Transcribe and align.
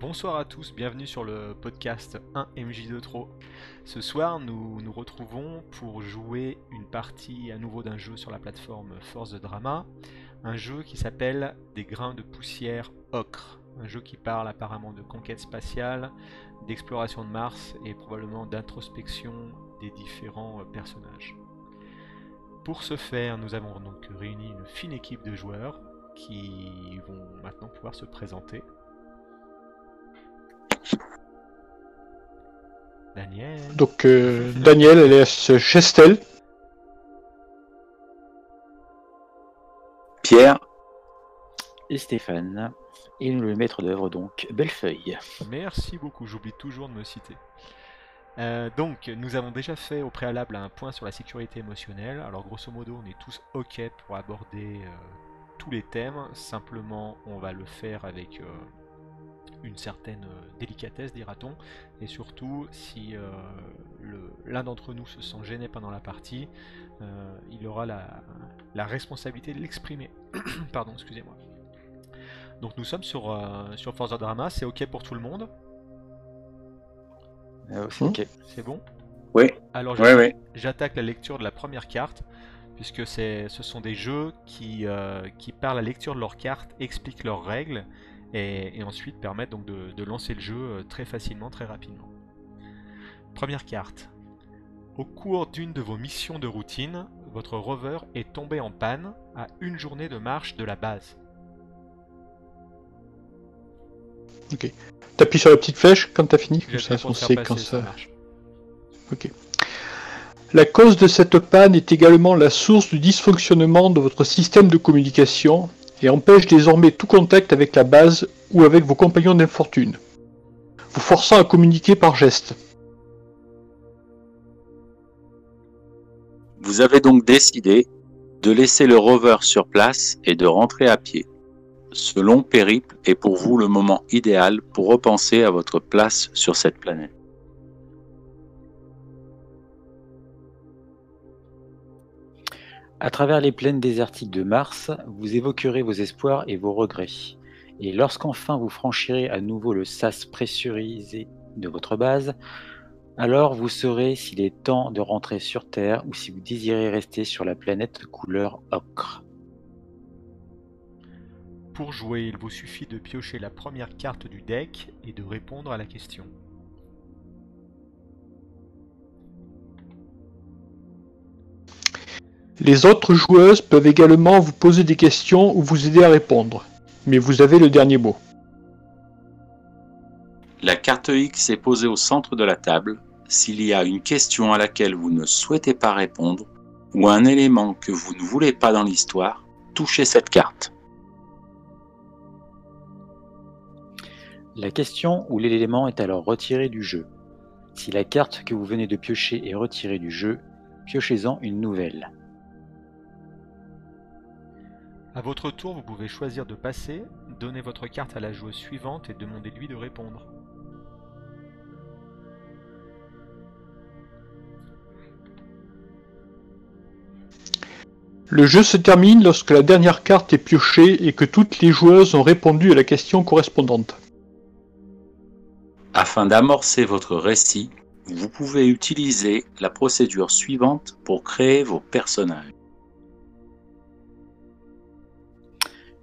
Bonsoir 0.00 0.36
à 0.36 0.46
tous, 0.46 0.74
bienvenue 0.74 1.06
sur 1.06 1.24
le 1.24 1.54
podcast 1.54 2.18
1 2.34 2.48
MJ2 2.56 3.02
Trop. 3.02 3.28
Ce 3.84 4.00
soir, 4.00 4.40
nous 4.40 4.80
nous 4.80 4.92
retrouvons 4.92 5.62
pour 5.72 6.00
jouer 6.00 6.56
une 6.72 6.86
partie 6.86 7.52
à 7.52 7.58
nouveau 7.58 7.82
d'un 7.82 7.98
jeu 7.98 8.16
sur 8.16 8.30
la 8.30 8.38
plateforme 8.38 8.94
Force 9.02 9.30
de 9.30 9.38
Drama, 9.38 9.84
un 10.42 10.56
jeu 10.56 10.82
qui 10.84 10.96
s'appelle 10.96 11.54
Des 11.74 11.84
grains 11.84 12.14
de 12.14 12.22
poussière 12.22 12.90
ocre, 13.12 13.60
un 13.78 13.86
jeu 13.86 14.00
qui 14.00 14.16
parle 14.16 14.48
apparemment 14.48 14.94
de 14.94 15.02
conquête 15.02 15.38
spatiale, 15.38 16.10
d'exploration 16.66 17.22
de 17.22 17.28
Mars 17.28 17.74
et 17.84 17.92
probablement 17.92 18.46
d'introspection 18.46 19.34
des 19.82 19.90
différents 19.90 20.64
personnages. 20.72 21.36
Pour 22.64 22.84
ce 22.84 22.96
faire, 22.96 23.36
nous 23.36 23.54
avons 23.54 23.78
donc 23.80 24.08
réuni 24.18 24.46
une 24.46 24.64
fine 24.64 24.92
équipe 24.92 25.22
de 25.22 25.34
joueurs 25.34 25.78
qui 26.14 26.98
vont 27.06 27.42
maintenant 27.42 27.68
pouvoir 27.68 27.94
se 27.94 28.06
présenter. 28.06 28.62
Daniel. 33.16 33.76
Donc 33.76 34.04
euh, 34.04 34.52
Daniel, 34.52 34.98
alias 34.98 35.52
Chestel. 35.58 36.18
Pierre, 40.22 40.60
et 41.90 41.98
Stéphane. 41.98 42.72
Et 43.20 43.32
le 43.32 43.54
maître 43.54 43.82
d'œuvre 43.82 44.08
donc, 44.08 44.46
Bellefeuille. 44.52 45.18
Merci 45.50 45.98
beaucoup, 45.98 46.26
j'oublie 46.26 46.52
toujours 46.58 46.88
de 46.88 46.94
me 46.94 47.04
citer. 47.04 47.36
Euh, 48.38 48.70
donc, 48.76 49.08
nous 49.08 49.36
avons 49.36 49.50
déjà 49.50 49.76
fait 49.76 50.00
au 50.00 50.08
préalable 50.08 50.56
un 50.56 50.68
point 50.68 50.92
sur 50.92 51.04
la 51.04 51.12
sécurité 51.12 51.60
émotionnelle. 51.60 52.20
Alors, 52.20 52.46
grosso 52.46 52.70
modo, 52.70 52.98
on 53.02 53.06
est 53.08 53.18
tous 53.18 53.42
OK 53.54 53.82
pour 54.06 54.16
aborder 54.16 54.76
euh, 54.76 54.88
tous 55.58 55.70
les 55.70 55.82
thèmes. 55.82 56.28
Simplement, 56.32 57.18
on 57.26 57.38
va 57.38 57.52
le 57.52 57.64
faire 57.64 58.04
avec 58.04 58.40
euh, 58.40 58.44
une 59.62 59.76
certaine 59.76 60.24
euh, 60.24 60.58
délicatesse, 60.58 61.12
dira-t-on. 61.12 61.54
Et 62.00 62.06
surtout, 62.06 62.66
si 62.70 63.14
euh, 63.16 63.30
l'un 64.46 64.62
d'entre 64.64 64.94
nous 64.94 65.06
se 65.06 65.20
sent 65.20 65.36
gêné 65.42 65.68
pendant 65.68 65.90
la 65.90 66.00
partie, 66.00 66.48
euh, 67.02 67.38
il 67.50 67.66
aura 67.66 67.86
la, 67.86 68.22
la 68.74 68.84
responsabilité 68.84 69.52
de 69.54 69.60
l'exprimer. 69.60 70.10
Pardon, 70.72 70.92
excusez-moi. 70.94 71.36
Donc, 72.60 72.76
nous 72.76 72.84
sommes 72.84 73.02
sur, 73.02 73.30
euh, 73.30 73.74
sur 73.76 73.94
Forza 73.94 74.18
Drama. 74.18 74.50
C'est 74.50 74.64
OK 74.64 74.84
pour 74.86 75.02
tout 75.02 75.14
le 75.14 75.20
monde? 75.20 75.48
Euh, 77.70 77.86
c'est 77.90 78.04
Hmm. 78.04 78.08
ok. 78.08 78.26
C'est 78.46 78.62
bon? 78.62 78.80
Oui. 79.34 79.50
Alors, 79.74 79.96
oui, 80.00 80.08
oui. 80.16 80.34
j'attaque 80.54 80.96
la 80.96 81.02
lecture 81.02 81.38
de 81.38 81.44
la 81.44 81.52
première 81.52 81.86
carte, 81.86 82.22
puisque 82.76 83.06
c'est, 83.06 83.48
ce 83.48 83.62
sont 83.62 83.80
des 83.80 83.94
jeux 83.94 84.32
qui, 84.44 84.86
euh, 84.86 85.22
qui, 85.38 85.52
par 85.52 85.74
la 85.74 85.82
lecture 85.82 86.14
de 86.14 86.20
leurs 86.20 86.36
cartes, 86.36 86.74
expliquent 86.80 87.24
leurs 87.24 87.44
règles 87.44 87.84
et, 88.34 88.78
et 88.78 88.82
ensuite 88.82 89.20
permettent 89.20 89.50
donc 89.50 89.64
de, 89.64 89.92
de 89.92 90.04
lancer 90.04 90.34
le 90.34 90.40
jeu 90.40 90.56
euh, 90.56 90.82
très 90.82 91.04
facilement, 91.04 91.50
très 91.50 91.64
rapidement. 91.64 92.08
Première 93.34 93.64
carte. 93.64 94.08
Au 94.96 95.04
cours 95.04 95.46
d'une 95.46 95.72
de 95.72 95.80
vos 95.80 95.96
missions 95.96 96.38
de 96.38 96.46
routine, 96.46 97.06
votre 97.32 97.56
rover 97.56 97.98
est 98.14 98.32
tombé 98.32 98.60
en 98.60 98.70
panne 98.70 99.12
à 99.36 99.46
une 99.60 99.78
journée 99.78 100.08
de 100.08 100.18
marche 100.18 100.56
de 100.56 100.64
la 100.64 100.76
base. 100.76 101.16
T'appuies 105.16 105.38
sur 105.38 105.50
la 105.50 105.56
petite 105.56 105.76
flèche 105.76 106.10
quand 106.12 106.26
t'as 106.26 106.38
fini, 106.38 106.60
comme 106.60 106.78
ça 106.78 106.96
on 107.04 107.14
sait 107.14 107.36
quand 107.36 107.58
ça 107.58 107.64
ça. 107.64 107.80
marche. 107.82 108.10
La 110.52 110.64
cause 110.64 110.96
de 110.96 111.06
cette 111.06 111.38
panne 111.38 111.76
est 111.76 111.92
également 111.92 112.34
la 112.34 112.50
source 112.50 112.90
du 112.90 112.98
dysfonctionnement 112.98 113.90
de 113.90 114.00
votre 114.00 114.24
système 114.24 114.68
de 114.68 114.76
communication 114.76 115.68
et 116.02 116.08
empêche 116.08 116.46
désormais 116.46 116.90
tout 116.90 117.06
contact 117.06 117.52
avec 117.52 117.76
la 117.76 117.84
base 117.84 118.28
ou 118.52 118.64
avec 118.64 118.84
vos 118.84 118.94
compagnons 118.94 119.34
d'infortune, 119.34 119.98
vous 120.92 121.00
forçant 121.00 121.38
à 121.38 121.44
communiquer 121.44 121.94
par 121.94 122.16
geste. 122.16 122.54
Vous 126.60 126.80
avez 126.80 127.00
donc 127.00 127.24
décidé 127.24 127.86
de 128.42 128.50
laisser 128.50 128.86
le 128.86 128.96
rover 128.96 129.36
sur 129.40 129.66
place 129.66 130.18
et 130.24 130.34
de 130.34 130.46
rentrer 130.46 130.88
à 130.88 130.96
pied. 130.96 131.26
Ce 131.92 132.20
long 132.20 132.42
périple 132.42 132.96
est 133.04 133.14
pour 133.14 133.36
vous 133.36 133.58
le 133.58 133.68
moment 133.68 134.04
idéal 134.10 134.62
pour 134.62 134.86
repenser 134.86 135.42
à 135.42 135.50
votre 135.50 135.80
place 135.80 136.30
sur 136.32 136.56
cette 136.56 136.78
planète. 136.78 137.19
À 143.02 143.08
travers 143.08 143.40
les 143.40 143.50
plaines 143.50 143.80
désertiques 143.80 144.30
de 144.30 144.42
Mars, 144.42 144.90
vous 145.06 145.34
évoquerez 145.34 145.80
vos 145.80 145.92
espoirs 145.92 146.44
et 146.48 146.58
vos 146.58 146.74
regrets. 146.74 147.38
Et 147.80 147.94
lorsqu'enfin 147.94 148.58
vous 148.58 148.68
franchirez 148.68 149.30
à 149.30 149.40
nouveau 149.40 149.72
le 149.72 149.86
sas 149.86 150.26
pressurisé 150.26 151.26
de 151.56 151.66
votre 151.70 151.96
base, 151.96 152.34
alors 153.16 153.54
vous 153.54 153.70
saurez 153.70 154.16
s'il 154.16 154.42
est 154.42 154.62
temps 154.62 154.90
de 154.90 155.00
rentrer 155.00 155.38
sur 155.38 155.70
Terre 155.70 156.04
ou 156.06 156.12
si 156.12 156.30
vous 156.30 156.40
désirez 156.40 156.90
rester 156.90 157.24
sur 157.24 157.46
la 157.46 157.54
planète 157.54 158.04
couleur 158.04 158.60
ocre. 158.70 159.24
Pour 161.72 161.94
jouer, 161.94 162.24
il 162.24 162.36
vous 162.36 162.50
suffit 162.50 162.84
de 162.84 162.98
piocher 162.98 163.38
la 163.38 163.48
première 163.48 163.96
carte 163.96 164.26
du 164.26 164.42
deck 164.42 164.92
et 165.04 165.14
de 165.14 165.22
répondre 165.22 165.72
à 165.72 165.78
la 165.78 165.86
question. 165.86 166.26
Les 172.62 172.84
autres 172.84 173.14
joueuses 173.14 173.62
peuvent 173.62 173.86
également 173.86 174.38
vous 174.38 174.52
poser 174.52 174.84
des 174.84 174.96
questions 174.96 175.56
ou 175.56 175.62
vous 175.62 175.86
aider 175.86 176.04
à 176.04 176.10
répondre, 176.10 176.66
mais 177.06 177.16
vous 177.16 177.40
avez 177.40 177.58
le 177.58 177.70
dernier 177.70 177.96
mot. 177.96 178.16
La 180.62 180.76
carte 180.76 181.08
X 181.08 181.48
est 181.48 181.56
posée 181.56 181.86
au 181.86 181.96
centre 181.96 182.36
de 182.36 182.44
la 182.44 182.56
table. 182.56 183.00
S'il 183.28 183.62
y 183.62 183.72
a 183.72 183.82
une 183.82 184.02
question 184.02 184.52
à 184.52 184.58
laquelle 184.58 184.94
vous 184.94 185.10
ne 185.10 185.24
souhaitez 185.24 185.72
pas 185.72 185.94
répondre 185.94 186.44
ou 186.92 187.08
un 187.08 187.24
élément 187.24 187.72
que 187.72 187.92
vous 187.92 188.12
ne 188.14 188.20
voulez 188.20 188.52
pas 188.52 188.72
dans 188.72 188.82
l'histoire, 188.82 189.42
touchez 189.74 190.04
cette 190.04 190.28
carte. 190.28 190.74
La 194.54 194.70
question 194.70 195.24
ou 195.30 195.38
l'élément 195.38 195.88
est 195.88 196.00
alors 196.00 196.24
retiré 196.24 196.68
du 196.68 196.82
jeu. 196.82 197.06
Si 197.72 197.90
la 197.90 198.04
carte 198.04 198.42
que 198.44 198.54
vous 198.54 198.66
venez 198.66 198.86
de 198.86 198.96
piocher 198.96 199.48
est 199.48 199.54
retirée 199.54 199.98
du 199.98 200.10
jeu, 200.10 200.40
piochez-en 200.84 201.38
une 201.40 201.60
nouvelle. 201.60 202.10
À 205.12 205.22
votre 205.22 205.50
tour, 205.50 205.74
vous 205.74 205.82
pouvez 205.82 206.06
choisir 206.06 206.46
de 206.46 206.54
passer, 206.54 207.02
donner 207.40 207.60
votre 207.60 207.88
carte 207.88 208.16
à 208.16 208.20
la 208.20 208.32
joueuse 208.32 208.54
suivante 208.54 209.10
et 209.10 209.14
demander 209.14 209.50
lui 209.50 209.66
de 209.66 209.74
répondre. 209.74 210.24
Le 218.28 218.46
jeu 218.46 218.62
se 218.62 218.76
termine 218.76 219.24
lorsque 219.24 219.50
la 219.50 219.62
dernière 219.62 220.04
carte 220.04 220.32
est 220.32 220.38
piochée 220.38 221.04
et 221.04 221.12
que 221.12 221.24
toutes 221.24 221.58
les 221.58 221.72
joueuses 221.72 222.14
ont 222.14 222.22
répondu 222.22 222.70
à 222.70 222.76
la 222.76 222.84
question 222.84 223.24
correspondante. 223.24 223.96
Afin 225.92 226.26
d'amorcer 226.26 226.84
votre 226.84 227.16
récit, 227.16 227.70
vous 228.06 228.28
pouvez 228.28 228.68
utiliser 228.68 229.44
la 229.58 229.70
procédure 229.70 230.30
suivante 230.30 230.96
pour 231.04 231.24
créer 231.24 231.64
vos 231.64 231.80
personnages. 231.80 232.54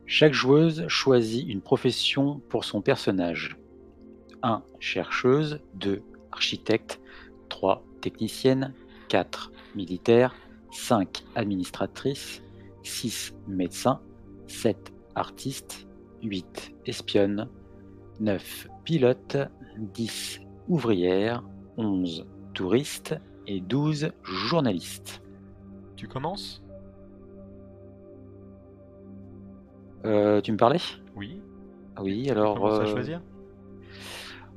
Chaque 0.10 0.34
joueuse 0.34 0.88
choisit 0.88 1.46
une 1.50 1.60
profession 1.60 2.40
pour 2.48 2.64
son 2.64 2.82
personnage. 2.82 3.58
1. 4.42 4.64
Chercheuse. 4.80 5.60
2. 5.74 6.02
Architecte. 6.32 7.02
3. 7.50 7.84
Technicienne. 8.00 8.74
4. 9.10 9.52
Militaire. 9.76 10.34
5. 10.72 11.26
Administratrice. 11.36 12.42
6. 12.84 13.36
Médecin. 13.50 14.00
7. 14.48 14.94
Artiste. 15.14 15.88
8. 16.24 16.74
Espionne. 16.86 17.50
9. 18.22 18.70
Pilote. 18.86 19.36
10. 19.78 20.40
Ouvrière. 20.70 21.44
11. 21.76 22.26
Touriste. 22.54 23.16
Et 23.46 23.60
12. 23.60 24.14
Journaliste. 24.24 25.22
Tu 25.98 26.08
commences? 26.08 26.64
Euh, 30.08 30.42
tu 30.42 30.52
me 30.54 30.58
parlais? 30.58 30.80
Oui. 31.16 31.42
Oui, 32.00 32.30
alors. 32.30 32.66
Euh, 32.66 32.86
choisir? 32.86 33.22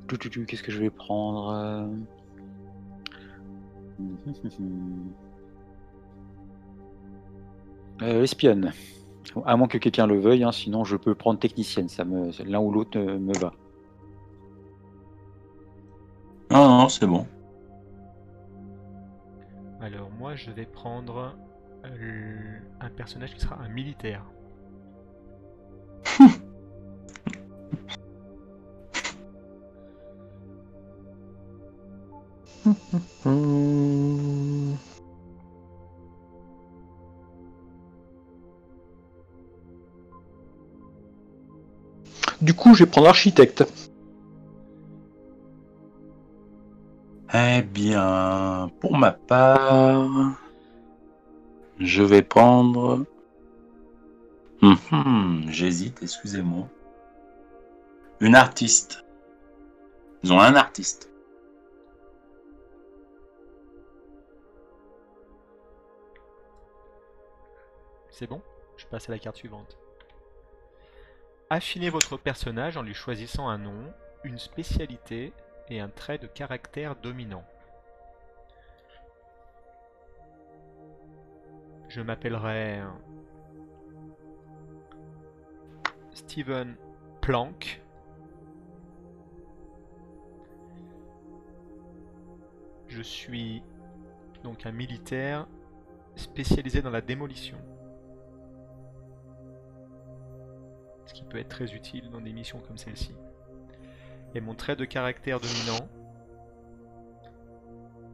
Qu'est-ce 0.09 0.63
que 0.63 0.73
je 0.73 0.81
vais 0.81 0.91
prendre 0.91 1.89
euh? 8.01 8.23
Espionne. 8.23 8.73
À 9.45 9.57
moins 9.57 9.69
que 9.69 9.79
quelqu'un 9.79 10.07
le 10.07 10.19
veuille, 10.19 10.43
hein, 10.43 10.53
sinon 10.53 10.85
je 10.85 10.97
peux 10.97 11.15
prendre 11.15 11.39
technicienne. 11.39 11.89
Ça 11.89 12.05
me, 12.05 12.31
l'un 12.45 12.61
ou 12.61 12.71
l'autre 12.73 12.99
me 12.99 13.33
va. 13.39 13.53
Non, 16.51 16.69
non, 16.69 16.89
c'est 16.89 17.07
bon. 17.07 17.27
Alors 19.81 20.11
moi, 20.19 20.35
je 20.35 20.51
vais 20.51 20.67
prendre 20.67 21.37
un 22.81 22.91
personnage 22.91 23.35
qui 23.35 23.41
sera 23.41 23.57
un 23.63 23.69
militaire. 23.69 24.25
Hmm. 33.25 34.75
Du 42.41 42.55
coup, 42.55 42.75
je 42.75 42.85
vais 42.85 42.91
prendre 42.91 43.09
architecte. 43.09 43.65
Eh 47.35 47.63
bien, 47.63 48.71
pour 48.81 48.97
ma 48.97 49.13
part, 49.13 50.09
je 51.79 52.03
vais 52.03 52.23
prendre 52.23 53.05
Hum, 54.63 54.77
hum, 54.93 55.47
J'hésite, 55.49 56.03
excusez-moi. 56.03 56.69
Une 58.21 58.35
artiste. 58.35 59.05
Ils 60.23 60.33
ont 60.33 60.41
un 60.41 60.55
artiste. 60.55 61.11
C'est 68.11 68.27
bon? 68.27 68.43
Je 68.77 68.85
passe 68.85 69.09
à 69.09 69.13
la 69.13 69.19
carte 69.19 69.37
suivante. 69.37 69.79
Affinez 71.49 71.89
votre 71.89 72.19
personnage 72.19 72.77
en 72.77 72.83
lui 72.83 72.93
choisissant 72.93 73.49
un 73.49 73.57
nom, 73.57 73.93
une 74.25 74.39
spécialité 74.39 75.33
et 75.71 75.81
un 75.81 75.89
trait 75.89 76.19
de 76.19 76.27
caractère 76.27 76.97
dominant. 76.97 77.45
Je 81.89 82.03
m'appellerai 82.03 82.83
Steven 86.31 86.77
Planck. 87.23 87.83
Je 92.87 93.03
suis 93.03 93.65
donc 94.45 94.65
un 94.65 94.71
militaire 94.71 95.49
spécialisé 96.15 96.83
dans 96.83 96.91
la 96.91 97.01
démolition. 97.01 97.59
Ce 101.07 101.15
qui 101.15 101.25
peut 101.25 101.39
être 101.39 101.49
très 101.49 101.75
utile 101.75 102.09
dans 102.11 102.21
des 102.21 102.33
missions 102.33 102.61
comme 102.61 102.79
celle-ci. 102.79 103.13
Et 104.37 104.41
mon 104.41 104.55
trait 104.55 104.77
de 104.77 104.85
caractère 104.85 105.41
dominant, 105.41 105.89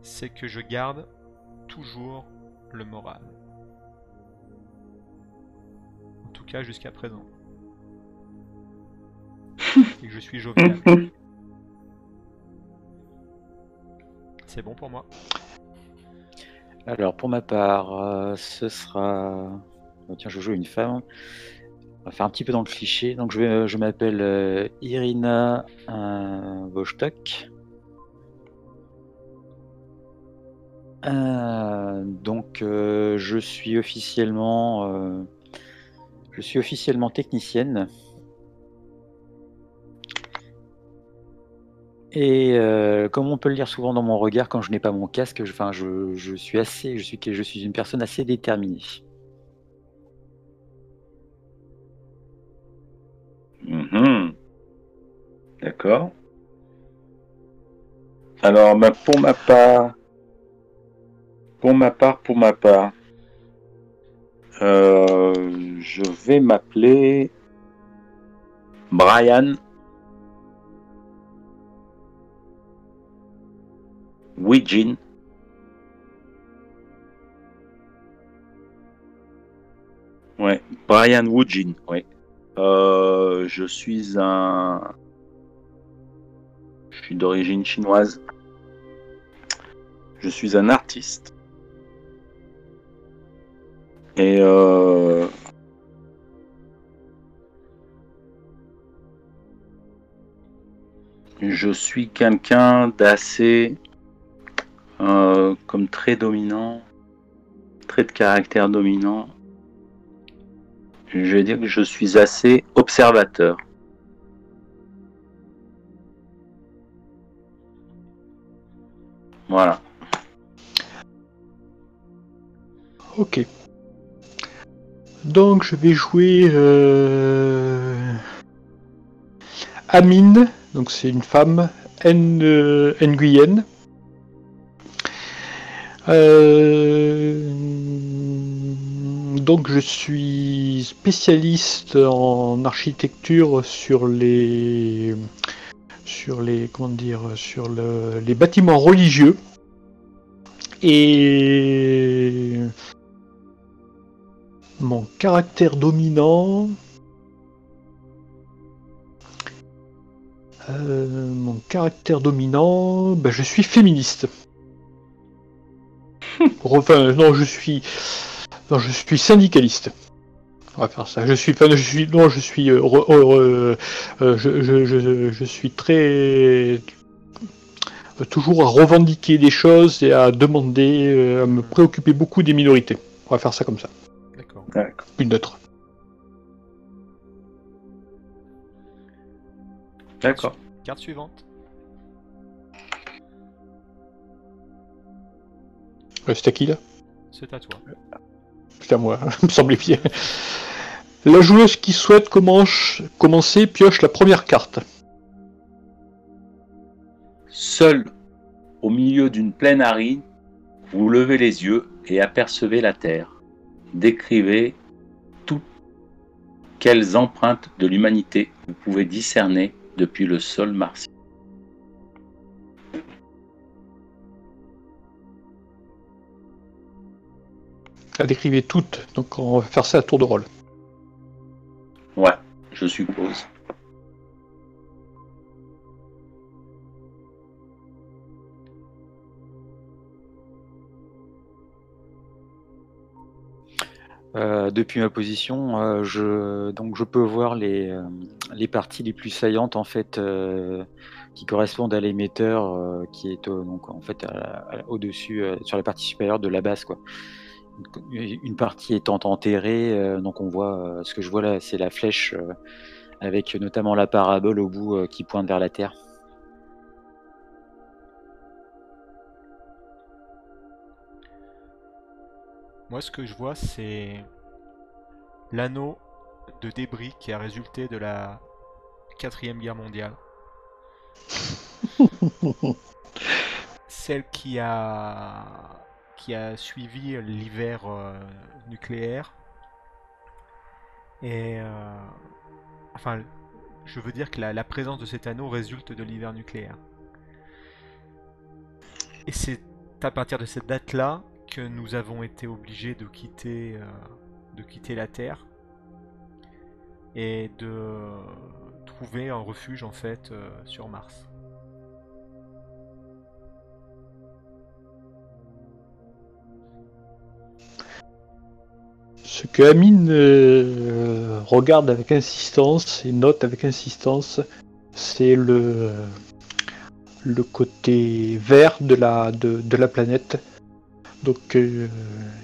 c'est 0.00 0.30
que 0.30 0.48
je 0.48 0.62
garde 0.62 1.06
toujours 1.68 2.24
le 2.72 2.86
moral. 2.86 3.20
En 6.24 6.28
tout 6.28 6.46
cas 6.46 6.62
jusqu'à 6.62 6.90
présent. 6.90 7.22
Que 10.02 10.08
je 10.08 10.18
suis 10.18 10.38
jovial. 10.38 10.76
C'est 14.46 14.62
bon 14.62 14.74
pour 14.74 14.88
moi. 14.88 15.04
Alors, 16.86 17.16
pour 17.16 17.28
ma 17.28 17.42
part, 17.42 17.92
euh, 17.92 18.36
ce 18.36 18.68
sera. 18.68 19.50
Oh, 20.08 20.14
tiens, 20.16 20.30
je 20.30 20.40
joue 20.40 20.52
une 20.52 20.64
femme. 20.64 21.02
On 22.00 22.04
va 22.04 22.10
faire 22.12 22.26
un 22.26 22.30
petit 22.30 22.44
peu 22.44 22.52
dans 22.52 22.62
le 22.62 22.70
cliché. 22.70 23.14
Donc, 23.16 23.32
je, 23.32 23.66
je 23.66 23.76
m'appelle 23.76 24.20
euh, 24.20 24.68
Irina 24.80 25.66
euh. 25.90 26.68
Euh, 31.04 32.02
donc, 32.04 32.62
euh, 32.62 33.18
je 33.18 33.38
suis 33.38 33.78
officiellement. 33.78 34.88
euh, 34.88 35.22
je 36.32 36.40
suis 36.40 36.58
officiellement 36.58 37.10
technicienne. 37.10 37.88
Et 42.18 42.56
euh, 42.56 43.10
comme 43.10 43.26
on 43.26 43.36
peut 43.36 43.50
le 43.50 43.56
lire 43.56 43.68
souvent 43.68 43.92
dans 43.92 44.02
mon 44.02 44.16
regard 44.18 44.48
quand 44.48 44.62
je 44.62 44.70
n'ai 44.70 44.78
pas 44.78 44.90
mon 44.90 45.06
casque, 45.06 45.44
je, 45.44 45.52
enfin, 45.52 45.70
je, 45.70 46.34
suis 46.34 46.58
assez, 46.58 46.96
je 46.96 47.42
suis, 47.42 47.62
une 47.62 47.74
personne 47.74 48.00
assez 48.00 48.24
déterminée. 48.24 48.80
Mhm. 53.64 54.32
D'accord. 55.60 56.10
Alors, 58.42 58.74
pour 59.04 59.20
ma 59.20 59.34
part, 59.34 59.92
pour 61.60 61.74
ma 61.74 61.90
part, 61.90 62.20
pour 62.20 62.38
ma 62.38 62.54
part, 62.54 62.92
euh, 64.62 65.34
je 65.80 66.02
vais 66.26 66.40
m'appeler 66.40 67.30
Brian 68.90 69.52
Widgin. 74.38 74.96
Ouais, 80.38 80.60
Brian 80.86 81.26
Woodgin, 81.26 81.74
ouais. 81.88 82.04
Euh, 82.58 83.48
je 83.48 83.64
suis 83.64 84.18
un. 84.18 84.94
Je 86.90 87.02
suis 87.02 87.14
d'origine 87.14 87.64
chinoise. 87.64 88.20
Je 90.20 90.28
suis 90.28 90.56
un 90.56 90.68
artiste. 90.68 91.34
Et 94.16 94.40
euh, 94.40 95.26
je 101.42 101.70
suis 101.70 102.08
quelqu'un 102.08 102.88
d'assez 102.88 103.76
euh, 105.00 105.54
comme 105.66 105.88
très 105.88 106.16
dominant, 106.16 106.82
trait 107.86 108.04
de 108.04 108.12
caractère 108.12 108.68
dominant. 108.68 109.28
Je 111.08 111.36
vais 111.36 111.44
dire 111.44 111.60
que 111.60 111.66
je 111.66 111.82
suis 111.82 112.18
assez 112.18 112.64
observateur. 112.74 113.56
Voilà. 119.48 119.80
Ok. 123.16 123.46
Donc 125.24 125.64
je 125.64 125.74
vais 125.76 125.92
jouer 125.92 126.48
euh, 126.52 128.14
Amine, 129.88 130.48
donc 130.74 130.90
c'est 130.90 131.08
une 131.08 131.22
femme, 131.22 131.68
N, 132.04 132.40
euh, 132.42 132.94
Nguyen. 133.00 133.64
Euh, 136.08 137.50
donc 139.40 139.68
je 139.70 139.78
suis 139.80 140.84
spécialiste 140.88 141.96
en 141.96 142.64
architecture 142.64 143.64
sur 143.64 144.06
les 144.06 145.14
sur 146.04 146.40
les 146.42 146.68
comment 146.72 146.88
dire 146.88 147.20
sur 147.34 147.68
le- 147.68 148.20
les 148.24 148.34
bâtiments 148.34 148.78
religieux 148.78 149.36
et 150.82 152.58
mon 154.80 155.06
caractère 155.18 155.76
dominant. 155.76 156.68
Euh, 160.68 161.32
mon 161.32 161.60
caractère 161.68 162.20
dominant, 162.20 163.12
ben, 163.12 163.30
je 163.30 163.42
suis 163.42 163.62
féministe. 163.62 164.26
Enfin, 166.64 167.12
non, 167.12 167.34
je 167.34 167.44
suis, 167.44 167.82
non, 168.70 168.78
je 168.78 168.90
suis 168.90 169.18
syndicaliste. 169.18 169.90
On 170.76 170.82
va 170.82 170.88
faire 170.88 171.08
ça. 171.08 171.24
Je 171.26 171.32
suis, 171.32 171.52
enfin, 171.52 171.68
je 171.70 171.76
suis, 171.76 172.06
non, 172.08 172.28
je 172.28 172.38
suis, 172.40 172.68
euh, 172.70 172.80
re- 172.80 173.06
euh, 173.10 173.76
euh, 174.20 174.36
je, 174.36 174.60
je- 174.62 174.84
je- 174.84 175.30
je 175.30 175.44
suis 175.44 175.70
très, 175.70 175.94
euh, 175.94 176.78
toujours 178.28 178.62
à 178.62 178.66
revendiquer 178.66 179.38
des 179.38 179.50
choses 179.50 180.02
et 180.02 180.12
à 180.12 180.30
demander, 180.32 181.40
à 181.42 181.46
me 181.46 181.62
préoccuper 181.62 182.12
beaucoup 182.12 182.42
des 182.42 182.52
minorités. 182.52 182.98
On 183.28 183.34
va 183.34 183.38
faire 183.38 183.54
ça 183.54 183.64
comme 183.64 183.78
ça. 183.78 183.88
D'accord. 184.36 184.64
D'accord. 184.74 185.06
Une 185.18 185.32
autre. 185.34 185.58
D'accord. 190.20 190.56
Carte 190.84 190.98
suivante. 190.98 191.44
Euh, 196.28 196.34
C'est 196.34 196.48
à 196.48 196.52
qui 196.52 196.66
là 196.66 196.76
C'est 197.32 197.52
à 197.52 197.60
toi. 197.60 197.80
C'est 198.80 198.92
à 198.92 198.98
moi, 198.98 199.18
me 199.42 199.48
semblait 199.48 199.76
bien. 199.76 199.98
La 201.24 201.40
joueuse 201.40 201.76
qui 201.76 201.92
souhaite 201.92 202.28
commence- 202.28 203.02
commencer 203.18 203.66
pioche 203.66 204.00
la 204.02 204.08
première 204.08 204.44
carte. 204.44 204.78
Seul 207.48 208.04
au 208.82 208.90
milieu 208.90 209.30
d'une 209.30 209.52
plaine 209.52 209.80
aride, 209.80 210.20
vous 210.92 211.08
levez 211.08 211.38
les 211.38 211.64
yeux 211.64 211.88
et 212.06 212.20
apercevez 212.20 212.80
la 212.80 212.92
terre. 212.92 213.32
Décrivez 213.94 214.74
toutes 215.46 215.62
quelles 216.78 217.16
empreintes 217.16 217.70
de 217.78 217.86
l'humanité 217.86 218.50
vous 218.68 218.74
pouvez 218.74 219.04
discerner 219.04 219.74
depuis 219.96 220.26
le 220.26 220.38
sol 220.38 220.72
martien. 220.72 221.10
La 228.18 228.26
décrivez 228.26 228.62
toutes, 228.62 229.06
donc 229.14 229.38
on 229.38 229.58
va 229.58 229.66
faire 229.66 229.84
ça 229.84 229.98
à 229.98 230.02
tour 230.02 230.18
de 230.18 230.24
rôle. 230.24 230.44
Ouais, 232.16 232.32
je 232.72 232.86
suppose. 232.86 233.46
Euh, 244.36 244.70
depuis 244.70 245.00
ma 245.00 245.08
position, 245.08 245.80
euh, 245.80 246.04
je, 246.04 246.70
donc 246.72 246.96
je 246.96 247.04
peux 247.04 247.22
voir 247.22 247.54
les, 247.54 247.88
euh, 247.88 248.02
les 248.54 248.68
parties 248.68 249.02
les 249.02 249.14
plus 249.14 249.30
saillantes 249.30 249.76
en 249.76 249.84
fait 249.84 250.20
qui 251.34 251.46
correspondent 251.46 251.94
à 251.94 252.00
l'émetteur 252.00 253.02
qui 253.12 253.30
est 253.32 253.44
donc 253.44 253.88
en 253.88 254.00
fait 254.00 254.26
au-dessus 254.88 255.42
sur 255.64 255.76
la 255.76 255.82
partie 255.82 256.04
supérieure 256.04 256.38
de 256.38 256.48
la 256.48 256.60
base 256.60 256.84
quoi. 256.84 256.98
Une 258.10 258.56
partie 258.56 258.94
étant 258.94 259.18
enterrée, 259.24 260.18
donc 260.20 260.40
on 260.40 260.48
voit 260.48 261.00
ce 261.04 261.14
que 261.14 261.22
je 261.22 261.30
vois 261.30 261.42
là, 261.42 261.60
c'est 261.60 261.78
la 261.78 261.90
flèche 261.90 262.34
avec 263.20 263.54
notamment 263.54 263.94
la 263.94 264.06
parabole 264.06 264.60
au 264.60 264.68
bout 264.68 265.06
qui 265.08 265.24
pointe 265.24 265.46
vers 265.46 265.58
la 265.58 265.68
Terre. 265.68 265.94
Moi, 272.88 273.00
ce 273.00 273.10
que 273.10 273.26
je 273.26 273.34
vois, 273.34 273.56
c'est 273.56 274.24
l'anneau 275.50 275.98
de 276.60 276.70
débris 276.70 277.12
qui 277.18 277.32
a 277.32 277.38
résulté 277.38 277.88
de 277.88 277.96
la 277.96 278.40
quatrième 279.18 279.58
guerre 279.58 279.74
mondiale. 279.74 280.14
Celle 283.88 284.24
qui 284.30 284.60
a 284.60 285.85
qui 286.26 286.34
a 286.34 286.56
suivi 286.56 287.22
l'hiver 287.22 287.82
euh, 287.86 288.18
nucléaire. 288.68 289.32
Et 291.22 291.60
euh, 291.60 291.96
enfin, 292.94 293.22
je 293.84 294.00
veux 294.00 294.10
dire 294.10 294.28
que 294.32 294.40
la, 294.40 294.64
présence 294.64 294.98
de 294.98 295.06
cet 295.06 295.28
anneau 295.28 295.48
résulte 295.48 295.92
de 295.92 296.02
l'hiver 296.02 296.32
nucléaire. 296.32 296.76
Et 299.28 299.30
c'est 299.30 299.60
à 300.02 300.10
partir 300.10 300.38
de 300.38 300.46
cette 300.46 300.66
date-là 300.66 301.22
que 301.48 301.60
nous 301.60 301.94
avons 301.94 302.24
été 302.24 302.48
obligés 302.48 302.96
de 302.96 303.06
quitter, 303.06 303.76
euh, 303.76 303.84
de 304.56 304.64
quitter 304.64 304.96
la 304.96 305.06
Terre 305.06 305.46
et 307.14 307.52
de 307.58 308.10
trouver 308.84 309.28
un 309.28 309.38
refuge 309.38 309.84
en 309.84 309.92
fait 309.92 310.34
sur 310.64 310.88
Mars. 310.88 311.28
Ce 319.36 319.46
que 319.46 319.64
Amine 319.64 320.08
euh, 320.08 321.40
regarde 321.44 321.90
avec 321.90 322.10
insistance 322.10 323.04
et 323.04 323.12
note 323.12 323.44
avec 323.44 323.66
insistance, 323.66 324.40
c'est 324.94 325.36
le, 325.36 325.90
côté 327.52 328.38
vert 328.38 328.78
de 328.80 328.94
la, 328.94 329.88
planète 329.88 330.38
donc 331.22 331.54
euh, 331.54 331.86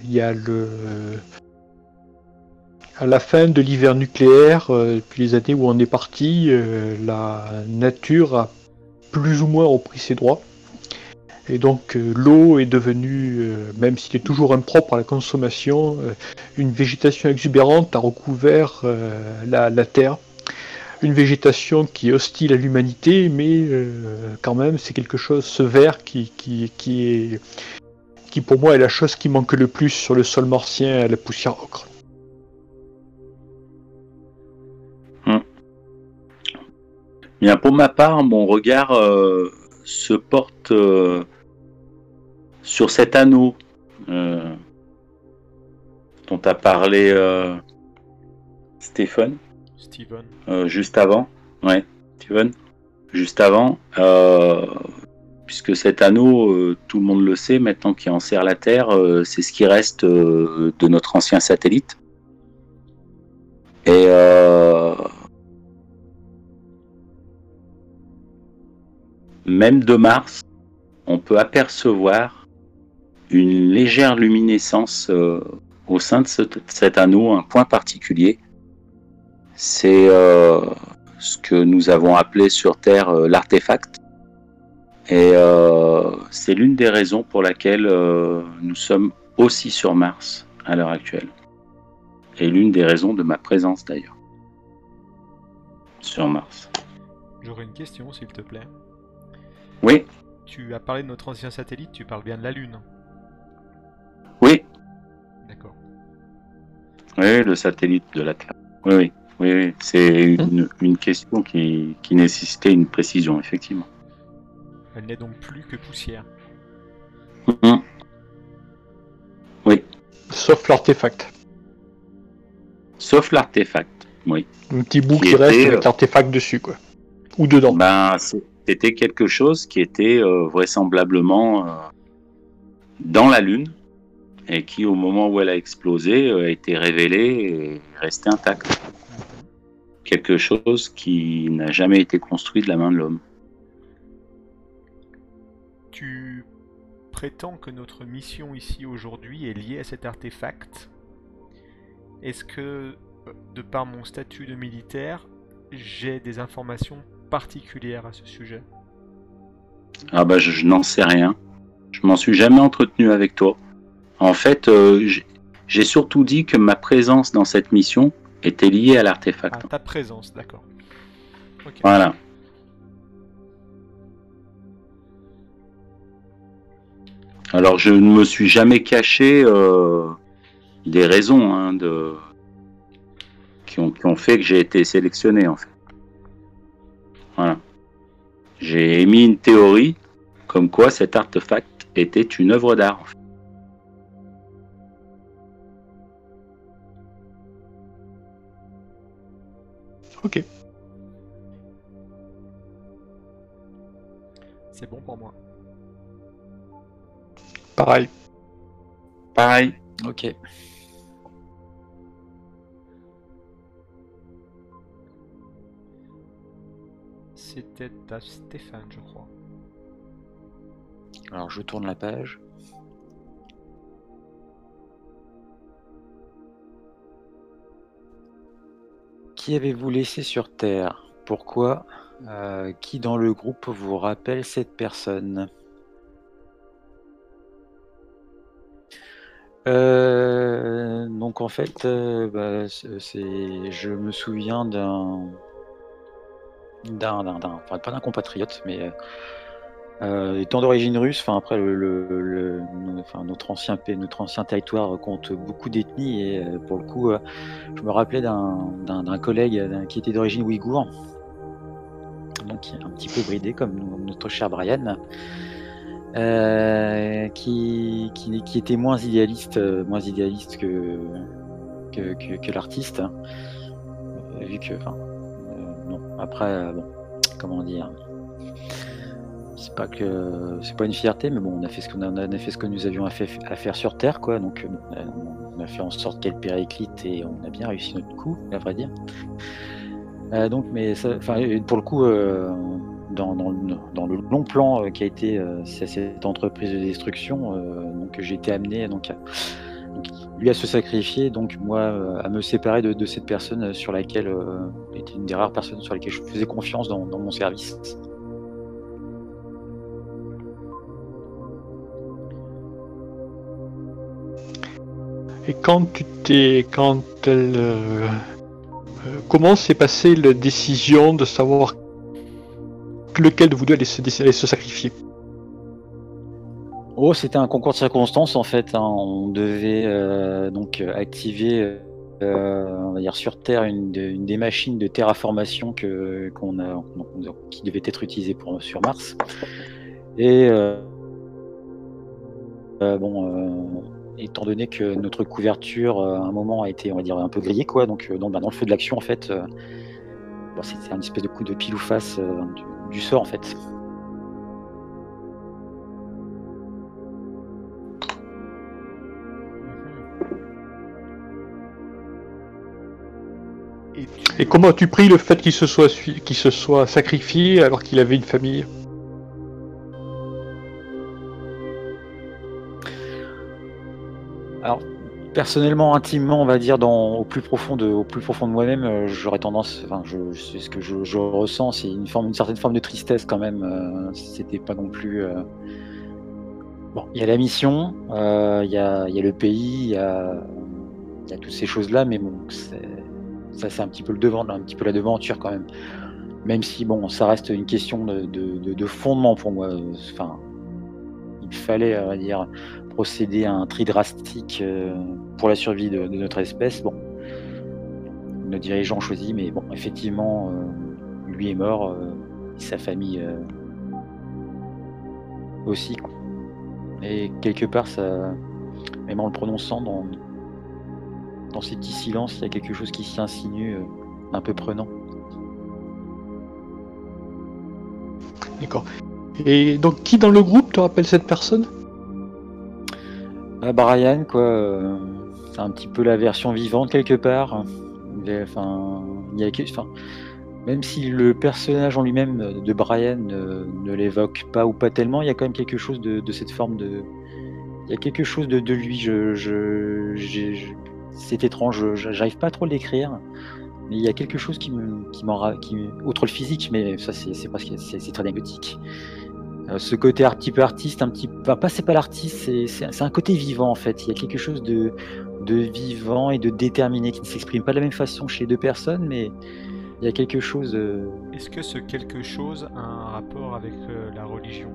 il 0.05 0.13
y 0.13 0.21
a 0.21 0.35
le 0.35 0.69
à 2.99 3.07
la 3.07 3.21
fin 3.21 3.49
de 3.49 3.63
l'hiver 3.63 3.95
nucléaire, 3.95 4.67
euh, 4.69 4.97
depuis 4.97 5.23
les 5.23 5.35
années 5.35 5.55
où 5.55 5.67
on 5.67 5.79
est 5.79 5.87
parti, 5.87 6.51
la 7.07 7.51
nature 7.69 8.37
a 8.37 8.51
plus 9.13 9.41
ou 9.41 9.47
moins 9.47 9.65
repris 9.65 9.99
ses 9.99 10.15
droits. 10.15 10.43
Et 11.49 11.59
donc 11.59 11.97
l'eau 11.97 12.59
est 12.59 12.67
devenue, 12.67 13.49
même 13.77 13.99
s'il 13.99 14.17
est 14.17 14.25
toujours 14.25 14.55
impropre 14.55 14.95
à 14.95 14.97
la 14.97 15.03
consommation, 15.03 15.99
une 16.57 16.71
végétation 16.71 17.29
exubérante 17.29 17.97
a 17.97 17.99
recouvert 17.99 18.85
la, 19.47 19.85
terre. 19.85 20.19
Une 21.03 21.15
végétation 21.15 21.85
qui 21.85 22.11
est 22.11 22.13
hostile 22.13 22.53
à 22.53 22.57
l'humanité, 22.57 23.29
mais 23.29 23.67
quand 24.41 24.55
même 24.55 24.79
c'est 24.79 24.95
quelque 24.95 25.19
chose, 25.19 25.45
ce 25.45 25.65
vert 25.65 26.05
qui, 26.05 26.31
qui, 26.37 26.71
qui 26.77 27.07
est 27.07 27.41
qui 28.33 28.41
pour 28.41 28.59
moi 28.59 28.75
est 28.75 28.79
la 28.79 28.89
chose 28.89 29.15
qui 29.15 29.29
manque 29.29 29.53
le 29.53 29.69
plus 29.69 29.91
sur 29.91 30.15
le 30.15 30.23
sol 30.23 30.47
martien 30.47 31.01
à 31.01 31.07
la 31.07 31.19
poussière 31.19 31.63
ocre. 31.63 31.87
Hmm. 35.27 35.41
Bien, 37.43 37.59
pour 37.59 37.73
ma 37.73 37.91
part, 37.91 38.25
mon 38.25 38.47
regard 38.47 38.93
euh, 38.93 39.53
se 39.85 40.15
porte 40.15 40.71
euh, 40.71 41.25
sur 42.63 42.91
cet 42.91 43.17
anneau 43.17 43.55
euh, 44.09 44.55
dont 46.29 46.41
a 46.45 46.55
parlé 46.55 47.13
Stephen. 48.79 49.37
Steven. 49.77 50.25
juste 50.67 50.97
avant. 50.97 51.29
Ouais, 51.63 51.85
Steven. 52.19 52.53
Juste 53.13 53.41
avant 53.41 53.79
puisque 55.53 55.77
cet 55.77 56.01
anneau, 56.01 56.51
euh, 56.51 56.79
tout 56.89 56.99
le 56.99 57.05
monde 57.05 57.23
le 57.23 57.37
sait, 57.37 57.59
maintenant 57.59 57.93
qui 57.93 58.09
enserre 58.09 58.43
la 58.43 58.55
Terre, 58.55 58.89
euh, 58.89 59.23
c'est 59.23 59.43
ce 59.43 59.53
qui 59.53 59.67
reste 59.67 60.03
euh, 60.03 60.73
de 60.79 60.89
notre 60.89 61.15
ancien 61.15 61.41
satellite. 61.41 61.99
Et 63.85 64.07
même 69.47 69.85
de 69.85 69.97
Mars, 69.97 70.43
on 71.07 71.19
peut 71.19 71.39
apercevoir 71.39 72.47
une 73.31 73.71
légère 73.71 74.17
luminescence 74.17 75.11
au 75.89 75.99
sein 75.99 76.23
de 76.23 76.29
cet 76.29 76.99
anneau, 76.99 77.33
un 77.33 77.43
point 77.43 77.65
particulier. 77.65 78.39
C'est 79.55 80.07
ce 81.19 81.39
que 81.39 81.55
nous 81.55 81.89
avons 81.89 82.15
appelé 82.15 82.51
sur 82.51 82.77
Terre 82.77 83.13
l'artefact. 83.13 84.03
Et 85.09 85.33
euh, 85.35 86.13
c'est 86.31 86.55
l'une 86.55 86.77
des 86.77 86.89
raisons 86.89 87.23
pour 87.23 87.43
laquelle 87.43 87.87
euh, 87.87 88.43
nous 88.61 88.75
sommes 88.75 89.13
aussi 89.37 89.71
sur 89.71 89.95
Mars 89.95 90.47
à 90.65 90.77
l'heure 90.77 90.91
actuelle. 90.91 91.29
Et 92.39 92.49
l'une 92.49 92.71
des 92.71 92.85
raisons 92.85 93.13
de 93.13 93.23
ma 93.23 93.37
présence 93.37 93.85
d'ailleurs. 93.85 94.17
Sur 96.01 96.29
Mars. 96.29 96.71
J'aurais 97.43 97.65
une 97.65 97.73
question 97.73 98.13
s'il 98.13 98.29
te 98.29 98.41
plaît. 98.41 98.67
Oui. 99.83 100.05
Tu 100.47 100.75
as 100.75 100.81
parlé 100.81 101.03
de 101.03 101.09
notre 101.09 101.29
ancien 101.29 101.51
satellite, 101.51 101.91
tu 101.93 102.05
parles 102.05 102.23
bien 102.23 102.37
de 102.37 102.43
la 102.43 102.53
Lune. 102.53 102.81
Oui. 104.41 104.63
D'accord. 105.49 105.75
Oui, 107.19 107.43
le 107.43 107.55
satellite 107.55 108.05
de 108.15 108.23
la 108.23 108.35
Terre. 108.35 108.53
Oui, 108.85 108.95
oui. 108.95 109.13
Oui, 109.41 109.75
c'est 109.81 110.35
une, 110.35 110.69
une, 110.81 110.97
question 110.97 111.43
qui, 111.43 111.97
qui 112.03 112.15
nécessitait 112.15 112.73
une 112.73 112.87
précision, 112.87 113.41
effectivement. 113.41 113.87
Elle 114.95 115.07
n'est 115.07 115.17
donc 115.17 115.33
plus 115.41 115.63
que 115.63 115.75
poussière. 115.75 116.25
Mhm. 117.49 117.83
Oui. 119.65 119.83
Sauf 120.31 120.69
l'artefact. 120.69 121.33
Sauf 122.99 123.33
l'artefact, 123.33 124.07
oui. 124.27 124.47
Un 124.73 124.83
petit 124.83 125.01
bout 125.01 125.19
qui, 125.19 125.35
reste 125.35 125.55
avec 125.55 125.73
euh, 125.73 125.81
l'artefact 125.83 126.31
dessus, 126.31 126.61
quoi. 126.61 126.77
Ou 127.39 127.49
dedans. 127.49 127.73
Ben, 127.73 128.17
c'était 128.67 128.95
quelque 128.95 129.27
chose 129.27 129.67
qui 129.67 129.81
était 129.81 130.23
euh, 130.23 130.47
vraisemblablement 130.47 131.67
euh, 131.67 131.71
dans 133.01 133.29
la 133.29 133.41
Lune 133.41 133.73
et 134.49 134.65
qui, 134.65 134.85
au 134.85 134.95
moment 134.95 135.29
où 135.29 135.41
elle 135.41 135.49
a 135.49 135.57
explosé, 135.57 136.31
a 136.31 136.49
été 136.49 136.77
révélé 136.77 137.19
et 137.19 137.81
resté 138.01 138.29
intact. 138.29 138.81
Quelque 140.05 140.37
chose 140.37 140.89
qui 140.89 141.49
n'a 141.51 141.71
jamais 141.71 142.01
été 142.01 142.19
construit 142.19 142.63
de 142.63 142.69
la 142.69 142.77
main 142.77 142.91
de 142.91 142.97
l'homme 142.97 143.21
tu 145.93 146.45
prétends 147.13 147.57
que 147.57 147.71
notre 147.71 148.05
mission 148.05 148.55
ici 148.55 148.87
aujourd'hui 148.87 149.49
est 149.49 149.55
liée 149.55 149.79
à 149.79 149.85
cet 149.85 150.05
artefact. 150.05 150.91
Est-ce 152.23 152.45
que, 152.45 152.97
de 153.55 153.63
par 153.63 153.87
mon 153.87 154.03
statut 154.03 154.47
de 154.47 154.57
militaire, 154.57 155.29
j'ai 155.71 156.19
des 156.19 156.41
informations 156.41 157.05
particulières 157.33 158.05
à 158.05 158.13
ce 158.13 158.27
sujet 158.27 158.63
Ah 160.13 160.27
bah 160.27 160.39
je, 160.39 160.67
n'en 160.67 160.83
sais 160.83 161.03
rien. 161.03 161.35
Je 161.91 162.07
m'en 162.07 162.17
suis 162.17 162.35
jamais 162.35 162.61
entretenu 162.61 163.11
avec 163.11 163.35
toi. 163.35 163.57
En 164.19 164.35
fait, 164.35 164.69
euh, 164.69 165.09
j'ai 165.67 165.85
surtout 165.85 166.25
dit 166.25 166.45
que 166.45 166.59
ma 166.59 166.77
présence 166.77 167.33
dans 167.33 167.47
cette 167.47 167.73
mission 167.73 168.13
était 168.43 168.69
liée 168.69 168.99
à 168.99 169.03
l'artefact. 169.03 169.63
Ah, 169.65 169.67
ta 169.67 169.79
présence, 169.79 170.35
d'accord. 170.35 170.63
Voilà. 171.83 172.15
Alors 177.55 177.79
je 177.79 177.91
ne 177.95 178.15
me 178.19 178.25
suis 178.25 178.49
jamais 178.49 178.83
caché 178.83 179.43
euh, 179.43 180.09
des 180.85 181.07
raisons 181.07 181.55
hein, 181.55 181.73
de... 181.73 182.13
qui, 183.65 183.81
ont, 183.81 184.17
fait 184.17 184.37
que 184.37 184.43
j'ai 184.43 184.61
été 184.61 184.85
sélectionné 184.85 185.47
en 185.49 185.57
fait. 185.57 185.72
Voilà. 187.37 187.59
J'ai 188.61 189.03
émis 189.03 189.25
une 189.25 189.39
théorie 189.39 189.97
comme 190.47 190.71
quoi 190.71 190.91
cet 190.91 191.17
artefact 191.17 191.89
était 191.97 192.21
une 192.21 192.53
œuvre 192.53 192.75
d'art. 192.75 193.05
Ok. 200.25 200.45
C'est 204.73 204.89
bon 204.89 205.01
pour 205.01 205.17
moi. 205.17 205.35
Pareil. 207.75 208.09
Pareil. 209.35 209.75
Ok. 210.07 210.35
C'était 217.55 217.93
à 218.11 218.19
Stéphane, 218.19 218.87
je 218.89 218.99
crois. 219.01 219.29
Alors 221.31 221.51
je 221.51 221.61
tourne 221.61 221.87
la 221.87 221.95
page. 221.95 222.41
Qui 229.37 229.55
avez-vous 229.55 229.91
laissé 229.91 230.23
sur 230.23 230.51
Terre? 230.57 231.13
Pourquoi? 231.27 231.85
Euh, 232.27 232.73
Qui 232.81 233.01
dans 233.01 233.19
le 233.19 233.35
groupe 233.35 233.69
vous 233.69 233.99
rappelle 233.99 234.47
cette 234.47 234.75
personne? 234.75 235.51
Euh, 239.69 241.07
donc 241.07 241.43
en 241.43 241.49
fait, 241.49 241.85
euh, 241.85 242.29
bah, 242.29 242.67
c'est, 242.69 243.71
je 243.71 243.91
me 243.91 244.11
souviens 244.11 244.65
d'un, 244.65 245.31
d'un, 246.85 247.39
pas 247.69 247.91
d'un 247.91 248.01
compatriote, 248.01 248.63
mais 248.67 248.83
euh, 248.83 248.91
euh, 250.03 250.41
étant 250.41 250.61
d'origine 250.61 250.99
russe, 250.99 251.21
enfin 251.21 251.37
après 251.37 251.59
notre 253.25 253.51
ancien 253.51 253.79
notre 253.97 254.21
ancien 254.21 254.45
territoire 254.45 254.99
compte 254.99 255.33
beaucoup 255.33 255.69
d'ethnies 255.69 256.23
et 256.23 256.39
euh, 256.39 256.59
pour 256.59 256.79
le 256.79 256.85
coup, 256.85 257.13
je 257.75 257.83
me 257.83 257.91
rappelais 257.91 258.21
d'un, 258.21 259.19
collègue 259.21 259.87
qui 259.89 260.01
était 260.01 260.13
d'origine 260.13 260.43
ouïghour, 260.43 260.87
donc 262.47 262.73
un 262.85 262.91
petit 262.91 263.09
peu 263.09 263.23
bridé 263.23 263.53
comme 263.53 264.05
notre 264.07 264.29
cher 264.29 264.51
Brian. 264.51 264.97
Qui, 267.35 268.13
était 268.55 268.77
moins 268.77 268.99
idéaliste, 268.99 269.55
que, 269.55 269.87
l'artiste, 272.53 273.01
hein. 273.01 273.13
Vu 274.41 274.59
que. 274.59 274.75
Après, 276.23 276.45
euh, 276.45 276.73
bon, 276.73 276.85
comment 277.39 277.65
dire, 277.65 277.91
c'est 279.57 279.75
pas 279.75 279.89
que 279.89 280.59
c'est 280.63 280.77
pas 280.77 280.85
une 280.85 280.93
fierté, 280.93 281.31
mais 281.31 281.41
bon, 281.41 281.59
on 281.61 281.65
a 281.65 281.69
fait 281.69 281.81
ce 281.81 281.89
qu'on 281.89 282.01
a, 282.01 282.39
fait 282.39 282.53
ce 282.53 282.59
que 282.59 282.67
nous 282.69 282.87
avions 282.87 283.05
à, 283.05 283.11
faire 283.11 283.75
sur 283.75 283.97
Terre, 283.97 284.21
quoi. 284.21 284.39
Donc, 284.39 284.65
euh, 284.97 285.05
on 285.57 285.61
a 285.61 285.67
fait 285.67 285.83
en 285.83 285.91
sorte 285.91 286.23
qu'elle 286.23 286.37
périclite 286.37 287.05
et 287.05 287.25
on 287.25 287.45
a 287.45 287.51
bien 287.51 287.67
réussi 287.67 287.95
notre 287.97 288.15
coup, 288.15 288.39
à 288.53 288.59
vrai 288.59 288.75
dire. 288.75 288.89
Euh, 290.33 290.49
donc, 290.49 290.67
mais 290.73 290.95
ça- 290.95 291.19
pour 291.67 291.77
le 291.77 291.83
coup, 291.83 292.05
dans, 293.11 294.07
le, 294.07 294.17
long 294.31 294.45
plan 294.45 294.91
qui 294.93 295.03
a 295.03 295.07
été 295.07 295.45
cette 295.65 296.25
entreprise 296.25 296.73
de 296.73 296.79
destruction, 296.79 297.57
donc 297.93 298.17
j'ai 298.21 298.37
été 298.37 298.53
amené 298.53 298.87
donc, 298.87 299.11
à- 299.11 299.17
lui 300.39 300.51
à 300.51 300.55
se 300.55 300.67
sacrifier, 300.67 301.31
donc 301.31 301.57
moi 301.61 301.81
euh, 301.81 302.21
à 302.23 302.29
me 302.29 302.41
séparer 302.41 302.83
de, 302.83 303.07
cette 303.07 303.27
personne 303.27 303.65
euh, 303.65 303.73
sur 303.73 303.93
laquelle 303.93 304.27
euh, 304.27 304.69
était 304.95 305.13
une 305.15 305.27
des 305.27 305.35
rares 305.35 305.53
personnes 305.53 305.81
sur 305.81 305.95
lesquelles 305.95 306.13
je 306.13 306.23
faisais 306.23 306.47
confiance 306.47 306.89
dans, 306.89 307.07
mon 307.07 307.31
service. 307.31 307.77
Et 315.49 315.55
quand 315.55 315.93
tu 315.93 316.05
t'es, 316.23 316.67
quand 316.71 317.03
elle, 317.27 317.59
comment 319.29 319.57
s'est 319.57 319.75
passée 319.75 320.15
la 320.15 320.33
décision 320.33 321.15
de 321.15 321.25
savoir 321.25 321.75
lequel 323.19 323.49
de 323.49 323.57
vous 323.57 323.67
deux 323.67 323.75
allait 323.75 324.33
se 324.33 324.47
sacrifier? 324.47 324.93
C'était 327.15 327.37
un 327.37 327.49
concours 327.49 327.73
de 327.73 327.79
circonstances 327.79 328.37
en 328.37 328.45
fait. 328.45 328.75
hein. 328.75 328.81
On 328.81 329.29
devait 329.29 329.83
euh, 329.85 330.51
donc 330.51 330.81
euh, 330.81 330.95
activer, 330.95 331.79
euh, 332.23 332.77
on 332.79 332.93
va 332.93 333.01
dire 333.01 333.17
sur 333.17 333.37
Terre, 333.41 333.65
une, 333.65 333.91
de- 333.91 334.01
une 334.01 334.25
des 334.25 334.37
machines 334.37 334.79
de 334.79 334.87
terraformation 334.87 335.73
que 335.73 336.31
a, 336.61 336.83
qui 337.51 337.63
devait 337.63 337.83
être 337.85 338.05
utilisée 338.05 338.35
pour 338.35 338.63
sur 338.63 338.81
Mars. 338.83 339.17
Et 340.17 340.49
bon, 342.81 343.83
étant 344.19 344.45
donné 344.45 344.69
que 344.69 344.95
notre 344.95 345.25
couverture 345.25 346.01
à 346.01 346.19
un 346.19 346.33
moment 346.33 346.63
a 346.63 346.69
été, 346.69 346.93
on 346.93 346.97
va 346.97 347.03
dire, 347.03 347.19
un 347.19 347.29
peu 347.29 347.41
grillée 347.41 347.65
quoi, 347.65 347.87
donc 347.87 348.13
dans, 348.17 348.31
bah, 348.31 348.39
dans 348.39 348.51
le 348.51 348.55
feu 348.55 348.65
de 348.67 348.71
l'action 348.71 348.97
en 348.97 349.01
fait, 349.01 349.33
c'était 350.63 350.93
un 350.93 351.01
espèce 351.01 351.23
de 351.25 351.29
coup 351.29 351.43
de 351.45 351.55
pile 351.55 351.75
ou 351.75 351.79
face 351.79 352.21
du, 352.21 352.63
du 352.93 353.01
sort 353.01 353.23
en 353.23 353.25
fait. 353.25 353.57
Et 364.39 364.47
comment 364.47 364.69
as-tu 364.69 364.87
pris 364.89 365.09
le 365.09 365.19
fait 365.19 365.41
qu'il 365.41 365.53
se 365.53 365.67
soit, 365.67 366.87
sacrifié 366.87 367.63
alors 367.63 367.83
qu'il 367.83 367.99
avait 367.99 368.17
une 368.17 368.23
famille? 368.23 368.65
Alors, 374.63 374.81
personnellement, 375.35 375.95
intimement, 375.97 376.41
on 376.41 376.47
va 376.47 376.59
dire, 376.59 376.79
au 376.83 377.25
plus 377.25 377.43
profond 377.43 377.77
de, 377.77 377.87
au 377.87 378.05
plus 378.05 378.21
profond 378.21 378.47
de 378.47 378.53
moi-même, 378.53 378.85
euh, 378.85 379.07
j'aurais 379.09 379.39
tendance, 379.41 379.83
enfin, 379.85 380.03
c'est 380.35 380.61
ce 380.61 380.71
que 380.71 380.81
je, 380.81 381.19
ressens, 381.19 381.73
c'est 381.73 381.89
une 381.89 382.07
certaine 382.35 382.57
forme 382.57 382.75
de 382.75 382.79
tristesse 382.79 383.25
quand 383.25 383.39
même. 383.39 383.63
euh, 383.63 384.13
C'était 384.15 384.59
pas 384.59 384.75
non 384.75 384.89
plus. 384.89 385.25
euh, 385.25 385.43
Bon, 386.95 387.07
il 387.15 387.23
y 387.23 387.25
a 387.25 387.27
la 387.27 387.39
mission, 387.39 387.95
euh, 388.11 388.61
il 388.65 388.71
y, 388.71 388.77
a, 388.77 389.07
le 389.09 389.33
pays, 389.33 389.85
il 389.85 389.89
y 389.91 389.97
a, 389.97 390.35
y 391.31 391.33
a 391.33 391.39
toutes 391.39 391.51
ces 391.53 391.65
choses-là, 391.65 392.05
mais 392.05 392.19
bon, 392.19 392.33
c'est- 392.51 392.77
ça, 393.53 393.71
c'est 393.71 393.83
un 393.83 393.89
petit 393.89 394.03
peu 394.03 394.13
le 394.13 394.19
devant, 394.19 394.49
un 394.49 394.61
petit 394.61 394.77
peu 394.77 394.85
la 394.85 394.93
devanture 394.93 395.39
quand 395.39 395.51
même. 395.51 395.67
Même 396.45 396.63
si, 396.63 396.85
bon, 396.85 397.09
ça 397.09 397.27
reste 397.27 397.51
une 397.51 397.67
question 397.67 398.05
de, 398.05 398.23
de- 398.23 398.59
de- 398.59 398.75
de 398.75 398.87
fondement 398.87 399.35
pour 399.35 399.53
moi. 399.53 399.69
Enfin, 400.13 400.39
il 401.43 401.55
fallait, 401.55 402.19
dire, 402.19 402.49
procéder 402.91 403.45
à 403.45 403.53
un 403.53 403.67
tri 403.67 403.85
drastique 403.85 404.61
euh, 404.63 404.95
pour 405.39 405.49
la 405.49 405.55
survie 405.55 405.91
de, 405.91 406.07
de 406.07 406.17
notre 406.17 406.39
espèce. 406.39 406.83
Bon, 406.83 406.95
nos 408.49 408.59
dirigeants 408.59 408.97
ont 408.97 409.01
choisi, 409.01 409.33
mais 409.35 409.51
bon, 409.51 409.63
effectivement, 409.73 410.51
euh, 410.51 411.31
lui 411.31 411.51
est 411.51 411.55
mort, 411.55 411.91
euh, 411.91 412.11
sa 412.57 412.79
famille 412.79 413.23
aussi. 415.67 415.97
Et 417.03 417.31
quelque 417.41 417.67
part, 417.67 417.87
ça, 417.87 418.35
même 419.07 419.21
en 419.21 419.27
le 419.27 419.33
prononçant 419.33 419.81
dans, 419.81 420.05
dans 421.53 421.61
ces 421.61 421.77
petits 421.77 421.93
silences, 421.93 422.37
il 422.39 422.43
y 422.43 422.45
a 422.47 422.49
quelque 422.49 422.75
chose 422.75 422.91
qui 422.91 423.05
s'y 423.05 423.21
insinue, 423.21 423.75
euh, 423.77 423.81
un 424.33 424.41
peu 424.41 424.55
prenant. 424.55 424.89
D'accord. 428.61 428.85
Et 429.45 429.79
donc 429.79 430.03
qui 430.03 430.19
dans 430.19 430.31
le 430.31 430.43
groupe 430.43 430.73
te 430.73 430.81
rappelle 430.81 431.07
cette 431.07 431.27
personne? 431.27 431.67
Ah, 433.63 433.73
Brian, 433.73 434.25
quoi, 434.29 434.41
euh, 434.43 434.97
c'est 435.53 435.61
un 435.61 435.71
petit 435.71 435.87
peu 435.89 436.03
la 436.03 436.17
version 436.17 436.53
vivante 436.53 436.91
quelque 436.91 437.15
part. 437.15 437.65
Il 438.25 438.41
Enfin, 438.43 439.03
il 439.35 439.41
y 439.41 439.45
a, 439.45 439.51
enfin, 439.71 439.87
même 440.67 440.83
si 440.83 441.09
le 441.11 441.35
personnage 441.35 441.97
en 441.97 442.03
lui-même 442.03 442.41
euh, 442.41 442.61
de 442.61 442.73
Brian 442.73 443.17
ne 443.19 443.93
l'évoque 443.93 444.45
pas 444.53 444.67
ou 444.67 444.73
pas 444.73 444.91
tellement, 444.91 445.23
il 445.23 445.27
y 445.27 445.31
a 445.31 445.35
quand 445.35 445.45
même 445.45 445.53
quelque 445.53 445.79
chose 445.79 446.01
de, 446.01 446.21
de 446.21 446.33
cette 446.33 446.51
forme 446.51 446.77
de. 446.77 447.03
Il 447.87 447.91
y 447.91 447.95
a 447.95 447.97
quelque 447.97 448.25
chose 448.25 448.47
de, 448.49 448.61
de 448.61 448.75
lui. 448.75 448.97
Je, 448.97 449.35
je, 449.35 450.15
je- 450.17 450.67
c'est 451.13 451.45
étrange. 451.45 451.95
J'arrive 451.95 452.39
pas 452.39 452.51
trop 452.51 452.65
à 452.65 452.69
le 452.69 452.73
décrire. 452.73 453.19
Mais 453.89 453.97
il 453.97 454.03
y 454.03 454.09
a 454.09 454.13
quelque 454.13 454.39
chose 454.39 454.59
qui 454.59 454.71
me, 454.71 455.11
qui 455.11 455.25
m'en, 455.25 455.57
qui, 455.59 455.77
outre 456.05 456.25
le 456.25 456.31
physique, 456.31 456.71
mais 456.73 456.99
ça 456.99 457.13
c'est, 457.13 457.35
c'est 457.35 457.49
parce 457.49 457.65
que 457.65 457.77
c'est, 457.77 457.99
très 457.99 458.21
anecdotique. 458.21 458.79
Euh, 459.69 459.79
ce 459.79 459.97
côté 459.97 460.25
un 460.25 460.31
petit 460.31 460.51
peu 460.51 460.63
artiste, 460.63 461.03
un 461.03 461.09
petit, 461.09 461.29
enfin 461.41 461.57
pas 461.57 461.69
c'est 461.69 461.85
pas 461.85 461.93
l'artiste, 461.93 462.51
c'est, 462.67 463.03
un 463.03 463.11
côté 463.11 463.35
vivant 463.35 463.71
en 463.71 463.75
fait. 463.75 464.05
Il 464.05 464.09
y 464.09 464.11
a 464.11 464.15
quelque 464.15 464.39
chose 464.39 464.63
de, 464.63 464.93
de 465.45 465.55
vivant 465.57 466.31
et 466.31 466.39
de 466.39 466.51
déterminé 466.51 467.13
qui 467.13 467.21
ne 467.21 467.27
s'exprime 467.27 467.63
pas 467.63 467.73
de 467.73 467.77
la 467.77 467.83
même 467.83 467.93
façon 467.93 468.29
chez 468.29 468.45
les 468.45 468.49
deux 468.49 468.57
personnes, 468.57 469.07
mais 469.07 469.31
il 470.01 470.05
y 470.07 470.09
a 470.09 470.13
quelque 470.13 470.41
chose. 470.41 470.75
euh, 470.75 471.09
Est-ce 471.33 471.51
que 471.51 471.63
ce 471.63 471.79
quelque 471.79 472.23
chose 472.23 472.69
a 472.75 472.79
un 472.79 473.05
rapport 473.05 473.55
avec 473.55 473.73
euh, 473.89 474.11
la 474.15 474.25
religion? 474.25 474.71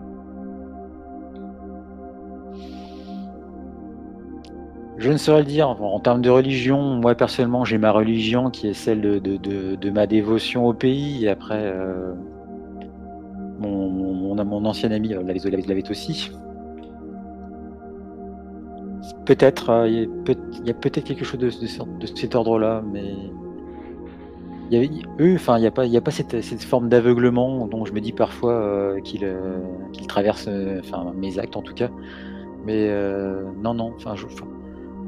Je 4.98 5.12
ne 5.12 5.18
saurais 5.18 5.42
le 5.42 5.46
dire. 5.46 5.70
En, 5.70 6.00
termes 6.00 6.22
de 6.22 6.30
religion, 6.30 6.82
moi 6.96 7.14
personnellement, 7.14 7.66
j'ai 7.66 7.78
ma 7.78 7.92
religion 7.92 8.50
qui 8.50 8.68
est 8.68 8.74
celle 8.74 9.02
de, 9.22 9.90
ma 9.92 10.08
dévotion 10.08 10.66
au 10.66 10.74
pays. 10.74 11.26
Et 11.26 11.30
après, 11.30 11.62
euh, 11.62 12.14
mon, 13.60 14.66
ancien 14.66 14.92
ami 14.92 15.10
l'avait, 15.10 15.90
aussi. 15.90 16.32
Peut-être, 19.26 19.70
euh, 19.70 19.88
il 19.88 20.10
y 20.66 20.72
a 20.72 20.74
peut-être 20.74 21.04
quelque 21.04 21.24
chose 21.24 21.40
de, 21.40 21.48
de, 21.48 21.52
ce- 21.52 21.84
de 21.84 22.06
cet 22.08 22.34
ordre-là, 22.36 22.84
mais 22.92 23.14
eux, 25.20 25.36
enfin, 25.36 25.58
il 25.58 25.62
n'y 25.62 25.98
a 25.98 26.02
pas, 26.02 26.12
cette, 26.12 26.64
forme 26.64 26.90
d'aveuglement 26.90 27.68
dont 27.68 27.86
je 27.86 27.94
me 27.94 28.02
dis 28.02 28.12
parfois 28.14 28.54
euh, 28.54 29.00
qu'il 29.02 29.24
euh, 29.24 29.60
traverse, 30.08 30.50
enfin, 30.80 31.14
mes 31.16 31.38
actes 31.40 31.56
en 31.56 31.62
tout 31.62 31.74
cas. 31.76 31.90
Mais 32.66 32.90
non, 33.62 33.74
non, 33.74 33.94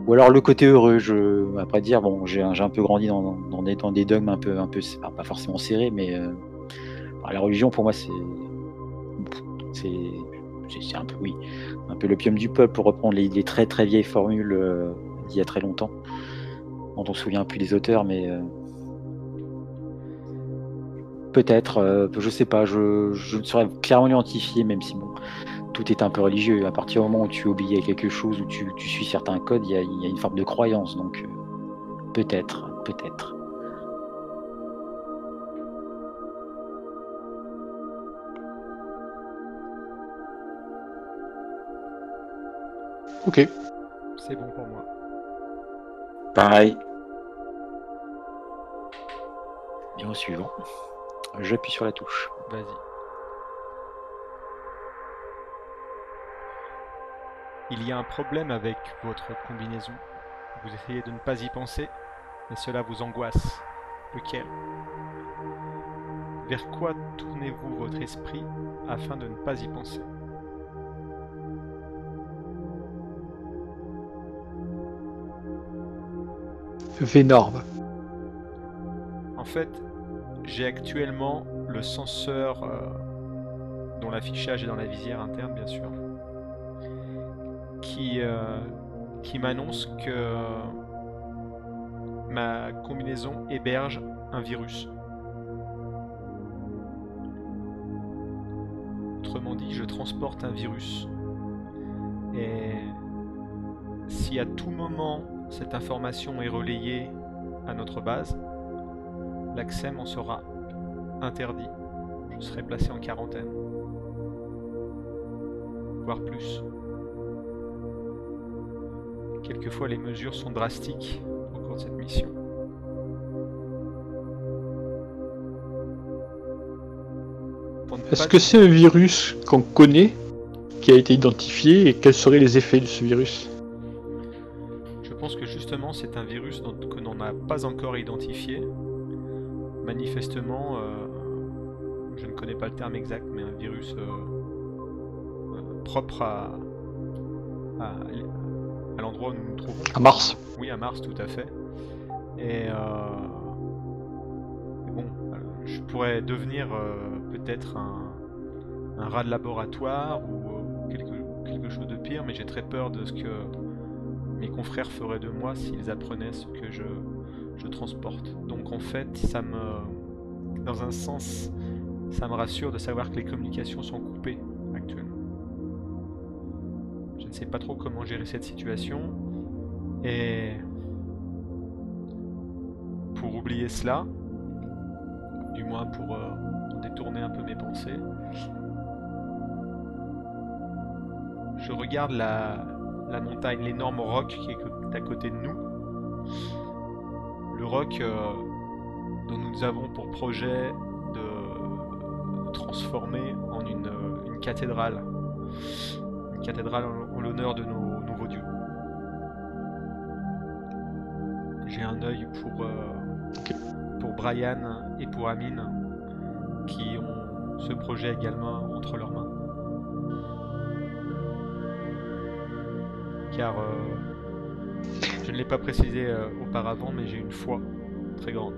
ou 0.10 0.14
alors 0.14 0.32
le 0.32 0.42
côté 0.42 0.66
heureux. 0.66 0.98
Après 1.60 1.82
dire, 1.82 2.02
bon, 2.02 2.26
j'ai 2.26 2.42
un, 2.42 2.70
peu 2.70 2.82
grandi 2.82 3.06
dans, 3.06 3.92
des, 3.92 4.06
dogmes 4.06 4.30
un 4.30 4.38
peu, 4.38 4.56
pas 4.56 5.24
forcément 5.24 5.60
serrés, 5.60 5.92
mais 5.92 6.16
euh, 6.16 6.30
la 7.32 7.40
religion 7.40 7.70
pour 7.70 7.84
moi 7.84 7.94
c'est, 7.94 8.10
c'est, 9.72 10.96
un 10.96 11.06
peu, 11.06 11.14
oui, 11.22 11.36
un 11.90 11.96
peu 11.96 12.08
l'opium 12.08 12.34
du 12.34 12.50
peuple 12.50 12.74
pour 12.74 12.86
reprendre 12.86 13.14
les, 13.14 13.44
très 13.44 13.68
très 13.68 13.86
vieilles 13.86 14.02
formules 14.02 14.52
euh, 14.52 14.94
d'il 15.28 15.38
y 15.38 15.42
a 15.42 15.46
très 15.46 15.60
longtemps, 15.60 15.92
dont 16.96 17.04
on 17.08 17.14
se 17.14 17.22
souvient 17.22 17.46
plus 17.46 17.60
des 17.60 17.76
auteurs, 17.76 18.04
mais 18.04 18.28
euh, 18.28 18.40
peut-être, 21.34 22.10
je 22.18 22.30
sais 22.32 22.46
pas, 22.46 22.66
je, 22.66 23.12
je 23.14 23.38
ne 23.38 23.44
saurais 23.44 23.70
clairement 23.84 24.08
l'identifier, 24.08 24.64
même 24.64 24.82
si 24.82 24.96
bon, 24.96 25.10
tout 25.80 25.94
est 25.94 26.02
un 26.02 26.10
peu 26.10 26.20
religieux. 26.20 26.66
À 26.66 26.74
partir 26.74 27.02
du 27.02 27.10
moment 27.10 27.24
où 27.24 27.28
tu 27.30 27.48
obéis 27.48 27.78
à 27.78 27.82
quelque 27.82 28.10
chose, 28.10 28.42
où 28.42 28.46
tu, 28.46 28.70
tu 28.76 28.88
suis 28.88 29.06
certains 29.06 29.40
codes, 29.40 29.66
il 29.66 29.72
y 29.72 29.78
a, 29.78 29.82
il 29.82 30.02
y 30.02 30.06
a 30.06 30.10
une 30.10 30.18
forme 30.18 30.36
de 30.36 30.44
croyance, 30.44 30.98
donc 30.98 31.24
euh, 31.24 32.12
peut-être, 32.14 32.84
peut-être. 32.84 33.34
Ok. 43.26 43.48
C'est 44.18 44.36
bon 44.36 44.50
pour 44.54 44.68
moi. 44.68 44.86
Pareil. 46.36 46.78
Et 49.98 50.06
au 50.06 50.14
suivant, 50.14 50.52
j'appuie 51.40 51.72
sur 51.72 51.86
la 51.86 51.94
touche. 51.94 52.30
Vas-y. 52.52 52.89
Il 57.72 57.88
y 57.88 57.92
a 57.92 57.98
un 57.98 58.04
problème 58.04 58.50
avec 58.50 58.78
votre 59.04 59.28
combinaison. 59.48 59.92
Vous 60.64 60.74
essayez 60.74 61.02
de 61.04 61.12
ne 61.12 61.20
pas 61.20 61.42
y 61.42 61.50
penser, 61.50 61.88
mais 62.50 62.56
cela 62.56 62.82
vous 62.82 63.02
angoisse. 63.02 63.62
Lequel? 64.16 64.46
Vers 66.50 66.66
quoi 66.72 66.94
tournez-vous 67.18 67.76
votre 67.76 68.02
esprit 68.02 68.44
afin 68.88 69.16
de 69.16 69.28
ne 69.28 69.36
pas 69.36 69.62
y 69.62 69.68
penser? 69.68 70.02
Vénorme. 77.00 77.64
En 79.38 79.46
fait, 79.46 79.70
j'ai 80.44 80.66
actuellement 80.66 81.46
le 81.68 81.84
senseur 81.84 82.64
euh, 82.64 84.00
dont 84.02 84.10
l'affichage 84.10 84.64
est 84.64 84.68
dans 84.68 84.76
la 84.76 84.86
visière 84.86 85.22
interne, 85.22 85.54
bien 85.54 85.68
sûr, 85.68 85.90
qui, 88.00 88.22
euh, 88.22 88.60
qui 89.24 89.40
m'annonce 89.40 89.88
que 90.06 90.36
ma 92.30 92.72
combinaison 92.72 93.46
héberge 93.50 94.02
un 94.32 94.40
virus. 94.40 94.88
Autrement 99.20 99.56
dit, 99.56 99.74
je 99.74 99.84
transporte 99.84 100.46
un 100.46 100.52
virus. 100.52 101.10
Et 102.36 102.76
si 104.08 104.40
à 104.40 104.46
tout 104.46 104.70
moment 104.70 105.24
cette 105.50 105.74
information 105.74 106.42
est 106.42 106.48
relayée 106.48 107.12
à 107.68 107.74
notre 107.74 108.00
base, 108.00 108.40
l'accès 109.58 109.92
m'en 109.92 110.06
sera 110.06 110.42
interdit. 111.22 111.68
Je 112.40 112.46
serai 112.46 112.64
placé 112.64 112.92
en 112.92 113.00
quarantaine. 113.00 113.50
Voire 116.06 116.24
plus. 116.24 116.64
Quelquefois 119.50 119.88
les 119.88 119.98
mesures 119.98 120.36
sont 120.36 120.52
drastiques 120.52 121.20
au 121.56 121.60
cours 121.60 121.76
de 121.76 121.80
cette 121.82 121.98
mission. 121.98 122.30
Est-ce 128.12 128.28
que 128.28 128.38
c'est 128.38 128.60
un 128.60 128.68
virus 128.68 129.36
qu'on 129.48 129.62
connaît, 129.62 130.14
qui 130.82 130.92
a 130.92 130.96
été 130.96 131.16
identifié, 131.16 131.88
et 131.88 131.94
quels 131.96 132.14
seraient 132.14 132.40
les 132.40 132.58
effets 132.60 132.80
de 132.80 132.86
ce 132.86 133.04
virus? 133.04 133.50
Je 135.02 135.14
pense 135.14 135.36
que 135.36 135.46
justement 135.46 135.94
c'est 135.94 136.16
un 136.16 136.24
virus 136.24 136.62
que 136.62 137.00
l'on 137.00 137.16
n'a 137.16 137.34
pas 137.48 137.66
encore 137.66 137.98
identifié. 137.98 138.62
Manifestement, 139.84 140.78
euh, 140.78 141.08
je 142.18 142.28
ne 142.28 142.32
connais 142.34 142.54
pas 142.54 142.68
le 142.68 142.76
terme 142.76 142.96
exact, 142.96 143.26
mais 143.34 143.42
un 143.42 143.58
virus 143.60 143.96
euh, 143.98 144.02
euh, 145.56 145.84
propre 145.84 146.22
à, 146.22 146.52
à, 147.80 147.96
à 149.00 149.02
l'endroit 149.02 149.30
où 149.30 149.34
nous 149.34 149.52
nous 149.52 149.56
trouvons. 149.56 149.84
À 149.96 150.00
Mars 150.00 150.38
Oui, 150.60 150.70
à 150.70 150.78
Mars, 150.78 151.02
tout 151.02 151.16
à 151.18 151.28
fait. 151.28 151.48
Et, 152.38 152.68
euh, 152.68 152.74
et 154.88 154.92
bon, 154.92 155.06
euh, 155.34 155.38
je 155.66 155.80
pourrais 155.82 156.22
devenir 156.22 156.68
euh, 156.74 156.96
peut-être 157.32 157.78
un, 157.78 158.14
un 158.98 159.08
rat 159.08 159.24
de 159.24 159.30
laboratoire 159.30 160.22
ou 160.22 160.90
quelque, 160.90 161.46
quelque 161.46 161.70
chose 161.70 161.88
de 161.88 161.96
pire, 161.96 162.24
mais 162.26 162.34
j'ai 162.34 162.46
très 162.46 162.62
peur 162.62 162.92
de 162.92 163.06
ce 163.06 163.14
que 163.14 163.30
mes 164.38 164.50
confrères 164.50 164.92
feraient 164.92 165.20
de 165.20 165.30
moi 165.30 165.56
s'ils 165.56 165.90
apprenaient 165.90 166.34
ce 166.34 166.46
que 166.48 166.70
je, 166.70 166.84
je 167.58 167.68
transporte. 167.68 168.36
Donc 168.48 168.72
en 168.74 168.80
fait, 168.80 169.16
ça 169.18 169.42
me, 169.42 170.64
dans 170.66 170.84
un 170.84 170.92
sens, 170.92 171.52
ça 172.12 172.28
me 172.28 172.34
rassure 172.34 172.72
de 172.72 172.78
savoir 172.78 173.12
que 173.12 173.16
les 173.16 173.26
communications 173.26 173.82
sont 173.82 174.00
coupées 174.00 174.40
ne 177.30 177.34
sais 177.34 177.46
pas 177.46 177.60
trop 177.60 177.76
comment 177.76 178.06
gérer 178.06 178.26
cette 178.26 178.44
situation. 178.44 179.14
Et 180.04 180.54
pour 183.16 183.36
oublier 183.36 183.70
cela, 183.70 184.06
du 185.54 185.64
moins 185.64 185.86
pour 185.86 186.16
euh, 186.16 186.32
détourner 186.82 187.22
un 187.22 187.30
peu 187.30 187.44
mes 187.44 187.56
pensées, 187.56 188.00
je 191.58 191.72
regarde 191.72 192.12
la, 192.12 192.66
la 193.10 193.22
montagne, 193.22 193.62
l'énorme 193.62 194.00
roc 194.00 194.28
qui 194.28 194.52
est 194.52 194.96
à 194.96 195.02
côté 195.02 195.30
de 195.30 195.36
nous. 195.36 195.56
Le 197.58 197.66
roc 197.66 198.00
euh, 198.02 198.16
dont 199.28 199.38
nous 199.38 199.64
avons 199.64 199.90
pour 199.90 200.10
projet 200.12 200.72
de 201.14 202.52
transformer 202.52 203.36
en 203.52 203.62
une, 203.66 203.88
euh, 203.88 204.26
une 204.34 204.40
cathédrale. 204.40 205.04
Cathédrale 206.50 206.86
en, 206.86 207.16
en 207.16 207.22
l'honneur 207.22 207.54
de 207.54 207.64
nos 207.64 208.02
nouveaux 208.02 208.26
dieux. 208.26 208.42
J'ai 211.68 211.84
un 211.84 212.02
œil 212.02 212.28
pour, 212.42 212.64
euh, 212.64 214.00
pour 214.00 214.16
Brian 214.16 214.82
et 215.00 215.06
pour 215.06 215.30
Amine 215.30 215.62
qui 216.66 216.98
ont 216.98 217.60
ce 217.60 217.74
projet 217.74 218.14
également 218.14 218.64
entre 218.74 218.98
leurs 218.98 219.12
mains. 219.12 219.30
Car 223.38 223.60
euh, 223.60 223.66
je 225.24 225.32
ne 225.32 225.38
l'ai 225.38 225.46
pas 225.46 225.60
précisé 225.60 226.08
euh, 226.08 226.30
auparavant, 226.42 226.92
mais 226.92 227.06
j'ai 227.06 227.18
une 227.18 227.30
foi 227.30 227.60
très 228.18 228.32
grande. 228.32 228.56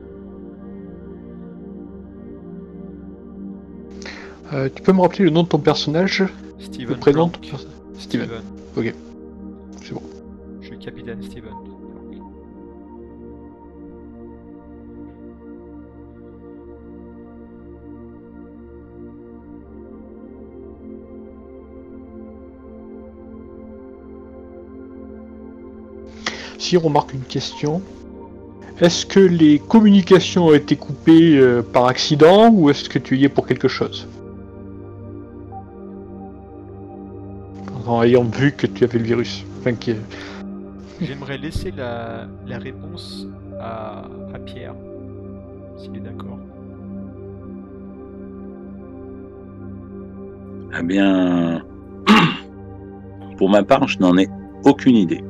Euh, 4.54 4.70
Tu 4.74 4.82
peux 4.82 4.94
me 4.94 5.02
rappeler 5.02 5.26
le 5.26 5.32
nom 5.32 5.44
de 5.44 5.50
ton 5.50 5.60
personnage? 5.60 6.24
Steven 6.58 6.90
Le 6.90 6.96
prénom 6.96 7.28
de 7.28 7.34
ton 7.34 7.58
Steven. 7.98 8.30
Steven. 8.74 8.94
C'est 9.84 9.94
bon. 9.94 10.02
Je 10.62 10.68
suis 10.68 10.80
capitaine 10.80 11.22
Steven. 11.24 11.52
Si 26.58 26.78
on 26.78 26.82
remarque 26.82 27.14
une 27.14 27.24
question, 27.24 27.82
est-ce 28.80 29.06
que 29.06 29.20
les 29.20 29.60
communications 29.60 30.48
ont 30.48 30.54
été 30.54 30.76
coupées 30.76 31.38
euh, 31.38 31.62
par 31.62 31.88
accident 31.88 32.50
ou 32.52 32.70
est-ce 32.70 32.88
que 32.88 32.98
tu 32.98 33.18
y 33.18 33.26
es 33.26 33.30
pour 33.30 33.46
quelque 33.46 33.68
chose? 33.68 34.08
En 37.88 38.04
ayant 38.04 38.24
vu 38.24 38.52
que 38.52 38.68
tu 38.68 38.84
avais 38.84 39.00
le 39.00 39.06
virus. 39.06 39.44
Enfin, 39.60 39.74
J'aimerais 41.02 41.38
laisser 41.38 41.72
la, 41.72 42.28
la 42.46 42.60
réponse 42.60 43.28
à, 43.60 44.06
à 44.34 44.40
Pierre, 44.40 44.76
s'il 45.78 45.96
est 45.96 46.00
d'accord. 46.00 46.38
Eh 50.80 50.84
bien, 50.84 51.64
pour 53.38 53.50
ma 53.50 53.64
part, 53.64 53.88
je 53.88 54.00
n'en 54.00 54.18
ai 54.18 54.30
aucune 54.64 54.96
idée. 54.96 55.24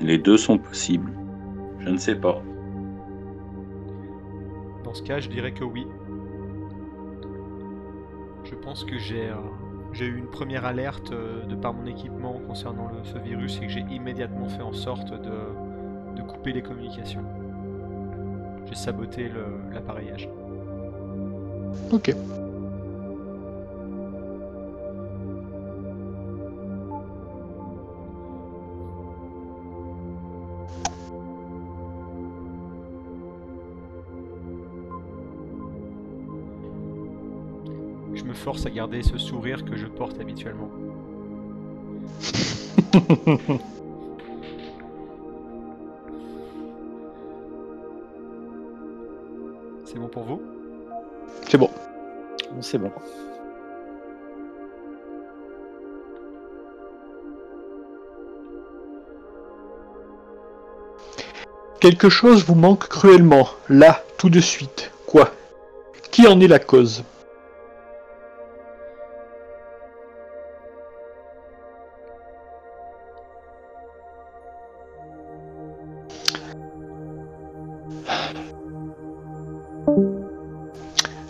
Les 0.00 0.18
deux 0.18 0.38
sont 0.38 0.58
possibles. 0.58 1.12
Je 1.80 1.90
ne 1.90 1.98
sais 1.98 2.14
pas. 2.16 2.42
Dans 4.84 4.94
ce 4.94 5.02
cas, 5.02 5.20
je 5.20 5.28
dirais 5.28 5.52
que 5.52 5.64
oui. 5.64 5.86
Je 8.44 8.54
pense 8.56 8.84
que 8.84 8.98
j'ai 8.98 9.28
euh, 9.28 9.34
j'ai 9.92 10.06
eu 10.06 10.16
une 10.18 10.26
première 10.28 10.64
alerte 10.64 11.12
euh, 11.12 11.44
de 11.46 11.54
par 11.54 11.74
mon 11.74 11.86
équipement 11.86 12.40
concernant 12.46 12.88
le- 12.88 13.04
ce 13.04 13.18
virus 13.18 13.58
et 13.58 13.66
que 13.66 13.72
j'ai 13.72 13.84
immédiatement 13.90 14.48
fait 14.48 14.62
en 14.62 14.72
sorte 14.72 15.10
de, 15.10 16.16
de 16.16 16.22
couper 16.22 16.52
les 16.52 16.62
communications. 16.62 17.24
J'ai 18.66 18.74
saboté 18.76 19.30
l'appareillage. 19.72 20.28
Ok. 21.92 22.14
Force 38.40 38.64
à 38.64 38.70
garder 38.70 39.02
ce 39.02 39.18
sourire 39.18 39.66
que 39.66 39.76
je 39.76 39.86
porte 39.86 40.18
habituellement. 40.18 40.70
C'est 49.84 49.98
bon 49.98 50.08
pour 50.08 50.22
vous? 50.24 50.40
C'est 51.48 51.58
bon. 51.58 51.68
C'est 52.62 52.78
bon. 52.78 52.90
Quelque 61.80 62.08
chose 62.08 62.44
vous 62.46 62.54
manque 62.54 62.88
cruellement, 62.88 63.50
là, 63.68 64.02
tout 64.16 64.30
de 64.30 64.40
suite. 64.40 64.92
Quoi? 65.06 65.34
Qui 66.10 66.26
en 66.26 66.40
est 66.40 66.48
la 66.48 66.58
cause? 66.58 67.04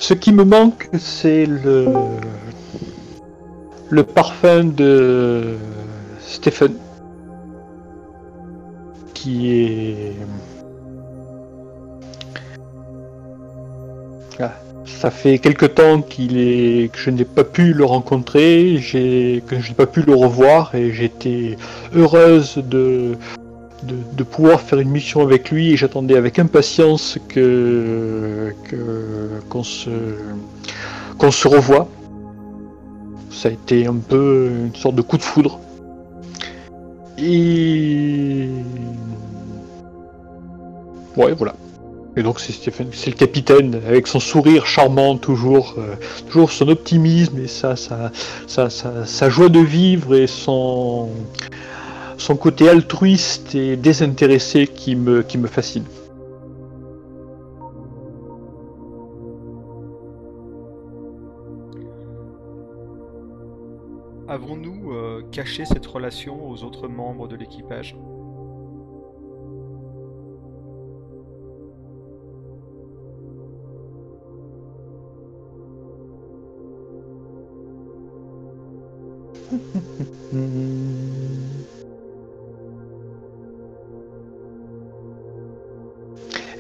Ce 0.00 0.14
qui 0.14 0.32
me 0.32 0.44
manque, 0.44 0.88
c'est 0.98 1.46
le 1.46 1.86
le 3.90 4.02
parfum 4.04 4.64
de 4.64 5.56
Stephen, 6.20 6.72
qui 9.14 9.50
est 9.52 10.12
Ah, 14.38 14.52
ça 14.86 15.10
fait 15.10 15.38
quelque 15.38 15.66
temps 15.66 16.00
qu'il 16.00 16.38
est 16.38 16.90
que 16.92 16.98
je 16.98 17.10
n'ai 17.10 17.24
pas 17.24 17.44
pu 17.44 17.74
le 17.74 17.84
rencontrer, 17.84 18.76
que 18.80 19.60
je 19.60 19.68
n'ai 19.68 19.74
pas 19.76 19.86
pu 19.86 20.02
le 20.02 20.14
revoir 20.14 20.74
et 20.74 20.92
j'étais 20.92 21.56
heureuse 21.94 22.56
de, 22.56 23.16
de 23.82 23.96
de 24.14 24.22
pouvoir 24.22 24.60
faire 24.62 24.78
une 24.80 24.90
mission 24.90 25.20
avec 25.22 25.50
lui 25.50 25.72
et 25.72 25.76
j'attendais 25.76 26.16
avec 26.16 26.38
impatience 26.38 27.18
que 27.28 28.54
que- 28.70 29.29
qu'on 29.48 29.64
se 29.64 29.90
qu'on 31.18 31.31
se. 31.31 31.48
Ça 33.31 33.48
a 33.48 33.53
été 33.53 33.87
un 33.87 33.96
peu 33.96 34.50
une 34.66 34.74
sorte 34.74 34.94
de 34.94 35.03
coup 35.03 35.16
de 35.16 35.22
foudre. 35.22 35.61
Et 37.18 38.48
ouais, 41.16 41.33
voilà. 41.33 41.55
Et 42.16 42.22
donc 42.22 42.40
c'est 42.40 42.53
c'est 42.92 43.11
le 43.11 43.16
capitaine 43.16 43.81
avec 43.87 44.07
son 44.07 44.20
sourire 44.20 44.66
charmant 44.66 45.16
toujours, 45.16 45.74
euh, 45.79 45.94
toujours 46.29 46.50
son 46.50 46.68
optimisme 46.68 47.38
et 47.38 47.46
sa, 47.46 47.76
sa, 47.76 48.11
sa, 48.46 48.68
sa, 48.68 49.07
sa 49.07 49.31
joie 49.31 49.48
de 49.48 49.61
vivre 49.61 50.16
et 50.16 50.26
son, 50.26 51.09
son 52.18 52.37
côté 52.37 52.68
altruiste 52.68 53.55
et 53.55 53.76
désintéressé 53.76 54.66
qui 54.66 54.96
me, 54.96 55.22
qui 55.22 55.38
me 55.38 55.46
fascine. 55.46 55.85
Caché 65.32 65.64
cette 65.64 65.86
relation 65.86 66.48
aux 66.48 66.64
autres 66.64 66.88
membres 66.88 67.28
de 67.28 67.36
l'équipage. 67.36 67.96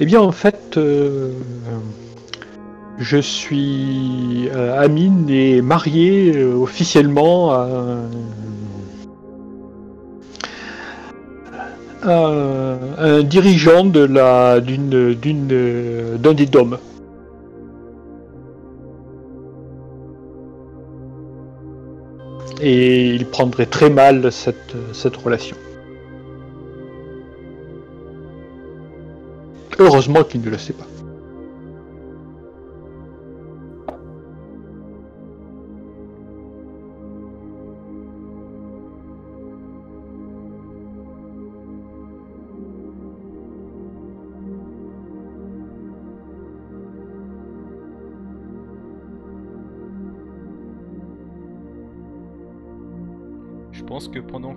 Eh 0.02 0.06
bien, 0.06 0.20
en 0.20 0.32
fait, 0.32 0.78
euh, 0.78 1.34
je 3.00 3.16
suis. 3.18 4.48
euh, 4.54 4.78
Amine 4.80 5.28
est 5.30 5.60
marié 5.62 6.36
euh, 6.36 6.54
officiellement 6.54 7.50
à. 7.52 7.66
un- 12.02 12.78
un 12.98 13.22
dirigeant 13.22 13.84
de 13.84 14.00
la 14.00 14.60
d'une 14.60 15.14
d'une 15.14 15.48
euh, 15.52 16.16
d'un 16.18 16.32
des 16.34 16.46
dômes. 16.46 16.78
Et 22.60 23.06
il 23.14 23.26
prendrait 23.26 23.66
très 23.66 23.88
mal 23.90 24.30
cette, 24.30 24.74
cette 24.92 25.16
relation. 25.16 25.56
Heureusement 29.78 30.24
qu'il 30.24 30.42
ne 30.42 30.50
le 30.50 30.58
sait 30.58 30.74
pas. 30.74 30.86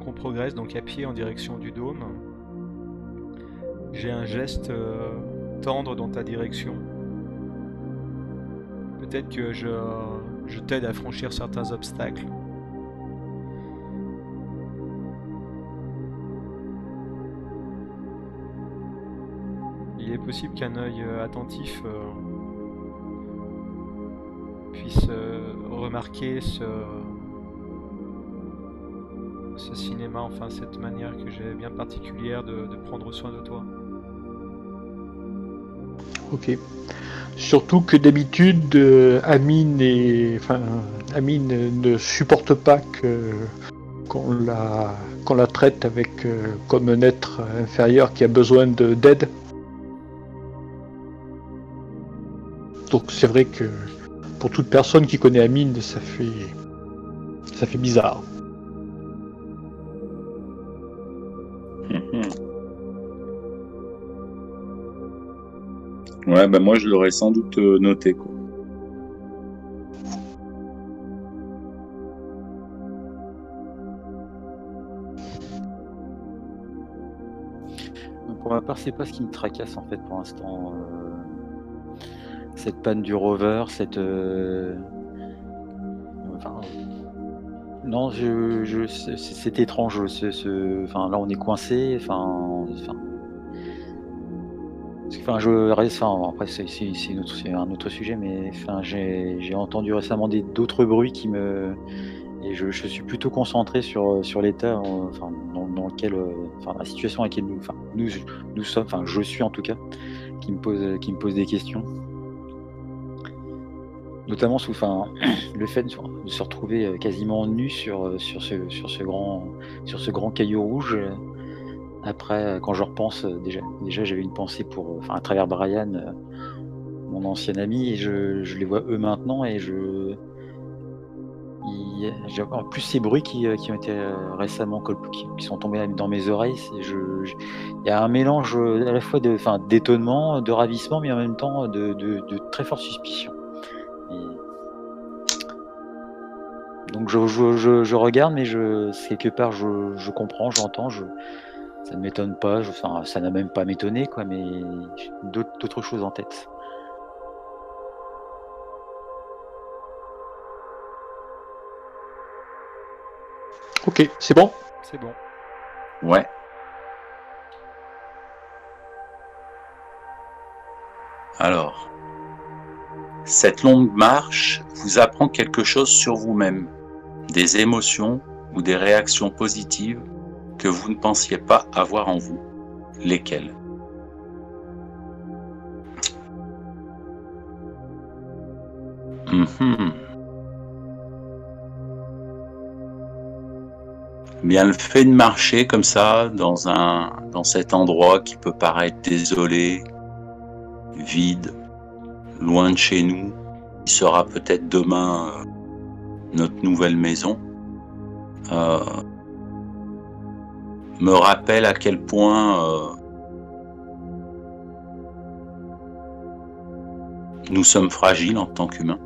Qu'on 0.04 0.12
progresse 0.13 0.54
donc 0.54 0.76
à 0.76 0.82
pied 0.82 1.06
en 1.06 1.13
direction 1.13 1.58
du 1.58 1.72
dôme, 1.72 2.04
j'ai 3.94 4.12
un 4.12 4.26
geste 4.26 4.70
euh, 4.70 5.12
tendre 5.62 5.96
dans 5.96 6.10
ta 6.10 6.24
direction. 6.24 6.76
Peut-être 9.00 9.30
que 9.30 9.54
je, 9.54 9.68
je 10.48 10.60
t'aide 10.60 10.86
à 10.86 10.94
franchir 10.94 11.32
certains 11.32 11.72
obstacles. 11.72 12.26
Il 20.00 20.12
est 20.12 20.18
possible 20.18 20.54
qu'un 20.54 20.76
œil 20.76 21.02
euh, 21.02 21.24
attentif 21.24 21.82
euh, 21.86 22.04
puisse 24.74 25.08
remarquer 25.70 26.42
ce, 26.42 26.63
ce 29.58 29.76
cinéma, 29.76 30.22
enfin 30.22 30.50
cette 30.50 30.80
manière 30.80 31.12
que 31.12 31.32
j'ai 31.32 31.54
bien 31.54 31.70
particulière 31.70 32.44
de, 32.44 32.68
prendre 32.86 33.12
soin 33.12 33.32
de 33.32 33.39
toi. 33.39 33.63
Ok. 36.32 36.58
Surtout 37.36 37.82
que 37.82 37.98
d'habitude, 37.98 38.76
euh, 38.76 39.20
Amine 39.24 39.82
Amine 41.16 41.82
ne 41.82 41.98
supporte 41.98 42.54
pas 42.54 42.80
que 42.80 43.32
qu'on 44.08 44.34
la 44.34 44.96
qu'on 45.26 45.36
la 45.36 45.48
traite 45.48 45.86
avec 45.86 46.26
euh, 46.26 46.54
comme 46.68 46.89
un 46.89 47.02
être 47.02 47.42
inférieur 47.62 48.13
qui 48.13 48.24
a 48.24 48.28
besoin 48.28 48.68
de 48.68 48.94
d'aide. 48.94 49.30
Donc 52.92 53.12
c'est 53.12 53.28
vrai 53.28 53.46
que 53.46 53.66
pour 54.39 54.52
toute 54.52 54.70
personne 54.70 55.08
qui 55.08 55.18
connaît 55.18 55.39
Amine, 55.39 55.82
ça 55.82 56.00
fait 56.00 56.48
ça 57.56 57.66
fait 57.66 57.80
bizarre. 57.80 58.22
Ouais, 66.28 66.48
bah 66.48 66.60
moi 66.60 66.76
je 66.78 66.88
l'aurais 66.88 67.12
sans 67.12 67.32
doute 67.32 67.58
euh, 67.58 67.78
noté 67.80 68.14
quoi. 68.14 68.32
Pour 78.42 78.52
ma 78.52 78.62
part, 78.62 78.78
c'est 78.78 78.92
pas 78.92 79.06
ce 79.06 79.14
qui 79.14 79.24
me 79.24 79.30
tracasse 79.32 79.78
en 79.78 79.84
fait 79.84 79.98
pour 79.98 80.18
l'instant. 80.18 80.74
euh. 80.76 81.10
cette 82.56 82.82
panne 82.82 83.02
du 83.02 83.14
rover, 83.14 83.66
cette. 83.68 83.98
euh, 83.98 84.76
non, 87.86 88.10
je, 88.12 88.64
je- 88.64 88.86
c'est 88.88 89.60
étrange. 89.60 90.06
Ce, 90.08 90.32
ce- 90.32 90.84
enfin, 90.86 91.10
là, 91.10 91.20
on 91.20 91.28
est 91.28 91.36
coincé. 91.36 91.98
Enfin, 92.02 92.16
enfin, 92.72 92.96
enfin, 95.21 95.39
je. 95.39 95.71
Enfin, 95.71 96.30
après, 96.30 96.47
c'est 96.47 97.54
un 97.54 97.71
autre 97.71 97.89
sujet, 97.89 98.15
mais 98.15 98.52
j'ai 98.84 99.56
entendu 99.56 99.93
récemment 99.93 100.28
d'autres 100.28 100.86
bruits 100.86 101.12
qui 101.12 101.28
me 101.28 101.76
et 102.45 102.54
je, 102.54 102.71
suis 102.71 103.04
plutôt 103.04 103.30
concentré 103.30 103.82
sur 103.82 104.41
l'état, 104.41 104.78
enfin, 104.78 105.32
dans, 105.54 105.88
lequel, 105.88 106.13
euh, 106.13 106.34
enfin, 106.60 106.76
la 106.78 106.86
situation 106.86 107.23
à 107.23 107.26
laquelle 107.28 107.45
nous, 107.45 107.58
enfin, 107.58 107.73
nous, 107.95 108.10
nous 108.56 108.63
sommes, 108.63 108.84
enfin, 108.86 109.04
je 109.06 109.21
suis 109.21 109.43
en 109.43 109.49
tout 109.49 109.62
cas, 109.62 109.76
qui 110.41 110.52
me 110.52 110.58
pose, 110.58 110.99
qui 110.99 111.13
me 111.13 111.17
pose 111.17 111.36
des 111.36 111.45
questions. 111.45 111.84
Notamment 114.28 114.58
sous, 114.58 114.71
enfin, 114.71 115.06
le 115.56 115.65
fait 115.65 115.84
de 115.84 115.89
se- 115.89 116.43
retrouver 116.43 116.86
euh, 116.86 116.97
quasiment 116.97 117.47
nu 117.47 117.69
sur, 117.69 118.08
euh, 118.08 118.17
sur, 118.17 118.41
ce 118.41 119.04
grand, 119.04 119.45
sur 119.86 119.99
ce 119.99 120.12
grand 120.12 120.32
caillou 120.32 120.62
rouge. 120.63 120.97
Après, 122.06 122.44
euh, 122.44 122.60
quand 122.60 122.74
je 122.74 122.84
repense, 122.84 123.24
euh, 123.24 123.39
déjà, 123.39 123.62
déjà 123.82 124.04
j'avais 124.04 124.22
une 124.22 124.34
pensée 124.34 124.63
pour, 124.63 124.88
euh, 124.89 124.98
enfin, 125.00 125.16
à 125.16 125.22
travers 125.22 125.48
Brian, 125.48 125.92
mon 127.10 127.24
ancien 127.26 127.56
ami, 127.56 127.92
et 127.92 127.96
je, 127.96 128.58
les 128.58 128.66
vois 128.66 128.82
eux 128.88 128.98
maintenant, 128.98 129.46
et 129.46 129.60
je. 129.60 130.16
en 132.52 132.63
plus 132.66 132.82
ces 132.82 133.00
bruits 133.00 133.22
qui, 133.22 133.48
qui 133.58 133.72
ont 133.72 133.76
été 133.76 133.94
récemment 134.38 134.84
qui, 135.38 135.46
sont 135.46 135.58
tombés 135.58 135.88
dans 135.88 136.08
mes 136.10 136.28
oreilles, 136.28 136.58
je- 136.82 137.32
il 137.86 137.88
y 137.88 137.89
a 137.89 138.04
un 138.04 138.08
mélange 138.10 138.58
à 138.58 138.92
la 138.92 139.00
fois 139.00 139.20
enfin, 139.28 139.60
d'étonnement, 139.70 140.42
de 140.42 140.52
ravissement, 140.52 141.00
mais 141.00 141.12
en 141.12 141.18
même 141.18 141.38
temps 141.38 141.68
de, 141.68 141.96
très 142.52 142.63
forte 142.63 142.82
suspicion. 142.82 143.32
Donc 146.92 147.10
je, 147.10 147.96
regarde, 147.96 148.34
mais 148.34 148.46
je, 148.46 148.92
quelque 149.08 149.30
part 149.30 149.52
je 149.52 150.12
comprends, 150.12 150.52
j'entends, 150.52 150.89
je, 150.89 151.06
ça 151.84 151.96
ne 151.96 152.02
m'étonne 152.02 152.36
pas, 152.36 152.62
je- 152.62 152.69
enfin, 152.69 153.04
ça 153.06 153.19
n'a 153.19 153.30
même 153.30 153.50
pas 153.50 153.65
m'étonné, 153.65 154.08
quoi, 154.08 154.24
mais 154.24 154.43
j'ai 154.96 155.12
d'autres 155.24 155.58
d'autres 155.60 155.82
choses 155.82 156.04
en 156.04 156.12
tête. 156.12 156.50
Ok, 163.86 164.10
c'est 164.19 164.34
bon? 164.34 164.52
C'est 164.84 164.98
bon. 164.98 165.13
Ouais. 166.02 166.26
Alors, 171.39 171.89
cette 173.26 173.63
longue 173.63 173.91
marche 173.93 174.62
vous 174.76 175.00
apprend 175.00 175.28
quelque 175.28 175.63
chose 175.63 175.89
sur 175.89 176.15
vous-même, 176.15 176.69
des 177.30 177.58
émotions 177.58 178.22
ou 178.54 178.62
des 178.62 178.76
réactions 178.76 179.30
positives 179.30 180.02
que 180.63 180.69
vous 180.69 180.89
ne 180.89 180.95
pensiez 180.95 181.38
pas 181.38 181.65
avoir 181.73 182.08
en 182.08 182.17
vous. 182.17 182.39
Lesquelles 183.04 183.54
Mhm. 189.30 189.93
Bien, 194.43 194.65
le 194.65 194.73
fait 194.73 195.06
de 195.06 195.10
marcher 195.10 195.65
comme 195.67 195.84
ça 195.84 196.30
dans 196.30 196.69
un 196.69 197.12
dans 197.32 197.43
cet 197.43 197.73
endroit 197.73 198.19
qui 198.19 198.38
peut 198.38 198.54
paraître 198.54 198.97
désolé, 199.02 199.84
vide, 200.95 201.54
loin 202.39 202.71
de 202.71 202.78
chez 202.78 203.02
nous, 203.04 203.34
sera 203.86 204.26
peut-être 204.26 204.69
demain 204.69 205.30
euh, 205.30 205.45
notre 206.34 206.62
nouvelle 206.63 206.95
maison, 206.95 207.39
euh, 208.52 208.80
me 211.04 211.13
rappelle 211.13 211.66
à 211.66 211.74
quel 211.74 212.00
point 212.00 212.63
euh, 212.63 212.88
nous 217.52 217.66
sommes 217.66 217.89
fragiles 217.89 218.38
en 218.38 218.46
tant 218.46 218.68
qu'humains 218.68 219.00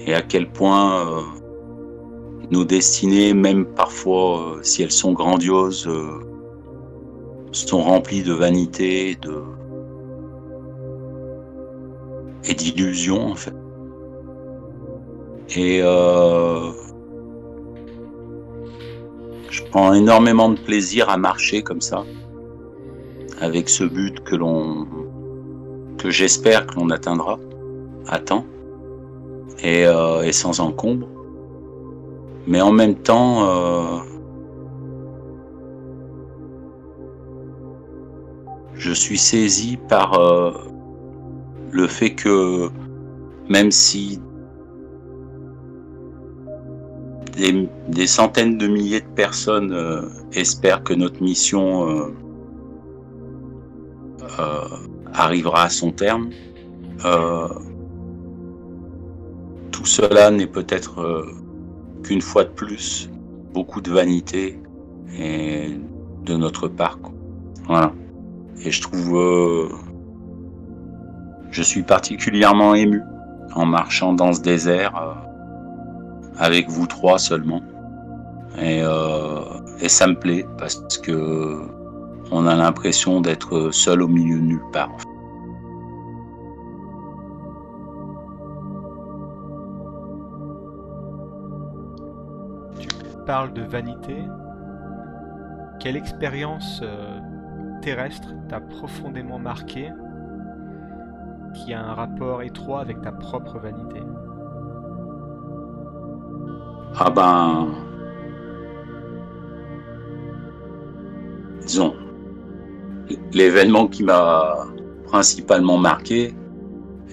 et 0.00 0.12
à 0.12 0.20
quel 0.20 0.52
point 0.52 1.06
euh, 1.06 1.22
nos 2.50 2.66
destinées, 2.66 3.32
même 3.32 3.64
parfois 3.64 4.40
euh, 4.40 4.62
si 4.62 4.82
elles 4.82 4.92
sont 4.92 5.12
grandioses, 5.12 5.88
sont 7.52 7.80
remplies 7.80 8.22
de 8.22 8.34
vanité, 8.34 9.16
et 12.44 12.54
d'illusions 12.54 13.32
en 13.32 13.34
fait. 13.34 13.54
Et 15.56 15.82
prends 19.70 19.92
énormément 19.92 20.48
de 20.48 20.58
plaisir 20.58 21.08
à 21.08 21.16
marcher 21.16 21.62
comme 21.62 21.80
ça, 21.80 22.04
avec 23.40 23.68
ce 23.68 23.84
but 23.84 24.20
que 24.24 24.36
l'on 24.36 24.86
que 25.98 26.10
j'espère 26.10 26.66
que 26.66 26.76
l'on 26.76 26.90
atteindra 26.90 27.38
à 28.06 28.20
temps 28.20 28.46
et, 29.62 29.84
euh, 29.86 30.30
sans 30.32 30.60
encombre. 30.60 31.08
Mais 32.46 32.60
en 32.60 32.72
même 32.72 32.94
temps, 32.94 33.44
euh, 33.44 33.98
je 38.74 38.92
suis 38.92 39.18
saisi 39.18 39.76
par 39.88 40.14
euh, 40.14 40.52
le 41.72 41.86
fait 41.86 42.14
que 42.14 42.70
même 43.48 43.70
si 43.70 44.20
des, 47.38 48.06
centaines 48.06 48.58
de 48.58 48.66
milliers 48.66 49.00
de 49.00 49.14
personnes 49.14 49.72
euh, 49.72 50.02
espèrent 50.32 50.82
que 50.82 50.94
notre 50.94 51.22
mission 51.22 51.88
euh, 51.88 52.14
euh, 54.38 54.68
arrivera 55.12 55.64
à 55.64 55.68
son 55.68 55.92
terme, 55.92 56.30
tout 59.70 59.86
cela 59.86 60.30
n'est 60.32 60.48
peut-être 60.48 61.24
qu'une 62.02 62.20
fois 62.20 62.42
de 62.42 62.50
plus 62.50 63.08
beaucoup 63.54 63.80
de 63.80 63.90
vanité 63.90 64.60
et 65.16 65.70
de 66.24 66.36
notre 66.36 66.66
part. 66.66 66.98
Voilà. 67.66 67.92
Et 68.64 68.72
je 68.72 68.82
trouve, 68.82 69.70
je 71.52 71.62
suis 71.62 71.84
particulièrement 71.84 72.74
ému 72.74 73.00
en 73.54 73.64
marchant 73.64 74.12
dans 74.12 74.32
ce 74.32 74.40
désert 74.40 75.27
avec 76.38 76.68
vous 76.68 76.86
trois 76.86 77.18
seulement. 77.18 77.62
Et, 78.60 78.80
euh, 78.82 79.40
et 79.80 79.88
ça 79.88 80.06
me 80.06 80.14
plaît 80.14 80.46
parce 80.58 80.98
que 80.98 81.68
on 82.30 82.46
a 82.46 82.54
l'impression 82.54 83.20
d'être 83.20 83.70
seul 83.72 84.02
au 84.02 84.08
milieu 84.08 84.36
de 84.36 84.44
nulle 84.44 84.70
part. 84.72 84.90
Tu 92.78 92.88
parles 93.26 93.52
de 93.52 93.62
vanité. 93.62 94.16
Quelle 95.80 95.96
expérience 95.96 96.80
euh, 96.82 97.20
terrestre 97.82 98.34
t'a 98.48 98.60
profondément 98.60 99.38
marqué 99.38 99.90
qui 101.54 101.72
a 101.72 101.82
un 101.82 101.94
rapport 101.94 102.42
étroit 102.42 102.80
avec 102.80 103.00
ta 103.00 103.12
propre 103.12 103.58
vanité? 103.58 104.00
Ah 106.96 107.10
ben, 107.10 107.68
disons, 111.62 111.94
l'événement 113.32 113.86
qui 113.86 114.02
m'a 114.02 114.66
principalement 115.06 115.78
marqué 115.78 116.34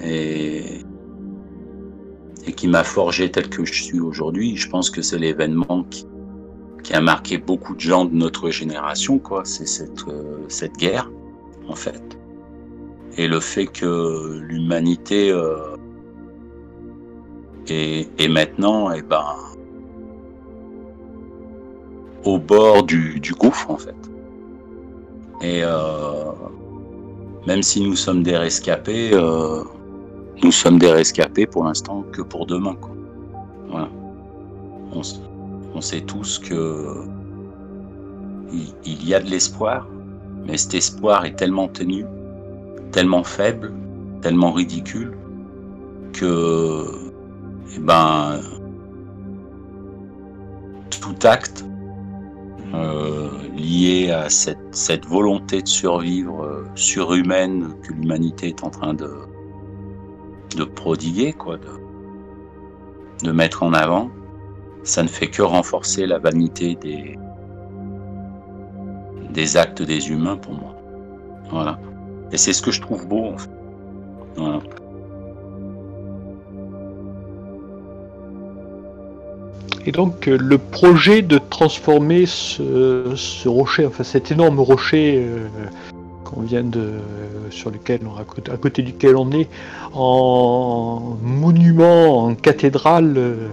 et, 0.04 0.86
et 2.48 2.54
qui 2.54 2.68
m'a 2.68 2.84
forgé 2.84 3.32
tel 3.32 3.50
que 3.50 3.66
je 3.66 3.84
suis 3.84 4.00
aujourd'hui, 4.00 4.56
je 4.56 4.70
pense 4.70 4.90
que 4.90 5.02
c'est 5.02 5.18
l'événement 5.18 5.86
qui, 5.90 6.06
a 6.94 7.02
marqué 7.02 7.40
beaucoup 7.40 7.74
de 7.74 7.80
gens 7.80 8.06
de 8.06 8.14
notre 8.14 8.52
génération, 8.52 9.18
quoi. 9.18 9.42
C'est 9.44 9.68
cette, 9.68 10.08
euh, 10.08 10.68
guerre, 10.78 11.10
en 11.68 11.74
fait. 11.74 12.16
Et 13.18 13.28
le 13.28 13.40
fait 13.40 13.66
que 13.66 14.40
l'humanité 14.40 15.32
euh, 15.32 15.76
est, 17.68 18.28
maintenant, 18.30 18.92
eh 18.92 19.02
ben, 19.02 19.26
au 22.26 22.38
bord 22.40 22.84
du, 22.84 23.22
gouffre, 23.38 23.70
en 23.70 23.78
fait. 23.78 23.96
Et 25.42 25.62
euh, 25.64 26.32
même 27.46 27.62
si 27.62 27.82
nous 27.82 27.96
sommes 27.96 28.24
des 28.24 28.36
rescapés, 28.36 29.12
euh, 29.14 29.64
nous 30.44 30.52
sommes 30.52 30.80
des 30.80 30.92
rescapés 30.92 31.46
pour 31.46 31.64
l'instant 31.64 32.04
que 32.12 32.22
pour 32.22 32.46
demain. 32.46 32.76
Quoi. 32.76 32.92
On, 34.94 35.02
on 35.74 35.82
sait 35.82 36.02
tous 36.02 36.40
que 36.40 37.06
il, 38.52 38.74
il 38.86 39.08
y 39.08 39.14
a 39.14 39.20
de 39.20 39.30
l'espoir, 39.30 39.88
mais 40.46 40.58
cet 40.58 40.74
espoir 40.76 41.26
est 41.26 41.36
tellement 41.36 41.68
tenu, 41.68 42.06
tellement 42.92 43.24
faible, 43.24 43.74
tellement 44.22 44.52
ridicule 44.52 45.16
que, 46.14 46.86
eh 47.76 47.80
ben, 47.80 48.40
tout 50.90 51.16
acte 51.24 51.66
euh, 52.76 53.30
lié 53.56 54.12
à 54.12 54.30
cette, 54.30 55.06
volonté 55.06 55.62
de 55.62 55.68
survivre 55.68 56.44
euh, 56.44 56.66
surhumaine 56.76 57.76
que 57.82 57.94
l'humanité 57.94 58.48
est 58.50 58.64
en 58.64 58.70
train 58.70 58.94
de, 58.94 59.10
prodiguer, 60.76 61.34
quoi, 61.34 61.58
de, 63.24 63.32
mettre 63.32 63.64
en 63.64 63.74
avant, 63.74 64.10
ça 64.84 65.04
ne 65.04 65.08
fait 65.08 65.28
que 65.28 65.42
renforcer 65.42 66.06
la 66.06 66.20
vanité 66.20 66.78
des, 69.34 69.58
actes 69.58 69.82
des 69.82 70.10
humains 70.10 70.38
pour 70.38 70.54
moi. 70.54 70.76
Voilà. 71.50 71.80
Et 72.32 72.38
c'est 72.38 72.54
ce 72.54 72.62
que 72.62 72.72
je 72.72 72.82
trouve 72.82 73.08
beau. 73.08 73.34
Voilà. 74.36 74.60
Et 79.86 79.92
donc 79.92 80.28
euh, 80.28 80.38
le 80.38 80.58
projet 80.58 81.22
de 81.22 81.38
transformer 81.38 82.26
ce, 82.26 83.48
rocher, 83.48 83.86
enfin 83.86 84.04
cet 84.04 84.32
énorme 84.32 84.60
rocher 84.60 85.24
euh, 85.24 85.48
qu'on 86.24 86.42
vient 86.42 86.64
de, 86.64 86.94
sur 87.52 87.70
lequel, 87.70 88.02
à 88.52 88.58
côté 88.58 88.82
duquel 88.82 89.16
on 89.16 89.32
est, 89.32 89.48
en 89.94 91.18
monument, 91.22 92.26
en 92.26 92.36
cathédrale, 92.36 93.14
euh, 93.16 93.48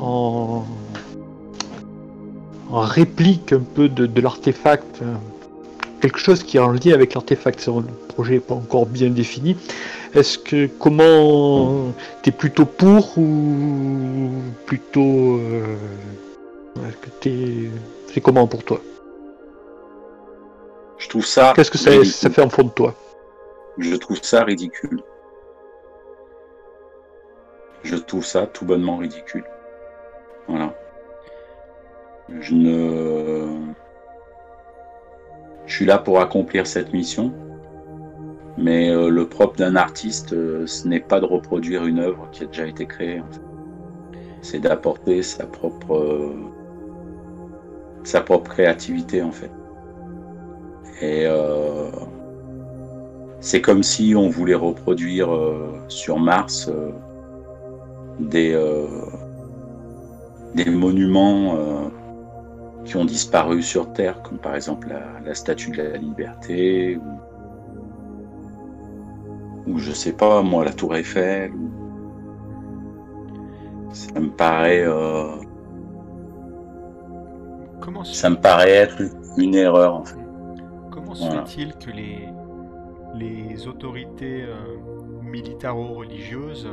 en, 0.00 0.64
en 2.70 2.80
réplique 2.80 3.52
un 3.52 3.60
peu 3.60 3.88
de, 3.88 4.20
l'artefact, 4.20 5.00
quelque 6.00 6.18
chose 6.18 6.44
qui 6.44 6.56
est 6.56 6.60
en 6.60 6.72
lien 6.72 6.92
avec 6.92 7.14
l'artefact. 7.14 7.66
Le 7.66 7.82
projet 8.14 8.34
n'est 8.34 8.40
pas 8.40 8.54
encore 8.54 8.86
bien 8.86 9.10
défini. 9.10 9.56
Est-ce 10.14 10.38
que 10.38 10.66
comment 10.78 11.92
t'es 12.22 12.30
plutôt 12.30 12.66
pour 12.66 13.18
ou 13.18 14.30
plutôt 14.64 15.38
euh, 15.38 15.76
t'es 17.20 17.70
c'est 18.12 18.20
comment 18.20 18.46
pour 18.46 18.62
toi? 18.62 18.80
Je 20.98 21.08
trouve 21.08 21.26
ça. 21.26 21.52
Qu'est-ce 21.56 21.70
que 21.72 21.78
ça, 21.78 21.90
ça, 22.04 22.30
fait 22.30 22.42
en 22.42 22.48
fond 22.48 22.62
de 22.62 22.68
toi? 22.68 22.94
Je 23.76 23.96
trouve 23.96 24.22
ça 24.22 24.44
ridicule. 24.44 25.02
Je 27.82 27.96
trouve 27.96 28.24
ça 28.24 28.46
tout 28.46 28.64
bonnement 28.64 28.98
ridicule. 28.98 29.44
Voilà. 30.46 30.74
Je 32.40 32.54
ne. 32.54 33.72
Je 35.66 35.74
suis 35.74 35.86
là 35.86 35.98
pour 35.98 36.20
accomplir 36.20 36.68
cette 36.68 36.92
mission. 36.92 37.32
Mais 38.56 38.90
euh, 38.90 39.10
le 39.10 39.26
propre 39.28 39.56
d'un 39.56 39.74
artiste, 39.76 40.32
euh, 40.32 40.66
ce 40.66 40.86
n'est 40.86 41.00
pas 41.00 41.20
de 41.20 41.26
reproduire 41.26 41.84
une 41.86 41.98
œuvre 41.98 42.28
qui 42.30 42.44
a 42.44 42.46
déjà 42.46 42.66
été 42.66 42.86
créée. 42.86 43.22
C'est 44.42 44.60
d'apporter 44.60 45.22
sa 45.22 45.46
propre, 45.46 45.96
euh, 45.96 46.34
sa 48.04 48.20
propre 48.20 48.50
créativité 48.50 49.22
en 49.22 49.32
fait. 49.32 49.50
Et 51.02 51.26
c'est 53.40 53.60
comme 53.60 53.82
si 53.82 54.14
on 54.16 54.28
voulait 54.28 54.54
reproduire 54.54 55.28
sur 55.88 56.18
Mars 56.18 56.70
des, 58.20 58.56
des 60.54 60.70
monuments 60.70 61.90
qui 62.84 62.96
ont 62.96 63.04
disparu 63.04 63.60
sur 63.60 63.92
Terre, 63.92 64.22
comme 64.22 64.38
par 64.38 64.54
exemple 64.54 64.88
la, 65.24 65.34
Statue 65.34 65.72
de 65.72 65.82
la 65.82 65.96
Liberté 65.96 66.98
ou 69.66 69.78
je 69.78 69.92
sais 69.92 70.12
pas, 70.12 70.42
moi, 70.42 70.64
la 70.64 70.72
Tour 70.72 70.94
Eiffel. 70.96 71.52
Ça 73.92 74.20
me 74.20 74.30
paraît. 74.30 74.84
Euh, 74.86 75.36
Comment 77.80 78.02
ça 78.04 78.30
me 78.30 78.36
paraît 78.36 78.70
être 78.70 79.02
une 79.36 79.54
erreur 79.54 79.94
en 79.96 80.04
fait. 80.04 80.16
Comment 80.90 81.14
se 81.14 81.30
fait-il 81.30 81.74
que 81.74 81.90
les, 81.90 82.28
les 83.14 83.68
autorités 83.68 84.42
euh, 84.42 84.78
militaro-religieuses 85.22 86.68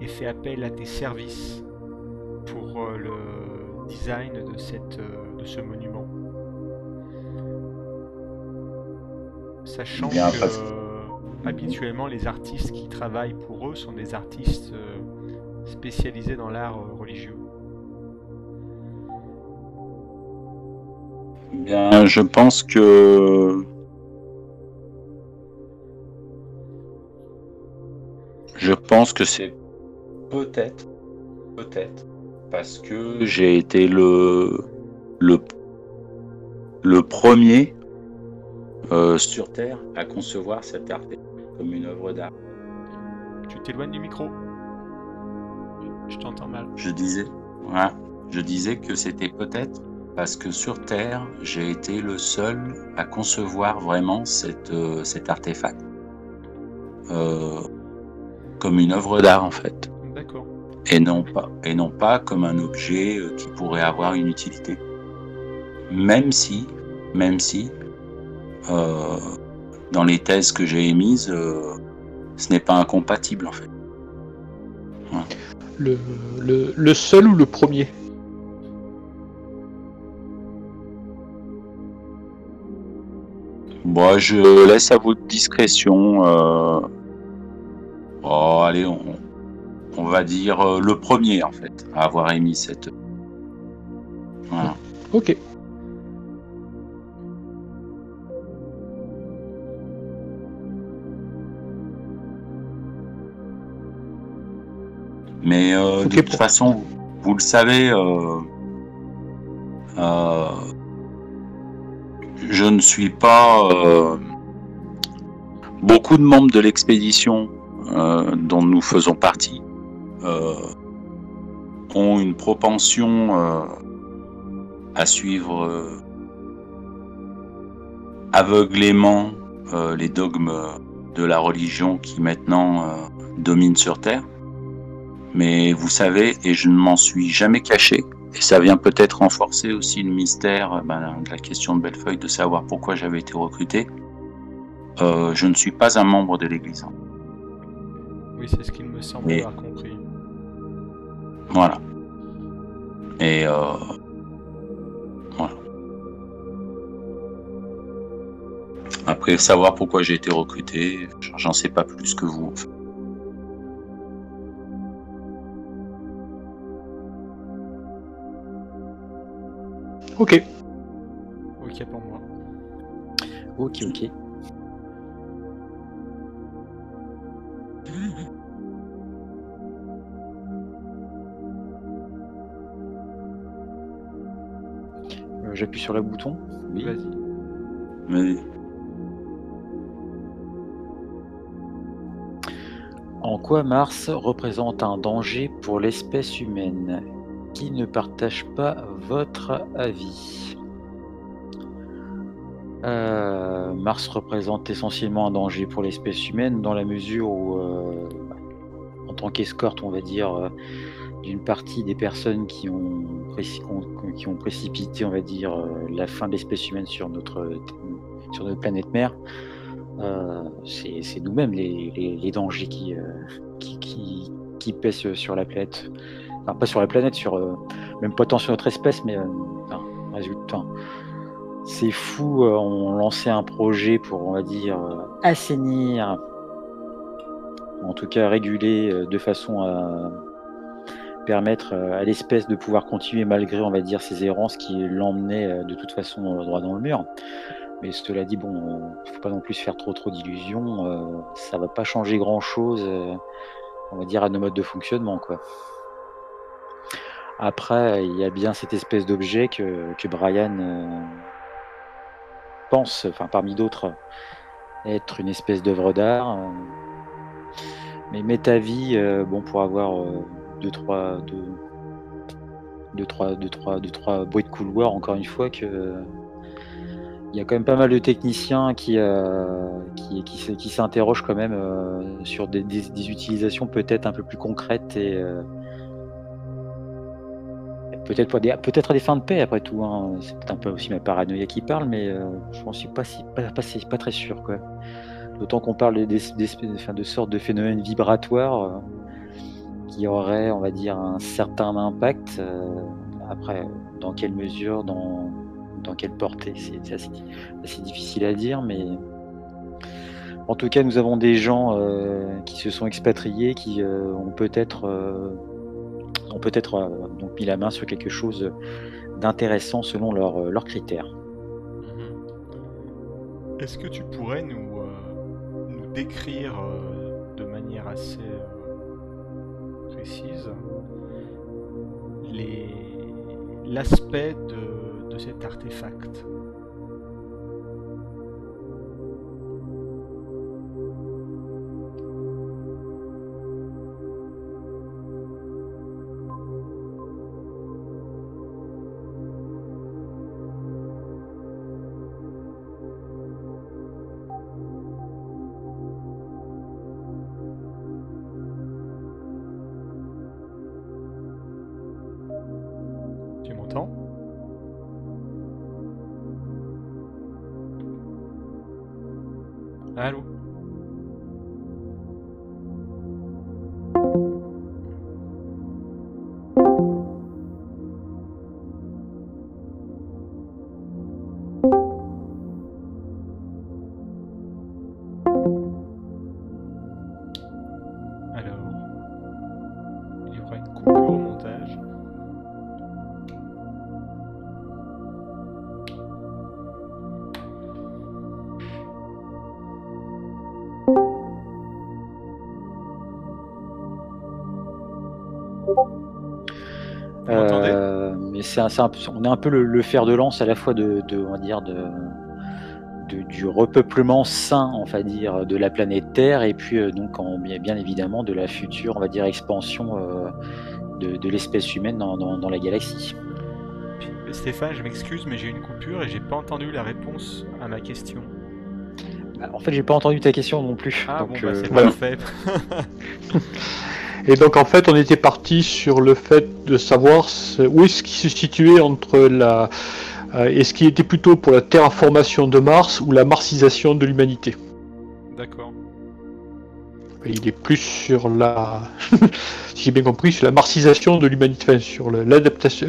aient 0.00 0.08
fait 0.08 0.26
appel 0.26 0.64
à 0.64 0.70
tes 0.70 0.84
services 0.86 1.62
pour 2.46 2.82
euh, 2.82 2.96
le 2.96 3.86
design 3.88 4.32
de, 4.32 4.58
cette, 4.58 4.98
de 5.38 5.44
ce 5.44 5.60
monument? 5.60 6.06
Sachant 9.64 10.08
que 10.08 10.14
habituellement, 11.44 12.06
les 12.06 12.26
artistes 12.26 12.72
qui 12.72 12.88
travaillent 12.88 13.36
pour 13.46 13.68
eux 13.68 13.74
sont 13.74 13.92
des 13.92 14.14
artistes 14.14 14.72
euh, 14.74 14.98
spécialisés 15.64 16.36
dans 16.36 16.50
l'art 16.50 16.78
euh, 16.78 16.98
religieux. 16.98 17.36
Bien, 21.52 22.06
je 22.06 22.20
pense 22.20 22.62
que 22.62 23.64
je 28.56 28.72
pense 28.72 29.12
que 29.12 29.24
c'est 29.24 29.52
peut-être, 30.30 30.86
peut-être, 31.56 32.06
parce 32.50 32.78
que 32.78 33.24
j'ai 33.24 33.56
été 33.56 33.88
le 33.88 34.64
le 35.18 35.38
le 36.82 37.02
premier 37.02 37.74
euh, 38.92 39.18
sur 39.18 39.52
Terre 39.52 39.78
à 39.96 40.04
concevoir 40.04 40.64
cet 40.64 40.90
art 40.90 41.00
comme 41.60 41.74
une 41.74 41.84
œuvre 41.84 42.12
d'art. 42.12 42.32
Tu 43.50 43.60
t'éloignes 43.60 43.90
du 43.90 44.00
micro 44.00 44.30
Je 46.08 46.16
t'entends 46.16 46.48
mal. 46.48 46.66
Je 46.74 46.88
disais, 46.88 47.26
voilà, 47.66 47.92
je 48.30 48.40
disais 48.40 48.78
que 48.78 48.94
c'était 48.94 49.28
peut-être 49.28 49.82
parce 50.16 50.36
que 50.36 50.50
sur 50.50 50.82
Terre, 50.86 51.26
j'ai 51.42 51.70
été 51.70 52.00
le 52.00 52.16
seul 52.16 52.58
à 52.96 53.04
concevoir 53.04 53.78
vraiment 53.78 54.24
cette, 54.24 54.72
euh, 54.72 55.04
cet 55.04 55.28
artefact 55.28 55.84
euh, 57.10 57.60
comme 58.58 58.78
une 58.78 58.92
œuvre 58.92 59.20
d'art 59.20 59.44
en 59.44 59.50
fait. 59.50 59.92
D'accord. 60.14 60.46
Et 60.90 60.98
non 60.98 61.22
pas 61.22 61.50
et 61.62 61.74
non 61.74 61.90
pas 61.90 62.20
comme 62.20 62.44
un 62.44 62.58
objet 62.58 63.18
qui 63.36 63.48
pourrait 63.48 63.82
avoir 63.82 64.14
une 64.14 64.28
utilité. 64.28 64.78
Même 65.92 66.32
si, 66.32 66.66
même 67.14 67.38
si 67.38 67.70
euh, 68.70 69.18
dans 69.92 70.04
les 70.04 70.18
thèses 70.18 70.52
que 70.52 70.66
j'ai 70.66 70.88
émises, 70.88 71.30
euh, 71.30 71.74
ce 72.36 72.52
n'est 72.52 72.60
pas 72.60 72.74
incompatible 72.74 73.46
en 73.46 73.52
fait. 73.52 73.70
Le, 75.78 75.98
le, 76.76 76.94
seul 76.94 77.26
ou 77.26 77.34
le 77.34 77.46
premier? 77.46 77.88
Moi, 83.84 84.18
je 84.18 84.66
laisse 84.68 84.92
à 84.92 84.98
votre 84.98 85.22
discrétion. 85.22 86.24
Euh, 86.26 86.80
oh, 88.22 88.60
allez, 88.62 88.84
on, 88.84 89.00
on, 89.96 90.04
va 90.04 90.22
dire 90.22 90.80
le 90.80 91.00
premier 91.00 91.42
en 91.42 91.50
fait 91.50 91.86
à 91.94 92.04
avoir 92.04 92.30
émis 92.30 92.54
cette. 92.54 92.90
Voilà. 94.50 94.76
Ok. 95.14 95.34
Mais 105.42 105.74
euh, 105.74 106.04
de 106.04 106.20
toute 106.20 106.36
façon, 106.36 106.84
vous 107.22 107.34
le 107.34 107.40
savez, 107.40 107.90
euh, 107.90 108.40
euh, 109.98 110.48
je 112.48 112.64
ne 112.64 112.80
suis 112.80 113.10
pas. 113.10 113.68
beaucoup 115.82 116.18
de 116.18 116.22
membres 116.22 116.50
de 116.50 116.60
l'expédition 116.60 117.48
dont 118.36 118.62
nous 118.62 118.82
faisons 118.82 119.14
partie 119.14 119.62
ont 121.94 122.20
une 122.20 122.34
propension 122.34 123.30
à 124.94 125.06
suivre 125.06 125.88
aveuglément 128.32 129.30
les 129.96 130.08
dogmes 130.08 130.52
de 131.14 131.24
la 131.24 131.38
religion 131.38 131.98
qui 131.98 132.20
maintenant 132.20 132.84
domine 133.38 133.74
sur 133.74 133.98
Terre. 133.98 134.22
Mais 135.34 135.72
vous 135.72 135.88
savez, 135.88 136.36
et 136.44 136.54
je 136.54 136.68
ne 136.68 136.76
m'en 136.76 136.96
suis 136.96 137.28
jamais 137.30 137.60
caché, 137.60 138.04
et 138.34 138.40
ça 138.40 138.58
vient 138.60 138.76
peut-être 138.76 139.18
renforcer 139.18 139.72
aussi 139.72 140.02
le 140.02 140.10
mystère 140.10 140.82
ben, 140.84 141.20
de 141.24 141.30
la 141.30 141.38
question 141.38 141.76
de 141.76 141.82
Bellefeuille, 141.82 142.18
de 142.18 142.28
savoir 142.28 142.64
pourquoi 142.64 142.94
j'avais 142.94 143.20
été 143.20 143.34
recruté. 143.34 143.86
Euh, 145.00 145.34
je 145.34 145.46
ne 145.46 145.54
suis 145.54 145.72
pas 145.72 145.98
un 145.98 146.04
membre 146.04 146.36
de 146.38 146.46
l'Église. 146.46 146.84
Oui, 148.38 148.46
c'est 148.48 148.64
ce 148.64 148.72
qu'il 148.72 148.86
me 148.86 149.02
semble 149.02 149.32
avoir 149.32 149.56
compris. 149.56 149.96
Voilà. 151.48 151.78
Et 153.18 153.46
euh... 153.46 153.52
voilà. 155.36 155.54
Après, 159.06 159.36
savoir 159.38 159.74
pourquoi 159.74 160.02
j'ai 160.02 160.14
été 160.14 160.30
recruté, 160.30 161.08
j'en 161.36 161.52
sais 161.52 161.68
pas 161.68 161.84
plus 161.84 162.14
que 162.14 162.26
vous. 162.26 162.52
Ok. 170.20 170.34
Ok 171.64 171.84
pour 171.86 172.00
moi. 172.02 172.20
Ok, 173.56 173.78
ok. 173.88 174.10
Euh, 185.42 185.54
J'appuie 185.54 185.80
sur 185.80 185.94
le 185.94 186.02
bouton. 186.02 186.36
Oui. 186.74 186.84
Vas-y. 186.84 188.38
En 193.22 193.38
quoi 193.38 193.62
Mars 193.62 194.10
représente 194.10 194.82
un 194.82 194.98
danger 194.98 195.50
pour 195.62 195.80
l'espèce 195.80 196.38
humaine? 196.40 197.02
Qui 197.54 197.70
ne 197.70 197.84
partage 197.84 198.46
pas 198.56 198.84
votre 199.08 199.64
avis 199.74 200.56
Euh, 202.84 203.74
Mars 203.74 204.08
représente 204.08 204.70
essentiellement 204.70 205.26
un 205.26 205.30
danger 205.32 205.66
pour 205.66 205.82
l'espèce 205.82 206.30
humaine 206.30 206.62
dans 206.62 206.72
la 206.72 206.84
mesure 206.84 207.30
où, 207.30 207.58
euh, 207.58 208.08
en 209.06 209.12
tant 209.12 209.28
qu'escorte, 209.28 209.82
on 209.82 209.90
va 209.90 210.00
dire, 210.00 210.32
euh, 210.32 210.48
d'une 211.22 211.40
partie 211.40 211.84
des 211.84 211.94
personnes 211.94 212.46
qui 212.46 212.70
ont, 212.70 213.04
qui 214.16 214.28
ont 214.28 214.34
précipité, 214.34 215.04
on 215.04 215.10
va 215.10 215.20
dire, 215.20 215.54
la 215.90 216.06
fin 216.06 216.26
de 216.26 216.32
l'espèce 216.32 216.70
humaine 216.70 216.86
sur 216.86 217.10
notre, 217.10 217.60
sur 218.32 218.44
notre 218.44 218.60
planète 218.60 218.90
mère, 218.92 219.14
c'est 220.64 221.20
nous-mêmes 221.20 221.52
les, 221.52 222.30
dangers 222.32 222.66
qui, 222.66 222.94
qui 224.58 224.72
pèsent 224.72 225.12
sur 225.12 225.36
la 225.36 225.44
planète. 225.44 225.90
Pas 226.46 226.66
sur 226.66 226.80
la 226.80 226.86
planète, 226.86 227.14
sur, 227.14 227.36
euh, 227.36 227.56
même 228.02 228.14
pas 228.14 228.26
tant 228.26 228.38
sur 228.38 228.50
notre 228.50 228.66
espèce, 228.66 229.04
mais 229.04 229.16
euh, 229.16 229.24
enfin, 229.64 229.80
résultat. 230.12 230.62
Ces 231.64 231.90
fous 231.90 232.44
euh, 232.44 232.56
ont 232.56 232.92
lancé 232.92 233.30
un 233.30 233.42
projet 233.42 233.98
pour, 233.98 234.26
on 234.26 234.32
va 234.32 234.42
dire, 234.42 234.78
assainir, 235.22 236.18
en 237.84 237.92
tout 237.92 238.06
cas 238.06 238.28
réguler 238.28 239.06
de 239.06 239.18
façon 239.18 239.62
à 239.62 240.10
permettre 241.26 241.74
à 241.74 242.02
l'espèce 242.02 242.48
de 242.48 242.56
pouvoir 242.56 242.86
continuer 242.86 243.24
malgré, 243.24 243.60
on 243.60 243.70
va 243.70 243.80
dire, 243.80 244.00
ses 244.00 244.24
errances 244.24 244.56
qui 244.56 244.82
l'emmenaient 244.88 245.64
de 245.64 245.74
toute 245.74 245.92
façon 245.92 246.42
droit 246.42 246.60
dans 246.60 246.74
le 246.74 246.80
mur. 246.80 247.04
Mais 247.82 247.92
cela 247.92 248.24
dit, 248.24 248.36
bon, 248.36 248.54
euh, 248.56 249.12
faut 249.12 249.20
pas 249.20 249.30
non 249.30 249.40
plus 249.40 249.54
faire 249.54 249.76
trop 249.76 249.92
trop 249.92 250.10
d'illusions. 250.10 251.24
ça 251.34 251.58
va 251.58 251.68
pas 251.68 251.84
changer 251.84 252.18
grand 252.18 252.40
chose, 252.40 252.86
on 253.92 253.96
va 253.96 254.04
dire, 254.04 254.24
à 254.24 254.28
nos 254.28 254.40
modes 254.40 254.54
de 254.54 254.62
fonctionnement, 254.62 255.18
quoi. 255.18 255.40
Après, 257.42 258.04
il 258.04 258.18
y 258.18 258.24
a 258.24 258.28
bien 258.28 258.52
cette 258.52 258.74
espèce 258.74 259.06
d'objet 259.06 259.48
que, 259.48 259.94
que 259.96 260.08
Brian 260.08 260.58
euh, 260.60 261.00
pense, 262.68 263.06
enfin 263.08 263.28
parmi 263.28 263.54
d'autres, 263.54 263.94
être 264.84 265.20
une 265.20 265.28
espèce 265.28 265.62
d'œuvre 265.62 265.94
d'art. 265.94 266.38
euh. 266.38 266.50
mais 268.12 268.22
met 268.22 268.36
ta 268.36 268.58
vie, 268.58 268.92
euh, 268.94 269.24
bon, 269.24 269.40
pour 269.40 269.62
avoir 269.62 270.02
euh, 270.02 270.22
deux, 270.60 270.70
trois, 270.70 271.22
deux, 271.26 271.44
deux, 272.94 273.06
trois, 273.06 273.34
deux, 273.34 273.48
trois, 273.48 273.80
deux, 273.80 273.90
trois 273.90 274.26
bruits 274.26 274.44
de 274.44 274.50
couloir, 274.50 274.92
encore 274.92 275.14
une 275.14 275.24
fois, 275.24 275.48
que 275.48 275.94
il 277.32 277.38
y 277.38 277.40
a 277.40 277.44
quand 277.44 277.54
même 277.54 277.64
pas 277.64 277.76
mal 277.76 277.88
de 277.88 277.98
techniciens 277.98 278.74
qui, 278.74 278.98
euh, 278.98 279.68
qui, 279.94 280.24
qui, 280.24 280.68
s'interrogent 280.68 281.22
quand 281.22 281.36
même 281.36 281.56
sur 282.24 282.48
des, 282.48 282.60
utilisations 283.08 283.68
peut-être 283.68 284.06
un 284.06 284.12
peu 284.12 284.24
plus 284.24 284.36
concrètes 284.36 284.96
et 284.96 285.22
peut-être 288.14 288.90
à 288.90 288.94
des 288.94 289.00
fins 289.00 289.16
de 289.16 289.22
paix 289.22 289.40
après 289.40 289.60
tout. 289.60 289.84
hein. 289.84 290.16
C'est 290.20 290.34
peut-être 290.34 290.52
un 290.52 290.56
peu 290.56 290.70
aussi 290.70 290.90
ma 290.90 291.00
paranoïa 291.00 291.46
qui 291.46 291.60
parle, 291.60 291.88
mais 291.88 292.08
euh, 292.08 292.30
je 292.52 292.64
n'en 292.64 292.72
suis 292.72 292.88
pas, 292.88 293.04
si, 293.04 293.22
pas, 293.34 293.42
pas, 293.42 293.62
pas 293.90 293.98
très 293.98 294.10
sûr. 294.10 294.42
Quoi. 294.42 294.56
D'autant 295.38 295.60
qu'on 295.60 295.74
parle 295.74 296.06
de 296.06 297.02
sortes 297.02 297.30
de 297.30 297.38
phénomènes 297.38 297.80
vibratoires 297.82 298.62
euh, 298.62 298.78
qui 299.88 300.06
auraient, 300.06 300.50
on 300.50 300.60
va 300.60 300.70
dire, 300.70 300.98
un 300.98 301.18
certain 301.18 301.76
impact. 301.76 302.38
euh, 302.38 302.68
après, 303.30 303.64
dans 304.00 304.12
quelle 304.12 304.32
mesure, 304.32 304.82
dans, 304.82 305.30
dans 305.84 305.94
quelle 305.94 306.12
portée, 306.12 306.52
c'est 306.56 306.92
assez, 306.92 307.10
assez 307.62 307.80
difficile 307.82 308.24
à 308.24 308.34
dire, 308.34 308.60
mais 308.60 308.84
en 310.48 310.56
tout 310.56 310.68
cas, 310.68 310.82
nous 310.82 310.98
avons 310.98 311.16
des 311.16 311.36
gens 311.36 311.78
qui 312.44 312.56
se 312.56 312.70
sont 312.70 312.88
expatriés, 312.88 313.54
qui 313.54 313.84
ont 313.84 314.30
peut-être 314.30 314.88
ont 316.32 316.38
peut-être 316.38 316.74
euh, 316.74 317.28
mis 317.38 317.44
la 317.44 317.56
main 317.56 317.70
sur 317.70 317.86
quelque 317.86 318.10
chose 318.10 318.52
d'intéressant 319.18 319.82
selon 319.82 320.12
leurs 320.12 320.38
euh, 320.38 320.50
leurs 320.50 320.64
critères. 320.64 321.14
Mhm. 321.14 322.26
Est-ce 323.60 323.78
que 323.78 323.88
tu 323.88 324.02
pourrais 324.04 324.42
nous, 324.42 324.80
euh, 324.80 325.66
nous 325.68 325.92
décrire 325.92 326.54
de 327.36 327.44
manière 327.44 327.88
assez 327.88 328.18
précise 329.90 330.50
l'aspect 333.66 334.34
de, 334.34 335.08
de 335.10 335.18
cet 335.18 335.44
artefact? 335.44 336.24
C'est 408.50 409.08
on 409.08 409.24
est 409.24 409.28
un 409.28 409.36
peu 409.36 409.48
le, 409.48 409.64
le 409.64 409.82
fer 409.82 410.04
de 410.06 410.14
lance 410.14 410.40
à 410.42 410.46
la 410.46 410.54
fois 410.54 410.74
de, 410.74 411.02
de- 411.08 411.18
on 411.18 411.32
va 411.32 411.38
dire 411.38 411.60
de, 411.62 411.74
de- 413.08 413.22
du 413.22 413.46
repeuplement 413.46 414.24
sain, 414.24 414.70
on 414.74 414.84
va 414.84 415.02
dire, 415.02 415.46
de 415.46 415.56
la 415.56 415.70
planète 415.70 416.12
Terre, 416.12 416.42
et 416.42 416.54
puis 416.54 416.78
euh, 416.78 416.90
donc 416.90 417.18
en- 417.18 417.38
bien, 417.38 417.76
évidemment 417.76 418.22
de 418.24 418.32
la 418.32 418.46
future, 418.46 418.96
on 418.96 419.00
va 419.00 419.08
dire, 419.08 419.24
expansion 419.24 419.98
euh, 419.98 420.30
de, 421.00 421.16
de 421.16 421.28
l'espèce 421.28 421.74
humaine 421.74 421.98
dans, 421.98 422.16
dans- 422.16 422.38
dans 422.38 422.50
la 422.50 422.58
galaxie. 422.58 423.14
Stéphane, 424.32 424.74
je 424.74 424.82
m'excuse, 424.84 425.26
mais 425.26 425.36
j'ai 425.36 425.48
une 425.48 425.60
coupure 425.60 426.02
et 426.04 426.08
j'ai 426.08 426.20
pas 426.20 426.36
entendu 426.36 426.70
la 426.70 426.84
réponse 426.84 427.44
à 427.60 427.66
ma 427.66 427.80
question. 427.80 428.20
Bah, 429.40 429.48
En 429.52 429.58
fait, 429.58 429.72
j'ai 429.72 429.82
pas 429.82 429.94
entendu 429.94 430.20
ta 430.20 430.30
question 430.30 430.62
non 430.62 430.76
plus. 430.76 431.04
Ah 431.08 431.18
donc, 431.20 431.30
bon, 431.30 431.38
bah 431.42 431.48
euh, 431.48 431.54
c'est 431.64 431.72
parfait. 431.72 432.16
Et 434.26 434.34
donc 434.36 434.56
en 434.56 434.64
fait, 434.64 434.88
on 434.88 434.96
était 434.96 435.16
parti 435.16 435.62
sur 435.62 436.00
le 436.00 436.14
fait 436.14 436.64
de 436.64 436.76
savoir 436.76 437.26
où 437.58 437.84
est-ce 437.84 438.02
qu'il 438.02 438.16
se 438.16 438.28
situait 438.28 438.80
entre 438.80 439.18
la. 439.18 439.70
euh, 440.34 440.44
est-ce 440.46 440.74
qu'il 440.74 440.86
était 440.86 441.02
plutôt 441.02 441.36
pour 441.36 441.52
la 441.52 441.62
terraformation 441.62 442.46
de 442.46 442.58
Mars 442.58 443.00
ou 443.00 443.12
la 443.12 443.24
marcisation 443.24 443.94
de 443.94 444.06
l'humanité 444.06 444.56
D'accord. 445.36 445.72
Il 447.26 447.46
est 447.46 447.52
plus 447.52 447.76
sur 447.76 448.28
la. 448.28 448.82
si 449.74 449.84
j'ai 449.84 449.90
bien 449.90 450.02
compris, 450.02 450.32
sur 450.32 450.46
la 450.46 450.52
marcisation 450.52 451.18
de 451.18 451.26
l'humanité, 451.26 451.64
enfin, 451.68 451.78
sur 451.78 452.10
l'adaptation 452.10 452.86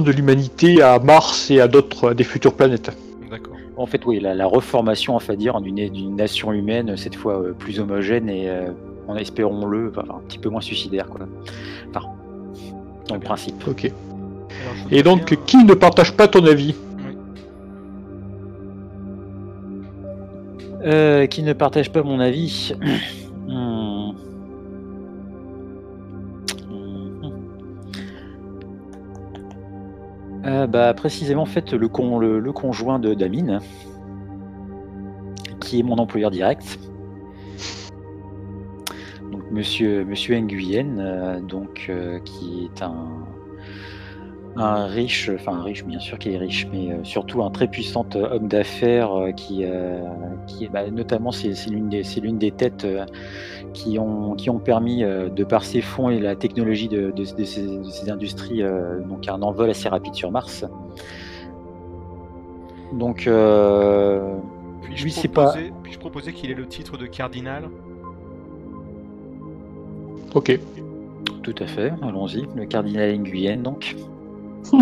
de 0.00 0.10
l'humanité 0.12 0.80
à 0.82 0.98
Mars 0.98 1.50
et 1.50 1.60
à 1.60 1.68
d'autres, 1.68 2.10
à 2.10 2.14
des 2.14 2.24
futures 2.24 2.54
planètes. 2.54 2.90
D'accord. 3.30 3.54
En 3.76 3.86
fait, 3.86 4.04
oui, 4.06 4.20
la, 4.20 4.34
la 4.34 4.46
reformation, 4.46 5.16
on 5.16 5.18
va 5.18 5.36
dire, 5.36 5.60
d'une 5.60 5.88
d'une 5.88 6.14
nation 6.14 6.52
humaine, 6.52 6.96
cette 6.96 7.16
fois 7.16 7.40
euh, 7.40 7.52
plus 7.52 7.80
homogène 7.80 8.28
et, 8.28 8.48
euh, 8.48 8.68
en 9.08 9.16
espérons-le, 9.16 9.90
enfin, 9.90 10.04
un 10.14 10.20
petit 10.26 10.38
peu 10.38 10.48
moins 10.48 10.60
suicidaire, 10.60 11.06
quoi. 11.08 11.26
Enfin, 11.90 12.06
dans 13.08 13.14
le 13.14 13.20
principe. 13.20 13.66
Ok. 13.68 13.84
Alors, 13.84 14.92
Et 14.92 15.02
donc, 15.02 15.26
bien- 15.26 15.38
qui 15.46 15.56
ne 15.64 15.74
partage 15.74 16.16
pas 16.16 16.28
ton 16.28 16.44
avis 16.46 16.74
Oui. 16.98 17.16
Euh, 20.84 21.26
qui 21.26 21.42
ne 21.42 21.52
partage 21.52 21.90
pas 21.92 22.02
mon 22.02 22.20
avis 22.20 22.74
Hmm. 23.46 24.12
Hmm. 26.70 27.30
Euh, 30.46 30.66
bah, 30.66 30.94
précisément, 30.94 31.42
en 31.42 31.46
fait, 31.46 31.72
le, 31.72 31.88
con- 31.88 32.18
le, 32.18 32.38
le 32.40 32.52
conjoint 32.52 32.98
de 32.98 33.12
Damine, 33.14 33.60
qui 35.60 35.80
est 35.80 35.82
mon 35.82 35.96
employeur 35.98 36.30
direct. 36.30 36.78
Monsieur, 39.54 40.04
monsieur 40.04 40.36
Nguyen, 40.40 40.98
euh, 40.98 41.40
donc, 41.40 41.86
euh, 41.88 42.18
qui 42.24 42.64
est 42.64 42.82
un, 42.82 43.06
un 44.56 44.86
riche, 44.86 45.30
enfin 45.32 45.52
un 45.52 45.62
riche, 45.62 45.84
bien 45.84 46.00
sûr 46.00 46.18
qu'il 46.18 46.32
est 46.32 46.38
riche, 46.38 46.66
mais 46.72 46.92
euh, 46.92 47.04
surtout 47.04 47.42
un 47.44 47.50
très 47.50 47.68
puissant 47.68 48.04
homme 48.14 48.48
d'affaires 48.48 49.10
qui, 49.36 49.64
qui 50.48 50.68
bah, 50.68 50.90
notamment, 50.90 51.30
c'est 51.30 51.52
l'une 51.70 51.88
des, 51.88 52.02
c'est 52.02 52.20
l'une 52.20 52.38
des 52.38 52.50
têtes 52.50 52.86
qui, 53.72 53.98
ont, 53.98 54.34
qui 54.34 54.50
ont 54.50 54.58
permis, 54.58 55.02
de 55.02 55.44
par 55.44 55.64
ses 55.64 55.80
fonds 55.80 56.10
et 56.10 56.18
la 56.20 56.36
technologie 56.36 56.88
de, 56.88 57.12
de- 57.12 57.36
de 57.36 57.44
ces, 57.44 57.62
de 57.78 57.84
ces 57.84 58.10
industries, 58.10 58.62
donc 59.08 59.28
un 59.28 59.40
envol 59.42 59.70
assez 59.70 59.88
rapide 59.88 60.14
sur 60.14 60.30
Mars. 60.32 60.64
Donc, 62.92 63.28
Puis-je 64.82 65.28
pas- 65.28 65.52
puis-je 65.82 65.98
proposer 65.98 66.32
qu'il 66.32 66.50
ait 66.50 66.54
le 66.54 66.66
titre 66.66 66.96
de 66.96 67.06
cardinal? 67.06 67.68
Ok. 70.34 70.58
Tout 71.42 71.54
à 71.60 71.66
fait, 71.66 71.92
allons-y. 72.02 72.46
Le 72.56 72.64
cardinal 72.66 73.18
Nguyen, 73.18 73.58
donc. 73.62 73.94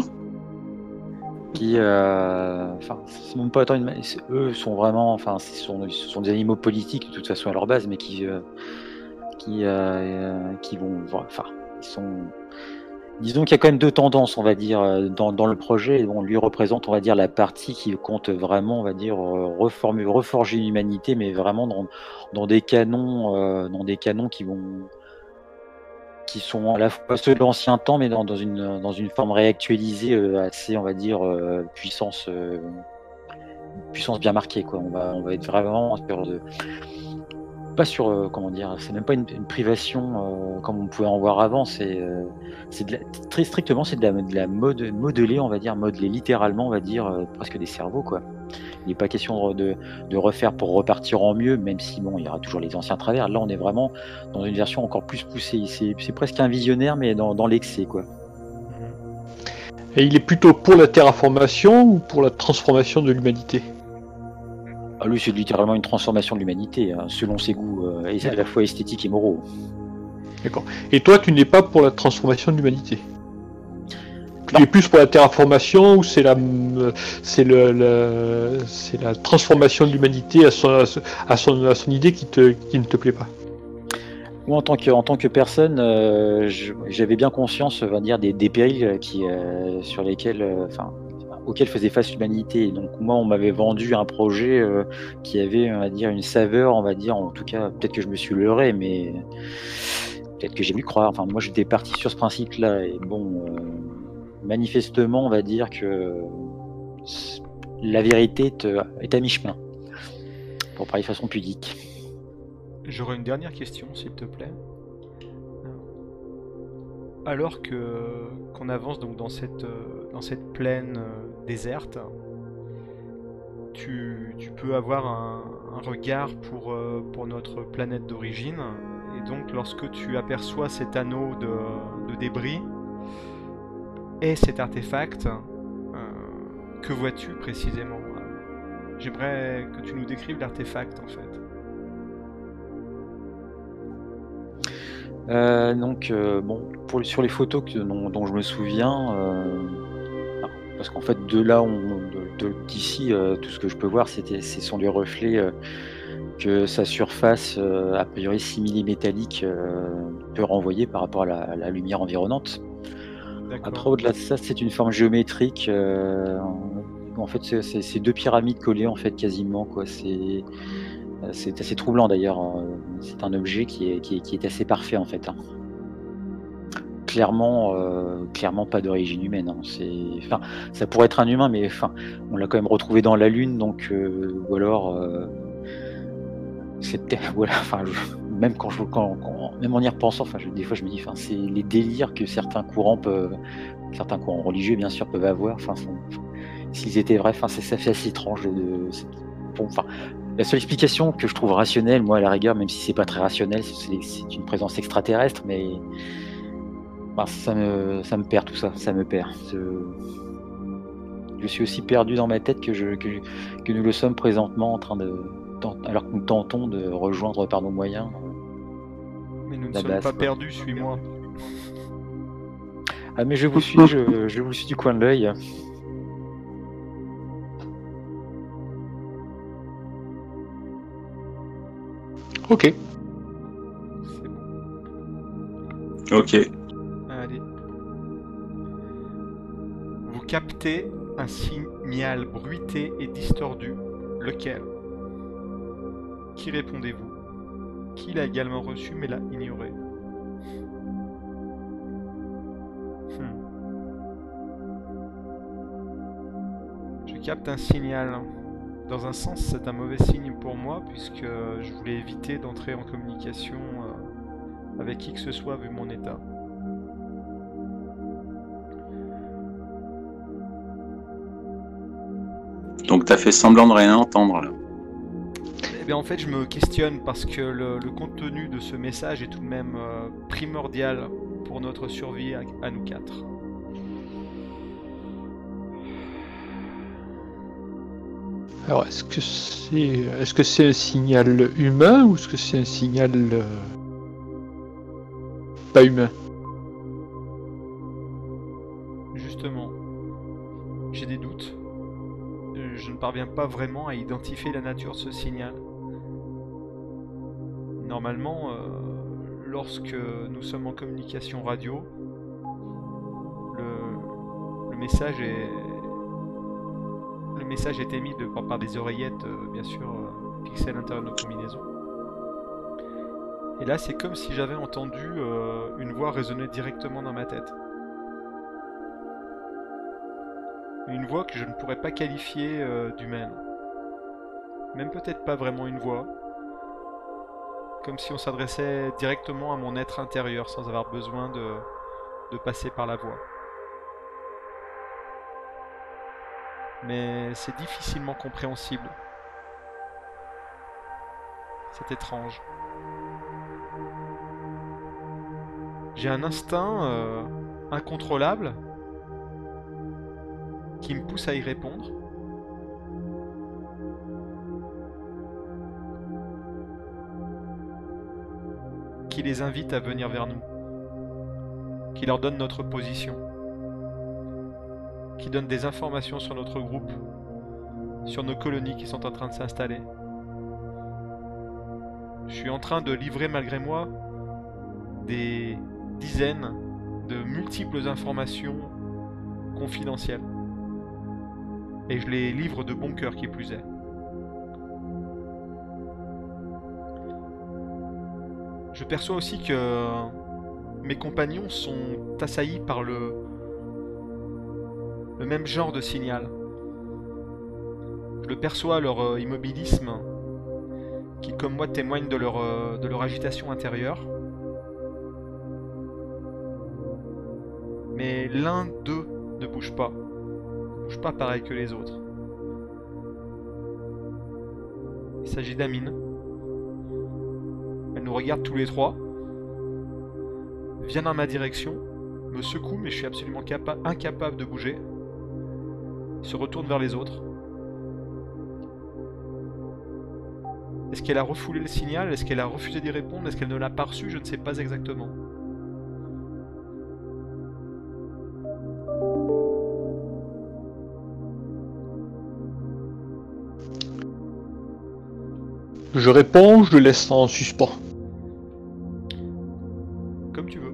qui, 1.54 1.74
euh, 1.76 2.72
enfin, 2.76 2.98
c'est 3.06 3.36
même 3.36 3.50
pas 3.50 3.64
c'est- 4.02 4.20
eux 4.30 4.54
sont 4.54 4.74
vraiment, 4.74 5.12
enfin, 5.12 5.38
ce 5.38 5.54
sont, 5.54 5.86
ce 5.90 6.08
sont 6.08 6.22
des 6.22 6.30
animaux 6.30 6.56
politiques 6.56 7.10
de 7.10 7.14
toute 7.14 7.26
façon 7.28 7.50
à 7.50 7.52
leur 7.52 7.66
base, 7.66 7.86
mais 7.86 7.98
qui, 7.98 8.24
euh, 8.26 8.40
qui, 9.38 9.64
euh, 9.64 9.68
euh, 9.70 10.54
qui 10.62 10.78
vont, 10.78 11.02
enfin, 11.12 11.44
ils 11.82 11.84
sont, 11.84 12.20
disons 13.20 13.44
qu'il 13.44 13.52
y 13.52 13.56
a 13.56 13.58
quand 13.58 13.68
même 13.68 13.78
deux 13.78 13.90
tendances, 13.90 14.38
on 14.38 14.42
va 14.42 14.54
dire, 14.54 15.10
dans, 15.10 15.32
dans 15.32 15.46
le 15.46 15.56
projet. 15.56 16.00
Et 16.00 16.06
bon, 16.06 16.22
lui 16.22 16.38
représente, 16.38 16.88
on 16.88 16.92
va 16.92 17.00
dire, 17.00 17.14
la 17.14 17.28
partie 17.28 17.74
qui 17.74 17.92
compte 17.96 18.30
vraiment, 18.30 18.80
on 18.80 18.84
va 18.84 18.94
dire, 18.94 19.16
reformer, 19.18 20.04
reforger 20.06 20.56
l'humanité, 20.56 21.14
mais 21.14 21.32
vraiment 21.32 21.66
dans, 21.66 21.86
dans 22.32 22.46
des 22.46 22.62
canons, 22.62 23.68
dans 23.68 23.84
des 23.84 23.98
canons 23.98 24.28
qui 24.28 24.44
vont 24.44 24.58
qui 26.32 26.40
sont 26.40 26.74
à 26.74 26.78
la 26.78 26.88
fois 26.88 27.18
ceux 27.18 27.34
de 27.34 27.40
l'ancien 27.40 27.76
temps, 27.76 27.98
mais 27.98 28.08
dans, 28.08 28.24
dans 28.24 28.36
une, 28.36 28.80
dans 28.80 28.92
une 28.92 29.10
forme 29.10 29.32
réactualisée, 29.32 30.14
euh, 30.14 30.42
assez, 30.42 30.78
on 30.78 30.82
va 30.82 30.94
dire, 30.94 31.22
euh, 31.22 31.66
puissance, 31.74 32.26
euh, 32.30 32.58
puissance 33.92 34.18
bien 34.18 34.32
marquée. 34.32 34.62
Quoi. 34.62 34.78
On, 34.78 34.88
va, 34.88 35.12
on 35.14 35.20
va 35.20 35.34
être 35.34 35.44
vraiment 35.44 35.96
sur 35.96 36.26
de. 36.26 36.40
Pas 37.76 37.84
sur. 37.84 38.30
comment 38.32 38.50
dire 38.50 38.76
C'est 38.78 38.92
même 38.92 39.04
pas 39.04 39.12
une, 39.12 39.26
privation 39.46 40.60
comme 40.62 40.80
on 40.80 40.86
pouvait 40.86 41.08
en 41.08 41.18
voir 41.18 41.40
avant. 41.40 41.66
C'est 41.66 42.00
euh, 42.00 42.24
très 43.28 43.44
strictement, 43.44 43.84
c'est 43.84 43.96
de 43.96 44.02
la, 44.02 44.12
de 44.12 44.34
la 44.34 44.46
mode, 44.46 44.82
modeler, 44.92 45.38
on 45.38 45.48
va 45.48 45.58
dire, 45.58 45.76
modeler 45.76 46.08
littéralement, 46.08 46.66
on 46.66 46.70
va 46.70 46.80
dire, 46.80 47.26
presque 47.34 47.58
des 47.58 47.66
cerveaux. 47.66 48.02
Quoi. 48.02 48.22
Il 48.86 48.88
n'est 48.88 48.94
pas 48.94 49.08
question 49.08 49.52
de, 49.52 49.74
de 50.10 50.16
refaire 50.16 50.52
pour 50.52 50.72
repartir 50.72 51.22
en 51.22 51.34
mieux, 51.34 51.56
même 51.56 51.80
si 51.80 52.00
bon, 52.00 52.18
il 52.18 52.24
y 52.24 52.28
aura 52.28 52.38
toujours 52.38 52.60
les 52.60 52.74
anciens 52.74 52.96
travers. 52.96 53.28
Là, 53.28 53.38
on 53.40 53.48
est 53.48 53.56
vraiment 53.56 53.92
dans 54.32 54.44
une 54.44 54.54
version 54.54 54.84
encore 54.84 55.04
plus 55.04 55.22
poussée. 55.22 55.62
C'est 55.68 56.12
presque 56.12 56.40
un 56.40 56.48
visionnaire, 56.48 56.96
mais 56.96 57.14
dans, 57.14 57.34
dans 57.34 57.46
l'excès, 57.46 57.84
quoi. 57.84 58.04
Et 59.96 60.04
il 60.04 60.16
est 60.16 60.20
plutôt 60.20 60.54
pour 60.54 60.74
la 60.74 60.88
terraformation 60.88 61.82
ou 61.82 61.98
pour 61.98 62.22
la 62.22 62.30
transformation 62.30 63.02
de 63.02 63.12
l'humanité? 63.12 63.62
Ah, 65.00 65.06
lui, 65.06 65.20
c'est 65.20 65.32
littéralement 65.32 65.74
une 65.74 65.82
transformation 65.82 66.34
de 66.36 66.40
l'humanité, 66.40 66.92
hein, 66.92 67.06
selon 67.08 67.36
ses 67.36 67.52
goûts, 67.52 67.86
euh, 67.86 68.06
et 68.06 68.26
à 68.26 68.34
la 68.34 68.44
fois 68.44 68.62
esthétiques 68.62 69.04
et 69.04 69.08
moraux. 69.08 69.42
Et 70.92 71.00
toi, 71.00 71.18
tu 71.18 71.30
n'es 71.30 71.44
pas 71.44 71.62
pour 71.62 71.82
la 71.82 71.90
transformation 71.90 72.52
de 72.52 72.56
l'humanité? 72.56 72.98
Es 74.60 74.66
plus 74.66 74.88
pour 74.88 74.98
la 74.98 75.06
terraformation 75.06 75.96
ou 75.96 76.02
c'est 76.02 76.22
la, 76.22 76.34
transformation 79.22 79.86
de 79.86 79.92
l'humanité 79.92 80.44
à 80.44 80.50
son, 80.50 81.90
idée 81.90 82.12
qui, 82.12 82.26
qui 82.26 82.78
ne 82.78 82.84
te 82.84 82.96
plaît 82.96 83.12
pas? 83.12 83.28
Moi, 84.48 84.58
en 84.58 84.62
tant 84.62 84.76
que, 84.76 84.90
en 84.90 85.02
tant 85.02 85.16
que 85.16 85.28
personne, 85.28 85.78
euh, 85.78 86.50
j'avais 86.88 87.14
bien 87.14 87.30
conscience, 87.30 87.82
on 87.82 87.86
va 87.86 88.00
dire, 88.00 88.18
des, 88.18 88.32
périls 88.48 88.98
qui, 89.00 89.24
euh, 89.24 89.80
sur 89.82 90.02
lesquels, 90.02 90.42
euh, 90.42 90.66
auxquels 91.46 91.68
faisait 91.68 91.90
face 91.90 92.10
l'humanité. 92.10 92.72
Donc, 92.72 92.90
moi, 93.00 93.14
on 93.14 93.24
m'avait 93.24 93.52
vendu 93.52 93.94
un 93.94 94.04
projet 94.04 94.60
qui 95.22 95.38
avait, 95.40 95.72
on 95.72 95.78
va 95.78 95.90
dire, 95.90 96.10
une 96.10 96.22
saveur, 96.22 96.74
on 96.74 96.82
va 96.82 96.94
dire, 96.94 97.16
en 97.16 97.30
tout 97.30 97.44
cas, 97.44 97.70
peut-être 97.70 97.92
que 97.92 98.02
je 98.02 98.08
me 98.08 98.16
suis 98.16 98.34
leurré, 98.34 98.72
mais 98.72 99.14
peut-être 100.40 100.54
que 100.54 100.64
j'ai 100.64 100.72
voulu 100.72 100.84
croire. 100.84 101.08
Enfin, 101.10 101.24
moi, 101.30 101.40
j'étais 101.40 101.64
parti 101.64 101.92
sur 101.94 102.10
ce 102.10 102.16
principe-là. 102.16 102.84
Et 102.84 102.98
bon, 103.00 103.44
manifestement, 104.42 105.26
on 105.26 105.30
va 105.30 105.42
dire 105.42 105.70
que 105.70 106.22
la 107.82 108.02
vérité 108.02 108.52
est 109.00 109.14
à 109.14 109.20
mi-chemin, 109.20 109.56
pour 110.76 110.86
parler 110.86 111.02
de 111.02 111.06
façon 111.06 111.26
pudique. 111.26 111.76
J'aurais 112.84 113.16
une 113.16 113.24
dernière 113.24 113.52
question, 113.52 113.88
s'il 113.94 114.12
te 114.12 114.24
plaît. 114.24 114.52
Alors 117.24 117.62
que 117.62 118.28
qu'on 118.54 118.68
avance 118.68 118.98
donc 118.98 119.16
dans 119.16 119.28
cette 119.28 120.52
plaine 120.52 120.96
euh, 120.96 121.46
déserte, 121.46 121.98
tu, 123.72 124.34
peux 124.56 124.74
avoir 124.74 125.06
un, 125.06 125.42
regard 125.84 126.28
pour 126.34 126.72
euh, 126.72 127.00
pour 127.12 127.26
notre 127.26 127.62
planète 127.62 128.06
d'origine. 128.06 128.60
Et 129.16 129.28
donc, 129.28 129.52
lorsque 129.52 129.90
tu 129.92 130.16
aperçois 130.16 130.68
cet 130.68 130.96
anneau 130.96 131.34
de 131.36 132.16
débris 132.16 132.60
et 134.22 134.36
cet 134.36 134.60
artefact, 134.60 135.26
euh, 135.26 135.98
que 136.80 136.92
vois-tu 136.92 137.30
précisément 137.34 137.98
J'aimerais 138.98 139.66
que 139.76 139.84
tu 139.84 139.94
nous 139.94 140.04
décrives 140.04 140.38
l'artefact 140.38 141.02
en 141.04 141.08
fait. 141.08 141.42
Euh, 145.28 145.74
donc, 145.74 146.10
euh, 146.10 146.40
bon, 146.40 146.62
sur 147.02 147.22
les 147.22 147.28
photos 147.28 147.64
dont, 147.74 148.26
je 148.26 148.32
me 148.32 148.42
souviens, 148.42 149.12
euh, 149.12 149.68
parce 150.76 150.88
qu'en 150.90 151.00
fait, 151.00 151.26
de 151.26 151.40
là, 151.40 151.64
d'ici, 152.68 153.12
euh, 153.12 153.34
tout 153.36 153.50
ce 153.50 153.58
que 153.58 153.68
je 153.68 153.76
peux 153.76 153.88
voir, 153.88 154.08
ce 154.08 154.20
sont 154.60 154.78
les 154.78 154.88
reflets 154.88 155.36
euh, 155.36 155.50
que 156.38 156.66
sa 156.66 156.84
surface, 156.84 157.56
euh, 157.58 157.94
a 157.94 158.04
priori 158.04 158.38
simili-métallique, 158.38 159.42
euh, 159.44 159.88
peut 160.34 160.44
renvoyer 160.44 160.86
par 160.86 161.00
rapport 161.00 161.22
à 161.22 161.56
la 161.56 161.70
lumière 161.70 162.02
environnante. 162.02 162.62
Après, 163.64 163.88
au-delà 163.90 164.10
de 164.12 164.16
ça, 164.16 164.36
c'est 164.36 164.60
une 164.60 164.70
forme 164.70 164.92
géométrique. 164.92 165.66
euh, 165.68 166.38
en 167.16 167.26
fait, 167.26 167.60
c'est, 167.62 168.00
deux 168.00 168.12
pyramides 168.12 168.58
collées, 168.58 168.86
en 168.86 168.96
fait, 168.96 169.12
quasiment. 169.12 169.64
Quoi. 169.64 169.84
C'est, 169.86 170.44
euh, 171.24 171.28
assez 171.28 171.74
troublant 171.76 172.08
d'ailleurs. 172.08 172.40
euh, 172.40 172.62
C'est 173.00 173.22
un 173.22 173.32
objet 173.34 173.66
qui 173.66 173.90
est, 173.90 174.44
assez 174.44 174.64
parfait, 174.64 174.96
en 174.96 175.04
fait. 175.04 175.28
hein. 175.28 175.36
Clairement, 177.06 177.74
clairement 178.32 178.64
pas 178.64 178.80
d'origine 178.80 179.22
humaine. 179.22 179.50
hein. 179.50 179.60
Enfin, 180.18 180.40
ça 180.72 180.86
pourrait 180.86 181.06
être 181.06 181.20
un 181.20 181.26
humain, 181.28 181.50
mais 181.50 181.66
enfin, 181.66 181.92
on 182.30 182.38
l'a 182.38 182.46
quand 182.46 182.56
même 182.56 182.66
retrouvé 182.66 183.02
dans 183.02 183.16
la 183.16 183.28
Lune, 183.28 183.58
donc 183.58 183.92
ou 184.48 184.54
alors, 184.54 184.98
peut-être- 186.80 187.32
voilà. 187.36 187.52
Enfin, 187.60 187.82
même 188.42 188.56
quand 188.56 188.70
je, 188.70 188.82
quand, 188.82 189.16
même 189.60 189.72
en 189.72 189.80
y 189.80 189.88
repensant, 189.88 190.24
enfin, 190.24 190.38
des 190.52 190.64
fois, 190.64 190.76
je 190.76 190.82
me 190.82 190.90
dis, 190.90 191.00
enfin, 191.00 191.12
c'est 191.14 191.36
les 191.36 191.62
délires 191.62 192.12
que 192.12 192.26
certains 192.26 192.64
courants 192.64 192.96
peuvent, 192.96 193.36
certains 193.92 194.18
courants 194.18 194.42
religieux, 194.42 194.74
bien 194.74 194.88
sûr, 194.88 195.06
peuvent 195.06 195.24
avoir. 195.24 195.54
Enfin, 195.54 195.74
s'ils 196.72 196.98
étaient 196.98 197.18
vrais, 197.18 197.30
enfin, 197.30 197.46
c'est 197.46 197.88
assez 197.88 198.08
étrange. 198.08 198.48
La 200.36 200.42
seule 200.42 200.56
explication 200.56 201.12
que 201.12 201.28
je 201.28 201.34
trouve 201.36 201.52
rationnelle, 201.52 202.02
moi, 202.02 202.16
à 202.16 202.20
la 202.20 202.30
rigueur, 202.30 202.56
même 202.56 202.68
si 202.68 202.80
c'est 202.80 202.94
pas 202.94 203.04
très 203.04 203.20
rationnel, 203.20 203.62
c'est 203.62 204.34
une 204.34 204.44
présence 204.44 204.76
extraterrestre, 204.76 205.42
mais 205.46 205.64
ça 207.26 207.54
me, 207.54 208.02
ça 208.02 208.16
me 208.16 208.24
perd 208.24 208.46
tout 208.46 208.56
ça, 208.56 208.72
ça 208.74 208.92
me 208.92 209.04
perd. 209.04 209.28
Je, 211.38 211.46
suis 211.46 211.62
aussi 211.62 211.82
perdu 211.82 212.14
dans 212.14 212.26
ma 212.26 212.40
tête 212.40 212.60
que, 212.60 212.72
que, 212.72 213.72
nous 213.72 213.82
le 213.84 213.92
sommes 213.92 214.16
présentement 214.16 214.74
en 214.74 214.78
train 214.80 214.96
de, 214.96 215.30
alors 215.84 216.04
que 216.04 216.12
nous 216.12 216.22
tentons 216.22 216.66
de 216.66 216.88
rejoindre 216.88 217.46
par 217.46 217.62
nos 217.62 217.70
moyens. 217.70 218.08
Mais 219.52 219.58
nous 219.58 219.68
ne 219.68 219.74
sommes 219.74 220.00
pas 220.00 220.14
perdus, 220.14 220.50
suis-moi. 220.50 220.98
Ah 223.18 223.26
mais 223.26 223.36
je 223.36 223.46
vous 223.46 223.60
suis, 223.60 223.78
je, 223.86 224.40
vous 224.40 224.52
suis 224.54 224.64
du 224.64 224.74
coin 224.74 224.94
de 224.94 225.00
l'œil. 225.00 225.30
Ok. 232.48 232.72
Bon. 236.10 236.16
Ok. 236.16 236.34
Allez. 237.10 237.42
Vous 240.14 240.20
captez 240.20 240.90
un 241.18 241.26
signal 241.26 242.24
bruité 242.24 242.90
et 242.98 243.06
distordu. 243.06 243.74
Lequel? 244.18 244.62
Qui 246.36 246.50
répondez-vous? 246.50 247.11
Qui 247.96 248.12
l'a 248.12 248.24
également 248.24 248.62
reçu 248.62 248.94
mais 248.94 249.06
l'a 249.06 249.18
ignoré 249.30 249.72
Hmm. 253.18 253.42
Je 257.06 257.14
capte 257.20 257.48
un 257.48 257.56
signal. 257.56 258.20
Dans 258.88 259.06
un 259.06 259.12
sens, 259.12 259.40
c'est 259.40 259.68
un 259.68 259.72
mauvais 259.72 259.98
signe 259.98 260.32
pour 260.40 260.56
moi 260.56 260.82
puisque 260.88 261.24
je 261.24 261.72
voulais 261.72 261.98
éviter 261.98 262.38
d'entrer 262.38 262.74
en 262.74 262.82
communication 262.82 263.58
euh, 263.58 264.80
avec 264.80 264.98
qui 264.98 265.12
que 265.12 265.20
ce 265.20 265.32
soit 265.32 265.56
vu 265.56 265.68
mon 265.70 265.88
état. 265.88 266.18
Donc 272.88 273.04
t'as 273.04 273.16
fait 273.16 273.32
semblant 273.32 273.66
de 273.68 273.72
rien 273.72 273.96
entendre 273.96 274.40
là. 274.40 274.50
Eh 275.64 275.84
bien, 275.84 275.96
en 275.96 276.02
fait, 276.02 276.18
je 276.18 276.28
me 276.28 276.44
questionne 276.44 277.00
parce 277.04 277.24
que 277.24 277.40
le, 277.40 277.78
le 277.78 277.90
contenu 277.90 278.48
de 278.48 278.60
ce 278.60 278.76
message 278.76 279.22
est 279.22 279.28
tout 279.28 279.40
de 279.40 279.44
même 279.44 279.74
euh, 279.76 280.08
primordial 280.28 281.08
pour 281.44 281.60
notre 281.60 281.88
survie 281.88 282.34
à, 282.34 282.42
à 282.62 282.70
nous 282.70 282.84
quatre. 282.84 283.24
Alors, 288.68 288.86
est-ce 288.86 289.02
que 289.02 289.20
c'est 289.20 290.06
est-ce 290.20 290.34
que 290.34 290.44
c'est 290.44 290.68
un 290.68 290.72
signal 290.72 291.50
humain 291.58 292.04
ou 292.04 292.14
est-ce 292.14 292.28
que 292.28 292.36
c'est 292.36 292.58
un 292.58 292.64
signal 292.64 293.10
euh, 293.32 293.42
pas 295.74 295.82
humain? 295.82 296.10
Justement, 299.16 299.70
j'ai 300.92 301.06
des 301.06 301.16
doutes. 301.16 301.51
Euh, 303.02 303.06
parviens 303.06 303.26
pas 303.26 303.46
vraiment 303.46 303.88
à 303.88 303.94
identifier 303.94 304.52
la 304.52 304.60
nature 304.60 304.92
de 304.92 304.96
ce 304.96 305.10
signal. 305.10 305.54
Normalement, 307.84 308.50
euh, 308.50 308.54
lorsque 309.44 309.96
nous 310.30 310.42
sommes 310.42 310.66
en 310.68 310.72
communication 310.72 311.42
radio, 311.42 311.82
le, 313.58 314.76
message 314.76 315.20
est 315.20 315.48
le 317.38 317.44
message 317.44 317.80
émis 317.80 318.14
de, 318.16 318.26
par, 318.26 318.58
des 318.58 318.76
oreillettes, 318.76 319.24
euh, 319.24 319.50
bien 319.52 319.62
sûr, 319.62 319.82
euh, 319.82 320.44
fixées 320.44 320.70
à 320.70 320.72
l'intérieur 320.72 321.04
de 321.04 321.10
nos 321.10 321.16
combinaisons. 321.16 321.60
Et 323.60 323.64
là, 323.64 323.78
c'est 323.78 323.94
comme 323.94 324.14
si 324.14 324.32
j'avais 324.32 324.54
entendu 324.54 325.04
euh, 325.04 325.76
une 325.78 325.92
voix 325.92 326.10
résonner 326.10 326.48
directement 326.48 327.02
dans 327.02 327.12
ma 327.12 327.24
tête. 327.24 327.52
Une 330.88 331.06
voix 331.06 331.24
que 331.24 331.38
je 331.38 331.44
ne 331.44 331.52
pourrais 331.52 331.80
pas 331.80 331.90
qualifier 331.90 332.60
euh, 332.60 332.90
d'humaine. 332.92 333.32
Même 334.74 334.90
peut-être 334.90 335.24
pas 335.24 335.36
vraiment 335.36 335.66
une 335.66 335.78
voix. 335.78 336.06
Comme 337.84 337.98
si 337.98 338.12
on 338.12 338.18
s'adressait 338.18 338.90
directement 338.98 339.52
à 339.52 339.56
mon 339.56 339.76
être 339.76 340.00
intérieur 340.00 340.48
sans 340.48 340.68
avoir 340.68 340.90
besoin 340.90 341.28
de, 341.28 341.54
de 342.32 342.38
passer 342.38 342.70
par 342.70 342.86
la 342.86 342.96
voix. 342.96 343.18
Mais 346.84 347.32
c'est 347.34 347.56
difficilement 347.56 348.14
compréhensible. 348.14 348.90
C'est 351.72 351.92
étrange. 351.92 352.42
J'ai 355.94 356.08
un 356.08 356.24
instinct 356.24 356.84
euh, 356.84 357.22
incontrôlable 357.70 358.54
qui 360.82 360.94
me 360.94 361.06
pousse 361.06 361.28
à 361.28 361.34
y 361.34 361.40
répondre. 361.40 361.90
Qui 369.08 369.22
les 369.22 369.40
invite 369.40 369.72
à 369.72 369.80
venir 369.80 370.08
vers 370.08 370.26
nous. 370.26 370.40
Qui 371.94 372.04
leur 372.04 372.18
donne 372.18 372.36
notre 372.36 372.62
position. 372.62 373.16
Qui 375.18 375.30
donne 375.30 375.46
des 375.46 375.64
informations 375.64 376.18
sur 376.18 376.34
notre 376.34 376.60
groupe. 376.60 376.90
Sur 378.04 378.24
nos 378.24 378.34
colonies 378.34 378.76
qui 378.76 378.86
sont 378.86 379.06
en 379.06 379.12
train 379.12 379.28
de 379.28 379.32
s'installer. 379.32 379.80
Je 382.26 382.34
suis 382.34 382.50
en 382.50 382.58
train 382.58 382.82
de 382.82 382.92
livrer 382.92 383.28
malgré 383.28 383.58
moi 383.58 383.88
des 385.06 385.56
dizaines 386.00 386.50
de 387.08 387.22
multiples 387.22 387.86
informations 387.86 388.56
confidentielles. 389.56 390.31
Et 391.92 392.00
je 392.00 392.08
les 392.08 392.32
livre 392.32 392.64
de 392.64 392.72
bon 392.72 392.94
cœur 392.94 393.14
qui 393.14 393.28
plus 393.28 393.52
est. 393.52 393.62
Je 398.72 398.82
perçois 398.84 399.14
aussi 399.14 399.42
que 399.42 399.88
mes 400.82 400.96
compagnons 400.96 401.50
sont 401.50 402.16
assaillis 402.18 402.60
par 402.60 402.82
le, 402.82 403.12
même 405.20 405.46
genre 405.46 405.70
de 405.70 405.82
signal. 405.82 406.30
Je 408.22 408.28
le 408.28 408.36
perçois 408.40 408.80
leur 408.80 409.02
euh, 409.02 409.20
immobilisme 409.20 409.90
qui 411.20 411.36
comme 411.36 411.56
moi 411.56 411.68
témoigne 411.68 412.08
euh, 412.10 412.78
de 412.78 412.88
leur 412.88 413.02
agitation 413.02 413.50
intérieure. 413.50 414.00
Mais 417.94 418.28
l'un 418.28 418.64
d'eux 418.82 419.06
ne 419.38 419.46
bouge 419.46 419.74
pas. 419.74 419.92
Bouge 420.92 421.00
pas 421.00 421.12
pareil 421.12 421.42
que 421.42 421.54
les 421.54 421.72
autres. 421.72 421.98
Il 425.22 425.26
s'agit 425.28 425.56
d'Amine. 425.56 425.90
Elle 427.96 428.02
nous 428.02 428.12
regarde 428.12 428.42
tous 428.42 428.56
les 428.56 428.66
trois. 428.66 428.94
Vient 430.82 431.00
dans 431.00 431.14
ma 431.14 431.26
direction. 431.26 431.74
Me 432.30 432.42
secoue 432.42 432.76
mais 432.76 432.90
je 432.90 432.96
suis 432.98 433.06
absolument 433.06 433.40
capa- 433.42 433.78
incapable 433.86 434.36
de 434.36 434.44
bouger. 434.44 434.76
Se 436.20 436.36
retourne 436.36 436.66
vers 436.66 436.78
les 436.78 436.94
autres. 436.94 437.22
Est-ce 440.92 441.02
qu'elle 441.02 441.16
a 441.16 441.22
refoulé 441.22 441.60
le 441.60 441.68
signal? 441.68 442.12
Est-ce 442.12 442.26
qu'elle 442.26 442.40
a 442.40 442.44
refusé 442.44 442.82
d'y 442.82 442.90
répondre? 442.90 443.26
Est-ce 443.28 443.38
qu'elle 443.38 443.48
ne 443.48 443.56
l'a 443.56 443.70
pas 443.70 443.84
reçu? 443.84 444.10
Je 444.10 444.18
ne 444.18 444.24
sais 444.24 444.36
pas 444.36 444.58
exactement. 444.58 445.08
Je 455.94 456.08
réponds, 456.08 456.64
je 456.64 456.72
le 456.72 456.78
laisse 456.78 457.10
en 457.10 457.26
suspens. 457.26 457.70
Comme 460.32 460.46
tu 460.46 460.58
veux. 460.58 460.72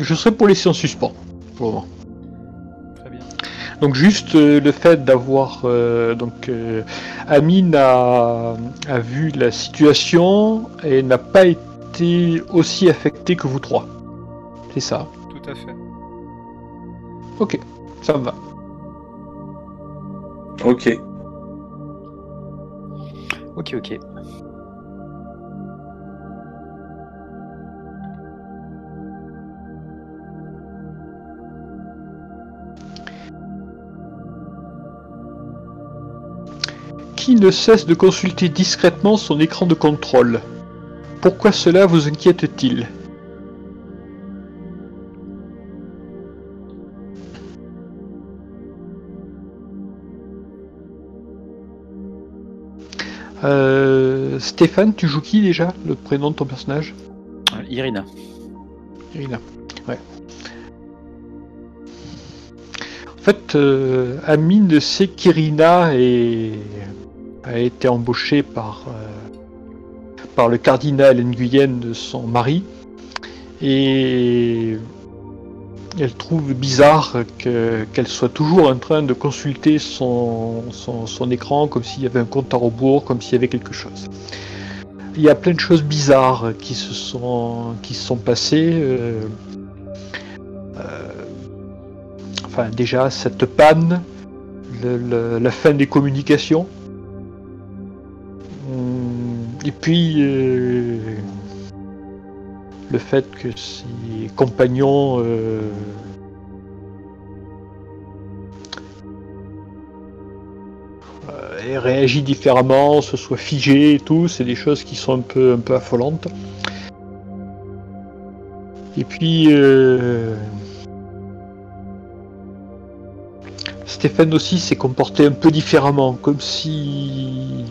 Je 0.00 0.14
serai 0.14 0.30
pour 0.30 0.46
laisser 0.46 0.68
en 0.68 0.72
suspens. 0.72 1.12
Pour 1.56 1.66
le 1.66 1.72
moment. 1.72 1.86
Très 2.96 3.10
bien. 3.10 3.20
Donc 3.80 3.96
juste 3.96 4.36
euh, 4.36 4.60
le 4.60 4.70
fait 4.70 5.04
d'avoir 5.04 5.62
euh, 5.64 6.14
donc 6.14 6.48
euh, 6.48 6.82
Amine 7.26 7.74
a, 7.74 8.54
a 8.88 8.98
vu 9.00 9.30
la 9.30 9.50
situation 9.50 10.68
et 10.84 11.02
n'a 11.02 11.18
pas 11.18 11.46
été 11.46 12.40
aussi 12.52 12.88
affecté 12.88 13.34
que 13.34 13.48
vous 13.48 13.58
trois. 13.58 13.88
C'est 14.74 14.80
ça. 14.80 15.08
Tout 15.44 15.50
à 15.50 15.54
fait. 15.54 15.76
Ok, 17.38 17.60
ça 18.00 18.16
me 18.16 18.24
va. 18.24 18.34
Ok. 20.64 20.98
Ok, 23.56 23.74
ok. 23.76 23.98
Qui 37.16 37.34
ne 37.36 37.50
cesse 37.50 37.84
de 37.86 37.94
consulter 37.94 38.48
discrètement 38.48 39.18
son 39.18 39.40
écran 39.40 39.66
de 39.66 39.74
contrôle? 39.74 40.40
Pourquoi 41.20 41.52
cela 41.52 41.84
vous 41.84 42.08
inquiète-t-il? 42.08 42.88
Euh, 53.44 54.38
Stéphane, 54.38 54.94
tu 54.94 55.06
joues 55.06 55.20
qui 55.20 55.42
déjà 55.42 55.72
Le 55.86 55.94
prénom 55.94 56.30
de 56.30 56.36
ton 56.36 56.44
personnage? 56.46 56.94
Euh, 57.52 57.62
Irina. 57.68 58.04
Irina. 59.14 59.38
Ouais. 59.88 59.98
fait, 63.20 63.54
euh, 63.54 64.18
Amine 64.26 64.80
sait 64.80 65.08
qu'Irina 65.08 65.94
est- 65.94 66.58
a 67.42 67.58
été 67.58 67.88
embauchée 67.88 68.42
par, 68.42 68.84
euh, 68.88 70.24
par 70.36 70.48
le 70.48 70.58
cardinal 70.58 71.22
Nguyen 71.24 71.78
de 71.80 71.94
son 71.94 72.26
mari. 72.26 72.64
Et 73.62 74.76
elle 75.98 76.14
trouve 76.14 76.54
bizarre 76.54 77.18
que- 77.38 77.84
qu'elle 77.92 78.08
soit 78.08 78.28
toujours 78.28 78.68
en 78.68 78.76
train 78.76 79.02
de 79.02 79.12
consulter 79.12 79.78
son, 79.78 80.62
écran 81.30 81.68
comme 81.68 81.84
s'il 81.84 82.02
y 82.02 82.06
avait 82.06 82.20
un 82.20 82.24
compte 82.24 82.52
à 82.52 82.56
rebours, 82.56 83.04
comme 83.04 83.20
s'il 83.22 83.34
y 83.34 83.36
avait 83.36 83.48
quelque 83.48 83.72
chose. 83.72 84.06
Il 85.16 85.22
y 85.22 85.28
a 85.30 85.34
plein 85.36 85.52
de 85.54 85.60
choses 85.60 85.82
bizarres 85.82 86.52
qui 86.58 86.74
se 86.74 86.92
sont, 86.92 87.74
qui 87.82 87.94
sont 87.94 88.16
passées. 88.16 88.72
euh, 88.74 89.20
euh, 90.78 90.82
enfin, 92.46 92.68
déjà, 92.70 93.10
cette 93.10 93.44
panne, 93.46 94.02
la 94.82 95.50
fin 95.52 95.72
des 95.72 95.86
communications. 95.86 96.66
Hum, 98.68 99.46
Et 99.64 99.70
puis, 99.70 100.16
euh, 100.18 100.98
le 102.94 103.00
fait 103.00 103.28
que 103.28 103.48
ses 103.56 104.28
compagnons 104.36 105.18
euh, 105.18 105.62
euh, 111.28 111.58
aient 111.68 111.78
réagi 111.78 112.22
différemment, 112.22 113.02
se 113.02 113.16
soient 113.16 113.36
figés 113.36 113.94
et 113.94 113.98
tout, 113.98 114.28
c'est 114.28 114.44
des 114.44 114.54
choses 114.54 114.84
qui 114.84 114.94
sont 114.94 115.14
un 115.14 115.22
peu, 115.22 115.54
un 115.54 115.58
peu 115.58 115.74
affolantes. 115.74 116.28
Et 118.96 119.02
puis, 119.02 119.48
euh, 119.52 120.36
Stéphane 123.86 124.32
aussi 124.34 124.60
s'est 124.60 124.76
comporté 124.76 125.26
un 125.26 125.32
peu 125.32 125.50
différemment, 125.50 126.12
comme 126.12 126.38
si. 126.38 127.64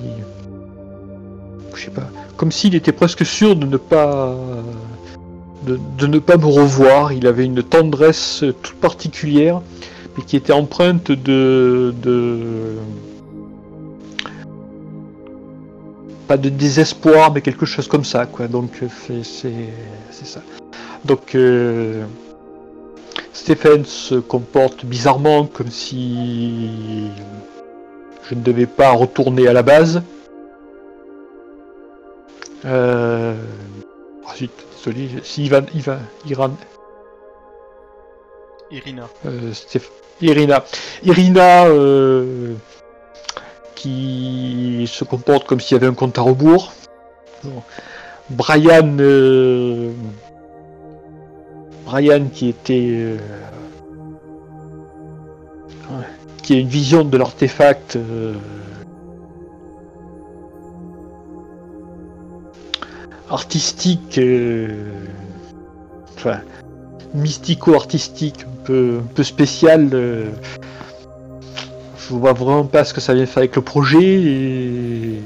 Je 1.74 1.82
sais 1.82 1.92
pas. 1.92 2.10
Comme 2.36 2.52
s'il 2.52 2.76
était 2.76 2.92
presque 2.92 3.26
sûr 3.26 3.56
de 3.56 3.66
ne 3.66 3.78
pas. 3.78 4.36
De, 5.66 6.08
ne 6.08 6.20
pas 6.20 6.38
me 6.38 6.46
revoir. 6.46 7.14
Il 7.14 7.28
avait 7.28 7.46
une 7.46 7.64
tendresse 7.64 8.44
toute 8.62 8.76
particulière, 8.76 9.62
mais 10.18 10.24
qui 10.24 10.36
était 10.36 10.54
empreinte 10.54 11.12
de. 11.12 11.94
pas 16.28 16.38
de 16.38 16.50
désespoir, 16.50 17.34
mais 17.34 17.42
quelque 17.42 17.66
chose 17.66 17.88
comme 17.88 18.06
ça, 18.06 18.26
quoi. 18.26 18.48
Donc 18.48 18.82
c'est 19.06 19.24
c'est 19.24 19.70
c'est 20.12 20.26
ça. 20.26 20.42
Donc 21.06 21.36
euh, 21.36 22.06
Stéphane 23.34 23.86
se 23.86 24.16
comporte 24.16 24.86
bizarrement 24.86 25.46
comme 25.46 25.70
si 25.70 27.10
je 28.30 28.36
ne 28.36 28.42
devais 28.42 28.66
pas 28.66 28.92
retourner 28.92 29.48
à 29.48 29.54
la 29.54 29.64
base. 29.64 30.02
Euh... 32.66 33.36
Ensuite, 34.26 34.52
désolé, 34.78 35.10
si 35.24 35.46
Ivan, 35.46 35.66
Ivan, 35.76 36.00
Iran, 36.26 36.52
Irina. 38.72 39.08
euh, 39.26 39.52
Stéph- 39.52 39.90
Irina. 40.22 40.64
Irina 41.04 41.66
euh, 41.66 42.54
qui 43.76 44.86
se 44.92 45.04
comporte 45.04 45.46
comme 45.46 45.60
s'il 45.60 45.76
y 45.76 45.80
avait 45.80 45.88
un 45.88 45.94
compte 45.94 46.18
à 46.18 46.22
rebours. 46.22 46.72
Bon. 47.44 47.62
Brian, 48.30 48.96
euh, 49.00 49.92
Brian 51.86 52.28
qui 52.34 52.50
était 52.50 53.18
qui 56.42 56.56
a 56.56 56.60
une 56.60 56.68
vision 56.68 57.04
de 57.06 57.18
l'artefact 57.18 57.98
artistique, 63.34 64.18
euh, 64.20 64.92
mystico-artistique, 67.16 68.46
un 68.48 68.64
peu, 68.64 69.00
un 69.02 69.14
peu 69.14 69.24
spécial. 69.24 69.90
euh, 69.94 70.30
je 71.98 72.14
vois 72.14 72.34
vraiment 72.34 72.66
pas 72.66 72.84
ce 72.84 72.94
que 72.94 73.02
ça 73.02 73.14
vient 73.14 73.26
faire 73.26 73.40
avec 73.40 73.56
le 73.56 73.62
projet 73.62 74.04
et 74.04 75.22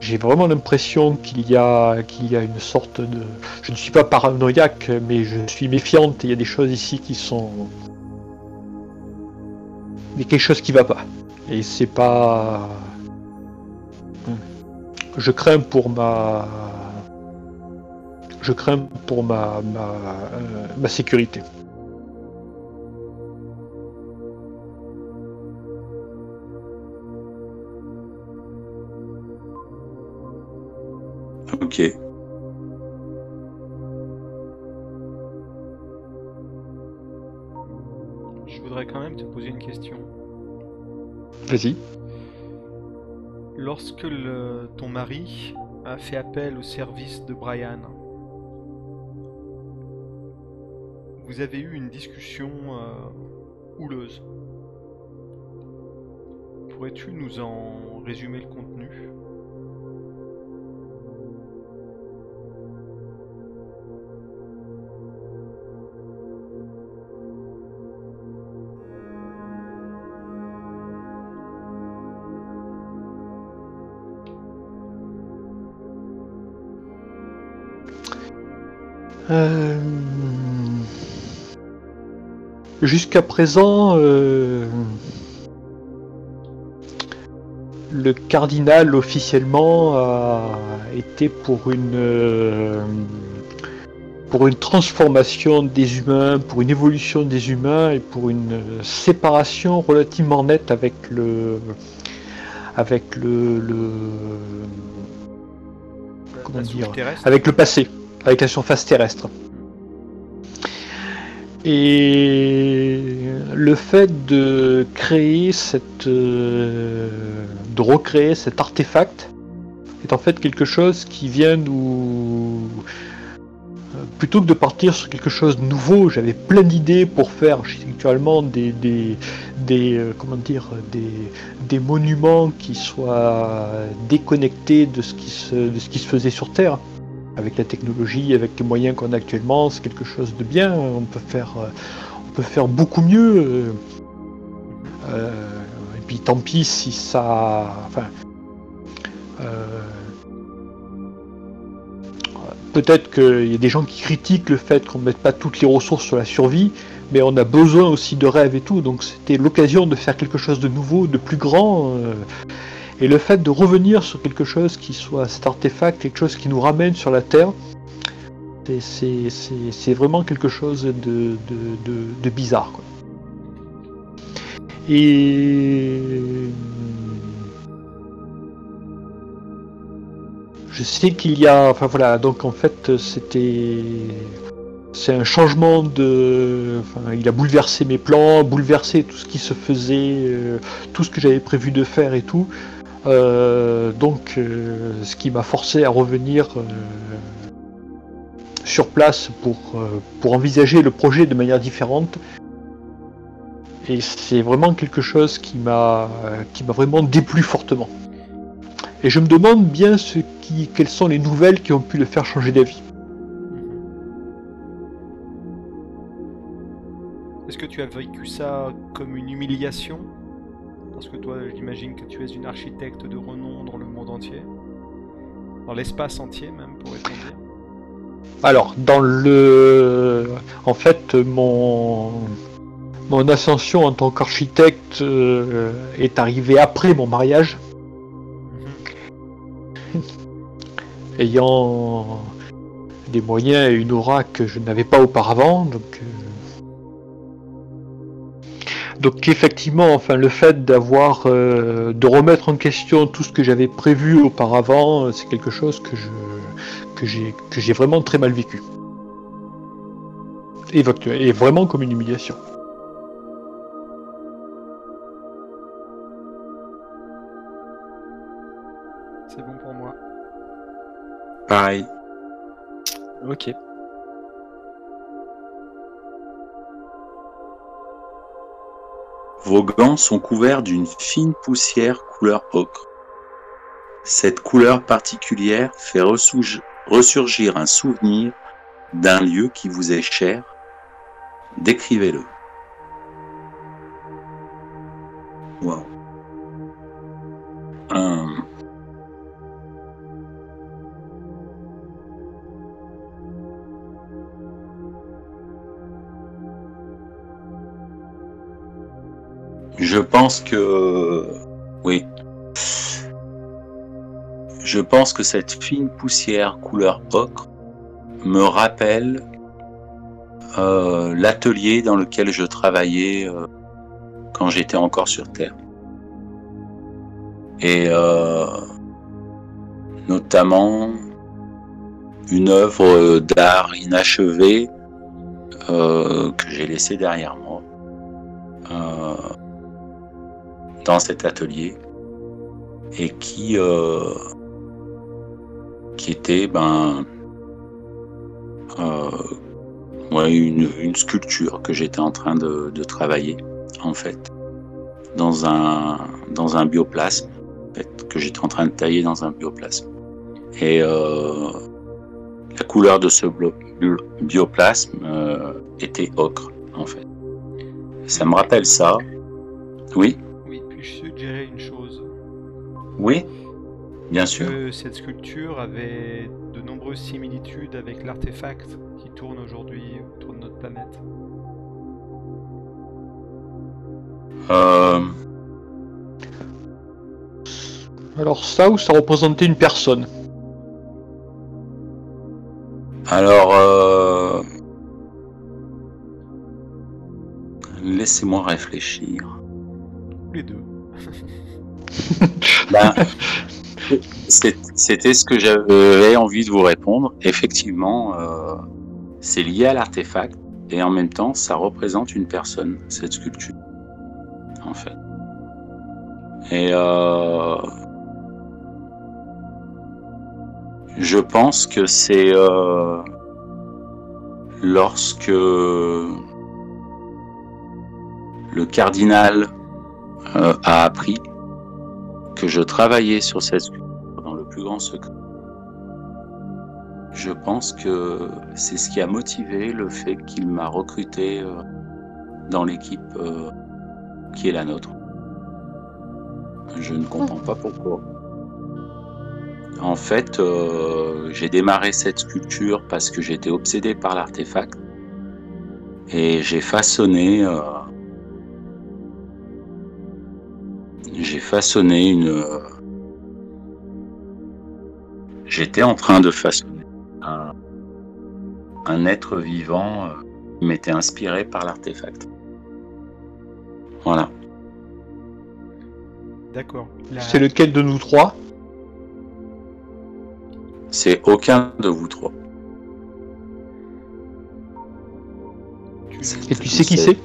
j'ai 0.00 0.16
vraiment 0.16 0.46
l'impression 0.46 1.16
qu'il 1.16 1.48
y 1.50 1.56
a 1.56 2.02
qu'il 2.02 2.30
y 2.32 2.36
a 2.36 2.42
une 2.42 2.58
sorte 2.58 3.00
de. 3.00 3.18
Je 3.62 3.72
ne 3.72 3.76
suis 3.76 3.90
pas 3.90 4.04
paranoïaque, 4.04 4.90
mais 5.08 5.24
je 5.24 5.46
suis 5.46 5.68
méfiante. 5.68 6.24
Il 6.24 6.30
y 6.30 6.32
a 6.32 6.36
des 6.36 6.44
choses 6.44 6.70
ici 6.70 6.98
qui 6.98 7.14
sont. 7.14 7.50
Il 10.14 10.22
y 10.22 10.24
a 10.24 10.28
quelque 10.28 10.40
chose 10.40 10.60
qui 10.60 10.72
va 10.72 10.84
pas. 10.84 11.04
Et 11.50 11.62
c'est 11.62 11.86
pas. 11.86 12.68
Je 15.16 15.30
crains 15.30 15.60
pour 15.60 15.90
ma. 15.90 16.46
Je 18.40 18.52
crains 18.52 18.78
pour 19.06 19.22
ma 19.22 19.60
ma, 19.62 19.80
euh, 19.80 20.66
ma 20.78 20.88
sécurité. 20.88 21.42
Ok. 31.60 31.80
Je 38.46 38.60
voudrais 38.62 38.86
quand 38.86 39.00
même 39.00 39.16
te 39.16 39.24
poser 39.24 39.48
une 39.48 39.58
question. 39.58 39.96
Vas-y. 41.46 41.76
Lorsque 43.56 44.06
ton 44.76 44.88
mari 44.88 45.54
a 45.84 45.98
fait 45.98 46.16
appel 46.16 46.56
au 46.56 46.62
service 46.62 47.24
de 47.26 47.34
Brian, 47.34 47.80
vous 51.24 51.40
avez 51.40 51.58
eu 51.60 51.74
une 51.74 51.88
discussion 51.88 52.50
euh, 52.50 52.92
houleuse. 53.78 54.22
Pourrais-tu 56.70 57.12
nous 57.12 57.40
en 57.40 58.00
résumer 58.04 58.40
le 58.40 58.48
contenu? 58.48 58.88
Euh, 79.32 79.78
Jusqu'à 82.82 83.22
présent, 83.22 83.94
euh, 83.96 84.66
le 87.92 88.12
cardinal 88.12 88.96
officiellement 88.96 89.96
a 89.96 90.48
été 90.96 91.28
pour 91.28 91.70
une 91.70 91.92
euh, 91.94 92.82
pour 94.30 94.48
une 94.48 94.56
transformation 94.56 95.62
des 95.62 95.98
humains, 95.98 96.40
pour 96.40 96.60
une 96.60 96.70
évolution 96.70 97.22
des 97.22 97.50
humains 97.50 97.92
et 97.92 98.00
pour 98.00 98.30
une 98.30 98.60
séparation 98.82 99.80
relativement 99.80 100.42
nette 100.42 100.72
avec 100.72 100.94
le 101.08 101.60
avec 102.76 103.14
le, 103.14 103.60
le 103.60 103.90
comment 106.42 106.62
dire 106.62 106.90
avec 107.24 107.46
le 107.46 107.52
passé, 107.52 107.86
avec 108.24 108.40
la 108.40 108.48
surface 108.48 108.84
terrestre. 108.84 109.28
Et 111.64 113.00
le 113.54 113.74
fait 113.76 114.26
de 114.26 114.84
créer 114.94 115.52
cette, 115.52 116.06
euh, 116.08 117.08
de 117.76 117.82
recréer 117.82 118.34
cet 118.34 118.60
artefact 118.60 119.30
est 120.04 120.12
en 120.12 120.18
fait 120.18 120.40
quelque 120.40 120.64
chose 120.64 121.04
qui 121.04 121.28
vient 121.28 121.56
nous, 121.56 122.68
plutôt 124.18 124.40
que 124.40 124.46
de 124.46 124.54
partir 124.54 124.92
sur 124.94 125.08
quelque 125.08 125.30
chose 125.30 125.56
de 125.56 125.64
nouveau, 125.64 126.08
j'avais 126.08 126.32
plein 126.32 126.62
d'idées 126.62 127.06
pour 127.06 127.30
faire 127.30 127.60
des, 128.52 128.72
des, 128.72 129.16
des 129.64 129.96
euh, 129.96 130.12
comment 130.18 130.36
dire, 130.36 130.68
des, 130.90 131.30
des 131.68 131.78
monuments 131.78 132.50
qui 132.58 132.74
soient 132.74 133.68
déconnectés 134.08 134.86
de 134.86 135.00
ce 135.00 135.14
qui 135.14 135.30
se, 135.30 135.54
de 135.54 135.78
ce 135.78 135.88
qui 135.88 136.00
se 136.00 136.08
faisait 136.08 136.30
sur 136.30 136.52
Terre 136.52 136.78
avec 137.36 137.56
la 137.56 137.64
technologie, 137.64 138.34
avec 138.34 138.58
les 138.58 138.64
moyens 138.66 138.96
qu'on 138.96 139.12
a 139.12 139.16
actuellement, 139.16 139.70
c'est 139.70 139.82
quelque 139.82 140.04
chose 140.04 140.34
de 140.36 140.44
bien. 140.44 140.72
On 140.72 141.02
peut 141.02 141.20
faire, 141.20 141.54
euh, 141.58 141.68
on 142.28 142.30
peut 142.32 142.42
faire 142.42 142.68
beaucoup 142.68 143.00
mieux. 143.00 143.74
euh, 145.10 145.30
et 145.96 146.00
puis 146.06 146.18
tant 146.18 146.36
pis 146.36 146.64
si 146.64 146.92
ça, 146.92 147.86
enfin, 147.86 148.06
euh, 149.40 149.80
peut-être 152.72 153.10
qu'il 153.10 153.50
y 153.50 153.54
a 153.54 153.58
des 153.58 153.68
gens 153.68 153.82
qui 153.82 154.00
critiquent 154.02 154.50
le 154.50 154.56
fait 154.56 154.86
qu'on 154.86 154.98
ne 154.98 155.04
mette 155.04 155.18
pas 155.18 155.32
toutes 155.32 155.60
les 155.60 155.66
ressources 155.66 156.04
sur 156.04 156.16
la 156.16 156.24
survie, 156.24 156.70
mais 157.12 157.22
on 157.22 157.36
a 157.36 157.44
besoin 157.44 157.88
aussi 157.88 158.16
de 158.16 158.26
rêve 158.26 158.54
et 158.54 158.60
tout, 158.60 158.80
donc 158.80 159.02
c'était 159.02 159.36
l'occasion 159.36 159.86
de 159.86 159.94
faire 159.94 160.16
quelque 160.16 160.38
chose 160.38 160.60
de 160.60 160.68
nouveau, 160.68 161.06
de 161.06 161.18
plus 161.18 161.36
grand. 161.36 161.96
Et 163.00 163.08
le 163.08 163.18
fait 163.18 163.42
de 163.42 163.50
revenir 163.50 164.02
sur 164.02 164.20
quelque 164.22 164.44
chose 164.44 164.76
qui 164.76 164.92
soit 164.92 165.28
cet 165.28 165.46
artefact, 165.46 166.00
quelque 166.00 166.18
chose 166.18 166.36
qui 166.36 166.48
nous 166.48 166.60
ramène 166.60 166.94
sur 166.94 167.10
la 167.10 167.22
Terre, 167.22 167.52
c'est- 168.80 169.94
vraiment 169.94 170.22
quelque 170.22 170.48
chose 170.48 170.84
de, 170.84 171.36
bizarre. 172.30 172.72
Et 174.88 176.00
je 180.72 180.82
sais 180.82 181.12
qu'il 181.12 181.38
y 181.38 181.46
a, 181.46 181.70
enfin 181.70 181.86
voilà, 181.86 182.18
donc 182.18 182.44
en 182.44 182.50
fait 182.50 182.96
c'était, 182.98 183.78
c'est 184.92 185.14
un 185.14 185.24
changement 185.24 185.82
de, 185.82 186.80
enfin 186.80 187.12
il 187.14 187.28
a 187.28 187.32
bouleversé 187.32 187.84
mes 187.84 187.98
plans, 187.98 188.42
bouleversé 188.42 189.04
tout 189.04 189.16
ce 189.16 189.24
qui 189.26 189.38
se 189.38 189.54
faisait, 189.54 190.14
euh, 190.18 190.58
tout 190.92 191.04
ce 191.04 191.10
que 191.10 191.20
j'avais 191.20 191.40
prévu 191.40 191.70
de 191.70 191.84
faire 191.84 192.14
et 192.14 192.22
tout. 192.22 192.48
Euh, 193.06 193.90
donc 193.92 194.34
euh, 194.38 194.92
ce 195.02 195.16
qui 195.16 195.30
m'a 195.30 195.42
forcé 195.42 195.82
à 195.82 195.90
revenir 195.90 196.48
euh, 196.56 196.62
sur 198.64 198.86
place 198.88 199.28
pour, 199.42 199.58
pour 200.20 200.32
envisager 200.34 200.82
le 200.82 200.90
projet 200.90 201.26
de 201.26 201.34
manière 201.34 201.58
différente. 201.58 202.18
Et 203.88 204.00
c'est 204.00 204.42
vraiment 204.42 204.74
quelque 204.74 205.00
chose 205.00 205.38
qui 205.38 205.58
m'a 205.58 206.08
qui 206.52 206.62
m'a 206.62 206.72
vraiment 206.72 207.02
déplu 207.02 207.42
fortement. 207.42 207.88
Et 209.02 209.10
je 209.10 209.18
me 209.18 209.26
demande 209.26 209.66
bien 209.66 209.98
ce 209.98 210.20
qui, 210.40 210.68
quelles 210.72 210.88
sont 210.88 211.08
les 211.08 211.18
nouvelles 211.18 211.60
qui 211.60 211.72
ont 211.72 211.80
pu 211.80 211.98
le 211.98 212.04
faire 212.04 212.24
changer 212.24 212.52
d'avis. 212.52 212.80
Est-ce 217.48 217.58
que 217.58 217.66
tu 217.66 217.82
as 217.82 217.86
vécu 217.86 218.26
ça 218.26 218.68
comme 218.94 219.16
une 219.16 219.28
humiliation? 219.28 219.98
Parce 221.02 221.16
que 221.16 221.20
toi, 221.20 221.34
j'imagine 221.52 221.96
que 221.96 222.04
tu 222.04 222.22
es 222.22 222.28
une 222.28 222.46
architecte 222.46 223.04
de 223.04 223.16
renom 223.16 223.64
dans 223.64 223.76
le 223.76 223.84
monde 223.84 224.08
entier. 224.08 224.40
Dans 225.66 225.72
l'espace 225.74 226.20
entier 226.20 226.52
même, 226.52 226.76
pourrait-on 226.78 227.08
dire. 227.08 227.34
Alors, 228.44 228.76
dans 228.78 229.00
le. 229.00 230.28
En 230.64 230.74
fait, 230.74 231.16
mon. 231.16 232.12
Mon 233.10 233.28
ascension 233.28 233.84
en 233.84 233.90
tant 233.90 234.12
qu'architecte 234.12 235.02
euh, 235.02 235.72
est 235.98 236.20
arrivée 236.20 236.60
après 236.60 236.94
mon 236.94 237.08
mariage, 237.08 237.58
ayant 241.18 242.20
des 243.08 243.20
moyens 243.20 243.72
et 243.72 243.74
une 243.74 243.90
aura 243.90 244.22
que 244.22 244.46
je 244.46 244.60
n'avais 244.60 244.84
pas 244.84 245.02
auparavant. 245.02 245.64
Donc, 245.64 246.00
euh, 246.00 246.21
donc 249.02 249.26
effectivement, 249.26 249.94
enfin, 249.94 250.14
le 250.14 250.28
fait 250.28 250.64
d'avoir, 250.64 251.24
euh, 251.26 251.92
de 251.92 252.06
remettre 252.06 252.48
en 252.48 252.56
question 252.56 253.08
tout 253.08 253.24
ce 253.24 253.32
que 253.32 253.42
j'avais 253.42 253.66
prévu 253.66 254.22
auparavant, 254.22 255.06
euh, 255.06 255.12
c'est 255.12 255.26
quelque 255.28 255.50
chose 255.50 255.80
que 255.80 255.96
je, 255.96 256.08
que 256.94 257.04
j'ai, 257.04 257.34
que 257.50 257.60
j'ai 257.60 257.72
vraiment 257.72 258.00
très 258.00 258.18
mal 258.18 258.30
vécu. 258.30 258.62
Et, 260.72 260.84
et 261.06 261.32
vraiment 261.32 261.66
comme 261.66 261.82
une 261.82 261.90
humiliation. 261.90 262.36
C'est 269.28 269.42
bon 269.42 269.54
pour 269.60 269.74
moi. 269.74 269.94
Pareil. 271.48 271.84
Ok. 273.28 273.52
Vos 279.44 279.64
gants 279.64 279.96
sont 279.96 280.20
couverts 280.20 280.62
d'une 280.62 280.86
fine 280.86 281.34
poussière 281.42 282.04
couleur 282.06 282.44
ocre. 282.52 282.86
Cette 284.04 284.40
couleur 284.40 284.84
particulière 284.84 285.72
fait 285.76 286.00
ressurgir 286.00 287.56
un 287.56 287.66
souvenir 287.66 288.32
d'un 288.92 289.20
lieu 289.20 289.48
qui 289.48 289.68
vous 289.68 289.92
est 289.92 290.02
cher. 290.02 290.44
Décrivez-le. 291.58 292.22
Wow. 295.60 295.86
Je 309.82 309.98
pense 309.98 310.38
que 310.40 311.26
oui. 311.82 312.06
Je 314.60 314.78
pense 314.78 315.12
que 315.12 315.24
cette 315.24 315.60
fine 315.60 315.88
poussière 315.88 316.60
couleur 316.60 317.02
ocre 317.12 317.48
me 318.24 318.44
rappelle 318.44 319.24
euh, 320.56 321.12
l'atelier 321.16 321.82
dans 321.82 321.96
lequel 321.96 322.30
je 322.30 322.44
travaillais 322.44 323.28
euh, 323.28 323.48
quand 324.32 324.50
j'étais 324.50 324.76
encore 324.76 325.08
sur 325.08 325.28
Terre. 325.32 325.56
Et 327.58 327.86
euh, 327.88 328.46
notamment 330.08 330.90
une 332.30 332.50
œuvre 332.50 333.18
d'art 333.18 333.74
inachevée 333.74 334.68
que 335.66 336.48
j'ai 336.48 336.66
laissée 336.68 336.96
derrière 336.96 337.36
moi. 337.36 337.62
Dans 340.84 340.98
cet 340.98 341.24
atelier 341.24 341.76
et 342.98 343.10
qui 343.10 343.58
euh, 343.58 344.14
qui 345.96 346.12
était 346.12 346.46
ben 346.46 347.04
euh, 348.78 349.10
une, 350.28 350.94
sculpture 350.94 351.62
que 351.62 351.72
j'étais 351.72 352.00
en 352.00 352.10
train 352.10 352.34
de, 352.34 352.70
travailler 352.84 353.36
en 353.82 353.94
fait 353.94 354.18
dans 355.16 355.46
un 355.46 355.98
dans 356.34 356.56
un 356.56 356.66
bioplasme 356.66 357.30
que 358.08 358.18
j'étais 358.18 358.40
en 358.40 358.48
train 358.48 358.66
de 358.66 358.72
tailler 358.72 359.02
dans 359.02 359.24
un 359.24 359.30
bioplasme. 359.30 359.88
Et 360.60 360.82
euh, 360.82 361.50
la 362.58 362.64
couleur 362.66 363.00
de 363.00 363.08
ce 363.08 363.26
bioplasme 364.20 364.98
était 365.80 366.10
ocre 366.16 366.50
en 366.74 366.84
fait. 366.84 367.06
Ça 368.06 368.26
me 368.26 368.34
rappelle 368.34 368.66
ça. 368.66 368.98
Oui? 369.96 370.18
Suggérer 370.82 371.44
une 371.44 371.58
chose 371.58 372.02
oui 372.98 373.24
bien 374.10 374.26
sûr 374.26 374.48
Que 374.48 374.70
cette 374.70 374.94
sculpture 374.94 375.58
avait 375.58 376.30
de 376.52 376.60
nombreuses 376.60 377.00
similitudes 377.00 377.74
avec 377.76 378.04
l'artefact 378.04 378.78
qui 378.98 379.10
tourne 379.10 379.38
aujourd'hui 379.38 379.82
autour 380.16 380.34
de 380.34 380.38
notre 380.40 380.58
planète. 380.58 381.00
Euh, 384.50 385.00
Alors 388.18 388.44
ça 388.44 388.68
ou 388.68 388.76
ça 388.76 388.92
représentait 388.92 389.46
une 389.46 389.56
personne? 389.56 390.06
Alors, 393.08 393.54
euh, 393.54 394.42
laissez-moi 397.82 398.42
réfléchir. 398.42 399.40
Tous 400.28 400.32
les 400.34 400.42
deux. 400.42 400.62
C'est- 404.28 404.56
C'était 404.74 405.14
ce 405.14 405.24
que 405.24 405.38
j'avais 405.38 406.16
envie 406.16 406.44
de 406.44 406.50
vous 406.50 406.62
répondre. 406.62 407.14
Effectivement, 407.22 408.14
euh, 408.18 408.54
c'est 409.20 409.42
lié 409.42 409.66
à 409.66 409.74
l'artefact 409.74 410.36
et 410.70 410.82
en 410.82 410.90
même 410.90 411.10
temps, 411.10 411.34
ça 411.34 411.54
représente 411.56 412.14
une 412.14 412.26
personne, 412.26 412.78
cette 412.88 413.12
sculpture, 413.12 413.54
en 414.64 414.72
fait. 414.74 414.96
Et 416.50 416.70
euh, 416.72 417.56
je 420.98 421.18
pense 421.18 421.66
que 421.66 421.86
c'est 421.86 422.32
euh, 422.34 422.98
lorsque 424.62 425.28
le 425.28 426.16
cardinal 428.70 429.48
euh, 430.36 430.54
a 430.64 430.84
appris 430.84 431.18
que 432.36 432.48
je 432.48 432.62
travaillais 432.62 433.20
sur 433.20 433.42
cette 433.42 433.60
sculpture 433.60 434.22
dans 434.22 434.34
le 434.34 434.44
plus 434.44 434.62
grand 434.62 434.78
secret. 434.78 435.12
Je 437.12 437.30
pense 437.30 437.72
que 437.72 438.30
c'est 438.54 438.78
ce 438.78 438.88
qui 438.88 439.00
a 439.00 439.06
motivé 439.06 439.72
le 439.72 439.88
fait 439.90 440.16
qu'il 440.24 440.48
m'a 440.48 440.68
recruté 440.68 441.40
euh, 441.40 441.62
dans 442.50 442.64
l'équipe 442.64 443.00
euh, 443.16 443.50
qui 444.34 444.48
est 444.48 444.52
la 444.52 444.64
nôtre. 444.64 444.90
Je 446.78 446.94
ne 446.94 447.04
comprends 447.04 447.36
pas 447.36 447.54
pourquoi. 447.54 448.00
En 449.82 449.96
fait, 449.96 450.40
j'ai 451.30 451.48
démarré 451.48 451.92
cette 451.92 452.20
sculpture 452.20 452.82
parce 452.88 453.10
que 453.10 453.20
j'étais 453.20 453.50
obsédé 453.50 453.94
par 453.94 454.14
l'artefact. 454.14 454.78
Et 456.08 456.40
j'ai 456.40 456.60
façonné. 456.60 457.44
J'ai 461.14 461.38
façonné 461.40 462.08
une. 462.10 462.28
euh, 462.28 462.58
J'étais 465.46 465.82
en 465.82 465.94
train 465.94 466.20
de 466.20 466.30
façonner 466.30 466.84
un, 467.20 467.52
un 468.86 469.04
être 469.06 469.36
vivant 469.36 470.06
euh, 470.06 470.08
qui 470.58 470.66
m'était 470.66 470.92
inspiré 470.92 471.44
par 471.44 471.64
l'artefact. 471.66 472.26
Voilà. 474.02 474.30
D'accord. 476.54 476.88
La- 477.12 477.20
C'est 477.20 477.38
lequel 477.38 477.72
de 477.72 477.82
nous 477.82 477.98
trois? 477.98 478.34
C'est 480.90 481.20
aucun 481.28 481.72
de 481.80 481.88
vous 481.88 482.08
trois. 482.08 482.32
tu- 486.10 486.18
Et 486.50 486.54
tu 486.54 486.68
sais 486.68 486.84
qui 486.84 486.96
c'est? 486.96 487.18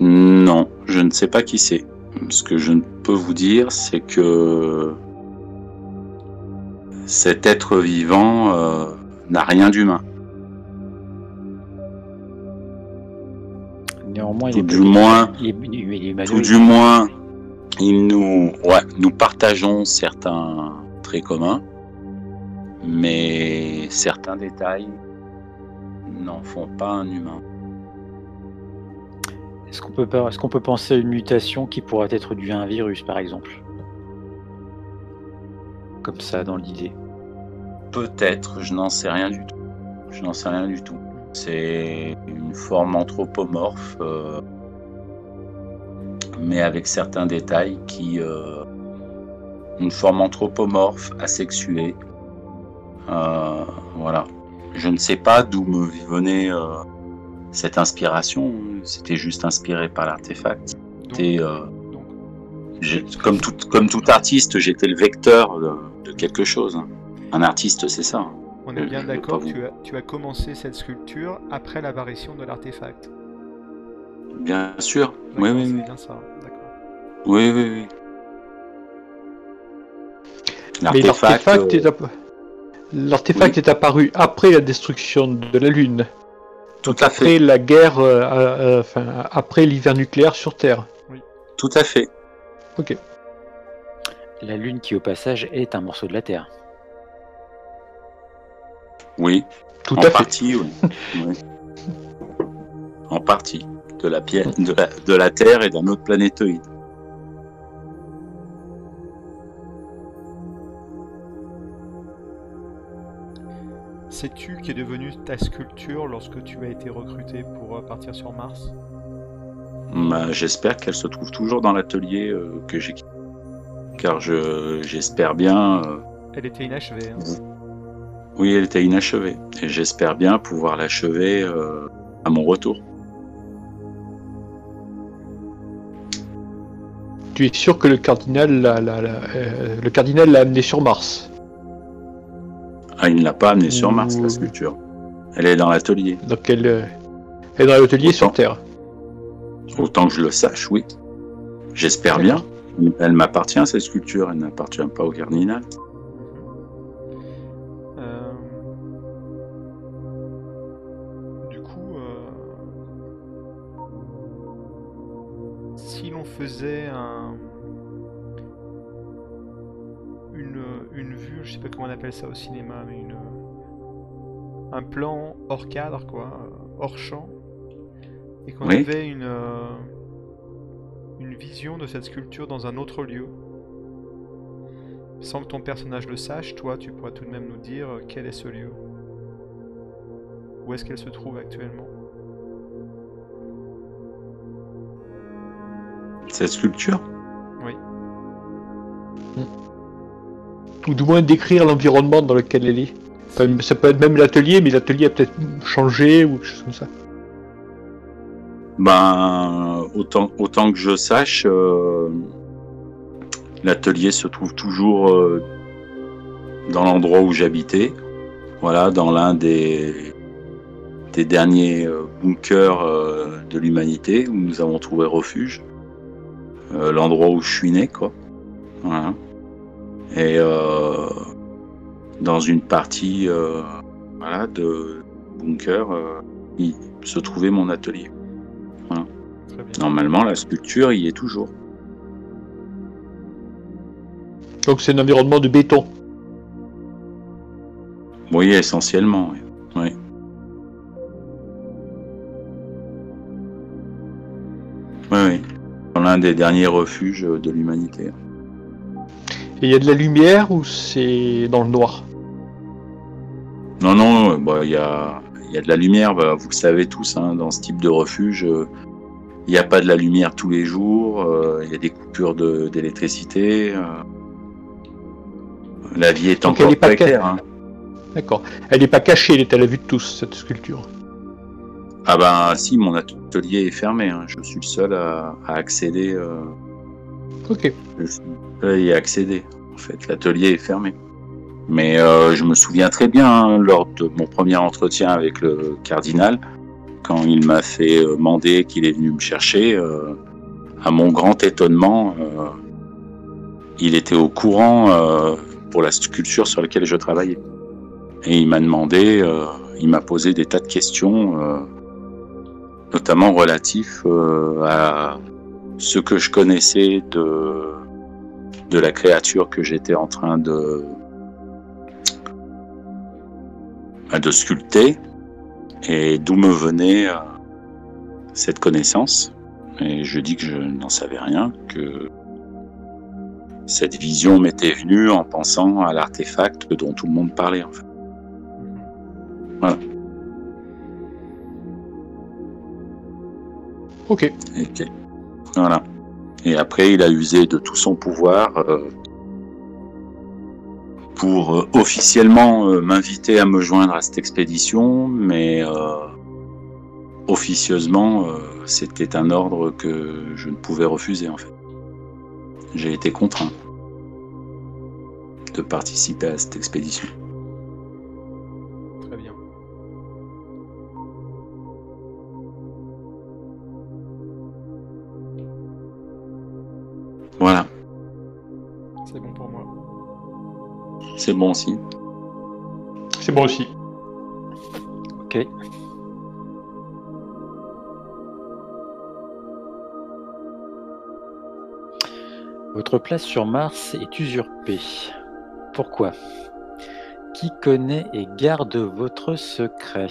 Non, 0.00 0.68
je 0.86 1.00
ne 1.00 1.10
sais 1.10 1.28
pas 1.28 1.42
qui 1.42 1.58
c'est. 1.58 1.84
Ce 2.30 2.42
que 2.42 2.58
je 2.58 2.72
ne 2.72 2.80
peux 2.80 3.12
vous 3.12 3.34
dire, 3.34 3.70
c'est 3.72 4.00
que 4.00 4.94
cet 7.06 7.46
être 7.46 7.78
vivant 7.78 8.54
euh, 8.54 8.86
n'a 9.28 9.42
rien 9.42 9.70
d'humain. 9.70 10.00
Néanmoins, 14.08 14.50
il 14.50 14.54
Tout 14.54 14.58
est 14.60 14.62
du 14.62 14.80
moins, 14.80 15.32
il 15.40 15.46
est, 15.46 15.48
est 15.48 16.10
humanoïde. 16.10 16.26
tout 16.26 16.40
du 16.40 16.56
moins, 16.56 17.08
il 17.80 18.06
nous, 18.06 18.52
ouais, 18.64 18.82
nous 18.98 19.10
partageons 19.10 19.84
certains 19.84 20.72
traits 21.02 21.24
communs, 21.24 21.62
mais 22.86 23.88
certains 23.90 24.36
détails 24.36 24.88
n'en 26.24 26.42
font 26.42 26.68
pas 26.78 26.90
un 26.90 27.10
humain. 27.10 27.42
Est-ce 29.74 30.38
qu'on 30.38 30.48
peut, 30.48 30.60
penser 30.60 30.94
à 30.94 30.96
une 30.98 31.08
mutation 31.08 31.66
qui 31.66 31.80
pourrait 31.80 32.06
être 32.12 32.36
due 32.36 32.52
à 32.52 32.60
un 32.60 32.66
virus, 32.66 33.02
par 33.02 33.18
exemple 33.18 33.50
Comme 36.04 36.20
ça, 36.20 36.44
dans 36.44 36.56
l'idée. 36.56 36.92
Peut-être, 37.90 38.60
je 38.60 38.72
n'en 38.72 38.88
sais 38.88 39.10
rien 39.10 39.30
du 39.30 39.44
tout. 39.44 39.56
Je 40.12 40.22
n'en 40.22 40.32
sais 40.32 40.48
rien 40.48 40.68
du 40.68 40.80
tout. 40.80 40.94
C'est 41.32 42.16
une 42.28 42.54
forme 42.54 42.94
anthropomorphe, 42.94 43.96
euh, 44.00 44.40
mais 46.38 46.62
avec 46.62 46.86
certains 46.86 47.26
détails 47.26 47.76
qui. 47.88 48.20
euh, 48.20 48.62
une 49.80 49.90
forme 49.90 50.20
anthropomorphe, 50.20 51.10
asexuée. 51.18 51.96
Euh, 53.10 53.64
voilà. 53.96 54.22
Je 54.74 54.88
ne 54.88 54.98
sais 54.98 55.16
pas 55.16 55.42
d'où 55.42 55.64
me 55.64 55.86
venait 56.06 56.48
cette 57.54 57.78
inspiration. 57.78 58.52
C'était 58.82 59.16
juste 59.16 59.44
inspiré 59.44 59.88
par 59.88 60.06
l'artefact. 60.06 60.74
euh, 61.40 61.60
comme, 63.22 63.38
tout, 63.40 63.54
comme 63.70 63.88
tout 63.88 64.02
artiste, 64.08 64.58
j'étais 64.58 64.86
le 64.86 64.96
vecteur 64.96 65.58
de, 65.60 65.70
de 66.04 66.12
quelque 66.12 66.44
chose. 66.44 66.78
Un 67.32 67.42
artiste, 67.42 67.88
c'est 67.88 68.02
ça. 68.02 68.26
on 68.66 68.76
est 68.76 68.80
je- 68.82 68.88
bien 68.88 69.04
d'accord, 69.04 69.42
tu 69.44 69.64
as, 69.64 69.70
tu 69.82 69.96
as 69.96 70.02
commencé 70.02 70.54
cette 70.54 70.74
sculpture 70.74 71.40
après 71.50 71.80
l'apparition 71.80 72.34
de 72.34 72.44
l'artefact. 72.44 73.10
Bien 74.40 74.74
sûr. 74.78 75.14
Oui, 75.38 75.50
oui, 75.50 75.62
oui. 75.66 75.82
bien 75.84 75.96
ça. 75.96 76.18
D'accord. 76.42 76.58
Oui, 77.26 77.50
oui, 77.54 77.70
oui. 77.74 77.86
Mais 80.82 81.00
L'artefact, 81.00 81.48
euh, 81.48 81.52
app- 81.52 82.00
oui. 83.56 83.58
est 83.58 83.68
apparu 83.68 84.10
après 84.14 84.50
la 84.50 84.60
destruction 84.60 85.28
de 85.28 85.58
la 85.58 85.68
Lune. 85.68 86.06
Tout 86.84 86.90
Donc 86.90 87.02
à 87.02 87.06
après 87.06 87.24
fait, 87.24 87.38
la 87.38 87.58
guerre, 87.58 87.98
euh, 87.98 88.20
euh, 88.20 88.58
euh, 88.76 88.80
enfin, 88.80 89.24
après 89.30 89.64
l'hiver 89.64 89.94
nucléaire 89.94 90.34
sur 90.34 90.54
Terre. 90.54 90.86
tout 91.56 91.70
à 91.74 91.82
fait. 91.82 92.08
La 94.42 94.56
Lune 94.58 94.80
qui, 94.80 94.94
au 94.94 95.00
passage, 95.00 95.48
est 95.52 95.74
un 95.74 95.80
morceau 95.80 96.06
de 96.06 96.12
la 96.12 96.20
Terre. 96.20 96.50
Oui, 99.16 99.42
Tout 99.84 99.96
en 99.96 100.02
à 100.02 100.02
fait. 100.02 100.10
partie, 100.10 100.56
oui. 100.56 100.70
Oui. 101.26 101.38
En 103.08 103.20
partie. 103.20 103.66
De 104.02 104.08
la, 104.08 104.20
pierre, 104.20 104.50
de, 104.58 104.74
la, 104.74 104.88
de 105.06 105.14
la 105.14 105.30
Terre 105.30 105.62
et 105.62 105.70
d'un 105.70 105.86
autre 105.86 106.02
planétoïde. 106.02 106.60
Sais-tu 114.14 114.58
qu'est 114.62 114.74
devenue 114.74 115.10
ta 115.26 115.36
sculpture 115.36 116.06
lorsque 116.06 116.40
tu 116.44 116.64
as 116.64 116.68
été 116.68 116.88
recruté 116.88 117.42
pour 117.42 117.76
euh, 117.76 117.80
partir 117.80 118.14
sur 118.14 118.32
Mars? 118.32 118.72
Bah, 119.92 120.30
J'espère 120.30 120.76
qu'elle 120.76 120.94
se 120.94 121.08
trouve 121.08 121.32
toujours 121.32 121.60
dans 121.60 121.72
l'atelier 121.72 122.28
euh, 122.28 122.62
que 122.68 122.78
j'ai 122.78 122.92
quitté. 122.92 123.08
Car 123.98 124.20
je 124.20 124.80
j'espère 124.82 125.34
bien. 125.34 125.82
euh, 125.82 125.96
Elle 126.34 126.46
était 126.46 126.64
inachevée. 126.64 127.10
hein. 127.10 127.18
oui, 128.38 128.54
elle 128.54 128.62
était 128.62 128.84
inachevée. 128.84 129.36
Et 129.60 129.68
j'espère 129.68 130.14
bien 130.16 130.38
pouvoir 130.38 130.76
l'achever 130.76 131.42
euh, 131.42 131.88
à 132.24 132.30
mon 132.30 132.44
retour. 132.44 132.76
Tu 137.34 137.46
es 137.46 137.50
sûr 137.52 137.78
que 137.80 137.88
le 137.88 137.96
cardinal 137.96 138.60
l'a, 138.60 138.80
l'a- 138.80 139.02
l'a- 139.02 139.20
euh, 139.34 139.76
le 139.82 139.90
cardinal 139.90 140.30
l'a 140.30 140.40
amené 140.42 140.62
sur 140.62 140.80
Mars? 140.80 141.32
Ah, 143.04 143.10
il 143.10 143.16
ne 143.16 143.22
l'a 143.22 143.34
pas 143.34 143.50
amenée 143.50 143.70
sur 143.70 143.92
Mars, 143.92 144.16
Ouh. 144.16 144.22
la 144.22 144.30
sculpture. 144.30 144.78
Elle 145.36 145.44
est 145.44 145.56
dans 145.56 145.68
l'atelier. 145.68 146.16
Donc 146.26 146.48
elle, 146.48 146.66
euh, 146.66 146.84
elle 147.58 147.68
est 147.68 147.72
dans 147.74 147.78
l'atelier 147.78 148.12
sur 148.12 148.32
Terre. 148.32 148.58
Autant 149.78 150.06
que 150.06 150.14
je 150.14 150.22
le 150.22 150.30
sache, 150.30 150.70
oui. 150.70 150.86
J'espère 151.74 152.18
bien. 152.18 152.42
Elle 152.98 153.12
m'appartient, 153.12 153.60
cette 153.66 153.82
sculpture. 153.82 154.30
Elle 154.30 154.38
n'appartient 154.38 154.80
pas 154.96 155.04
au 155.04 155.10
cardinal. 155.10 155.60
Euh, 157.98 158.32
Du 161.50 161.60
coup, 161.60 161.96
euh, 161.96 162.30
si 165.76 166.08
l'on 166.08 166.24
faisait 166.24 166.86
un... 166.86 167.34
une, 170.34 170.62
une 170.94 171.14
vue, 171.14 171.40
je 171.42 171.52
sais 171.54 171.58
pas 171.58 171.68
comment 171.68 171.86
on 171.86 171.90
appelle 171.90 172.12
ça 172.12 172.26
au 172.28 172.34
cinéma, 172.34 172.84
mais 172.86 172.98
une 173.00 173.14
un 174.72 174.82
plan 174.82 175.36
hors 175.48 175.68
cadre, 175.68 176.04
quoi, 176.06 176.22
euh, 176.42 176.56
hors 176.80 176.98
champ, 176.98 177.28
et 178.46 178.52
qu'on 178.52 178.66
Oui. 178.66 178.78
avait 178.78 179.06
une 179.08 179.22
euh, 179.22 179.68
une 181.20 181.34
vision 181.34 181.78
de 181.78 181.86
cette 181.86 182.04
sculpture 182.04 182.48
dans 182.48 182.66
un 182.66 182.76
autre 182.76 183.04
lieu. 183.04 183.28
Sans 185.20 185.42
que 185.42 185.46
ton 185.46 185.60
personnage 185.60 186.08
le 186.08 186.16
sache, 186.16 186.54
toi, 186.56 186.76
tu 186.76 186.90
pourras 186.92 187.12
tout 187.12 187.24
de 187.24 187.30
même 187.30 187.46
nous 187.48 187.56
dire 187.56 187.88
euh, 187.88 188.00
quel 188.08 188.26
est 188.26 188.32
ce 188.32 188.48
lieu. 188.48 188.72
Où 190.66 190.74
est-ce 190.74 190.84
qu'elle 190.84 190.98
se 190.98 191.08
trouve 191.10 191.36
actuellement 191.38 191.86
Cette 196.28 196.48
sculpture? 196.48 197.00
Oui. 197.64 197.76
Ou 200.86 200.94
du 200.94 201.02
moins 201.02 201.22
décrire 201.22 201.64
l'environnement 201.64 202.22
dans 202.22 202.34
lequel 202.34 202.66
elle 202.66 202.78
est. 202.78 202.94
Ça 203.62 203.74
peut 203.74 203.88
être 203.88 204.00
même 204.00 204.16
l'atelier, 204.16 204.60
mais 204.60 204.70
l'atelier 204.70 205.06
a 205.06 205.10
peut-être 205.10 205.32
changé 205.64 206.24
ou 206.24 206.36
quelque 206.36 206.46
chose 206.46 206.62
comme 206.62 206.72
ça. 206.72 206.86
Ben, 208.78 209.86
autant, 209.94 210.30
autant 210.38 210.72
que 210.72 210.78
je 210.78 210.96
sache, 210.96 211.46
euh, 211.46 212.08
l'atelier 213.62 214.10
se 214.10 214.26
trouve 214.26 214.54
toujours 214.54 215.10
euh, 215.10 215.42
dans 216.72 216.84
l'endroit 216.84 217.20
où 217.20 217.32
j'habitais. 217.32 217.92
Voilà, 218.60 218.90
dans 218.90 219.10
l'un 219.10 219.34
des, 219.34 220.12
des 221.12 221.24
derniers 221.24 221.86
euh, 221.86 222.02
bunkers 222.22 222.84
de 223.48 223.58
l'humanité 223.58 224.28
où 224.28 224.34
nous 224.34 224.60
avons 224.60 224.78
trouvé 224.78 225.06
refuge. 225.06 225.62
L'endroit 226.72 227.28
où 227.28 227.40
je 227.40 227.52
suis 227.52 227.70
né, 227.70 227.86
quoi. 227.86 228.10
Voilà. 228.82 229.14
Et 230.16 230.38
euh, 230.38 231.08
dans 232.20 232.38
une 232.38 232.60
partie 232.60 233.28
euh, 233.28 233.62
voilà, 234.18 234.46
de 234.46 235.02
bunker, 235.40 235.90
euh, 235.90 236.20
il 236.56 236.74
se 237.02 237.18
trouvait 237.18 237.50
mon 237.50 237.68
atelier. 237.68 238.10
Très 238.88 239.62
bien. 239.62 239.72
Normalement, 239.80 240.24
la 240.24 240.36
sculpture 240.36 240.92
y 240.92 241.08
est 241.08 241.16
toujours. 241.16 241.48
Donc 244.66 244.80
c'est 244.80 244.94
un 244.94 244.98
environnement 244.98 245.40
de 245.40 245.48
béton. 245.48 245.84
Oui, 248.32 248.50
essentiellement. 248.52 249.30
oui. 249.32 249.38
Oui. 249.76 249.96
Oui, 255.10 255.18
oui. 255.28 255.42
Dans 255.94 256.00
l'un 256.00 256.18
des 256.18 256.34
derniers 256.34 256.66
refuges 256.66 257.22
de 257.22 257.50
l'humanité. 257.50 258.10
Et 259.62 259.66
il 259.66 259.70
y 259.70 259.74
a 259.74 259.78
de 259.78 259.86
la 259.86 259.94
lumière 259.94 260.50
ou 260.50 260.64
c'est 260.64 261.48
dans 261.48 261.62
le 261.62 261.70
noir? 261.70 262.04
Non, 263.82 263.94
non, 263.94 264.38
bah, 264.38 264.60
il 264.62 264.70
y, 264.70 264.76
a, 264.76 265.20
il 265.48 265.54
y 265.54 265.58
a 265.58 265.60
de 265.60 265.68
la 265.68 265.76
lumière, 265.76 266.14
bah, 266.14 266.34
vous 266.34 266.48
le 266.48 266.54
savez 266.54 266.86
tous, 266.86 267.16
hein, 267.16 267.34
dans 267.34 267.50
ce 267.50 267.60
type 267.60 267.80
de 267.80 267.88
refuge. 267.88 268.44
euh, 268.44 268.66
Il 269.46 269.50
n'y 269.52 269.58
a 269.58 269.62
pas 269.64 269.80
de 269.80 269.86
la 269.86 269.96
lumière 269.96 270.34
tous 270.34 270.48
les 270.48 270.64
jours, 270.64 271.22
euh, 271.22 271.60
il 271.64 271.72
y 271.72 271.74
a 271.74 271.78
des 271.78 271.90
coupures 271.90 272.34
de- 272.34 272.68
d'électricité. 272.68 273.74
euh. 273.74 273.80
La 275.96 276.12
vie 276.12 276.30
est 276.30 276.42
Donc 276.42 276.60
encore 276.60 276.72
est 276.72 276.76
pas 276.76 276.88
hein. 276.90 277.36
D'accord. 278.14 278.42
Elle 278.70 278.80
n'est 278.80 278.86
pas 278.88 279.00
cachée, 279.00 279.34
elle 279.34 279.40
est 279.40 279.52
à 279.52 279.58
la 279.58 279.66
vue 279.66 279.76
de 279.78 279.82
tous, 279.82 280.18
cette 280.20 280.34
sculpture. 280.34 280.82
Ah 282.06 282.16
ben 282.16 282.54
si, 282.56 282.76
mon 282.78 282.94
atelier 282.94 283.66
est 283.66 283.70
fermé. 283.70 284.08
hein. 284.08 284.24
Je 284.26 284.40
suis 284.42 284.56
le 284.60 284.66
seul 284.66 284.94
à, 284.94 285.36
à 285.46 285.54
accéder. 285.54 286.14
euh, 286.14 286.40
Ok. 287.50 287.72
je 287.98 288.06
à 288.68 288.76
y 288.76 288.92
accéder. 288.92 289.42
En 289.74 289.78
fait, 289.78 290.06
l'atelier 290.08 290.50
est 290.50 290.58
fermé. 290.58 290.94
Mais 291.68 291.98
euh, 291.98 292.34
je 292.34 292.44
me 292.44 292.54
souviens 292.54 292.90
très 292.90 293.08
bien 293.08 293.26
hein, 293.26 293.58
lors 293.58 293.86
de 293.86 294.10
mon 294.18 294.26
premier 294.26 294.56
entretien 294.56 295.08
avec 295.08 295.40
le 295.40 295.76
cardinal, 295.82 296.38
quand 297.02 297.22
il 297.24 297.44
m'a 297.46 297.62
fait 297.62 297.98
euh, 298.04 298.16
demander 298.16 298.64
qu'il 298.64 298.84
est 298.86 298.92
venu 298.92 299.12
me 299.12 299.20
chercher. 299.20 299.74
euh, 299.74 300.14
à 300.84 300.90
mon 300.90 301.10
grand 301.10 301.42
étonnement, 301.42 302.14
euh, 302.20 302.48
il 303.78 303.94
était 303.94 304.14
au 304.16 304.28
courant 304.28 304.90
euh, 304.90 305.34
pour 305.70 305.82
la 305.82 305.90
sculpture 305.90 306.46
sur 306.46 306.60
laquelle 306.60 306.84
je 306.84 306.96
travaillais. 306.96 307.38
Et 308.24 308.38
il 308.38 308.48
m'a 308.48 308.60
demandé, 308.60 309.20
euh, 309.22 309.46
il 309.80 309.88
m'a 309.88 310.00
posé 310.00 310.34
des 310.34 310.44
tas 310.44 310.60
de 310.60 310.66
questions. 310.66 311.40
euh, 311.40 311.60
notamment 312.94 313.32
relatif 313.32 314.02
euh, 314.06 314.62
à 314.62 315.18
ce 315.78 315.98
que 315.98 316.16
je 316.16 316.30
connaissais 316.30 317.02
de, 317.10 317.64
de 318.70 318.78
la 318.78 318.92
créature 318.92 319.48
que 319.50 319.62
j'étais 319.62 319.94
en 319.94 320.06
train 320.06 320.38
de, 320.38 320.84
de 324.20 324.30
sculpter 324.30 324.98
et 325.88 326.18
d'où 326.18 326.34
me 326.34 326.48
venait 326.48 327.08
euh, 327.08 327.14
cette 328.32 328.58
connaissance. 328.58 329.32
Et 329.80 330.04
je 330.04 330.20
dis 330.20 330.36
que 330.36 330.42
je 330.42 330.56
n'en 330.56 330.88
savais 330.88 331.18
rien, 331.18 331.52
que 331.68 332.08
cette 333.66 333.96
vision 333.96 334.38
m'était 334.38 334.72
venue 334.72 335.10
en 335.10 335.24
pensant 335.24 335.80
à 335.80 335.92
l'artefact 335.92 336.72
dont 336.74 336.92
tout 336.92 337.06
le 337.06 337.12
monde 337.12 337.34
parlait 337.34 337.62
en 337.64 337.72
fait. 337.72 337.84
Voilà. 339.60 339.76
Ok. 344.08 344.32
Que- 344.74 344.84
Voilà. 345.56 345.82
Et 346.44 346.56
après, 346.56 346.92
il 346.92 347.02
a 347.02 347.08
usé 347.08 347.46
de 347.46 347.58
tout 347.58 347.74
son 347.76 347.94
pouvoir 347.94 348.56
euh, 348.58 348.90
pour 351.14 351.56
euh, 351.56 351.68
officiellement 351.72 352.68
euh, 352.68 352.80
m'inviter 352.82 353.38
à 353.38 353.46
me 353.46 353.60
joindre 353.60 353.94
à 353.94 354.02
cette 354.02 354.18
expédition, 354.18 355.08
mais 355.08 355.62
officieusement, 357.26 358.26
c'était 358.66 359.16
un 359.16 359.30
ordre 359.30 359.70
que 359.70 360.36
je 360.36 360.50
ne 360.50 360.54
pouvais 360.54 360.84
refuser 360.84 361.28
en 361.28 361.38
fait. 361.38 361.52
J'ai 362.74 362.92
été 362.92 363.10
contraint 363.10 363.50
de 365.54 365.62
participer 365.62 366.26
à 366.26 366.38
cette 366.38 366.56
expédition. 366.56 367.08
C'est 381.24 381.32
bon 381.32 381.52
aussi. 381.52 381.78
C'est 383.18 383.32
bon 383.32 383.44
aussi. 383.44 383.66
Ok. 385.20 385.38
Votre 392.74 392.98
place 392.98 393.22
sur 393.22 393.46
Mars 393.46 393.94
est 393.94 394.18
usurpée. 394.18 394.80
Pourquoi? 395.72 396.10
Qui 397.32 397.50
connaît 397.62 398.04
et 398.12 398.26
garde 398.36 398.76
votre 398.76 399.36
secret? 399.36 400.08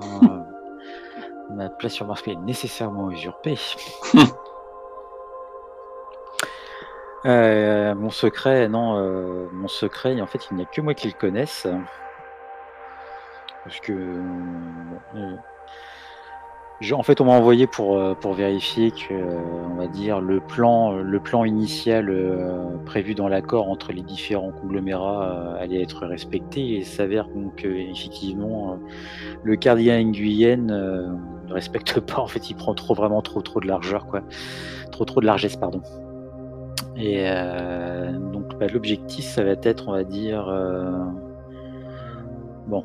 Ah, 0.00 0.46
Ma 1.50 1.70
place 1.70 1.94
sur 1.94 2.06
Mars 2.06 2.22
est 2.28 2.36
nécessairement 2.36 3.10
usurpée. 3.10 3.58
Euh, 7.26 7.94
mon 7.94 8.10
secret, 8.10 8.68
non, 8.68 8.96
euh, 8.98 9.48
mon 9.52 9.68
secret, 9.68 10.20
en 10.20 10.26
fait, 10.26 10.46
il 10.50 10.56
n'y 10.56 10.62
a 10.62 10.66
que 10.66 10.80
moi 10.80 10.94
qui 10.94 11.08
le 11.08 11.14
connaisse. 11.14 11.66
Parce 13.64 13.80
que. 13.80 13.92
euh, 13.92 15.36
en 16.92 17.02
fait, 17.02 17.20
on 17.20 17.24
m'a 17.24 17.32
envoyé 17.32 17.66
pour, 17.66 17.96
euh, 17.96 18.14
pour 18.14 18.34
vérifier 18.34 18.90
que, 18.90 19.14
on 19.14 19.76
va 19.76 19.86
dire, 19.86 20.20
le 20.20 20.40
plan, 20.40 20.92
le 20.92 21.20
plan 21.20 21.44
initial 21.44 22.12
prévu 22.84 23.14
dans 23.14 23.28
l'accord 23.28 23.68
entre 23.70 23.92
les 23.92 24.02
différents 24.02 24.52
conglomérats 24.52 25.56
allait 25.58 25.82
être 25.82 26.06
respecté. 26.06 26.60
Et 26.60 26.76
il 26.78 26.86
s'avère 26.86 27.28
donc 27.28 27.64
effectivement, 27.64 28.78
le 29.42 29.56
cardinal 29.56 30.04
Nguyen 30.04 30.70
euh, 30.70 31.08
ne 31.46 31.52
respecte 31.52 32.00
pas. 32.06 32.20
En 32.20 32.26
fait, 32.26 32.50
il 32.50 32.56
prend 32.56 32.74
trop, 32.74 32.94
vraiment 32.94 33.22
trop, 33.22 33.42
trop 33.42 33.60
de 33.60 33.66
largeur, 33.68 34.06
quoi. 34.06 34.22
Trop, 34.92 35.04
trop 35.04 35.20
de 35.20 35.26
largesse, 35.26 35.56
pardon. 35.56 35.82
Et 36.96 37.24
euh, 37.26 38.12
donc, 38.12 38.58
bah, 38.58 38.66
l'objectif, 38.72 39.24
ça 39.24 39.42
va 39.42 39.52
être, 39.62 39.88
on 39.88 39.92
va 39.92 40.04
dire, 40.04 40.48
euh, 40.48 40.92
bon, 42.66 42.84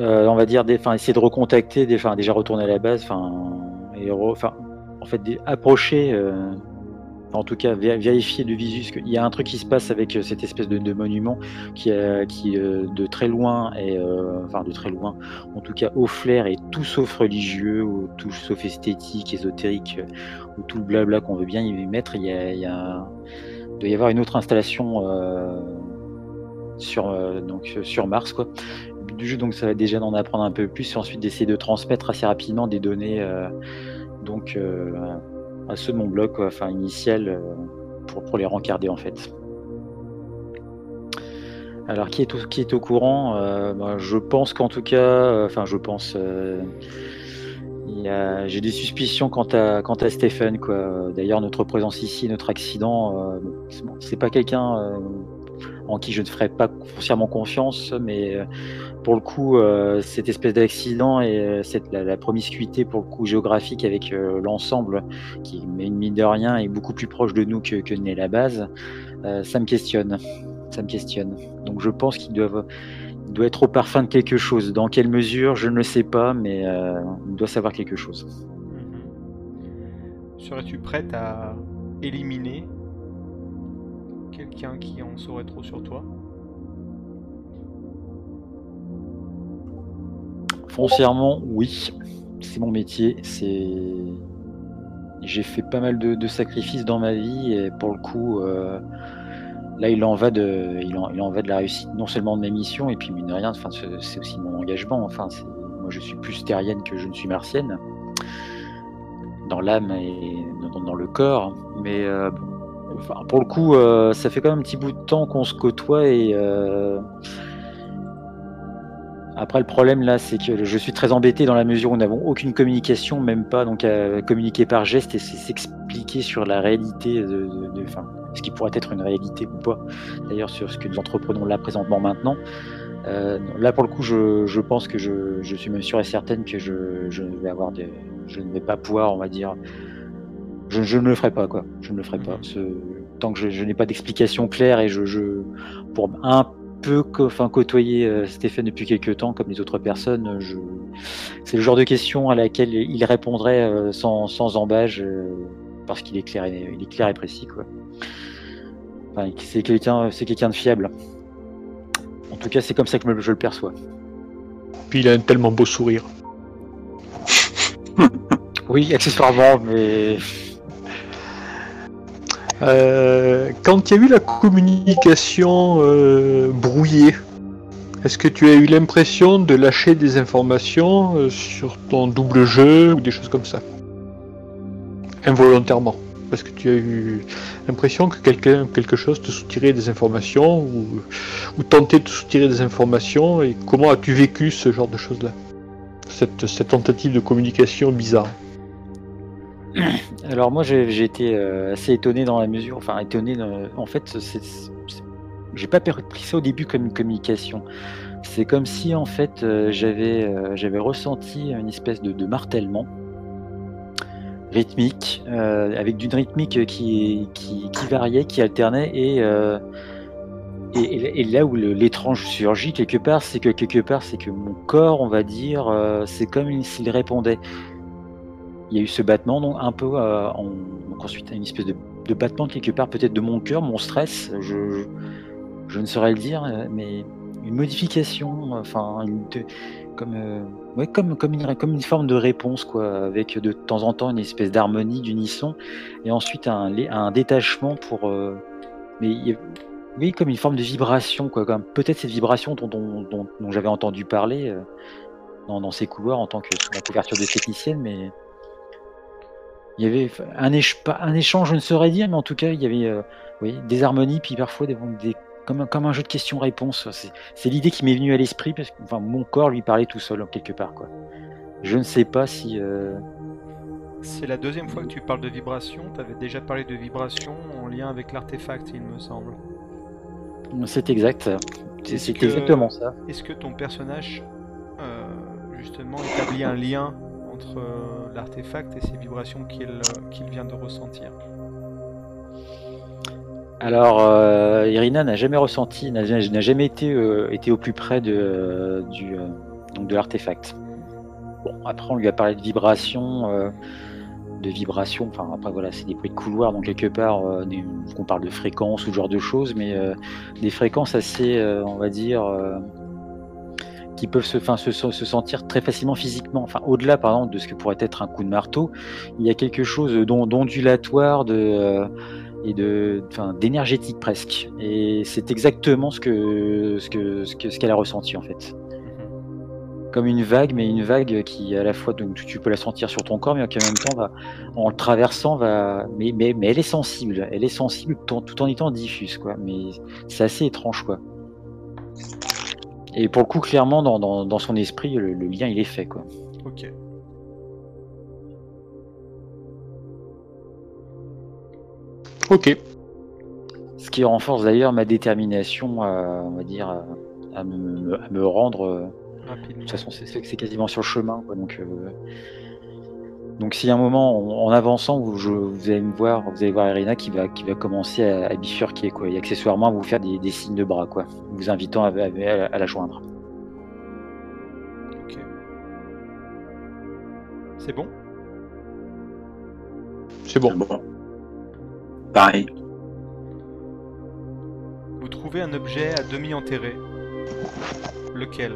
euh, 0.00 0.26
on 0.26 0.34
va 0.34 0.46
dire, 0.46 0.64
enfin, 0.70 0.92
essayer 0.92 1.12
de 1.12 1.18
recontacter, 1.18 1.86
des, 1.86 1.96
enfin, 1.96 2.16
déjà 2.16 2.32
retourner 2.32 2.64
à 2.64 2.66
la 2.66 2.78
base, 2.78 3.04
enfin, 3.04 3.32
en 5.00 5.04
fait, 5.06 5.20
approcher, 5.46 6.14
en 7.32 7.44
tout 7.44 7.56
cas, 7.56 7.74
vé- 7.74 7.98
vérifier 7.98 8.44
de 8.44 8.54
visu, 8.54 8.90
qu'il 8.92 9.08
y 9.08 9.16
a 9.16 9.24
un 9.24 9.30
truc 9.30 9.46
qui 9.46 9.58
se 9.58 9.66
passe 9.66 9.90
avec 9.90 10.16
euh, 10.16 10.22
cette 10.22 10.42
espèce 10.42 10.68
de, 10.68 10.92
monument 10.92 11.38
qui, 11.74 11.90
qui 12.28 12.58
euh, 12.58 12.86
de 12.94 13.06
très 13.06 13.28
loin, 13.28 13.72
et, 13.74 13.96
euh, 13.98 14.44
enfin, 14.44 14.62
de 14.64 14.72
très 14.72 14.90
loin, 14.90 15.16
en 15.54 15.60
tout 15.60 15.72
cas, 15.72 15.90
au 15.94 16.06
flair 16.06 16.46
est 16.46 16.58
tout 16.70 16.84
sauf 16.84 17.16
religieux, 17.16 17.82
ou 17.82 18.08
tout 18.18 18.32
sauf 18.32 18.64
esthétique, 18.64 19.32
ésotérique, 19.34 19.96
euh, 19.98 20.06
ou 20.58 20.62
tout 20.62 20.78
le 20.78 20.84
blabla 20.84 21.20
qu'on 21.20 21.36
veut 21.36 21.46
bien 21.46 21.60
y 21.62 21.86
mettre. 21.86 22.14
Il 22.16 22.22
y 22.22 22.32
a, 22.32 22.52
il 22.52 22.60
y 22.60 22.66
doit 22.66 23.88
y 23.88 23.94
avoir 23.94 24.10
une 24.10 24.20
autre 24.20 24.36
installation 24.36 25.08
euh, 25.08 25.60
sur, 26.78 27.10
euh, 27.10 27.40
donc, 27.40 27.74
euh, 27.76 27.82
sur 27.82 28.06
Mars, 28.06 28.32
quoi. 28.32 28.48
Le 28.98 29.04
but 29.04 29.16
du 29.16 29.26
jeu, 29.26 29.36
donc, 29.36 29.54
ça 29.54 29.66
va 29.66 29.74
déjà 29.74 29.98
d'en 29.98 30.14
apprendre 30.14 30.44
un 30.44 30.52
peu 30.52 30.68
plus 30.68 30.92
et 30.94 30.96
ensuite 30.98 31.20
d'essayer 31.20 31.46
de 31.46 31.56
transmettre 31.56 32.10
assez 32.10 32.26
rapidement 32.26 32.66
des 32.66 32.80
données 32.80 33.20
euh, 33.20 33.48
donc, 34.24 34.54
euh, 34.56 34.92
à 35.68 35.76
ceux 35.76 35.92
de 35.92 35.98
mon 35.98 36.08
quoi, 36.28 36.46
enfin 36.46 36.70
initial, 36.70 37.28
euh, 37.28 37.38
pour, 38.06 38.24
pour 38.24 38.38
les 38.38 38.46
rencarder 38.46 38.88
en 38.88 38.96
fait. 38.96 39.32
Alors, 41.88 42.08
qui 42.08 42.22
est 42.22 42.34
au, 42.34 42.38
qui 42.48 42.60
est 42.60 42.72
au 42.74 42.80
courant 42.80 43.36
Euh, 43.36 43.74
bah, 43.74 43.96
Je 43.98 44.16
pense 44.16 44.52
qu'en 44.54 44.68
tout 44.68 44.82
cas, 44.82 44.96
euh, 44.96 45.46
enfin, 45.46 45.64
je 45.64 45.76
pense. 45.76 46.14
euh, 46.16 46.62
J'ai 48.46 48.60
des 48.60 48.70
suspicions 48.70 49.28
quant 49.28 49.46
à, 49.52 49.82
quant 49.82 49.94
à 49.94 50.08
Stephen. 50.10 50.58
D'ailleurs, 51.14 51.40
notre 51.40 51.64
présence 51.64 52.02
ici, 52.02 52.28
notre 52.28 52.50
accident, 52.50 53.32
euh, 53.34 53.38
c'est- 54.00 54.16
pas 54.16 54.30
quelqu'un 54.30 54.76
euh, 54.78 54.96
en 55.88 55.98
qui 55.98 56.12
je 56.12 56.22
ne 56.22 56.26
ferais 56.26 56.48
pas 56.48 56.70
foncièrement 56.94 57.26
confiance, 57.26 57.92
mais 58.00 58.34
euh, 58.34 58.44
pour 59.04 59.14
le 59.14 59.20
coup, 59.20 59.58
euh, 59.58 60.00
cette 60.00 60.28
espèce 60.28 60.54
d'accident 60.54 61.20
et 61.20 61.38
euh, 61.38 61.62
cette, 61.62 61.92
la, 61.92 62.16
promiscuité 62.16 62.84
pour 62.84 63.00
le 63.00 63.06
coup 63.06 63.26
géographique 63.26 63.84
avec 63.84 64.10
l'ensemble, 64.42 65.02
qui, 65.42 65.66
mine 65.66 66.14
de 66.14 66.22
rien, 66.22 66.56
est 66.56 66.68
beaucoup 66.68 66.92
plus 66.92 67.06
proche 67.06 67.34
de 67.34 67.44
nous 67.44 67.60
que, 67.60 67.94
n'est 67.94 68.14
la 68.14 68.28
base, 68.28 68.68
ça 69.42 69.60
me 69.60 69.64
questionne. 69.64 70.18
Ça 70.70 70.82
me 70.82 70.86
questionne. 70.86 71.36
Donc 71.66 71.82
je 71.82 71.90
pense 71.90 72.16
qu'ils 72.16 72.32
doivent 72.32 72.64
doit 73.32 73.46
être 73.46 73.64
au 73.64 73.68
parfum 73.68 74.02
de 74.02 74.08
quelque 74.08 74.36
chose. 74.36 74.72
Dans 74.72 74.88
quelle 74.88 75.08
mesure, 75.08 75.56
je 75.56 75.68
ne 75.68 75.76
le 75.76 75.82
sais 75.82 76.02
pas, 76.02 76.34
mais 76.34 76.66
euh, 76.66 77.00
il 77.28 77.36
doit 77.36 77.48
savoir 77.48 77.72
quelque 77.72 77.96
chose. 77.96 78.26
Serais-tu 80.38 80.78
prête 80.78 81.12
à 81.14 81.56
éliminer 82.02 82.64
quelqu'un 84.52 84.78
qui 84.78 85.02
en 85.02 85.16
saurait 85.16 85.44
trop 85.44 85.62
sur 85.62 85.82
toi 85.82 86.04
Foncièrement, 90.68 91.40
oui. 91.44 91.92
C'est 92.40 92.60
mon 92.60 92.70
métier. 92.70 93.16
C'est 93.22 93.68
j'ai 95.20 95.44
fait 95.44 95.62
pas 95.62 95.78
mal 95.78 95.98
de, 95.98 96.26
sacrifices 96.26 96.84
dans 96.84 96.98
ma 96.98 97.12
vie 97.12 97.52
et 97.52 97.70
pour 97.78 97.92
le 97.92 97.98
coup, 97.98 98.40
euh, 98.40 98.80
là, 99.78 99.88
il 99.88 100.02
en 100.02 100.16
va 100.16 100.32
de, 100.32 100.80
il 100.82 100.98
en, 100.98 101.10
il 101.10 101.20
en 101.20 101.30
va 101.30 101.42
de 101.42 101.48
la 101.48 101.58
réussite 101.58 101.88
non 101.94 102.08
seulement 102.08 102.36
de 102.36 102.42
mes 102.42 102.50
missions 102.50 102.88
et 102.88 102.96
puis 102.96 103.12
mine 103.12 103.26
de 103.26 103.32
rien, 103.32 103.50
enfin, 103.50 103.68
c'est 103.70 104.18
aussi 104.18 104.40
mon 104.40 104.58
engagement. 104.58 105.04
Enfin, 105.04 105.28
moi, 105.80 105.90
je 105.90 106.00
suis 106.00 106.16
plus 106.16 106.44
terrienne 106.44 106.82
que 106.82 106.96
je 106.96 107.06
ne 107.06 107.12
suis 107.12 107.28
martienne 107.28 107.78
dans 109.48 109.60
l'âme 109.60 109.92
et 109.92 110.44
dans, 110.72 110.80
dans 110.80 110.94
le 110.94 111.06
corps, 111.06 111.54
mais 111.80 112.04
euh, 112.04 112.30
bon, 112.30 112.51
pour 113.28 113.40
le 113.40 113.46
coup, 113.46 113.74
euh, 113.74 114.12
ça 114.12 114.30
fait 114.30 114.40
quand 114.40 114.50
même 114.50 114.60
un 114.60 114.62
petit 114.62 114.76
bout 114.76 114.92
de 114.92 115.04
temps 115.06 115.26
qu'on 115.26 115.44
se 115.44 115.54
côtoie 115.54 116.06
et 116.06 116.32
euh, 116.34 117.00
après 119.36 119.58
le 119.58 119.66
problème 119.66 120.02
là, 120.02 120.18
c'est 120.18 120.38
que 120.38 120.64
je 120.64 120.78
suis 120.78 120.92
très 120.92 121.12
embêté 121.12 121.46
dans 121.46 121.54
la 121.54 121.64
mesure 121.64 121.90
où 121.90 121.94
nous 121.94 122.00
n'avons 122.00 122.26
aucune 122.26 122.52
communication, 122.52 123.20
même 123.20 123.44
pas 123.44 123.64
donc 123.64 123.84
à 123.84 124.22
communiquer 124.22 124.66
par 124.66 124.84
geste 124.84 125.14
et 125.14 125.18
s'expliquer 125.18 126.22
sur 126.22 126.44
la 126.44 126.60
réalité 126.60 127.22
de, 127.22 127.48
enfin, 127.84 128.04
ce 128.34 128.42
qui 128.42 128.50
pourrait 128.50 128.72
être 128.74 128.92
une 128.92 129.02
réalité 129.02 129.46
ou 129.46 129.58
pas. 129.58 129.78
D'ailleurs, 130.28 130.50
sur 130.50 130.70
ce 130.70 130.78
que 130.78 130.88
nous 130.88 130.98
entreprenons 130.98 131.44
là 131.44 131.58
présentement 131.58 132.00
maintenant. 132.00 132.36
Euh, 133.08 133.38
là, 133.58 133.72
pour 133.72 133.82
le 133.82 133.88
coup, 133.88 134.02
je, 134.02 134.60
pense 134.60 134.86
que 134.86 134.96
je, 134.96 135.42
je 135.42 135.56
suis 135.56 135.70
même 135.70 135.82
sûr 135.82 135.98
et 135.98 136.04
certaine 136.04 136.44
que 136.44 136.58
je 136.58 137.22
vais 137.42 137.48
avoir 137.50 137.72
des, 137.72 137.90
je 138.26 138.40
ne 138.40 138.52
vais 138.52 138.60
pas 138.60 138.76
pouvoir, 138.76 139.12
on 139.14 139.18
va 139.18 139.28
dire, 139.28 139.54
je, 140.72 140.82
je 140.82 140.98
ne 140.98 141.08
le 141.08 141.14
ferai 141.14 141.30
pas, 141.30 141.46
quoi. 141.46 141.64
Je 141.82 141.92
ne 141.92 141.98
le 141.98 142.02
ferai 142.02 142.18
pas. 142.18 142.38
Ce- 142.40 142.58
tant 143.20 143.32
que 143.32 143.38
je, 143.38 143.50
je 143.50 143.64
n'ai 143.64 143.74
pas 143.74 143.86
d'explication 143.86 144.48
claire 144.48 144.80
et 144.80 144.88
je, 144.88 145.04
je, 145.04 145.42
pour 145.94 146.10
un 146.22 146.48
peu, 146.80 147.04
enfin, 147.20 147.48
côtoyer 147.48 148.06
euh, 148.06 148.26
Stéphane 148.26 148.64
depuis 148.64 148.86
quelques 148.86 149.18
temps, 149.18 149.32
comme 149.32 149.48
les 149.48 149.60
autres 149.60 149.78
personnes, 149.78 150.38
je, 150.40 150.56
c'est 151.44 151.58
le 151.58 151.62
genre 151.62 151.76
de 151.76 151.84
question 151.84 152.30
à 152.30 152.34
laquelle 152.34 152.72
il 152.72 153.04
répondrait 153.04 153.62
euh, 153.62 153.92
sans, 153.92 154.26
sans 154.26 154.56
embâge, 154.56 155.00
euh, 155.00 155.28
parce 155.86 156.02
qu'il 156.02 156.16
est 156.16 156.22
clair, 156.22 156.44
et, 156.44 156.70
il 156.74 156.82
est 156.82 156.90
clair 156.90 157.08
et 157.08 157.14
précis, 157.14 157.46
quoi. 157.46 157.64
Enfin, 159.12 159.30
c'est 159.36 159.62
quelqu'un, 159.62 160.08
de 160.08 160.54
fiable. 160.54 160.90
En 162.32 162.36
tout 162.36 162.48
cas, 162.48 162.62
c'est 162.62 162.72
comme 162.72 162.86
ça 162.86 162.98
que 162.98 163.20
je 163.20 163.30
le 163.30 163.36
perçois. 163.36 163.74
Puis 164.88 165.00
il 165.00 165.08
a 165.08 165.12
un 165.12 165.18
tellement 165.18 165.52
beau 165.52 165.66
sourire. 165.66 166.02
Oui, 168.68 168.94
accessoirement, 168.94 169.58
mais 169.62 170.16
quand 173.62 173.90
il 173.90 173.96
y 173.96 174.00
a 174.00 174.02
eu 174.02 174.08
la 174.08 174.20
communication 174.20 175.78
euh, 175.80 176.50
brouillée, 176.52 177.14
est-ce 178.04 178.18
que 178.18 178.28
tu 178.28 178.48
as 178.48 178.54
eu 178.54 178.66
l'impression 178.66 179.38
de 179.38 179.54
lâcher 179.54 179.94
des 179.94 180.16
informations 180.16 181.16
euh, 181.16 181.30
sur 181.30 181.76
ton 181.88 182.06
double 182.06 182.44
jeu 182.44 182.94
ou 182.94 183.00
des 183.00 183.10
choses 183.10 183.28
comme 183.28 183.44
ça? 183.44 183.60
Involontairement. 185.24 185.96
Parce 186.30 186.42
que 186.42 186.50
tu 186.50 186.68
as 186.68 186.74
eu 186.74 187.24
l'impression 187.68 188.08
que 188.08 188.18
quelqu'un, 188.18 188.66
quelque 188.72 188.96
chose 188.96 189.20
te 189.20 189.30
soutirait 189.30 189.72
des 189.72 189.88
informations 189.88 190.60
ou, 190.60 191.62
tentait 191.62 192.00
de 192.00 192.08
soutirer 192.08 192.48
des 192.48 192.60
informations 192.60 193.42
et 193.42 193.56
comment 193.66 193.90
as-tu 193.90 194.14
vécu 194.14 194.50
ce 194.50 194.72
genre 194.72 194.88
de 194.88 194.96
choses-là? 194.96 195.32
Cette 196.08 196.68
tentative 196.68 197.12
de 197.12 197.20
communication 197.20 197.92
bizarre. 197.92 198.28
Alors 200.30 200.50
moi 200.50 200.62
j'ai 200.62 201.02
été 201.04 201.34
euh, 201.34 201.72
assez 201.72 201.92
étonné 201.92 202.24
dans 202.24 202.40
la 202.40 202.46
mesure, 202.46 202.76
enfin 202.76 202.98
étonné, 202.98 203.36
dans- 203.36 203.68
en 203.76 203.86
fait 203.86 204.16
j'ai 205.54 205.66
pas 205.66 205.80
pris 205.80 206.22
ça 206.22 206.38
au 206.38 206.40
début 206.40 206.66
comme 206.66 206.86
une 206.86 206.92
communication. 206.92 207.62
C'est 208.22 208.44
comme 208.44 208.66
si 208.66 208.94
en 208.94 209.04
fait 209.04 209.42
euh, 209.42 209.72
j'avais 209.72 210.24
euh, 210.24 210.56
j'avais 210.56 210.78
ressenti 210.78 211.52
une 211.52 211.68
espèce 211.68 212.00
de, 212.02 212.26
martèlement 212.26 212.86
rythmique, 214.52 215.22
euh, 215.28 215.78
avec 215.78 215.96
d'une 215.96 216.14
rythmique 216.14 216.66
qui, 216.66 217.28
variait, 217.90 218.24
qui 218.24 218.42
alternait 218.42 218.90
et, 218.94 219.22
euh, 219.22 219.58
là 220.74 221.44
où 221.44 221.54
l'étrange 221.54 222.26
surgit 222.26 222.72
quelque 222.72 222.96
part, 222.96 223.22
c'est 223.22 223.40
que 223.40 223.50
quelque 223.50 223.80
part 223.80 224.02
c'est 224.02 224.16
que 224.16 224.30
mon 224.30 224.54
corps, 224.66 225.00
on 225.00 225.08
va 225.08 225.22
dire, 225.22 225.68
euh, 225.68 226.04
c'est 226.06 226.26
comme 226.26 226.62
s'il 226.62 226.88
répondait 226.90 227.38
il 228.72 228.78
y 228.78 228.80
a 228.80 228.82
eu 228.82 228.86
ce 228.86 229.02
battement, 229.02 229.40
donc 229.40 229.56
un 229.60 229.70
peu 229.70 229.84
euh, 229.84 230.30
en- 230.30 230.44
donc 230.44 231.04
ensuite 231.04 231.30
une 231.30 231.42
espèce 231.42 231.66
de, 231.66 232.14
battement 232.14 232.46
quelque 232.46 232.70
part 232.70 232.88
peut-être 232.88 233.12
de 233.12 233.20
mon 233.20 233.38
cœur, 233.38 233.60
mon 233.60 233.76
stress, 233.76 234.32
je, 234.40 234.86
ne 235.78 235.86
saurais 235.86 236.12
le 236.12 236.18
dire, 236.18 236.42
euh, 236.44 236.64
mais 236.70 237.04
une 237.44 237.54
modification, 237.54 238.52
enfin 238.52 239.04
comme, 239.96 240.14
euh, 240.14 240.86
comme, 240.86 241.34
une, 241.34 241.82
forme 241.82 242.06
de 242.06 242.14
réponse, 242.14 242.64
quoi, 242.64 243.04
avec 243.04 243.38
de 243.38 243.52
temps 243.52 243.82
en 243.82 243.92
temps 243.92 244.08
une 244.08 244.18
espèce 244.18 244.50
d'harmonie, 244.50 245.02
d'unisson, 245.02 245.54
et 246.06 246.10
ensuite 246.10 246.48
un, 246.48 247.10
détachement 247.10 247.76
pour... 247.76 248.10
mais 249.00 249.36
oui, 249.98 250.12
comme 250.12 250.30
une 250.30 250.36
forme 250.36 250.56
de 250.56 250.62
vibration, 250.62 251.28
quoi, 251.28 251.44
comme 251.44 251.62
peut-être 251.62 251.98
cette 251.98 252.10
vibration 252.10 252.54
dont, 252.54 253.26
j'avais 253.50 253.68
entendu 253.68 254.06
parler 254.06 254.54
dans, 255.48 255.70
ces 255.72 255.86
couloirs 255.86 256.20
en 256.20 256.26
tant 256.26 256.40
que 256.40 256.48
couverture 256.86 257.18
de 257.18 257.26
technicienne, 257.26 257.80
mais 257.80 258.12
il 259.78 259.84
y 259.84 259.88
avait 259.88 260.10
un, 260.36 260.52
échange, 260.52 261.48
je 261.50 261.54
ne 261.54 261.60
saurais 261.60 261.90
dire, 261.90 262.08
mais 262.08 262.16
en 262.16 262.22
tout 262.22 262.34
cas, 262.34 262.50
il 262.50 262.62
y 262.62 262.66
avait 262.66 262.86
euh, 262.86 263.02
oui, 263.40 263.58
des 263.68 263.82
harmonies, 263.82 264.20
puis 264.20 264.36
parfois 264.36 264.66
des, 264.66 264.76
des- 265.02 265.16
comme, 265.46 265.62
un, 265.62 265.66
comme 265.66 265.86
un 265.86 265.92
jeu 265.92 266.02
de 266.02 266.08
questions-réponses. 266.08 266.88
C'est- 267.34 267.48
l'idée 267.50 267.70
qui 267.70 267.84
m'est 267.84 267.94
venue 267.94 268.12
à 268.12 268.16
l'esprit, 268.16 268.52
parce 268.52 268.70
que 268.70 268.82
enfin, 268.82 269.00
mon 269.00 269.24
corps 269.24 269.50
lui 269.50 269.62
parlait 269.62 269.86
tout 269.86 269.98
seul, 269.98 270.26
quelque 270.30 270.52
part. 270.52 270.74
Quoi. 270.74 270.88
Je 271.62 271.78
ne 271.78 271.82
sais 271.82 272.04
pas 272.04 272.26
si. 272.26 272.58
euh, 272.60 272.98
C'est 274.02 274.26
la 274.26 274.36
deuxième 274.36 274.68
fois 274.68 274.82
que 274.82 274.88
tu 274.88 275.00
parles 275.00 275.20
de 275.20 275.28
vibration. 275.28 275.84
Tu 275.94 276.00
avais 276.00 276.14
déjà 276.14 276.40
parlé 276.40 276.64
de 276.64 276.74
vibration 276.74 277.34
en 277.62 277.68
lien 277.68 277.88
avec 277.88 278.12
l'artefact, 278.12 278.70
il 278.74 278.82
me 278.82 278.98
semble. 278.98 279.32
C'est 280.66 280.90
exact. 280.90 281.30
C'est 281.84 282.10
exactement 282.10 282.68
ça. 282.68 282.94
Est-ce 283.08 283.22
que 283.22 283.32
ton 283.32 283.52
personnage, 283.54 284.22
euh, 284.80 285.04
justement, 285.58 285.98
établit 285.98 286.44
un 286.44 286.54
lien 286.54 286.94
entre 287.32 287.58
l'artefact 288.14 288.76
et 288.76 288.80
ces 288.80 288.96
vibrations 288.96 289.44
qu'il 289.44 289.68
euh, 289.68 289.80
qu'il 290.10 290.28
vient 290.28 290.44
de 290.44 290.54
ressentir 290.54 291.12
Alors, 293.62 294.00
euh, 294.00 294.68
Irina 294.68 295.04
n'a 295.04 295.14
jamais 295.14 295.36
ressenti, 295.36 295.92
n'a 295.92 296.02
jamais 296.04 296.66
été, 296.66 296.92
euh, 296.92 297.32
été 297.32 297.52
au 297.52 297.56
plus 297.56 297.72
près 297.72 298.00
de, 298.00 298.84
l'artefact. 299.88 300.56
Bon, 301.44 301.54
après, 301.64 301.86
on 301.90 301.94
lui 301.94 302.08
a 302.08 302.12
parlé 302.12 302.34
de 302.34 302.42
vibration, 302.42 303.30
euh, 303.30 303.50
de 304.42 304.50
vibration. 304.50 305.08
Enfin, 305.08 305.30
après, 305.32 305.52
voilà, 305.52 305.70
c'est 305.70 305.86
des 305.86 305.94
bruits 305.94 306.10
de 306.10 306.14
couloir, 306.14 306.52
donc 306.52 306.64
quelque 306.64 306.88
part, 306.88 307.22
on 307.22 308.04
parle 308.04 308.24
de 308.24 308.30
fréquences 308.30 308.82
ou 308.88 308.90
ce 308.90 308.94
genre 308.96 309.08
de 309.08 309.18
choses, 309.18 309.54
mais 309.54 309.76
des 310.40 310.50
fréquences 310.50 310.96
assez, 310.96 311.40
on 311.64 311.76
va 311.76 311.88
dire, 311.88 312.24
qui 313.96 314.06
peuvent 314.06 314.24
se, 314.24 314.38
enfin, 314.38 314.56
se, 314.56 314.70
se- 314.70 314.90
se 314.90 315.04
sentir 315.04 315.46
très 315.46 315.60
facilement 315.60 315.94
physiquement. 315.94 316.42
Enfin, 316.42 316.60
au-delà, 316.66 316.96
par 316.98 317.12
exemple, 317.12 317.34
de 317.34 317.38
ce 317.38 317.46
que 317.48 317.54
pourrait 317.54 317.76
être 317.80 318.02
un 318.02 318.06
coup 318.06 318.24
de 318.24 318.28
marteau, 318.28 318.70
il 319.18 319.26
y 319.26 319.30
a 319.30 319.34
quelque 319.34 319.64
chose 319.64 319.94
d'on- 320.06 320.26
d'ondulatoire, 320.26 321.24
de 321.24 321.34
euh, 321.34 321.86
et 322.44 322.54
de, 322.54 323.04
enfin, 323.08 323.34
d'énergétique 323.34 324.00
presque. 324.00 324.48
Et 324.58 325.02
c'est 325.04 325.30
exactement 325.30 325.90
ce 325.92 326.00
que, 326.00 326.78
ce 326.80 326.90
que, 326.90 327.24
ce 327.24 327.36
que, 327.36 327.50
ce 327.50 327.58
qu'elle 327.58 327.70
a 327.70 327.76
ressenti 327.76 328.16
en 328.16 328.22
fait. 328.22 328.56
Comme 329.92 330.06
une 330.06 330.22
vague, 330.22 330.54
mais 330.54 330.66
une 330.66 330.82
vague 330.82 331.22
qui 331.22 331.54
à 331.54 331.62
la 331.62 331.74
fois 331.74 331.92
donc 331.92 332.14
tu, 332.14 332.24
tu 332.24 332.40
peux 332.40 332.48
la 332.48 332.56
sentir 332.56 332.88
sur 332.88 333.04
ton 333.04 333.18
corps, 333.18 333.34
mais 333.34 333.46
qui 333.46 333.58
en 333.58 333.62
même 333.62 333.76
temps 333.78 333.94
va, 333.94 334.10
en 334.56 334.70
le 334.70 334.74
traversant 334.74 335.36
va, 335.36 335.86
mais, 335.98 336.12
mais, 336.16 336.32
mais 336.32 336.46
elle 336.48 336.58
est 336.58 336.62
sensible, 336.62 337.28
elle 337.30 337.44
est 337.44 337.48
sensible 337.48 337.96
tout 338.06 338.14
en, 338.16 338.22
tout 338.22 338.40
en 338.42 338.46
étant 338.46 338.70
diffuse 338.70 339.18
quoi. 339.18 339.36
Mais 339.38 339.66
c'est 340.08 340.24
assez 340.24 340.46
étrange 340.46 340.82
quoi. 340.84 340.98
Et 342.94 343.08
pour 343.08 343.22
le 343.22 343.26
coup, 343.26 343.40
clairement 343.40 343.82
dans, 343.82 343.98
dans, 343.98 344.24
dans 344.24 344.38
son 344.38 344.54
esprit, 344.56 344.94
le, 344.94 345.12
le 345.14 345.26
lien 345.26 345.46
il 345.48 345.58
est 345.58 345.64
fait 345.64 345.86
quoi. 345.86 346.04
Ok. 346.44 346.70
Ok. 352.30 352.56
Ce 353.78 353.90
qui 353.90 354.04
renforce 354.04 354.44
d'ailleurs 354.44 354.72
ma 354.72 354.84
détermination, 354.84 355.82
à, 355.82 356.22
on 356.24 356.30
va 356.30 356.44
dire, 356.44 356.68
à, 356.68 356.84
à 357.34 357.44
me, 357.44 357.56
me- 357.56 358.00
à 358.02 358.08
me 358.10 358.26
rendre. 358.26 358.66
euh, 358.66 358.86
De 359.48 359.54
toute 359.60 359.70
façon, 359.70 359.90
c'est 359.90 360.06
c'est 360.06 360.36
quasiment 360.36 360.66
sur 360.68 360.80
le 360.82 360.86
chemin. 360.86 361.22
quoi, 361.26 361.34
donc, 361.34 361.58
euh, 361.60 361.90
donc, 363.42 363.54
s'il 363.54 363.68
y 363.68 363.72
a 363.72 363.74
un 363.74 363.78
moment, 363.78 364.18
en, 364.44 364.46
en 364.46 364.50
avançant, 364.52 365.00
vous, 365.00 365.16
je- 365.18 365.28
vous 365.30 365.68
allez 365.68 365.80
me 365.80 365.92
voir, 365.92 366.22
vous 366.30 366.42
allez 366.42 366.52
voir 366.52 366.68
Irina 366.68 366.94
qui 366.96 367.10
va, 367.10 367.26
qui 367.28 367.42
va 367.42 367.54
commencer 367.54 368.04
à, 368.04 368.26
à 368.28 368.34
bifurquer, 368.36 368.90
quoi, 368.90 369.08
et 369.08 369.18
accessoirement 369.18 369.66
à 369.66 369.70
vous 369.72 369.82
faire 369.82 369.98
des, 370.00 370.18
des 370.18 370.30
signes 370.30 370.54
de 370.54 370.64
bras, 370.64 370.86
quoi, 370.86 371.06
vous 371.32 371.50
invitant 371.50 371.82
à, 371.84 371.88
à- 371.88 372.46
à 372.52 372.58
la 372.58 372.66
joindre. 372.66 373.02
Ok. 375.04 375.18
C'est 377.58 377.72
bon? 377.74 377.86
C'est 380.24 380.38
bon. 380.40 380.54
Bon. 380.54 380.80
Pareil. 382.14 382.46
Vous 385.00 385.08
trouvez 385.08 385.40
un 385.42 385.52
objet 385.52 385.90
à 385.98 386.04
demi 386.04 386.32
enterré. 386.32 386.76
Lequel? 388.14 388.52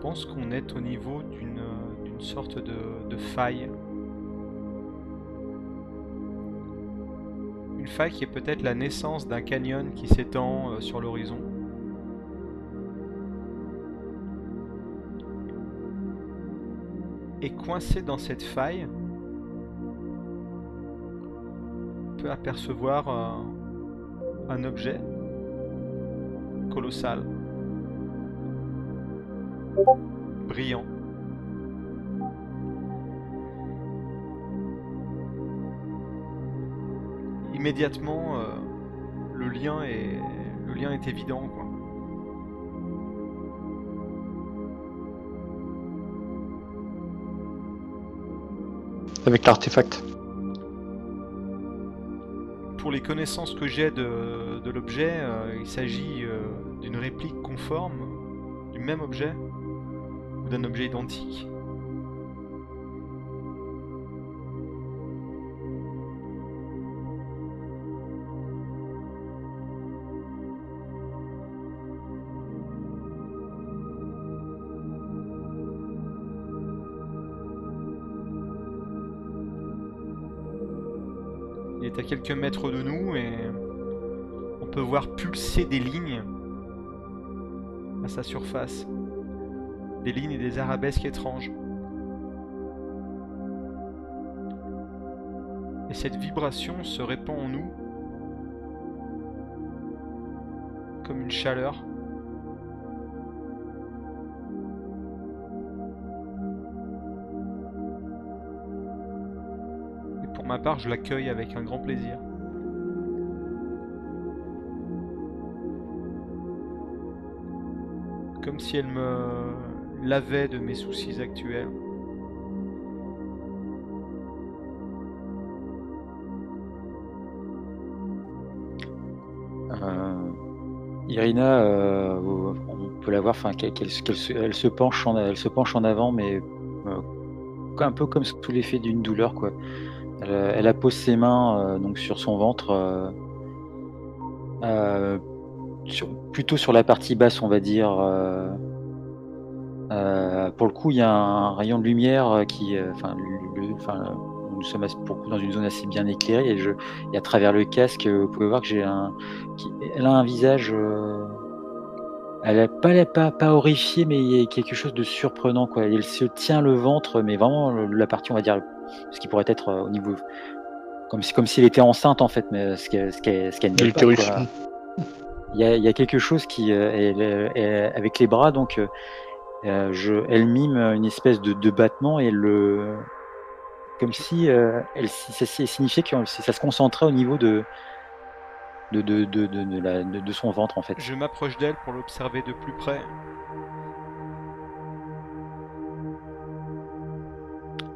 Pense 0.00 0.24
qu'on 0.24 0.50
est 0.52 0.72
au 0.74 0.80
niveau 0.80 1.22
d'une 1.22 1.60
sorte 2.20 2.58
de, 2.58 3.08
de 3.08 3.16
faille. 3.16 3.68
Une 7.78 7.86
faille 7.86 8.10
qui 8.10 8.24
est 8.24 8.28
peut-être 8.28 8.62
la 8.62 8.74
naissance 8.74 9.26
d'un 9.26 9.40
canyon 9.40 9.92
qui 9.94 10.08
s'étend 10.08 10.72
euh, 10.72 10.80
sur 10.80 11.00
l'horizon. 11.00 11.38
Et 17.40 17.50
coincé 17.50 18.02
dans 18.02 18.18
cette 18.18 18.42
faille, 18.42 18.88
on 22.08 22.16
peut 22.20 22.30
apercevoir 22.30 23.08
euh, 23.08 24.52
un 24.52 24.64
objet 24.64 25.00
colossal, 26.70 27.22
brillant. 30.48 30.84
Immédiatement, 37.54 38.38
euh, 38.38 38.44
le 39.34 39.48
lien 39.48 39.82
est 39.82 40.18
le 40.66 40.74
lien 40.74 40.92
est 40.92 41.08
évident 41.08 41.48
quoi. 41.48 41.64
Avec 49.26 49.44
l'artefact. 49.44 50.04
Pour 52.78 52.92
les 52.92 53.00
connaissances 53.00 53.54
que 53.54 53.66
j'ai 53.66 53.90
de, 53.90 54.60
de 54.64 54.70
l'objet, 54.70 55.10
euh, 55.12 55.56
il 55.60 55.66
s'agit 55.66 56.22
euh, 56.24 56.40
d'une 56.80 56.96
réplique 56.96 57.42
conforme 57.42 58.72
du 58.72 58.78
même 58.78 59.00
objet 59.00 59.34
d'un 60.48 60.64
objet 60.64 60.86
identique. 60.86 61.46
Il 81.80 81.86
est 81.86 81.98
à 81.98 82.02
quelques 82.02 82.30
mètres 82.32 82.70
de 82.70 82.82
nous 82.82 83.14
et 83.14 83.32
on 84.60 84.66
peut 84.66 84.80
voir 84.80 85.08
pulser 85.14 85.64
des 85.64 85.78
lignes 85.78 86.22
à 88.04 88.08
sa 88.08 88.22
surface. 88.22 88.86
Des 90.08 90.14
lignes 90.14 90.32
et 90.32 90.38
des 90.38 90.58
arabesques 90.58 91.04
étranges. 91.04 91.52
Et 95.90 95.92
cette 95.92 96.16
vibration 96.16 96.82
se 96.82 97.02
répand 97.02 97.38
en 97.38 97.48
nous 97.50 97.70
comme 101.06 101.20
une 101.20 101.30
chaleur. 101.30 101.84
Et 110.24 110.28
pour 110.32 110.46
ma 110.46 110.58
part, 110.58 110.78
je 110.78 110.88
l'accueille 110.88 111.28
avec 111.28 111.54
un 111.54 111.62
grand 111.62 111.80
plaisir. 111.80 112.18
Comme 118.42 118.58
si 118.58 118.78
elle 118.78 118.86
me 118.86 119.47
lavait 120.02 120.48
de 120.48 120.58
mes 120.58 120.74
soucis 120.74 121.20
actuels. 121.20 121.68
Euh, 129.82 130.14
Irina, 131.08 131.60
euh, 131.60 132.18
on 132.20 133.00
peut 133.00 133.10
la 133.10 133.20
voir, 133.20 133.34
enfin, 133.38 133.52
elle 133.60 134.54
se 134.54 134.68
penche 134.68 135.06
en, 135.06 135.84
avant, 135.84 136.12
mais 136.12 136.40
euh, 136.86 137.80
un 137.80 137.92
peu 137.92 138.06
comme 138.06 138.24
sous 138.24 138.36
l'effet 138.50 138.78
d'une 138.78 139.02
douleur. 139.02 139.34
Elle, 140.20 140.30
elle 140.30 140.66
appose 140.66 140.94
ses 140.94 141.16
mains 141.16 141.78
donc 141.78 141.98
sur 141.98 142.18
son 142.18 142.36
ventre, 142.36 143.12
plutôt 146.32 146.56
sur 146.56 146.72
la 146.72 146.84
partie 146.84 147.14
basse, 147.14 147.40
on 147.40 147.48
va 147.48 147.60
dire. 147.60 147.88
Euh, 149.90 150.50
pour 150.50 150.66
le 150.66 150.72
coup, 150.72 150.90
il 150.90 150.96
y 150.98 151.02
a 151.02 151.10
un 151.10 151.54
rayon 151.54 151.78
de 151.78 151.84
lumière 151.84 152.30
euh, 152.30 152.44
qui, 152.44 152.76
euh, 152.76 152.90
enfin, 152.94 153.14
nous 153.56 154.62
sommes 154.62 154.82
assez- 154.84 154.96
pour 155.06 155.16
le 155.16 155.22
coup 155.22 155.30
dans 155.30 155.38
une 155.38 155.52
zone 155.52 155.64
assez 155.64 155.86
bien 155.86 156.06
éclairée 156.06 156.50
et, 156.50 156.58
je, 156.58 156.70
et 157.12 157.16
à 157.16 157.20
travers 157.20 157.52
le 157.52 157.64
casque, 157.64 158.06
vous 158.06 158.28
pouvez 158.28 158.48
voir 158.48 158.60
que 158.60 158.66
j'ai 158.66 158.82
un, 158.82 159.12
qui- 159.56 159.70
elle 159.94 160.04
a 160.06 160.10
un 160.10 160.24
visage, 160.24 160.72
euh, 160.74 161.24
elle 162.44 162.58
est 162.58 162.68
pas, 162.80 163.04
pas, 163.04 163.30
pas 163.30 163.52
horrifiée, 163.52 164.04
mais 164.04 164.18
il 164.18 164.36
y 164.36 164.42
a 164.42 164.46
quelque 164.46 164.74
chose 164.74 164.94
de 164.94 165.02
surprenant, 165.02 165.66
quoi. 165.66 165.84
Elle 165.84 166.02
se 166.04 166.24
tient 166.24 166.60
le 166.60 166.72
ventre, 166.74 167.20
mais 167.22 167.36
vraiment 167.36 167.70
la 167.72 168.06
partie, 168.06 168.30
on 168.32 168.34
va 168.36 168.42
dire, 168.42 168.60
ce 169.10 169.20
qui 169.20 169.28
pourrait 169.28 169.44
être 169.46 169.72
au 169.72 169.88
niveau, 169.90 170.12
comme 171.10 171.22
si, 171.22 171.32
comme 171.32 171.46
si 171.46 171.60
elle 171.60 171.66
était 171.66 171.80
enceinte 171.80 172.20
en 172.22 172.28
fait, 172.28 172.46
mais 172.52 172.76
ce 172.76 172.88
qu'elle, 172.90 173.12
ce 173.12 173.20
qu'elle, 173.20 173.50
qu'elle 173.52 173.70
n'est 173.72 173.76
pas, 173.76 173.84
L'utérus. 173.84 174.24
quoi. 174.26 174.36
Il 175.54 175.60
y 175.60 175.64
a, 175.64 175.76
il 175.76 175.82
y 175.82 175.88
a 175.88 175.92
quelque 175.94 176.18
chose 176.18 176.46
qui, 176.46 176.72
euh, 176.72 176.90
elle, 176.92 177.50
elle- 177.54 177.92
avec 177.96 178.18
les 178.18 178.26
bras, 178.26 178.52
donc, 178.52 178.78
euh, 179.64 179.92
je, 179.92 180.24
elle 180.28 180.46
mime 180.46 180.76
une 180.76 181.04
espèce 181.04 181.40
de, 181.40 181.52
de 181.52 181.70
battement 181.70 182.20
et 182.20 182.30
le, 182.30 182.96
comme 183.98 184.12
si 184.12 184.48
euh, 184.48 184.80
elle, 184.94 185.08
ça, 185.08 185.46
signifiait 185.46 186.02
que 186.02 186.24
ça 186.24 186.52
se 186.52 186.60
concentrait 186.60 187.06
au 187.06 187.10
niveau 187.10 187.38
de, 187.38 187.64
de, 188.92 189.02
de, 189.02 189.24
de, 189.24 189.46
de, 189.46 189.80
la- 189.80 190.32
son 190.32 190.50
ventre 190.50 190.78
en 190.78 190.82
fait. 190.82 190.94
Je 190.98 191.14
m'approche 191.14 191.58
d'elle 191.58 191.74
pour 191.84 191.92
l'observer 191.92 192.42
de 192.42 192.52
plus 192.52 192.72
près. 192.74 193.00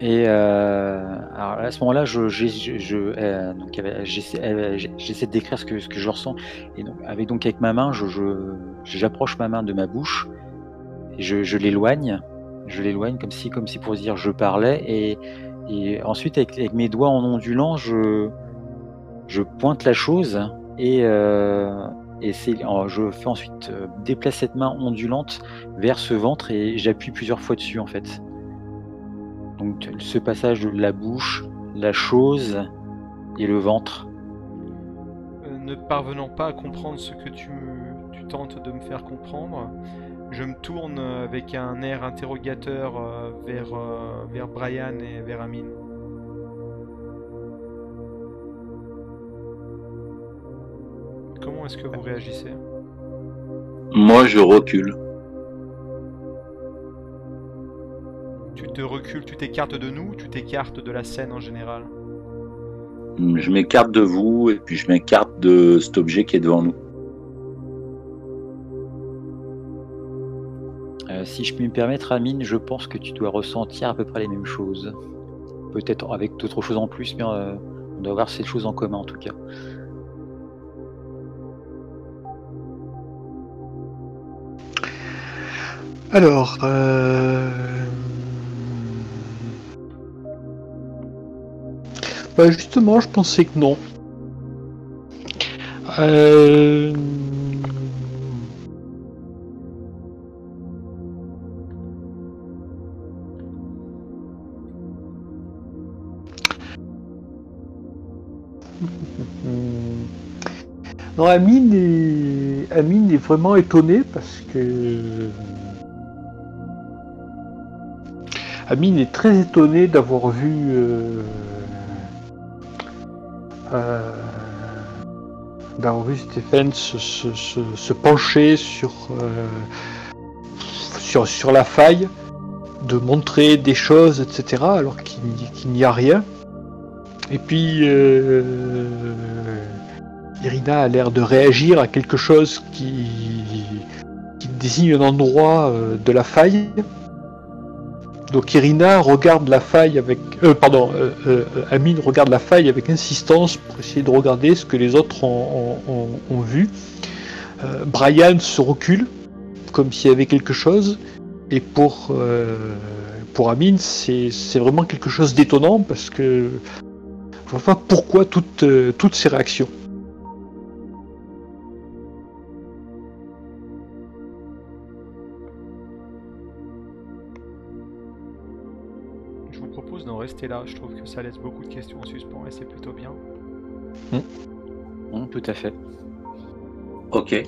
Et 0.00 0.24
euh, 0.26 1.16
alors 1.36 1.60
à 1.60 1.70
ce 1.70 1.78
moment-là, 1.80 2.04
je, 2.04 2.28
j'ai- 2.28 2.48
je, 2.48 2.76
je, 2.76 2.96
euh, 2.96 3.54
donc, 3.54 3.78
avec- 3.78 4.04
j'essaie, 4.04 4.40
de 4.40 5.30
décrire 5.30 5.60
ce 5.60 5.64
que, 5.64 5.78
ce 5.78 5.88
que 5.88 6.00
je 6.00 6.08
ressens. 6.08 6.34
Et 6.76 6.82
donc, 6.82 6.96
avec, 7.06 7.28
donc 7.28 7.46
avec 7.46 7.60
ma 7.60 7.72
main, 7.72 7.92
je- 7.92 8.56
j'approche 8.82 9.38
ma 9.38 9.46
main 9.46 9.62
de 9.62 9.72
ma 9.72 9.86
bouche 9.86 10.26
je, 11.18 11.56
l'éloigne. 11.56 12.20
Je 12.66 12.82
l'éloigne 12.82 13.18
comme 13.18 13.30
si, 13.30 13.50
comme 13.50 13.66
si 13.66 13.78
pour 13.78 13.94
dire 13.94 14.16
je 14.16 14.30
parlais. 14.30 14.82
Et, 15.68 16.02
ensuite, 16.04 16.38
avec, 16.38 16.72
mes 16.72 16.88
doigts 16.88 17.08
en 17.08 17.24
ondulant, 17.24 17.76
je, 17.76 18.28
pointe 19.58 19.84
la 19.84 19.92
chose 19.92 20.40
et, 20.78 21.04
euh, 21.04 21.88
je 22.20 23.10
fais 23.10 23.26
ensuite 23.26 23.70
euh, 23.70 23.86
déplacer 24.04 24.46
cette 24.46 24.54
main 24.54 24.76
ondulante 24.78 25.42
vers 25.78 25.98
ce 25.98 26.14
ventre 26.14 26.50
et 26.50 26.78
j'appuie 26.78 27.10
plusieurs 27.10 27.40
fois 27.40 27.56
dessus 27.56 27.78
en 27.78 27.86
fait. 27.86 28.22
Donc 29.58 29.88
ce 29.98 30.18
passage 30.18 30.62
de 30.62 30.70
la 30.70 30.92
bouche, 30.92 31.44
la 31.74 31.92
chose 31.92 32.68
et 33.38 33.46
le 33.46 33.58
ventre. 33.58 34.08
Euh, 35.46 35.56
ne 35.58 35.74
parvenant 35.74 36.28
pas 36.28 36.48
à 36.48 36.52
comprendre 36.52 36.98
ce 36.98 37.12
que 37.12 37.28
tu 37.28 37.50
tentes 38.28 38.62
de 38.62 38.72
me 38.72 38.80
faire 38.80 39.04
comprendre, 39.04 39.70
je 40.32 40.44
me 40.44 40.54
tourne 40.54 40.98
euh, 40.98 41.24
avec 41.24 41.54
un 41.54 41.82
air 41.82 42.02
interrogateur 42.02 42.96
euh, 42.96 43.30
vers, 43.46 43.74
euh, 43.74 44.24
vers 44.32 44.48
Brian 44.48 44.98
et 44.98 45.20
vers 45.20 45.42
Amine. 45.42 45.70
Comment 51.42 51.66
est-ce 51.66 51.76
que 51.76 51.86
vous 51.86 52.00
réagissez? 52.00 52.52
Moi, 53.94 54.24
je 54.24 54.38
recule. 54.38 54.96
Tu 58.54 58.66
te 58.68 58.80
recules, 58.80 59.24
tu 59.24 59.36
t'écartes 59.36 59.74
de 59.74 59.90
nous, 59.90 60.14
tu 60.14 60.30
t'écartes 60.30 60.80
de 60.80 60.90
la 60.90 61.04
scène 61.04 61.32
en 61.32 61.40
général? 61.40 61.84
Je 63.18 63.50
m'écarte 63.50 63.90
de 63.90 64.00
vous 64.00 64.48
et 64.48 64.58
puis 64.58 64.76
je 64.76 64.88
m'écarte 64.88 65.38
de 65.40 65.78
cet 65.78 65.98
objet 65.98 66.24
qui 66.24 66.36
est 66.36 66.40
devant 66.40 66.62
nous. 66.62 66.74
Euh, 71.22 71.24
si 71.24 71.44
je 71.44 71.54
puis 71.54 71.66
me 71.66 71.72
permettre, 71.72 72.12
Amine, 72.12 72.42
je 72.42 72.56
pense 72.56 72.86
que 72.86 72.98
tu 72.98 73.12
dois 73.12 73.30
ressentir 73.30 73.88
à 73.88 73.94
peu 73.94 74.04
près 74.04 74.20
les 74.20 74.28
mêmes 74.28 74.44
choses. 74.44 74.92
Peut-être 75.72 76.12
avec 76.12 76.36
d'autres 76.36 76.60
choses 76.62 76.76
en 76.76 76.88
plus, 76.88 77.14
mais 77.16 77.24
euh, 77.24 77.54
on 77.98 78.02
doit 78.02 78.12
avoir 78.12 78.28
ces 78.28 78.44
choses 78.44 78.66
en 78.66 78.72
commun 78.72 78.98
en 78.98 79.04
tout 79.04 79.18
cas. 79.18 79.32
Alors, 86.12 86.58
euh... 86.62 87.48
bah, 92.36 92.50
justement, 92.50 93.00
je 93.00 93.08
pensais 93.08 93.46
que 93.46 93.58
non. 93.58 93.78
Euh... 95.98 96.92
Amine 111.26 111.72
est... 111.74 112.72
Amine 112.72 113.10
est 113.10 113.16
vraiment 113.16 113.56
étonnée 113.56 114.02
parce 114.12 114.42
que 114.52 115.28
Amine 118.68 118.98
est 118.98 119.12
très 119.12 119.38
étonné 119.38 119.86
d'avoir 119.86 120.28
vu 120.28 120.70
euh, 120.70 121.20
euh, 123.74 124.12
d'avoir 125.78 126.04
vu 126.04 126.16
Stéphane 126.16 126.72
se, 126.72 127.92
pencher 127.92 128.56
sur, 128.56 128.92
euh, 129.20 129.46
sur, 130.98 131.26
sur 131.26 131.52
la 131.52 131.64
faille, 131.64 132.08
de 132.88 132.96
montrer 132.96 133.56
des 133.56 133.74
choses, 133.74 134.20
etc., 134.20 134.62
alors 134.62 134.96
qu'il 135.02 135.70
n'y- 135.70 135.84
a 135.84 135.92
rien. 135.92 136.24
Et 137.30 137.38
puis, 137.38 137.80
Irina 140.44 140.82
a 140.82 140.88
l'air 140.88 141.10
de 141.10 141.20
réagir 141.20 141.78
à 141.78 141.86
quelque 141.86 142.16
chose 142.16 142.62
qui, 142.72 143.06
désigne 144.60 144.94
un 144.94 145.00
endroit 145.00 145.70
euh, 145.70 145.96
de 145.96 146.12
la 146.12 146.22
faille. 146.22 146.68
Donc 148.32 148.54
Irina 148.54 149.00
regarde 149.00 149.48
la 149.48 149.60
faille 149.60 149.98
avec... 149.98 150.18
Euh, 150.44 150.54
pardon, 150.54 150.90
euh, 151.26 151.44
Amine 151.70 151.98
regarde 151.98 152.28
la 152.28 152.38
faille 152.38 152.68
avec 152.68 152.88
insistance 152.88 153.56
pour 153.56 153.78
essayer 153.80 154.02
de 154.02 154.10
regarder 154.10 154.54
ce 154.54 154.64
que 154.64 154.76
les 154.76 154.94
autres 154.94 155.24
ont, 155.24 155.78
vu. 156.42 156.68
Brian 157.86 158.40
se 158.40 158.60
recule, 158.60 159.06
comme 159.70 159.92
s'il 159.92 160.10
y 160.10 160.14
avait 160.14 160.26
quelque 160.26 160.52
chose. 160.52 160.98
Et 161.50 161.60
pour, 161.60 162.12
Amine, 163.48 163.78
c'est 163.78 164.58
vraiment 164.58 164.84
quelque 164.84 165.10
chose 165.10 165.34
d'étonnant 165.34 165.80
parce 165.80 166.08
que 166.08 166.50
je 167.46 167.50
vois 167.50 167.60
pas 167.60 167.80
pourquoi 167.88 168.24
toutes, 168.24 168.64
toutes 168.96 169.14
ces 169.14 169.28
réactions. 169.28 169.68
Rester 180.32 180.48
là. 180.48 180.62
Je 180.66 180.74
trouve 180.76 180.94
que 180.94 181.06
ça 181.08 181.22
laisse 181.22 181.38
beaucoup 181.38 181.62
de 181.62 181.68
questions 181.68 181.98
en 182.00 182.04
suspens 182.04 182.44
et 182.46 182.50
c'est 182.50 182.64
plutôt 182.64 182.92
bien. 182.92 183.12
Hum, 185.12 185.28
tout 185.28 185.42
à 185.46 185.52
fait. 185.52 185.74
Ok. 187.10 187.44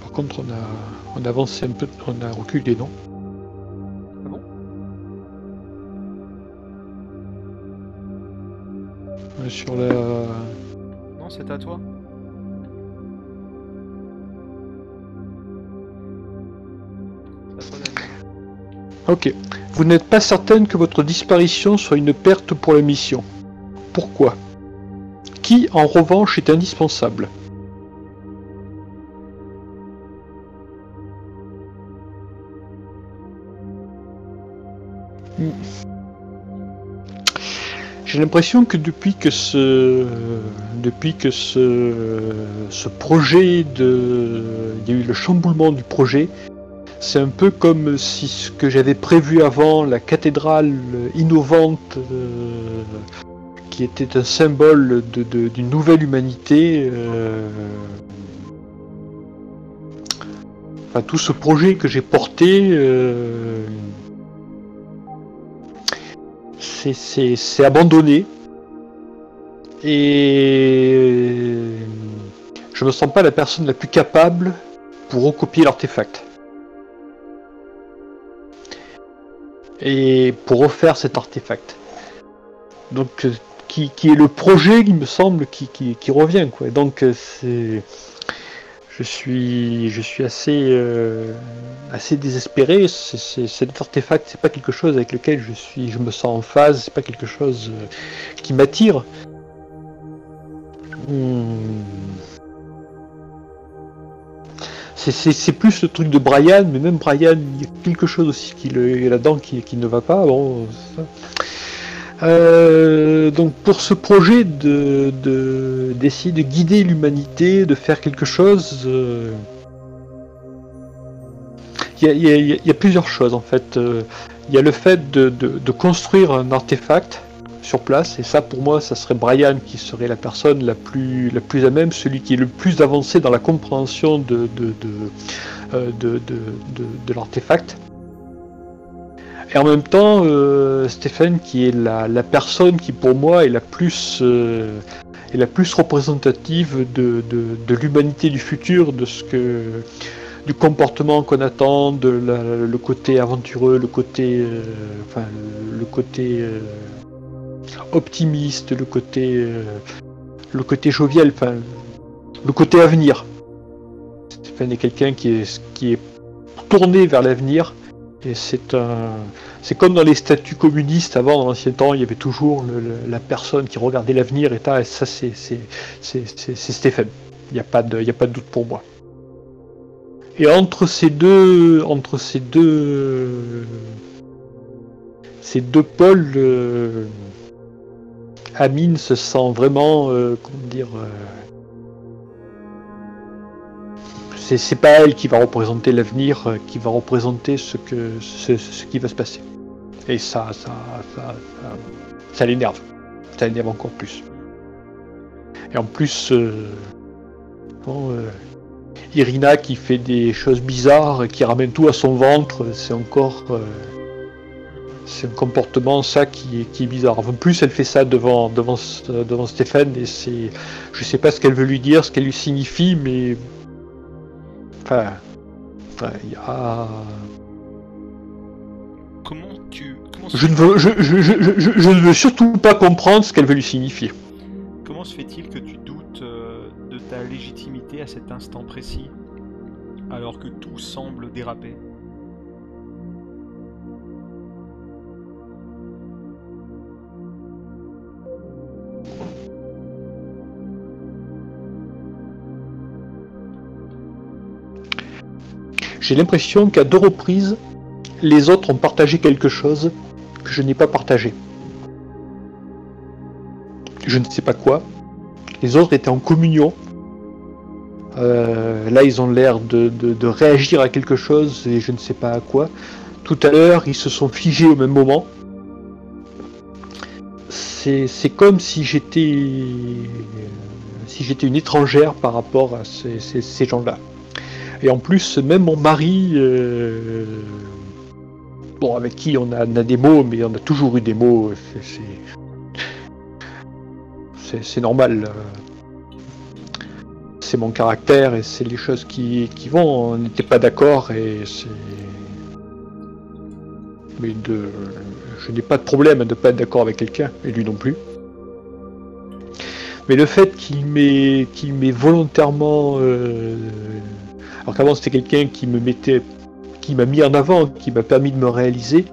Par 0.00 0.10
contre, 0.12 0.40
on 0.40 0.52
a, 0.52 1.20
on 1.20 1.24
a 1.24 1.28
avancé 1.28 1.66
un 1.66 1.70
peu, 1.70 1.86
on 2.08 2.20
a 2.24 2.30
reculé, 2.32 2.74
non 2.76 2.88
Ah 4.24 4.28
bon? 4.28 4.40
Euh, 9.40 9.48
Sur 9.48 9.76
la... 9.76 9.88
Non, 9.92 11.30
c'est 11.30 11.48
à 11.50 11.58
toi. 11.58 11.78
Ok. 19.06 19.32
Vous 19.74 19.84
n'êtes 19.84 20.04
pas 20.04 20.20
certaine 20.20 20.66
que 20.66 20.76
votre 20.76 21.02
disparition 21.02 21.76
soit 21.76 21.96
une 21.96 22.14
perte 22.14 22.54
pour 22.54 22.74
la 22.74 22.80
mission. 22.80 23.22
Pourquoi? 23.92 24.36
Qui, 25.42 25.68
en 25.72 25.86
revanche, 25.86 26.38
est 26.38 26.48
indispensable? 26.48 27.28
Hmm. 35.38 35.50
J'ai 38.06 38.20
l'impression 38.20 38.64
que 38.64 38.76
depuis 38.76 39.14
que 39.14 39.30
ce, 39.30 40.06
depuis 40.76 41.14
que 41.14 41.32
ce, 41.32 41.92
ce 42.70 42.88
projet 42.88 43.64
de, 43.64 44.44
il 44.86 44.94
y 44.94 44.96
a 44.96 45.00
eu 45.00 45.02
le 45.02 45.12
chamboulement 45.12 45.72
du 45.72 45.82
projet, 45.82 46.28
c'est 47.04 47.18
un 47.18 47.28
peu 47.28 47.50
comme 47.50 47.98
si 47.98 48.28
ce 48.28 48.50
que 48.50 48.70
j'avais 48.70 48.94
prévu 48.94 49.42
avant, 49.42 49.84
la 49.84 50.00
cathédrale 50.00 50.72
innovante, 51.14 51.98
euh, 51.98 52.82
qui 53.70 53.84
était 53.84 54.16
un 54.16 54.24
symbole 54.24 55.02
d'une 55.12 55.68
nouvelle 55.68 56.02
humanité, 56.02 56.90
euh, 56.90 57.48
enfin 60.88 61.02
tout 61.02 61.18
ce 61.18 61.32
projet 61.32 61.74
que 61.74 61.88
j'ai 61.88 62.00
porté, 62.00 62.68
euh, 62.70 63.66
c'est- 66.58 67.64
abandonné. 67.64 68.24
Et 69.82 71.66
je 72.72 72.84
me 72.84 72.90
sens 72.90 73.12
pas 73.12 73.22
la 73.22 73.30
personne 73.30 73.66
la 73.66 73.74
plus 73.74 73.88
capable 73.88 74.54
pour 75.10 75.24
recopier 75.24 75.64
l'artefact. 75.64 76.24
Et 79.84 80.34
pour 80.46 80.60
refaire 80.60 80.96
cet 80.96 81.16
artefact. 81.16 81.76
Donc, 82.90 83.26
euh, 83.26 83.32
qui, 83.68 83.90
est 84.04 84.14
le 84.14 84.28
projet, 84.28 84.80
il 84.80 84.94
me 84.94 85.04
semble, 85.04 85.46
qui, 85.46 85.96
revient, 86.10 86.48
quoi. 86.50 86.68
Donc, 86.70 87.02
euh, 87.02 87.12
c'est, 87.12 87.82
je 88.96 89.02
suis, 89.02 89.90
je 89.90 90.00
suis 90.00 90.24
assez, 90.24 90.68
euh, 90.70 91.32
assez 91.92 92.16
désespéré. 92.16 92.86
Cet 92.88 93.80
artefact, 93.80 94.28
c'est 94.28 94.40
pas 94.40 94.48
quelque 94.48 94.72
chose 94.72 94.96
avec 94.96 95.12
lequel 95.12 95.40
je 95.40 95.52
suis, 95.52 95.90
je 95.90 95.98
me 95.98 96.10
sens 96.10 96.38
en 96.38 96.42
phase. 96.42 96.84
C'est 96.84 96.94
pas 96.94 97.02
quelque 97.02 97.26
chose 97.26 97.72
qui 98.36 98.52
m'attire. 98.52 99.04
Hmm. 101.08 101.56
C'est- 104.96 105.52
plus 105.52 105.82
le 105.82 105.88
truc 105.88 106.08
de 106.08 106.18
Brian, 106.18 106.64
mais 106.72 106.78
même 106.78 106.96
Brian, 106.96 107.34
il 107.56 107.62
y 107.62 107.66
a 107.66 107.68
quelque 107.82 108.06
chose 108.06 108.28
aussi 108.28 108.54
qui 108.56 108.68
là-dedans 108.70 109.36
qui, 109.36 109.60
qui 109.62 109.76
ne 109.76 109.86
va 109.86 110.00
pas. 110.00 110.24
Bon. 110.24 110.66
Euh, 112.22 113.30
donc 113.30 113.52
pour 113.64 113.80
ce 113.80 113.92
projet 113.92 114.44
de 114.44 115.12
de- 115.22 115.92
d'essayer 116.00 116.32
de, 116.32 116.42
guider 116.42 116.84
l'humanité, 116.84 117.66
de 117.66 117.74
faire 117.74 118.00
quelque 118.00 118.24
chose, 118.24 118.86
il 122.00 122.08
y, 122.08 122.70
a, 122.70 122.74
plusieurs 122.74 123.08
choses 123.08 123.34
en 123.34 123.40
fait. 123.40 123.76
Euh, 123.76 124.02
Il 124.50 124.54
y 124.54 124.58
a 124.58 124.62
le 124.62 124.72
fait 124.72 125.10
de- 125.10 125.30
de 125.30 125.72
construire 125.72 126.30
un 126.32 126.52
artefact 126.52 127.22
sur 127.64 127.80
place, 127.80 128.18
et 128.18 128.22
ça 128.22 128.42
pour 128.42 128.60
moi, 128.62 128.80
ça 128.80 128.94
serait 128.94 129.14
Brian 129.14 129.56
qui 129.64 129.78
serait 129.78 130.06
la 130.06 130.16
personne 130.16 130.62
la 130.64 130.74
plus, 130.74 131.30
la 131.30 131.40
plus 131.40 131.64
à 131.64 131.70
même, 131.70 131.92
celui 131.92 132.20
qui 132.20 132.34
est 132.34 132.36
le 132.36 132.46
plus 132.46 132.82
avancé 132.82 133.20
dans 133.20 133.30
la 133.30 133.38
compréhension 133.38 134.18
de, 134.18 134.48
de, 134.54 134.66
de, 134.80 134.92
euh, 135.72 135.90
de, 135.98 137.14
l'artefact. 137.14 137.78
Et 139.54 139.58
en 139.58 139.64
même 139.64 139.82
temps, 139.82 140.22
euh, 140.24 140.88
Stéphane 140.88 141.38
qui 141.40 141.66
est 141.66 141.74
la, 141.74 142.06
la 142.06 142.22
personne 142.22 142.76
qui 142.76 142.92
pour 142.92 143.14
moi 143.14 143.44
est 143.44 143.48
la 143.48 143.60
plus, 143.60 144.18
euh, 144.20 144.78
est 145.32 145.38
la 145.38 145.46
plus 145.46 145.72
représentative 145.72 146.86
de, 146.94 147.22
l'humanité 147.80 148.28
du 148.28 148.38
futur, 148.38 148.92
de 148.92 149.06
ce 149.06 149.24
que 149.24 149.62
du 150.46 150.52
comportement 150.52 151.22
qu'on 151.22 151.40
attend, 151.40 151.92
de 151.92 152.10
la- 152.10 152.66
le 152.66 152.78
côté 152.78 153.18
aventureux, 153.20 153.78
le 153.78 153.86
côté, 153.86 154.44
enfin, 155.08 155.24
le 155.78 155.86
côté 155.86 156.44
optimiste, 157.92 158.72
le 158.72 158.84
côté, 158.84 159.34
euh, 159.36 159.62
le 160.52 160.62
côté 160.62 160.90
jovial, 160.90 161.32
le 162.44 162.52
côté 162.52 162.80
avenir. 162.80 163.24
Stéphane 164.30 164.72
est 164.72 164.76
quelqu'un 164.76 165.12
qui 165.12 165.28
est, 165.30 165.60
qui 165.74 165.92
est 165.92 165.98
tourné 166.68 167.06
vers 167.06 167.22
l'avenir, 167.22 167.74
et 168.24 168.34
c'est 168.34 168.74
un, 168.74 169.10
c'est 169.62 169.76
comme 169.76 169.94
dans 169.94 170.02
les 170.02 170.14
statuts 170.14 170.56
communistes 170.56 171.16
avant, 171.16 171.38
dans 171.38 171.46
l'ancien 171.46 171.72
temps, 171.72 171.94
il 171.94 172.00
y 172.00 172.02
avait 172.02 172.14
toujours 172.14 172.64
la 173.08 173.18
personne 173.18 173.66
qui 173.66 173.78
regardait 173.78 174.12
l'avenir, 174.12 174.52
et, 174.52 174.60
ça, 174.84 175.06
c'est, 175.06 175.32
c'est, 175.34 175.58
c'est, 176.00 176.56
Stéphane. 176.56 177.08
Il 177.50 177.54
n'y 177.54 177.60
a 177.60 177.64
pas 177.64 177.82
de, 177.82 177.98
a 178.08 178.12
pas 178.12 178.26
de 178.26 178.32
doute 178.32 178.44
pour 178.44 178.66
moi. 178.66 178.82
Et 180.38 180.48
entre 180.48 180.86
ces 180.86 181.10
deux, 181.10 181.82
entre 181.82 182.18
ces 182.18 182.40
deux, 182.40 183.66
ces 185.40 185.60
deux 185.60 185.82
pôles, 185.82 186.32
euh, 186.36 187.04
Amine 188.56 188.96
se 188.96 189.14
sent 189.14 189.52
vraiment, 189.54 190.10
euh, 190.10 190.38
comment 190.42 190.66
dire, 190.68 190.88
euh, 190.96 191.08
c'est, 194.36 194.76
pas 194.76 194.90
elle 195.00 195.14
qui 195.14 195.26
va 195.26 195.40
représenter 195.40 195.90
l'avenir, 195.90 196.46
euh, 196.46 196.56
qui 196.66 196.78
va 196.78 196.90
représenter 196.90 197.56
ce 197.56 197.76
que, 197.76 198.12
ce, 198.20 198.84
qui 198.84 198.98
va 198.98 199.08
se 199.08 199.14
passer. 199.14 199.40
Et 200.06 200.18
ça, 200.18 200.50
ça, 200.52 200.70
ça, 201.16 201.34
ça, 202.32 202.46
l'énerve, 202.46 202.78
ça 203.36 203.48
l'énerve 203.48 203.68
encore 203.68 203.90
plus. 203.92 204.22
Et 205.72 205.78
en 205.78 205.84
plus, 205.84 206.32
Irina 209.14 209.56
qui 209.56 209.74
fait 209.74 209.98
des 209.98 210.32
choses 210.32 210.60
bizarres, 210.60 211.26
qui 211.26 211.44
ramène 211.44 211.72
tout 211.72 211.88
à 211.88 211.92
son 211.92 212.14
ventre, 212.14 212.66
c'est 212.72 212.92
encore. 212.92 213.44
C'est 215.06 215.26
un 215.26 215.34
comportement, 215.34 216.02
ça, 216.02 216.26
qui 216.26 216.60
est, 216.62 216.64
qui 216.72 216.84
est 216.84 216.86
bizarre. 216.86 217.18
En 217.18 217.32
plus, 217.32 217.62
elle 217.62 217.70
fait 217.70 217.84
ça 217.84 218.04
devant, 218.04 218.48
devant, 218.48 218.76
devant 219.08 219.46
Stéphane, 219.46 219.94
et 219.96 220.06
c'est. 220.06 220.50
Je 220.92 221.04
sais 221.04 221.18
pas 221.18 221.30
ce 221.30 221.40
qu'elle 221.40 221.54
veut 221.54 221.64
lui 221.64 221.80
dire, 221.80 222.04
ce 222.04 222.10
qu'elle 222.10 222.24
lui 222.24 222.32
signifie, 222.32 222.96
mais. 222.96 223.36
Enfin. 224.82 225.12
Il 226.24 226.32
y 226.32 226.36
a- 226.36 226.88
Comment 229.24 229.46
tu. 229.70 229.96
Comment 230.12 230.28
je, 230.28 230.46
ne 230.46 230.54
veux, 230.54 230.78
je, 230.78 230.88
je- 230.98 231.20
je- 231.22 231.58
je- 231.58 231.70
je 231.76 231.88
ne 231.90 232.00
veux 232.00 232.12
surtout 232.12 232.52
pas 232.52 232.74
comprendre 232.74 233.24
ce 233.24 233.32
qu'elle 233.32 233.46
veut 233.46 233.54
lui 233.54 233.62
signifier. 233.62 234.12
Comment 234.84 235.04
se 235.04 235.14
fait-il 235.14 235.48
que 235.48 235.58
tu 235.58 235.76
doutes 235.76 236.20
euh, 236.22 236.68
de 236.90 236.98
ta 236.98 237.22
légitimité 237.22 238.02
à 238.02 238.06
cet 238.06 238.30
instant 238.32 238.64
précis, 238.64 239.08
alors 240.10 240.38
que 240.38 240.48
tout 240.48 240.78
semble 240.78 241.30
déraper? 241.32 241.76
J'ai 256.04 256.14
l'impression 256.14 256.68
qu'à 256.68 256.84
deux 256.84 256.98
reprises, 256.98 257.56
les 258.20 258.50
autres 258.50 258.68
ont 258.68 258.74
partagé 258.74 259.18
quelque 259.18 259.48
chose 259.48 259.90
que 260.44 260.50
je 260.50 260.60
n'ai 260.60 260.74
pas 260.74 260.86
partagé. 260.86 261.32
Je 264.06 264.18
ne 264.18 264.24
sais 264.26 264.42
pas 264.42 264.52
quoi. 264.52 264.82
Les 265.62 265.76
autres 265.76 265.94
étaient 265.94 266.10
en 266.10 266.18
communion. 266.18 266.74
Euh, 268.18 268.90
là, 268.90 269.02
ils 269.02 269.22
ont 269.22 269.30
l'air 269.30 269.60
de, 269.60 270.26
réagir 270.26 270.82
à 270.82 270.90
quelque 270.90 271.16
chose 271.16 271.66
et 271.66 271.80
je 271.80 271.90
ne 271.90 271.96
sais 271.96 272.12
pas 272.12 272.32
à 272.32 272.40
quoi. 272.40 272.68
Tout 273.22 273.38
à 273.42 273.48
l'heure, 273.48 273.84
ils 273.86 273.94
se 273.94 274.10
sont 274.10 274.28
figés 274.28 274.66
au 274.66 274.76
même 274.76 274.92
moment. 274.92 275.24
C'est 277.78 278.36
comme 278.36 278.60
si 278.60 278.84
j'étais 278.84 279.38
si 281.06 281.24
j'étais 281.24 281.46
une 281.46 281.56
étrangère 281.56 282.12
par 282.12 282.34
rapport 282.34 282.74
à 282.74 282.84
ces 282.84 283.64
gens-là. 283.64 283.96
Et 284.82 284.90
en 284.90 284.98
plus, 284.98 285.38
même 285.38 285.64
mon 285.64 285.76
mari, 285.76 286.32
euh, 286.34 287.24
bon, 288.80 288.96
avec 288.96 289.14
qui 289.14 289.36
on 289.38 289.50
a, 289.52 289.66
des 289.66 289.96
mots, 289.96 290.24
mais 290.24 290.44
on 290.44 290.54
a 290.54 290.58
toujours 290.58 290.96
eu 290.96 291.00
des 291.00 291.14
mots, 291.14 291.52
c'est- 291.82 292.00
normal. 294.80 295.24
euh. 295.24 295.32
C'est 297.40 297.56
mon 297.56 297.70
caractère 297.70 298.34
et 298.34 298.42
c'est 298.42 298.64
les 298.64 298.76
choses 298.76 299.04
qui, 299.04 299.48
vont. 299.70 300.12
On 300.12 300.18
n'était 300.18 300.42
pas 300.42 300.58
d'accord 300.58 301.10
et 301.10 301.42
c'est. 301.44 301.66
Mais 304.20 304.30
de, 304.32 304.68
je 305.40 305.52
n'ai 305.52 305.62
pas 305.62 305.76
de 305.76 305.82
problème 305.82 306.20
à 306.20 306.24
ne 306.24 306.34
pas 306.34 306.50
être 306.50 306.56
d'accord 306.56 306.82
avec 306.82 306.96
quelqu'un, 306.96 307.30
et 307.44 307.52
lui 307.52 307.64
non 307.64 307.74
plus. 307.74 307.96
Mais 310.08 310.16
le 310.16 310.26
fait 310.26 310.54
qu'il 310.56 310.86
m'ait 310.86 311.46
m'ait 311.64 311.90
volontairement 311.90 312.96
euh, 312.98 313.56
alors 314.64 314.76
qu'avant 314.76 314.94
c'était 314.94 315.10
quelqu'un 315.10 315.46
qui 315.46 315.66
me 315.66 315.78
mettait, 315.78 316.22
qui 316.80 316.94
m'a 316.94 317.04
mis 317.04 317.22
en 317.22 317.34
avant, 317.34 317.66
qui 317.66 317.90
m'a 317.90 318.02
permis 318.02 318.32
de 318.32 318.38
me 318.38 318.48
réaliser. 318.48 319.04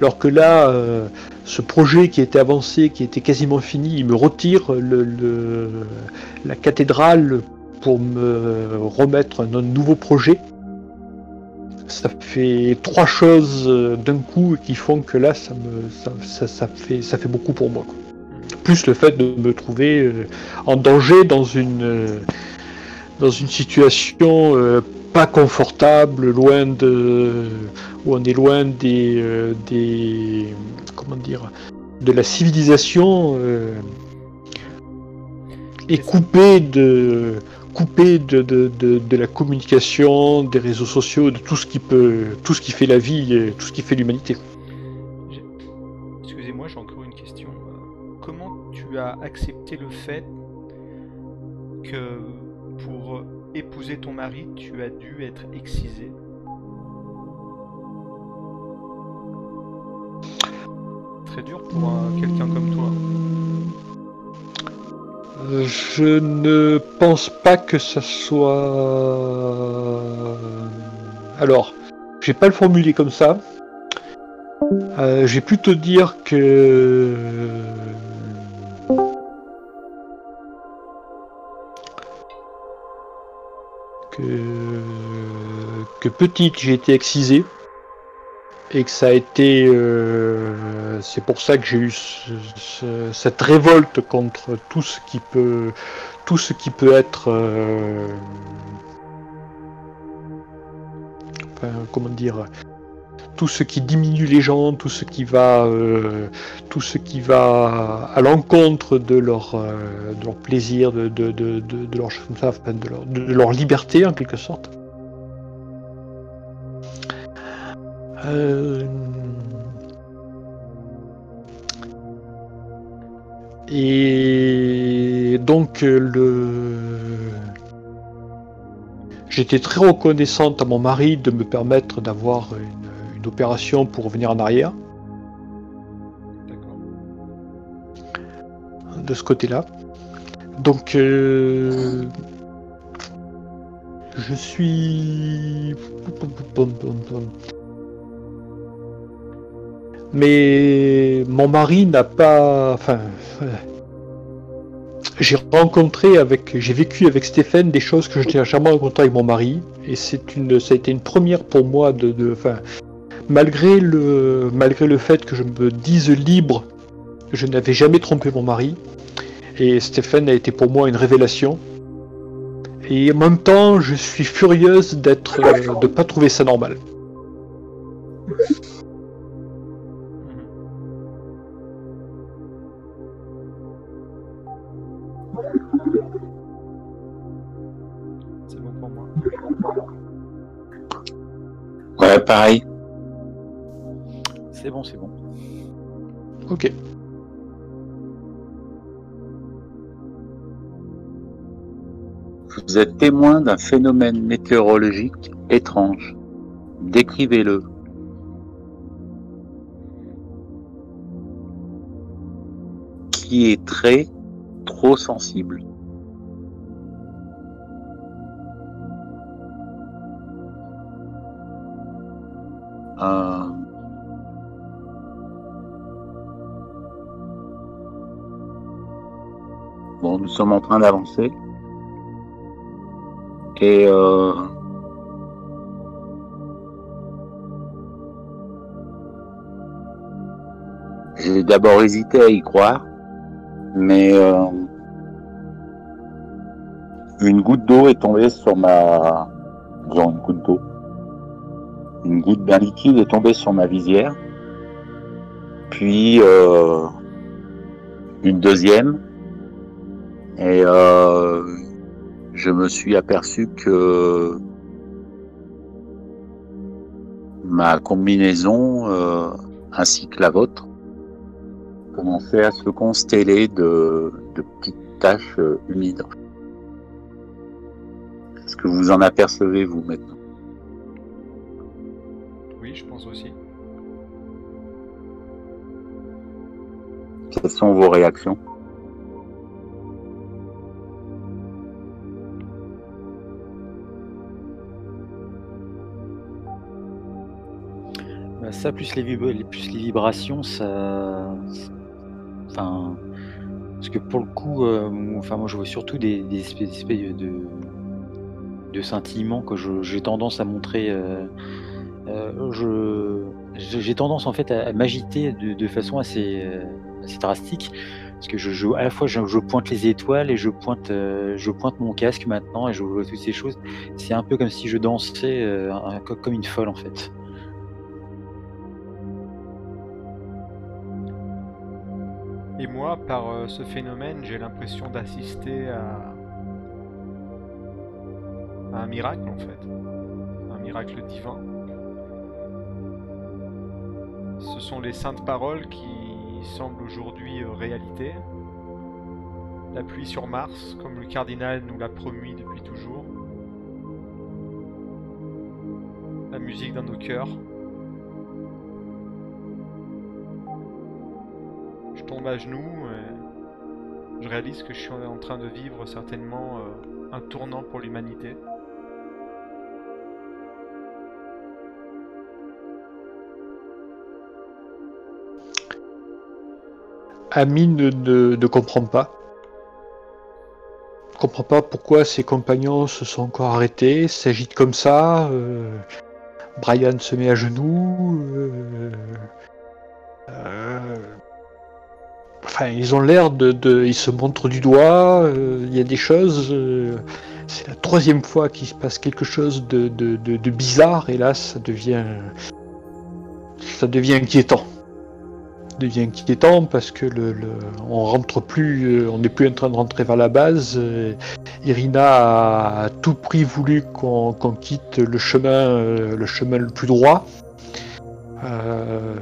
Alors 0.00 0.18
que 0.18 0.28
là, 0.28 0.68
euh, 0.68 1.06
ce 1.44 1.62
projet 1.62 2.08
qui 2.08 2.20
était 2.20 2.38
avancé, 2.38 2.90
qui 2.90 3.02
était 3.02 3.20
quasiment 3.20 3.60
fini, 3.60 3.94
il 3.96 4.06
me 4.06 4.14
retire 4.14 4.72
la 6.44 6.54
cathédrale 6.56 7.40
pour 7.80 7.98
me 7.98 8.76
remettre 8.80 9.42
un, 9.42 9.54
un 9.54 9.62
nouveau 9.62 9.94
projet. 9.94 10.38
Ça 11.86 12.10
fait 12.18 12.76
trois 12.82 13.06
choses 13.06 13.64
euh, 13.66 13.96
d'un 13.96 14.16
coup 14.16 14.56
qui 14.62 14.74
font 14.74 15.00
que 15.02 15.18
là, 15.18 15.34
ça 15.34 15.54
fait, 16.66 17.02
ça 17.02 17.18
fait 17.18 17.28
beaucoup 17.28 17.52
pour 17.52 17.70
moi. 17.70 17.84
Plus 18.64 18.86
le 18.86 18.94
fait 18.94 19.16
de 19.16 19.34
me 19.38 19.52
trouver 19.52 20.00
euh, 20.00 20.26
en 20.64 20.76
danger 20.76 21.24
dans 21.24 21.44
une, 21.44 22.20
dans 23.24 23.30
une 23.30 23.48
situation 23.48 24.54
euh, 24.54 24.82
pas 25.14 25.26
confortable, 25.26 26.30
loin 26.30 26.66
de 26.66 27.48
où 28.04 28.14
on 28.14 28.22
est 28.22 28.34
loin 28.34 28.66
des, 28.66 29.14
euh, 29.16 29.54
des 29.66 30.48
comment 30.94 31.16
dire 31.16 31.50
de 32.02 32.12
la 32.12 32.22
civilisation 32.22 33.38
euh, 33.38 33.80
et 35.88 35.96
coupé 35.96 36.60
de 36.60 37.36
coupé 37.72 38.18
de, 38.18 38.42
de, 38.42 38.70
de, 38.78 39.16
la 39.16 39.26
communication, 39.26 40.44
des 40.44 40.58
réseaux 40.58 40.84
sociaux, 40.98 41.30
de 41.30 41.38
tout 41.38 41.56
ce 41.56 41.64
qui 41.64 41.78
peut 41.78 42.36
tout 42.44 42.52
ce 42.52 42.60
qui 42.60 42.72
fait 42.72 42.86
la 42.86 42.98
vie 42.98 43.52
tout 43.58 43.66
ce 43.68 43.72
qui 43.72 43.80
fait 43.80 43.94
l'humanité. 43.94 44.36
Excusez-moi, 46.24 46.66
j'ai 46.68 46.78
encore 46.78 47.02
une 47.02 47.14
question. 47.14 47.48
Comment 48.20 48.52
tu 48.70 48.98
as 48.98 49.16
accepté 49.22 49.78
le 49.78 49.88
fait 49.88 50.24
que 51.84 52.43
épouser 53.54 53.98
ton 53.98 54.12
mari, 54.12 54.46
tu 54.56 54.82
as 54.82 54.90
dû 54.90 55.22
être 55.24 55.42
excisé 55.54 56.10
Très 61.26 61.42
dur 61.42 61.60
pour 61.68 61.88
un- 61.88 62.20
quelqu'un 62.20 62.46
comme 62.46 62.70
toi. 62.74 62.84
Euh, 65.50 65.64
Je 65.64 66.18
ne 66.20 66.78
pense 66.98 67.28
pas 67.28 67.56
que 67.56 67.78
ça 67.78 68.00
soit. 68.00 70.00
Alors, 71.40 71.74
je 72.20 72.32
pas 72.32 72.46
le 72.46 72.52
formuler 72.52 72.92
comme 72.92 73.10
ça. 73.10 73.38
Euh, 74.98 75.26
je 75.26 75.34
vais 75.34 75.40
plutôt 75.40 75.74
dire 75.74 76.16
que. 76.24 77.12
Que, 84.16 86.08
petite 86.08 86.58
j'ai 86.60 86.74
été 86.74 86.92
excisé. 86.94 87.44
Et 88.70 88.82
que 88.82 88.90
ça 88.90 89.08
a 89.08 89.12
été 89.12 89.66
euh, 89.68 91.00
c'est 91.00 91.22
pour 91.24 91.40
ça 91.40 91.58
que 91.58 91.64
j'ai 91.66 91.78
eu 91.78 91.90
ce- 91.90 92.32
ce- 92.56 93.12
cette 93.12 93.40
révolte 93.42 94.00
contre 94.00 94.56
tout 94.70 94.82
ce 94.82 94.98
qui 95.06 95.20
peut 95.20 95.70
tout 96.24 96.38
ce 96.38 96.54
qui 96.54 96.70
peut 96.70 96.92
être 96.94 97.28
euh, 97.28 98.08
comment 101.92 102.08
dire 102.08 102.46
tout 103.36 103.48
ce 103.48 103.62
qui 103.62 103.80
diminue 103.80 104.26
les 104.26 104.40
gens 104.40 104.72
tout 104.72 104.88
ce 104.88 105.04
qui 105.04 105.24
va 105.24 105.64
euh, 105.64 106.28
tout 106.68 106.80
ce 106.80 106.98
qui 106.98 107.20
va 107.20 108.10
à 108.14 108.20
l'encontre 108.20 108.98
de 108.98 109.16
leur 109.16 109.54
euh, 109.54 110.12
de 110.18 110.24
leur 110.24 110.36
plaisir 110.36 110.92
de 110.92 111.08
de, 111.08 111.32
leur 111.96 112.08
de 113.06 113.32
leur, 113.32 113.52
liberté 113.52 114.06
en 114.06 114.12
quelque 114.12 114.36
sorte. 114.36 114.70
Euh, 118.24 118.84
Et 123.68 125.38
donc 125.40 125.80
le 125.80 127.30
j'étais 129.30 129.58
très 129.58 129.80
reconnaissante 129.84 130.60
à 130.60 130.64
mon 130.64 130.78
mari 130.78 131.16
de 131.16 131.30
me 131.30 131.44
permettre 131.44 132.00
d'avoir 132.00 132.50
une, 132.56 132.83
une 133.24 133.28
opération 133.28 133.86
pour 133.86 134.04
revenir 134.04 134.30
en 134.30 134.38
arrière. 134.38 134.72
De 139.06 139.14
ce 139.14 139.22
côté-là. 139.22 139.64
Donc 140.62 140.94
euh, 140.94 142.04
je 144.16 144.34
suis 144.34 145.74
mais 150.12 151.24
mon 151.28 151.48
mari 151.48 151.86
n'a 151.86 152.04
pas 152.04 152.72
enfin 152.74 153.00
euh, 153.42 153.46
j'ai 155.18 155.36
rencontré 155.52 156.18
avec 156.18 156.56
j'ai 156.58 156.72
vécu 156.72 157.06
avec 157.06 157.24
Stéphane 157.24 157.70
des 157.70 157.80
choses 157.80 158.06
que 158.06 158.22
je 158.22 158.28
n'ai 158.28 158.44
jamais 158.44 158.70
rencontrées 158.70 159.02
avec 159.04 159.14
mon 159.14 159.24
mari. 159.24 159.60
Et 159.86 159.96
c'est 159.96 160.36
une 160.36 160.60
ça 160.60 160.74
a 160.74 160.76
été 160.76 160.92
une 160.92 161.00
première 161.00 161.42
pour 161.42 161.64
moi 161.64 161.92
de, 161.92 162.12
de 162.12 162.32
enfin 162.32 162.60
malgré 163.28 163.80
le 163.80 164.50
malgré 164.52 164.86
le 164.86 164.98
fait 164.98 165.24
que 165.24 165.34
je 165.36 165.42
me 165.42 165.70
dise 165.70 166.10
libre 166.10 166.64
je 167.32 167.46
n'avais 167.46 167.72
jamais 167.72 167.98
trompé 167.98 168.30
mon 168.32 168.42
mari 168.42 168.74
et 169.58 169.80
Stéphane 169.80 170.28
a 170.28 170.32
été 170.32 170.50
pour 170.52 170.70
moi 170.70 170.88
une 170.88 170.96
révélation 170.96 171.58
et 172.88 173.12
en 173.12 173.16
même 173.16 173.38
temps 173.38 173.80
je 173.80 173.94
suis 173.94 174.24
furieuse 174.24 174.96
d'être 174.96 175.40
euh, 175.40 175.74
de 175.80 175.86
pas 175.86 176.04
trouver 176.04 176.28
ça 176.28 176.44
normal. 176.44 176.76
C'est 188.48 188.58
moi. 188.60 188.90
Ouais, 191.98 192.20
pareil. 192.20 192.64
C'est 194.64 194.70
bon, 194.70 194.82
c'est 194.82 194.96
bon. 194.96 195.10
ok 196.48 196.72
Vous 202.66 202.78
êtes 202.78 202.96
témoin 202.96 203.42
d'un 203.42 203.58
phénomène 203.58 204.24
météorologique 204.24 205.30
étrange. 205.50 206.16
Décrivez-le. 206.80 207.62
Qui 213.10 213.52
est 213.52 213.62
très, 213.66 214.08
trop 214.64 214.96
sensible. 214.96 215.62
Euh, 223.02 223.63
nous 230.24 230.30
sommes 230.30 230.52
en 230.52 230.60
train 230.60 230.80
d'avancer. 230.80 231.30
Et 233.60 233.86
euh, 233.86 234.32
j'ai 241.16 241.44
d'abord 241.44 241.82
hésité 241.82 242.20
à 242.20 242.28
y 242.28 242.40
croire, 242.40 242.84
mais 243.74 244.12
euh, 244.12 244.46
une 247.20 247.42
goutte 247.42 247.64
d'eau 247.66 247.88
est 247.88 248.00
tombée 248.00 248.28
sur 248.28 248.56
ma, 248.56 249.28
disons 249.88 250.10
une 250.10 250.18
goutte 250.18 250.42
d'eau, 250.44 250.60
une 252.04 252.20
goutte 252.20 252.44
d'un 252.44 252.58
liquide 252.58 252.98
est 252.98 253.10
tombée 253.10 253.34
sur 253.34 253.52
ma 253.52 253.66
visière, 253.66 254.14
puis 255.70 256.20
euh, 256.22 256.86
une 258.22 258.40
deuxième, 258.40 258.98
et 260.38 260.62
euh, 260.64 261.46
je 262.32 262.50
me 262.50 262.68
suis 262.68 262.96
aperçu 262.96 263.48
que 263.48 264.36
ma 267.44 267.78
combinaison, 267.78 268.88
euh, 268.88 269.30
ainsi 269.72 270.08
que 270.08 270.20
la 270.20 270.30
vôtre, 270.30 270.66
commençait 271.94 272.44
à 272.44 272.50
se 272.50 272.68
consteller 272.70 273.46
de, 273.48 274.12
de 274.34 274.42
petites 274.42 274.98
taches 274.98 275.38
euh, 275.38 275.58
humides. 275.68 276.02
Est-ce 278.44 278.56
que 278.56 278.66
vous 278.66 278.90
en 278.90 279.00
apercevez, 279.00 279.64
vous, 279.64 279.82
maintenant? 279.82 280.16
Oui, 282.60 282.74
je 282.74 282.84
pense 282.84 283.06
aussi. 283.06 283.32
Quelles 287.30 287.50
sont 287.50 287.72
vos 287.74 287.90
réactions? 287.90 288.36
Plus 298.72 298.94
les, 298.96 299.02
vibrations, 299.02 300.42
ça. 300.42 301.34
Enfin. 302.48 302.96
Parce 303.84 303.92
que 303.92 303.98
pour 303.98 304.20
le 304.20 304.26
coup, 304.26 304.64
euh, 304.64 304.90
enfin, 305.18 305.36
moi 305.36 305.46
je 305.46 305.56
vois 305.56 305.66
surtout 305.66 305.98
des, 305.98 306.24
espèces, 306.32 306.86
de, 306.86 307.42
de 308.72 308.80
scintillements 308.80 309.42
que 309.42 309.56
j'ai 309.82 310.00
tendance 310.00 310.40
à 310.40 310.46
montrer. 310.46 310.88
euh, 310.88 311.26
euh, 312.08 313.24
j'ai 313.56 313.94
tendance 313.94 314.26
en 314.26 314.32
fait 314.32 314.50
à, 314.50 314.72
m'agiter 314.72 315.32
de, 315.32 315.68
façon 315.68 315.98
assez, 315.98 316.48
drastique. 317.20 317.70
Parce 318.14 318.26
que 318.26 318.38
je, 318.38 318.52
je- 318.52 318.72
à 318.72 318.84
la 318.84 318.88
fois 318.88 319.06
je, 319.06 319.38
pointe 319.38 319.68
les 319.68 319.86
étoiles 319.86 320.30
et 320.30 320.38
je 320.38 320.48
pointe, 320.48 320.88
je 320.88 321.50
pointe 321.50 321.78
mon 321.78 321.92
casque 321.92 322.26
maintenant 322.26 322.68
et 322.68 322.72
je 322.72 322.82
vois 322.82 323.04
toutes 323.04 323.18
ces 323.18 323.32
choses. 323.32 323.58
C'est 323.98 324.14
un 324.14 324.22
peu 324.22 324.38
comme 324.38 324.48
si 324.48 324.66
je 324.66 324.78
dansais 324.78 325.46
comme 326.22 326.32
une 326.32 326.44
folle 326.44 326.70
en 326.70 326.74
fait. 326.74 327.12
Et 332.64 332.66
moi, 332.66 332.96
par 332.96 333.28
euh, 333.28 333.46
ce 333.46 333.62
phénomène, 333.62 334.24
j'ai 334.24 334.38
l'impression 334.38 334.88
d'assister 334.88 335.68
à... 335.68 336.14
un 338.72 338.86
miracle 338.86 339.28
en 339.28 339.36
fait. 339.36 339.58
Un 340.50 340.58
miracle 340.62 341.02
divin. 341.02 341.36
Ce 344.38 344.60
sont 344.60 344.80
les 344.80 344.94
saintes 344.94 345.26
paroles 345.26 345.68
qui 345.68 345.84
semblent 346.56 346.82
aujourd'hui 346.84 347.42
euh, 347.42 347.50
réalité. 347.50 348.14
La 349.74 349.82
pluie 349.82 350.06
sur 350.06 350.26
Mars, 350.26 350.74
comme 350.82 350.98
le 350.98 351.04
cardinal 351.04 351.62
nous 351.66 351.78
l'a 351.78 351.90
promis 351.90 352.34
depuis 352.34 352.62
toujours. 352.62 353.04
La 356.32 356.38
musique 356.38 356.72
dans 356.72 356.82
nos 356.82 356.96
cœurs. 356.96 357.28
Je 362.04 362.08
tombe 362.10 362.26
à 362.26 362.36
genoux 362.36 362.86
et 364.20 364.22
je 364.22 364.28
réalise 364.28 364.62
que 364.62 364.74
je 364.74 364.78
suis 364.78 364.90
en 364.90 365.16
train 365.16 365.38
de 365.38 365.46
vivre 365.46 365.86
certainement 365.86 366.58
euh, 366.58 367.16
un 367.16 367.20
tournant 367.20 367.62
pour 367.62 367.80
l'humanité. 367.80 368.36
Amine 377.30 377.76
ne, 377.76 378.46
comprend 378.46 378.82
pas. 378.82 379.10
Ne 381.14 381.18
comprend 381.18 381.42
pas 381.42 381.62
pourquoi 381.62 382.04
ses 382.04 382.22
compagnons 382.22 382.86
se 382.86 383.06
sont 383.06 383.22
encore 383.22 383.54
arrêtés, 383.54 384.08
s'agitent 384.08 384.54
comme 384.54 384.74
ça. 384.74 385.28
euh, 385.28 385.78
Brian 386.60 386.98
se 386.98 387.16
met 387.16 387.30
à 387.30 387.34
genoux. 387.34 388.20
euh, 388.36 388.92
euh, 390.28 390.96
enfin, 392.44 392.68
ils 392.68 392.94
ont 392.94 393.00
l'air 393.00 393.30
de, 393.30 393.84
Ils 393.84 393.94
se 393.94 394.10
montrent 394.10 394.48
du 394.48 394.60
doigt. 394.60 395.22
euh, 395.24 395.64
Il 395.66 395.76
y 395.76 395.80
a 395.80 395.84
des 395.84 395.96
choses. 395.96 396.48
euh, 396.52 396.96
c'est 397.46 397.68
la 397.68 397.74
troisième 397.74 398.22
fois 398.22 398.48
qu'il 398.48 398.66
se 398.66 398.74
passe 398.74 398.98
quelque 398.98 399.24
chose 399.24 399.66
de, 399.68 399.88
de- 399.88 400.16
de- 400.16 400.50
bizarre 400.50 401.10
et 401.10 401.16
là, 401.18 401.34
ça 401.34 401.58
devient. 401.58 402.04
Ça 403.60 403.86
devient 403.86 404.14
inquiétant 404.14 404.64
devient 405.80 406.02
inquiétant 406.02 406.66
parce 406.66 406.92
que 406.92 407.04
le, 407.04 407.34
on 407.90 408.04
rentre 408.04 408.40
plus, 408.40 408.84
euh, 409.00 409.10
on 409.10 409.18
n'est 409.18 409.28
plus 409.28 409.48
en 409.48 409.52
train 409.52 409.68
de 409.68 409.74
rentrer 409.74 410.04
vers 410.04 410.14
la 410.14 410.28
base. 410.28 410.80
Irina 411.64 412.04
a 412.06 412.84
à 412.84 412.88
tout 412.90 413.14
prix 413.14 413.42
voulu 413.42 413.82
qu'on 413.92 414.32
quitte 414.60 414.98
le 414.98 415.18
chemin, 415.18 415.82
le 416.14 416.26
chemin 416.26 416.58
le 416.58 416.68
plus 416.68 416.86
droit. 416.86 417.26
Euh, 418.44 419.16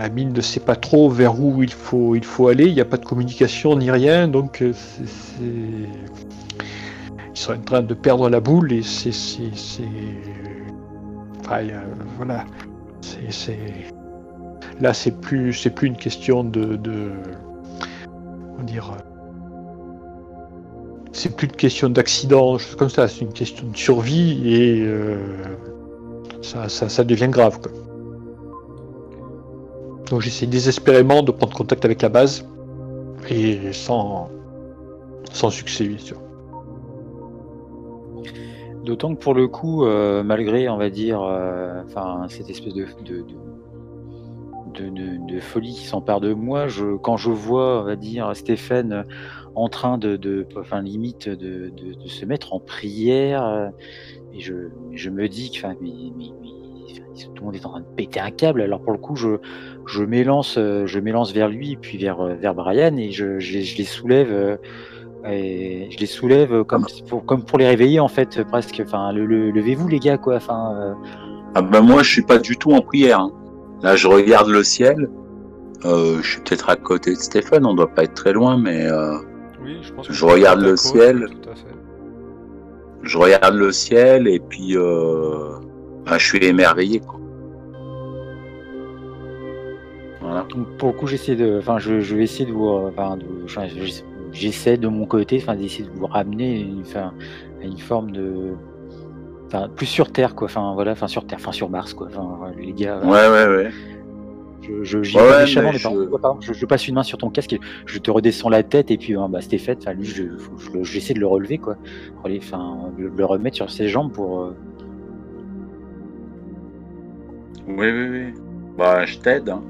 Amine 0.00 0.32
ne 0.32 0.40
sait 0.40 0.60
pas 0.60 0.76
trop 0.76 1.10
vers 1.10 1.38
où 1.38 1.62
il 1.62 1.72
faut, 1.72 2.14
il 2.14 2.24
faut 2.24 2.48
aller. 2.48 2.66
Il 2.66 2.74
n'y 2.74 2.80
a 2.80 2.86
pas 2.86 2.96
de 2.96 3.04
communication 3.04 3.76
ni 3.76 3.90
rien, 3.90 4.28
donc 4.28 4.62
euh, 4.62 4.72
ils 5.40 5.86
sont 7.34 7.52
en 7.52 7.60
train 7.60 7.82
de 7.82 7.92
perdre 7.92 8.30
la 8.30 8.40
boule 8.40 8.72
et 8.72 8.82
c'est, 8.82 9.10
voilà, 12.16 12.44
c'est, 13.30 13.58
Là, 14.80 14.94
c'est 14.94 15.20
plus, 15.20 15.52
c'est 15.52 15.70
plus 15.70 15.88
une 15.88 15.96
question 15.96 16.42
de, 16.42 16.78
comment 18.56 18.64
dire, 18.64 18.96
c'est 21.12 21.36
plus 21.36 21.48
une 21.48 21.52
question 21.56 21.90
d'accident, 21.90 22.56
comme 22.78 22.88
ça. 22.88 23.06
C'est 23.06 23.20
une 23.20 23.32
question 23.34 23.68
de 23.68 23.76
survie 23.76 24.54
et 24.54 24.82
euh, 24.86 25.18
ça, 26.40 26.70
ça, 26.70 26.88
ça 26.88 27.04
devient 27.04 27.28
grave. 27.28 27.60
Quoi. 27.60 27.89
Donc, 30.10 30.20
j'essaie 30.20 30.46
désespérément 30.46 31.22
de 31.22 31.30
prendre 31.30 31.54
contact 31.54 31.84
avec 31.84 32.02
la 32.02 32.08
base 32.08 32.44
et 33.28 33.72
sans, 33.72 34.28
sans 35.32 35.50
succès, 35.50 35.86
bien 35.86 35.98
sûr. 35.98 36.20
D'autant 38.84 39.14
que 39.14 39.20
pour 39.20 39.34
le 39.34 39.46
coup, 39.46 39.84
euh, 39.84 40.24
malgré, 40.24 40.68
on 40.68 40.76
va 40.76 40.90
dire, 40.90 41.22
euh, 41.22 41.82
cette 42.28 42.50
espèce 42.50 42.74
de, 42.74 42.86
de, 43.04 43.24
de, 45.28 45.40
folie 45.40 45.74
qui 45.74 45.84
s'empare 45.86 46.20
de 46.20 46.32
moi, 46.32 46.66
je, 46.66 46.96
quand 46.96 47.16
je 47.16 47.30
vois, 47.30 47.82
on 47.82 47.84
va 47.84 47.94
dire, 47.94 48.34
Stéphane 48.34 49.04
en 49.54 49.68
train 49.68 49.96
de, 49.96 50.46
enfin, 50.56 50.82
limite, 50.82 51.28
de, 51.28 51.72
se 52.06 52.24
mettre 52.24 52.52
en 52.52 52.58
prière, 52.58 53.44
euh, 53.44 53.68
je, 54.36 54.70
je 54.92 55.10
me 55.10 55.28
dis 55.28 55.52
que, 55.52 55.58
tout 57.14 57.30
le 57.40 57.44
monde 57.44 57.54
est 57.56 57.66
en 57.66 57.70
train 57.70 57.80
de 57.80 57.86
péter 57.96 58.20
un 58.20 58.30
câble. 58.30 58.62
Alors 58.62 58.80
pour 58.80 58.92
le 58.92 58.98
coup, 58.98 59.16
je, 59.16 59.38
je 59.86 60.02
m'élance, 60.04 60.56
euh, 60.58 60.86
je 60.86 60.98
m'élance 61.00 61.32
vers 61.32 61.48
lui, 61.48 61.76
puis 61.80 61.98
vers, 61.98 62.20
euh, 62.20 62.34
vers 62.34 62.54
Brian, 62.54 62.96
et 62.96 63.10
je, 63.10 63.38
je, 63.38 63.52
les- 63.54 63.62
je 63.64 63.76
les 63.78 63.84
soulève. 63.84 64.28
euh, 64.32 64.56
et 65.28 65.88
je 65.90 65.98
les 65.98 66.06
soulève 66.06 66.64
comme 66.64 66.86
pour, 67.08 67.26
comme 67.26 67.44
pour 67.44 67.58
les 67.58 67.68
réveiller 67.68 68.00
en 68.00 68.08
fait 68.08 68.42
presque. 68.44 68.80
Enfin, 68.84 69.12
le, 69.12 69.26
le- 69.26 69.50
levez-vous 69.50 69.86
les 69.86 69.98
gars 69.98 70.16
quoi. 70.16 70.36
Enfin, 70.36 70.74
euh, 70.74 70.94
Ah 71.54 71.60
ben 71.60 71.82
moi, 71.82 72.02
je 72.02 72.10
suis 72.10 72.22
pas 72.22 72.38
du 72.38 72.56
tout 72.56 72.72
en 72.72 72.80
prière. 72.80 73.20
hein. 73.20 73.32
Là, 73.82 73.96
je 73.96 74.08
regarde 74.08 74.48
le 74.48 74.62
ciel. 74.64 75.10
Euh, 75.84 76.20
je 76.22 76.30
suis 76.32 76.40
peut-être 76.40 76.70
à 76.70 76.76
côté 76.76 77.10
de 77.12 77.16
Stéphane, 77.18 77.66
on 77.66 77.74
doit 77.74 77.88
pas 77.94 78.04
être 78.04 78.14
très 78.14 78.32
loin, 78.32 78.56
mais 78.58 78.86
euh, 78.86 79.16
Oui, 79.62 79.76
je 79.82 79.92
pense 79.92 80.10
Je 80.10 80.24
que 80.24 80.30
regarde 80.30 80.60
le 80.62 80.76
ciel. 80.76 81.26
Tout 81.42 81.50
à 81.50 81.54
fait. 81.54 81.66
je 83.02 83.18
regarde 83.18 83.54
le 83.56 83.72
ciel 83.72 84.26
et 84.28 84.40
puis 84.40 84.76
euh, 84.76 85.54
bah, 86.06 86.18
je 86.18 86.26
suis 86.26 86.44
émerveillé. 86.44 87.00
Quoi. 87.00 87.18
Voilà. 90.20 90.46
Donc, 90.54 90.76
pour 90.76 90.88
le 90.88 90.94
coup, 90.94 91.06
j'essaie 91.06 91.36
de, 91.36 91.58
enfin, 91.58 91.78
je, 91.78 92.00
je 92.00 92.16
vais 92.16 92.24
essayer 92.24 92.46
de 92.46 92.52
vous, 92.52 92.68
euh, 92.68 92.90
enfin, 92.92 93.16
j'essaie 94.32 94.76
de 94.76 94.88
mon 94.88 95.06
côté, 95.06 95.38
enfin, 95.42 95.56
d'essayer 95.56 95.84
de 95.84 95.90
vous 95.90 96.06
ramener 96.06 96.60
une, 96.60 96.80
enfin, 96.82 97.12
à 97.62 97.64
une 97.64 97.78
forme 97.78 98.10
de, 98.12 98.52
enfin, 99.46 99.68
plus 99.74 99.86
sur 99.86 100.12
Terre, 100.12 100.34
quoi. 100.34 100.46
Enfin, 100.46 100.72
voilà, 100.74 100.92
enfin, 100.92 101.08
sur 101.08 101.26
Terre, 101.26 101.38
enfin, 101.40 101.52
sur 101.52 101.70
Mars, 101.70 101.94
quoi. 101.94 102.08
Enfin, 102.08 102.52
les 102.58 102.72
gars. 102.72 102.98
Ouais, 103.00 103.28
ouais, 103.28 103.46
ouais. 103.56 103.70
Je, 104.82 105.02
je, 105.02 105.18
Ouais, 105.18 105.40
méchamment, 105.40 105.70
mais 105.72 105.78
par 105.80 105.92
je- 105.94 105.98
contre, 106.04 106.20
pardon, 106.20 106.40
je, 106.42 106.52
je 106.52 106.66
passe 106.66 106.86
une 106.86 106.94
main 106.94 107.02
sur 107.02 107.18
ton 107.18 107.30
casque 107.30 107.54
et 107.54 107.60
je 107.86 107.98
te 107.98 108.10
redescends 108.10 108.50
la 108.50 108.62
tête 108.62 108.90
et 108.92 108.98
puis 108.98 109.14
hein, 109.16 109.28
bah, 109.28 109.40
c'était 109.40 109.58
fait. 109.58 109.78
Enfin, 109.80 109.94
lui, 109.94 110.04
je, 110.04 110.22
faut 110.38 110.52
que 110.52 110.84
je 110.84 110.92
j'essaie 110.92 111.14
de 111.14 111.18
le 111.18 111.26
relever, 111.26 111.58
quoi. 111.58 111.76
Enfin, 112.24 112.90
le, 112.96 113.08
le 113.08 113.24
remettre 113.24 113.56
sur 113.56 113.70
ses 113.70 113.88
jambes 113.88 114.12
pour. 114.12 114.42
euh, 114.42 114.54
Oui, 117.76 117.86
oui, 117.90 118.08
oui. 118.10 118.34
Bah, 118.78 119.04
je 119.04 119.18
t'aide. 119.18 119.48
Hein. 119.48 119.62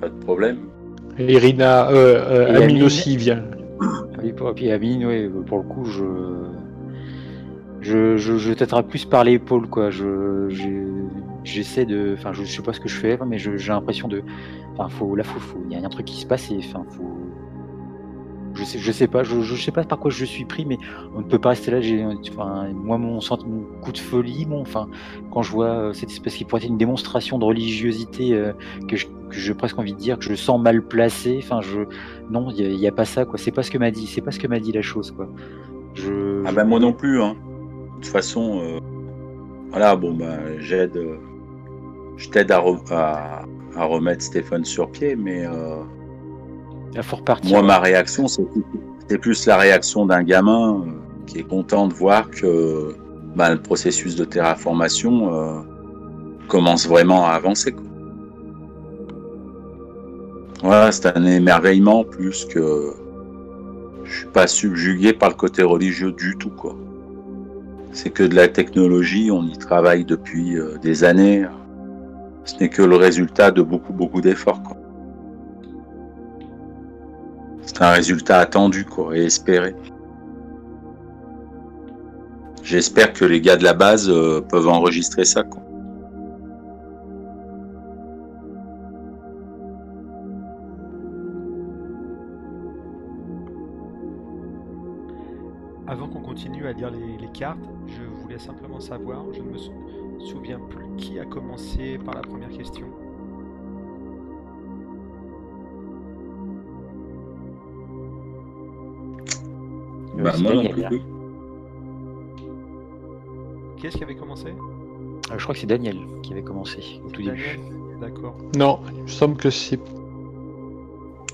Pas 0.00 0.08
de 0.08 0.18
problème. 0.20 0.58
Et 1.18 1.32
Irina, 1.34 1.88
euh, 1.90 1.94
euh, 1.94 2.46
Et 2.46 2.56
Amine 2.56 2.62
Amine- 2.70 2.82
aussi 2.84 3.16
vient. 3.16 3.42
Oui, 4.22 4.32
pour, 4.32 4.54
puis 4.54 4.70
Amine, 4.70 5.06
ouais, 5.06 5.30
pour 5.46 5.58
le 5.58 5.64
coup, 5.64 5.84
je. 5.84 6.04
Je, 7.82 8.16
je, 8.16 8.36
je 8.36 8.52
t'attrape 8.52 8.88
plus 8.88 9.04
par 9.04 9.22
l'épaule, 9.22 9.68
quoi. 9.68 9.90
Je, 9.90 10.48
je- 10.48 11.06
j'essaie 11.44 11.84
de. 11.84 12.14
Enfin, 12.18 12.32
je, 12.32 12.42
sais 12.44 12.62
pas 12.62 12.72
ce 12.72 12.80
que 12.80 12.88
je 12.88 12.96
fais, 12.96 13.18
mais 13.26 13.38
je- 13.38 13.56
j'ai 13.56 13.72
l'impression 13.72 14.08
de. 14.08 14.22
Enfin, 14.76 14.88
faut, 14.88 15.14
là, 15.14 15.22
faut, 15.22 15.38
faut, 15.38 15.58
il 15.70 15.76
y 15.78 15.80
a 15.80 15.84
un 15.86 15.88
truc 15.88 16.06
qui 16.06 16.16
se 16.20 16.26
passe 16.26 16.50
et, 16.50 16.58
enfin, 16.58 16.84
faut. 16.90 17.16
Je 18.56 18.64
sais, 18.64 18.78
je 18.78 18.92
sais 18.92 19.06
pas, 19.06 19.22
je, 19.22 19.54
sais 19.54 19.70
pas 19.70 19.84
par 19.84 19.98
quoi 19.98 20.10
je 20.10 20.24
suis 20.24 20.44
pris, 20.44 20.64
mais 20.64 20.78
on 21.14 21.20
ne 21.20 21.24
peut 21.24 21.38
pas 21.38 21.50
rester 21.50 21.70
là. 21.70 21.80
J'ai, 21.80 22.04
enfin, 22.32 22.68
moi, 22.72 22.96
mon, 22.96 23.20
coup 23.82 23.92
de 23.92 23.98
folie, 23.98 24.46
enfin, 24.50 24.88
quand 25.30 25.42
je 25.42 25.52
vois 25.52 25.66
euh, 25.66 25.92
cette 25.92 26.10
espèce 26.10 26.36
qui 26.36 26.44
pourrait 26.44 26.62
être 26.62 26.68
une 26.68 26.78
démonstration 26.78 27.38
de 27.38 27.44
religiosité 27.44 28.32
euh, 28.32 28.52
que 28.88 28.96
je, 28.96 29.06
j'ai 29.30 29.54
presque 29.54 29.78
envie 29.78 29.92
de 29.92 29.98
dire 29.98 30.18
que 30.18 30.24
je 30.24 30.34
sens 30.34 30.60
mal 30.60 30.82
placé. 30.82 31.38
Enfin, 31.42 31.60
je, 31.60 31.82
non, 32.30 32.50
il 32.50 32.76
n'y 32.76 32.88
a, 32.88 32.92
pas 32.92 33.04
ça, 33.04 33.26
quoi. 33.26 33.38
C'est 33.38 33.52
pas 33.52 33.62
ce 33.62 33.70
que 33.70 33.78
m'a 33.78 33.90
dit, 33.90 34.06
c'est 34.06 34.22
pas 34.22 34.30
ce 34.30 34.38
que 34.38 34.46
m'a 34.46 34.58
dit 34.58 34.72
la 34.72 34.82
chose, 34.82 35.10
quoi. 35.10 35.28
Ah 36.44 36.52
bah 36.52 36.64
moi 36.64 36.78
non 36.78 36.92
plus. 36.92 37.22
Hein. 37.22 37.36
De 37.96 38.02
toute 38.02 38.06
façon, 38.06 38.60
euh, 38.62 38.80
voilà, 39.70 39.96
bon 39.96 40.12
bah 40.12 40.58
j'aide, 40.58 41.00
je 42.16 42.28
t'aide 42.28 42.52
à, 42.52 42.62
à 43.74 43.84
remettre 43.84 44.22
Stéphane 44.22 44.64
sur 44.64 44.90
pied, 44.90 45.16
mais 45.16 45.46
moi 47.44 47.62
ma 47.62 47.78
réaction 47.78 48.26
c'est 49.08 49.18
plus 49.18 49.46
la 49.46 49.56
réaction 49.56 50.06
d'un 50.06 50.22
gamin 50.22 50.80
euh, 50.80 50.90
qui 51.26 51.38
est 51.38 51.48
content 51.48 51.86
de 51.86 51.94
voir 51.94 52.30
que 52.30 52.94
bah, 53.34 53.52
le 53.52 53.60
processus 53.60 54.16
de 54.16 54.24
terraformation 54.24 55.32
euh, 55.32 55.60
commence 56.48 56.88
vraiment 56.88 57.26
à 57.26 57.30
avancer. 57.30 57.74
Voilà, 60.62 60.90
c'est 60.90 61.06
un 61.16 61.24
émerveillement 61.24 62.02
plus 62.02 62.46
que 62.46 62.94
je 64.04 64.18
suis 64.18 64.28
pas 64.28 64.46
subjugué 64.46 65.12
par 65.12 65.30
le 65.30 65.34
côté 65.34 65.62
religieux 65.62 66.12
du 66.12 66.36
tout. 66.38 66.52
C'est 67.92 68.10
que 68.10 68.22
de 68.22 68.34
la 68.34 68.48
technologie, 68.48 69.30
on 69.30 69.42
y 69.44 69.56
travaille 69.58 70.04
depuis 70.04 70.56
euh, 70.56 70.78
des 70.78 71.04
années. 71.04 71.44
Ce 72.44 72.56
n'est 72.58 72.68
que 72.68 72.82
le 72.82 72.96
résultat 72.96 73.50
de 73.50 73.62
beaucoup 73.62 73.92
beaucoup 73.92 74.20
d'efforts. 74.20 74.62
Un 77.78 77.90
résultat 77.90 78.38
attendu 78.38 78.84
quoi 78.84 79.16
et 79.16 79.24
espéré. 79.24 79.74
J'espère 82.62 83.12
que 83.12 83.24
les 83.24 83.40
gars 83.40 83.56
de 83.56 83.64
la 83.64 83.74
base 83.74 84.08
euh, 84.08 84.40
peuvent 84.40 84.68
enregistrer 84.68 85.24
ça 85.24 85.42
quoi. 85.42 85.62
Avant 95.86 96.08
qu'on 96.08 96.20
continue 96.20 96.66
à 96.66 96.72
lire 96.72 96.90
les, 96.90 97.28
cartes, 97.32 97.68
je 97.86 98.02
voulais 98.02 98.38
simplement 98.38 98.80
savoir, 98.80 99.24
je 99.32 99.40
ne 99.40 99.50
me 99.50 99.58
sou- 99.58 99.72
souviens 100.18 100.58
plus 100.58 100.86
qui 100.96 101.18
a 101.20 101.24
commencé 101.24 101.98
par 101.98 102.14
la 102.14 102.22
première 102.22 102.48
question. 102.48 102.86
Bah, 110.16 110.32
moi 110.40 110.54
non 110.54 110.68
plus. 110.68 111.00
Qui 113.78 113.86
est-ce 113.86 113.96
qui 113.98 114.04
avait 114.04 114.14
commencé 114.14 114.46
Euh, 114.48 115.34
je 115.36 115.42
crois 115.42 115.54
que 115.54 115.60
c'est 115.60 115.66
Daniel 115.66 115.96
qui 116.22 116.32
avait 116.32 116.42
commencé 116.42 117.00
au 117.06 117.10
tout 117.10 117.22
début. 117.22 117.60
D'accord. 118.00 118.34
Non, 118.56 118.80
il 118.96 119.02
me 119.02 119.08
semble 119.08 119.36
que 119.36 119.50
c'est. 119.50 119.78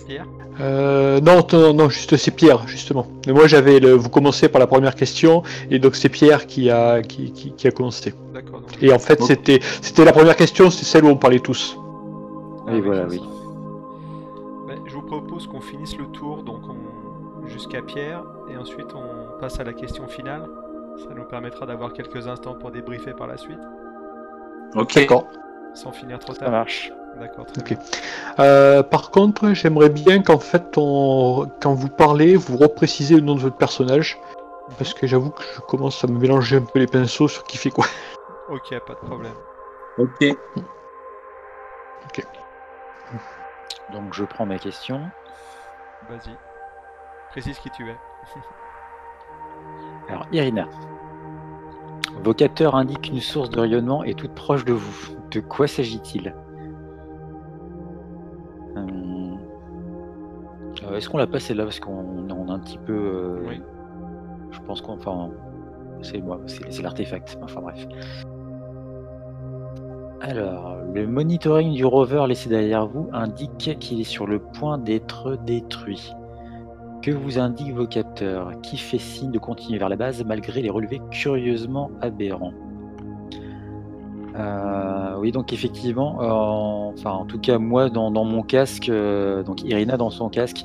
Pierre 0.06 0.26
Euh, 0.60 1.20
non, 1.20 1.46
non, 1.52 1.72
non, 1.72 1.88
juste 1.88 2.16
c'est 2.16 2.30
Pierre, 2.32 2.66
justement. 2.66 3.06
Mais 3.26 3.32
moi 3.32 3.46
j'avais 3.46 3.78
le. 3.80 3.92
Vous 3.92 4.08
commencez 4.10 4.48
par 4.48 4.58
la 4.60 4.66
première 4.66 4.94
question, 4.94 5.42
et 5.70 5.78
donc 5.78 5.94
c'est 5.96 6.08
Pierre 6.08 6.46
qui 6.46 6.70
a, 6.70 7.02
qui, 7.02 7.32
qui, 7.32 7.52
qui 7.52 7.68
a 7.68 7.70
commencé. 7.70 8.12
D'accord. 8.34 8.60
donc- 8.60 8.82
Et 8.82 8.92
en 8.92 8.98
fait, 8.98 9.20
c'était, 9.22 9.60
c'était 9.80 10.04
la 10.04 10.12
première 10.12 10.36
question, 10.36 10.70
c'est 10.70 10.84
celle 10.84 11.04
où 11.04 11.08
on 11.08 11.16
parlait 11.16 11.38
tous. 11.40 11.76
Ah 12.66 12.70
Oui, 12.72 12.80
voilà, 12.80 13.06
oui. 13.08 13.20
Ben, 14.68 14.78
je 14.86 14.94
vous 14.94 15.02
propose 15.02 15.46
qu'on 15.46 15.60
finisse 15.60 15.96
le 15.96 16.06
tour 16.06 16.42
donc 16.42 16.60
on- 16.68 17.46
jusqu'à 17.48 17.82
Pierre 17.82 18.22
et 18.52 18.56
ensuite 18.56 18.94
on 18.94 19.38
passe 19.40 19.58
à 19.60 19.64
la 19.64 19.72
question 19.72 20.06
finale. 20.06 20.44
Ça 20.98 21.14
nous 21.14 21.24
permettra 21.24 21.64
d'avoir 21.66 21.92
quelques 21.92 22.28
instants 22.28 22.54
pour 22.54 22.70
débriefer 22.70 23.12
par 23.14 23.26
la 23.26 23.36
suite, 23.38 23.58
Ok. 24.74 24.94
D'accord. 24.94 25.26
sans 25.74 25.90
finir 25.92 26.18
trop 26.18 26.34
Ça 26.34 26.40
tard. 26.40 26.50
marche. 26.50 26.92
D'accord, 27.18 27.46
Ok. 27.58 27.76
Euh, 28.38 28.82
par 28.82 29.10
contre, 29.10 29.52
j'aimerais 29.54 29.90
bien 29.90 30.22
qu'en 30.22 30.38
fait, 30.38 30.76
on... 30.76 31.50
quand 31.60 31.74
vous 31.74 31.88
parlez, 31.88 32.36
vous 32.36 32.56
reprécisez 32.56 33.14
le 33.16 33.20
nom 33.22 33.34
de 33.34 33.40
votre 33.40 33.56
personnage. 33.56 34.18
Parce 34.78 34.94
que 34.94 35.06
j'avoue 35.06 35.30
que 35.30 35.42
je 35.54 35.60
commence 35.60 36.02
à 36.04 36.06
me 36.06 36.18
mélanger 36.18 36.56
un 36.56 36.62
peu 36.62 36.78
les 36.78 36.86
pinceaux 36.86 37.28
sur 37.28 37.44
qui 37.44 37.58
fait 37.58 37.70
quoi. 37.70 37.84
Ok, 38.48 38.70
pas 38.86 38.94
de 38.94 38.98
problème. 39.06 39.32
Ok. 39.98 40.34
Donc 43.92 44.14
je 44.14 44.24
prends 44.24 44.46
ma 44.46 44.58
question. 44.58 45.00
Vas-y. 46.08 46.34
Précise 47.30 47.58
qui 47.58 47.70
tu 47.70 47.88
es. 47.90 47.96
Alors, 50.08 50.26
Irina. 50.32 50.68
Vos 52.24 52.34
capteurs 52.34 52.74
indiquent 52.74 53.02
qu'une 53.02 53.20
source 53.20 53.50
de 53.50 53.60
rayonnement 53.60 54.04
est 54.04 54.18
toute 54.18 54.34
proche 54.34 54.64
de 54.64 54.72
vous. 54.72 55.14
De 55.30 55.40
quoi 55.40 55.66
s'agit-il? 55.66 56.34
Hum, 58.76 59.38
euh, 60.84 60.96
Est-ce 60.96 61.08
qu'on 61.08 61.18
l'a 61.18 61.26
pas 61.26 61.40
celle-là 61.40 61.64
Parce 61.64 61.80
qu'on 61.80 62.28
on 62.30 62.48
a 62.48 62.52
un 62.52 62.58
petit 62.58 62.78
peu. 62.78 62.92
euh, 62.92 63.42
Oui. 63.48 63.62
Je 64.50 64.60
pense 64.60 64.82
qu'on. 64.82 64.94
Enfin, 64.94 65.30
c'est 66.02 66.20
moi, 66.20 66.38
c'est 66.46 66.82
l'artefact. 66.82 67.38
Enfin 67.42 67.60
bref. 67.62 67.86
Alors, 70.20 70.76
le 70.94 71.06
monitoring 71.06 71.72
du 71.72 71.84
rover 71.84 72.24
laissé 72.28 72.48
derrière 72.48 72.86
vous 72.86 73.08
indique 73.12 73.76
qu'il 73.80 74.00
est 74.00 74.04
sur 74.04 74.26
le 74.26 74.38
point 74.38 74.78
d'être 74.78 75.36
détruit. 75.44 76.12
Que 77.02 77.10
vous 77.10 77.38
indiquent 77.38 77.74
vos 77.74 77.86
capteurs 77.86 78.52
Qui 78.62 78.76
fait 78.76 78.98
signe 78.98 79.30
de 79.32 79.38
continuer 79.38 79.78
vers 79.78 79.88
la 79.88 79.96
base 79.96 80.24
malgré 80.24 80.62
les 80.62 80.70
relevés 80.70 81.00
curieusement 81.10 81.90
aberrants 82.00 82.54
Euh, 84.36 85.16
Oui, 85.18 85.30
donc 85.30 85.52
effectivement, 85.52 86.20
euh, 86.22 86.28
en- 86.30 86.92
enfin 86.94 87.10
en 87.12 87.26
tout 87.26 87.38
cas 87.38 87.58
moi 87.58 87.90
dans, 87.90 88.10
mon 88.24 88.42
casque, 88.42 88.88
euh, 88.88 89.42
donc 89.44 89.62
Irina 89.62 89.96
dans 89.96 90.10
son 90.10 90.28
casque, 90.30 90.64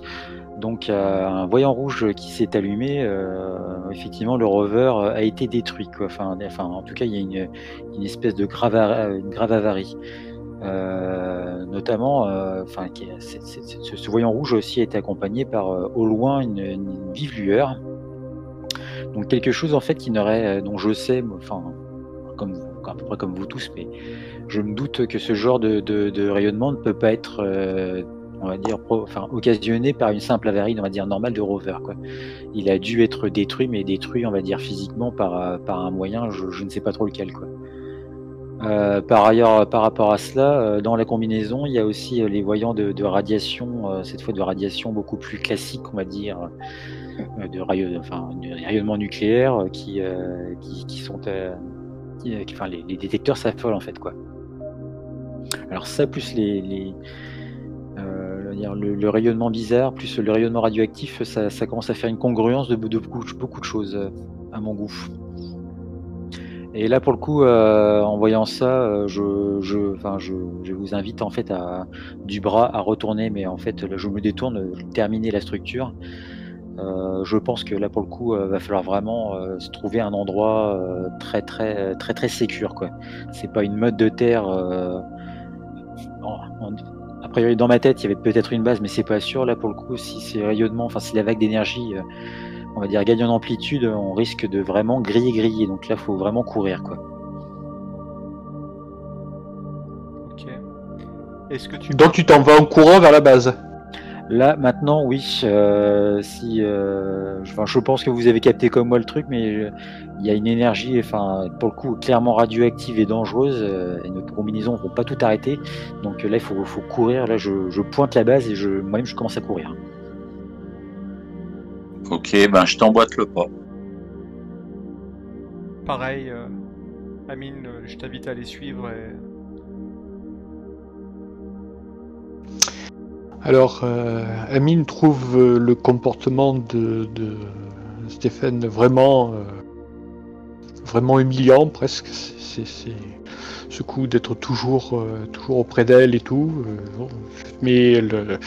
donc 0.58 0.90
un 0.90 1.46
voyant 1.48 1.74
rouge 1.74 2.14
qui 2.16 2.32
s'est 2.32 2.56
allumé. 2.56 3.08
effectivement, 3.92 4.38
le 4.38 4.46
rover 4.46 4.92
a 5.14 5.22
été 5.22 5.48
détruit. 5.48 5.90
Enfin, 6.02 6.38
en 6.60 6.82
tout 6.82 6.94
cas, 6.94 7.06
il 7.06 7.14
y 7.14 7.18
a 7.18 7.20
une, 7.20 7.50
une 7.96 8.04
espèce 8.04 8.36
de 8.36 8.46
grave, 8.46 8.76
une 9.20 9.30
grave 9.30 9.52
avarie. 9.52 9.96
Euh, 10.64 11.66
notamment, 11.66 12.28
euh, 12.28 12.64
enfin, 12.64 12.88
ce, 13.20 14.10
voyant 14.10 14.32
rouge 14.32 14.54
aussi 14.54 14.80
a 14.80 14.84
été 14.84 14.98
accompagné 14.98 15.46
par 15.46 15.70
euh, 15.70 15.88
au 15.94 16.06
loin 16.06 16.42
une, 16.42 17.12
vive 17.14 17.40
lueur. 17.40 17.80
Donc 19.14 19.28
quelque 19.28 19.52
chose 19.52 19.74
en 19.74 19.80
fait 19.80 19.96
qui 19.96 20.12
n'aurait, 20.12 20.62
dont 20.62 20.78
je 20.78 20.94
sais, 20.94 21.24
enfin, 21.36 21.64
comme 22.38 22.54
à 22.86 22.96
peu 22.96 23.06
près 23.06 23.18
comme 23.18 23.36
vous 23.36 23.46
tous, 23.46 23.72
mais 23.76 23.88
je 24.48 24.62
me 24.62 24.74
doute 24.74 25.08
que 25.08 25.20
ce 25.20 25.34
genre 25.34 25.60
de, 25.60 26.30
rayonnement 26.30 26.72
ne 26.72 26.78
peut 26.78 26.94
pas 26.94 27.12
être, 27.14 27.44
on 28.42 28.48
va 28.48 28.58
dire, 28.58 28.78
occasionné 29.32 29.94
par 29.94 30.12
une 30.12 30.20
simple 30.20 30.50
avarie, 30.50 30.76
on 30.78 30.84
va 30.84 30.90
dire 30.90 31.06
normale 31.06 31.34
de 31.34 31.42
rover. 31.42 31.78
Il 32.54 32.70
a 32.70 32.80
dû 32.80 33.04
être 33.04 33.30
détruit, 33.30 33.68
mais 33.68 33.84
détruit, 33.84 34.26
on 34.26 34.32
va 34.32 34.42
dire 34.42 34.60
physiquement 34.60 35.12
par, 35.12 35.60
par 35.62 35.80
un 35.86 35.92
moyen, 35.92 36.30
je, 36.30 36.50
je 36.50 36.64
ne 36.64 36.70
sais 36.70 36.82
pas 36.82 36.92
trop 36.92 37.06
lequel. 37.06 37.34
Quoi. 37.34 37.48
Euh, 38.64 39.02
par 39.02 39.26
ailleurs, 39.26 39.70
par 39.70 39.82
rapport 39.82 40.12
à 40.12 40.18
cela, 40.18 40.60
euh, 40.60 40.82
dans 40.82 40.96
la 40.96 41.06
combinaison, 41.06 41.66
il 41.66 41.74
y 41.74 41.80
a 41.80 41.86
aussi 41.86 42.24
euh, 42.24 42.28
les 42.28 42.42
voyants 42.42 42.74
de, 42.74 43.04
radiation, 43.04 43.92
euh, 43.92 44.04
cette 44.04 44.22
fois 44.22 44.34
de 44.34 44.42
radiation 44.42 44.92
beaucoup 44.92 45.18
plus 45.18 45.38
classique, 45.38 45.82
on 45.94 45.98
va 45.98 46.06
dire, 46.06 46.50
euh, 47.40 47.48
de, 47.48 47.60
rayon- 47.62 48.00
enfin, 48.00 48.30
de 48.42 48.66
rayonnement 48.66 48.98
nucléaire, 48.98 49.62
euh, 49.62 49.70
qui, 49.70 50.02
euh, 50.02 50.56
sont, 50.88 51.22
euh, 51.28 51.54
euh, 52.26 52.68
les, 52.88 52.98
détecteurs 52.98 53.38
s'affolent 53.38 53.76
en 53.76 53.80
fait, 53.80 54.00
quoi. 54.00 54.14
Alors 55.70 55.86
ça, 55.86 56.08
plus 56.08 56.34
les, 56.34 56.94
euh, 58.00 58.54
le, 58.54 59.10
rayonnement 59.10 59.52
bizarre, 59.52 59.94
plus 59.94 60.18
le 60.18 60.32
rayonnement 60.32 60.62
radioactif, 60.62 61.22
ça, 61.24 61.68
commence 61.68 61.90
à 61.90 61.94
faire 61.94 62.10
une 62.10 62.18
congruence 62.18 62.68
de, 62.68 62.76
beaucoup, 62.76 63.60
de 63.60 63.66
choses 63.66 63.96
euh, 63.96 64.10
à 64.52 64.60
mon 64.60 64.74
goût. 64.74 64.92
Et 66.80 66.88
là, 66.88 67.00
pour 67.00 67.12
le 67.12 67.18
coup, 67.18 67.42
euh, 67.42 68.04
en 68.04 68.20
voyant 68.20 68.46
ça, 68.46 68.84
euh, 68.84 69.08
je, 69.08 69.58
je, 69.62 69.96
je, 70.20 70.34
je 70.64 70.74
vous 70.74 70.94
invite 70.94 71.24
en 71.24 71.32
fait 71.32 71.50
à 71.50 71.88
du 72.24 72.40
bras 72.40 72.70
à 72.72 72.82
retourner, 72.82 73.32
mais 73.32 73.48
en 73.48 73.58
fait, 73.58 73.82
là, 73.82 73.98
je 73.98 74.08
me 74.08 74.22
détourne, 74.22 74.58
euh, 74.58 74.74
terminer 74.94 75.32
la 75.32 75.42
structure. 75.42 75.96
Je 76.78 77.38
pense 77.38 77.64
que 77.64 77.74
là, 77.74 77.90
pour 77.90 78.04
le 78.04 78.08
coup, 78.08 78.36
euh, 78.36 78.46
va 78.46 78.60
falloir 78.60 78.84
vraiment 78.84 79.34
se 79.58 79.72
trouver 79.72 80.00
un 80.00 80.14
endroit 80.14 80.80
très, 81.20 81.42
très, 81.42 81.96
très, 81.96 82.14
très 82.14 82.28
sécure, 82.28 82.76
quoi. 82.76 82.92
C'est 83.32 83.52
pas 83.52 83.64
une 83.64 83.76
mode 83.76 83.98
de 83.98 84.10
terre. 84.10 84.48
a 84.48 85.02
priori, 87.30 87.56
dans 87.56 87.68
ma 87.68 87.80
tête, 87.80 88.04
il 88.04 88.04
y 88.04 88.14
avait 88.14 88.22
peut-être 88.22 88.54
une 88.54 88.62
base, 88.62 88.82
mais 88.82 88.88
c'est 88.88 89.02
pas 89.02 89.20
sûr. 89.20 89.48
Là, 89.48 89.56
pour 89.56 89.70
le 89.70 89.76
coup, 89.76 89.98
si 89.98 90.22
ces 90.22 90.46
rayonnements, 90.46 90.86
enfin, 90.86 91.00
si 91.00 91.16
la 91.16 91.24
vague 91.24 91.40
d'énergie, 91.40 91.96
on 92.78 92.80
va 92.80 92.88
dire, 92.88 93.04
gagne 93.04 93.24
en 93.24 93.34
amplitude, 93.34 93.86
on 93.86 94.14
risque 94.14 94.48
de 94.48 94.62
vraiment 94.62 95.02
griller, 95.02 95.32
griller. 95.32 95.66
Donc 95.66 95.88
là, 95.88 95.98
faut 95.98 96.16
vraiment 96.16 96.44
courir, 96.44 96.84
quoi. 96.84 96.98
Ok. 100.32 100.46
Est-ce 101.50 101.68
que 101.68 101.76
tu 101.76 101.96
Donc 101.96 102.12
tu 102.12 102.24
t'en 102.24 102.42
vas 102.42 102.62
en 102.62 102.66
courant 102.66 103.00
vers 103.00 103.12
la 103.12 103.20
base. 103.20 103.58
Là, 104.30 104.56
maintenant, 104.58 105.04
oui. 105.04 105.42
euh, 105.44 106.22
si, 106.22 106.62
euh, 106.62 107.44
je, 107.44 107.52
enfin, 107.52 107.66
je 107.66 107.80
pense 107.80 108.04
que 108.04 108.12
vous 108.12 108.28
avez 108.28 108.42
capté 108.42 108.70
comme 108.70 108.90
moi 108.90 109.00
le 109.00 109.06
truc, 109.06 109.26
mais 109.28 109.56
euh, 109.56 109.72
il 110.20 110.28
y 110.28 110.30
a 110.30 110.34
une 110.36 110.46
énergie, 110.46 111.00
enfin, 111.00 111.48
pour 111.60 111.70
le 111.70 111.76
coup, 111.76 111.96
clairement 111.96 112.36
radioactive 112.36 113.00
et 113.00 113.08
dangereuse. 113.08 113.58
euh, 113.60 113.98
et 114.04 114.10
nos 114.12 114.22
combinaisons 114.22 114.74
ne 114.74 114.78
vont 114.78 114.90
pas 114.90 115.04
tout 115.04 115.18
arrêter. 115.22 115.58
Donc 116.04 116.22
là, 116.22 116.38
il 116.38 116.40
faut, 116.42 116.64
faut 116.64 116.82
courir. 116.82 117.26
Là, 117.26 117.38
je, 117.38 117.72
je 117.72 117.82
pointe 117.82 118.14
la 118.14 118.24
base 118.24 118.48
et 118.48 118.54
je, 118.54 118.70
moi-même, 118.70 119.08
je 119.08 119.16
commence 119.16 119.38
à 119.38 119.42
courir. 119.42 119.74
Ok, 122.10 122.36
ben 122.52 122.66
je 122.66 122.78
t'emboîte 122.78 123.16
le 123.18 123.26
pas. 123.26 123.48
Pareil, 125.86 126.30
euh, 126.30 126.48
Amine, 127.30 127.66
euh, 127.66 127.82
je 127.86 127.96
t'invite 127.98 128.28
à 128.28 128.34
les 128.34 128.44
suivre 128.46 128.90
et 128.90 129.14
Alors, 133.44 133.82
euh, 133.84 134.26
Amine 134.50 134.86
trouve 134.86 135.38
le 135.58 135.76
comportement 135.76 136.54
de, 136.56 137.08
de 137.16 137.38
Stéphane 138.10 138.66
vraiment, 138.66 139.34
euh, 139.34 139.44
vraiment 140.86 141.20
humiliant 141.20 141.68
presque. 141.68 142.08
C'est 142.08 142.66
c'est- 142.66 142.92
ce 143.70 143.84
coup 143.84 144.08
d'être 144.08 144.34
toujours, 144.34 145.00
euh, 145.00 145.26
toujours 145.32 145.58
auprès 145.60 145.86
d'elle 145.86 146.16
et 146.16 146.20
tout. 146.20 146.52
euh, 146.66 147.06
mais 147.62 147.94
elle, 147.94 148.14
euh, 148.16 148.38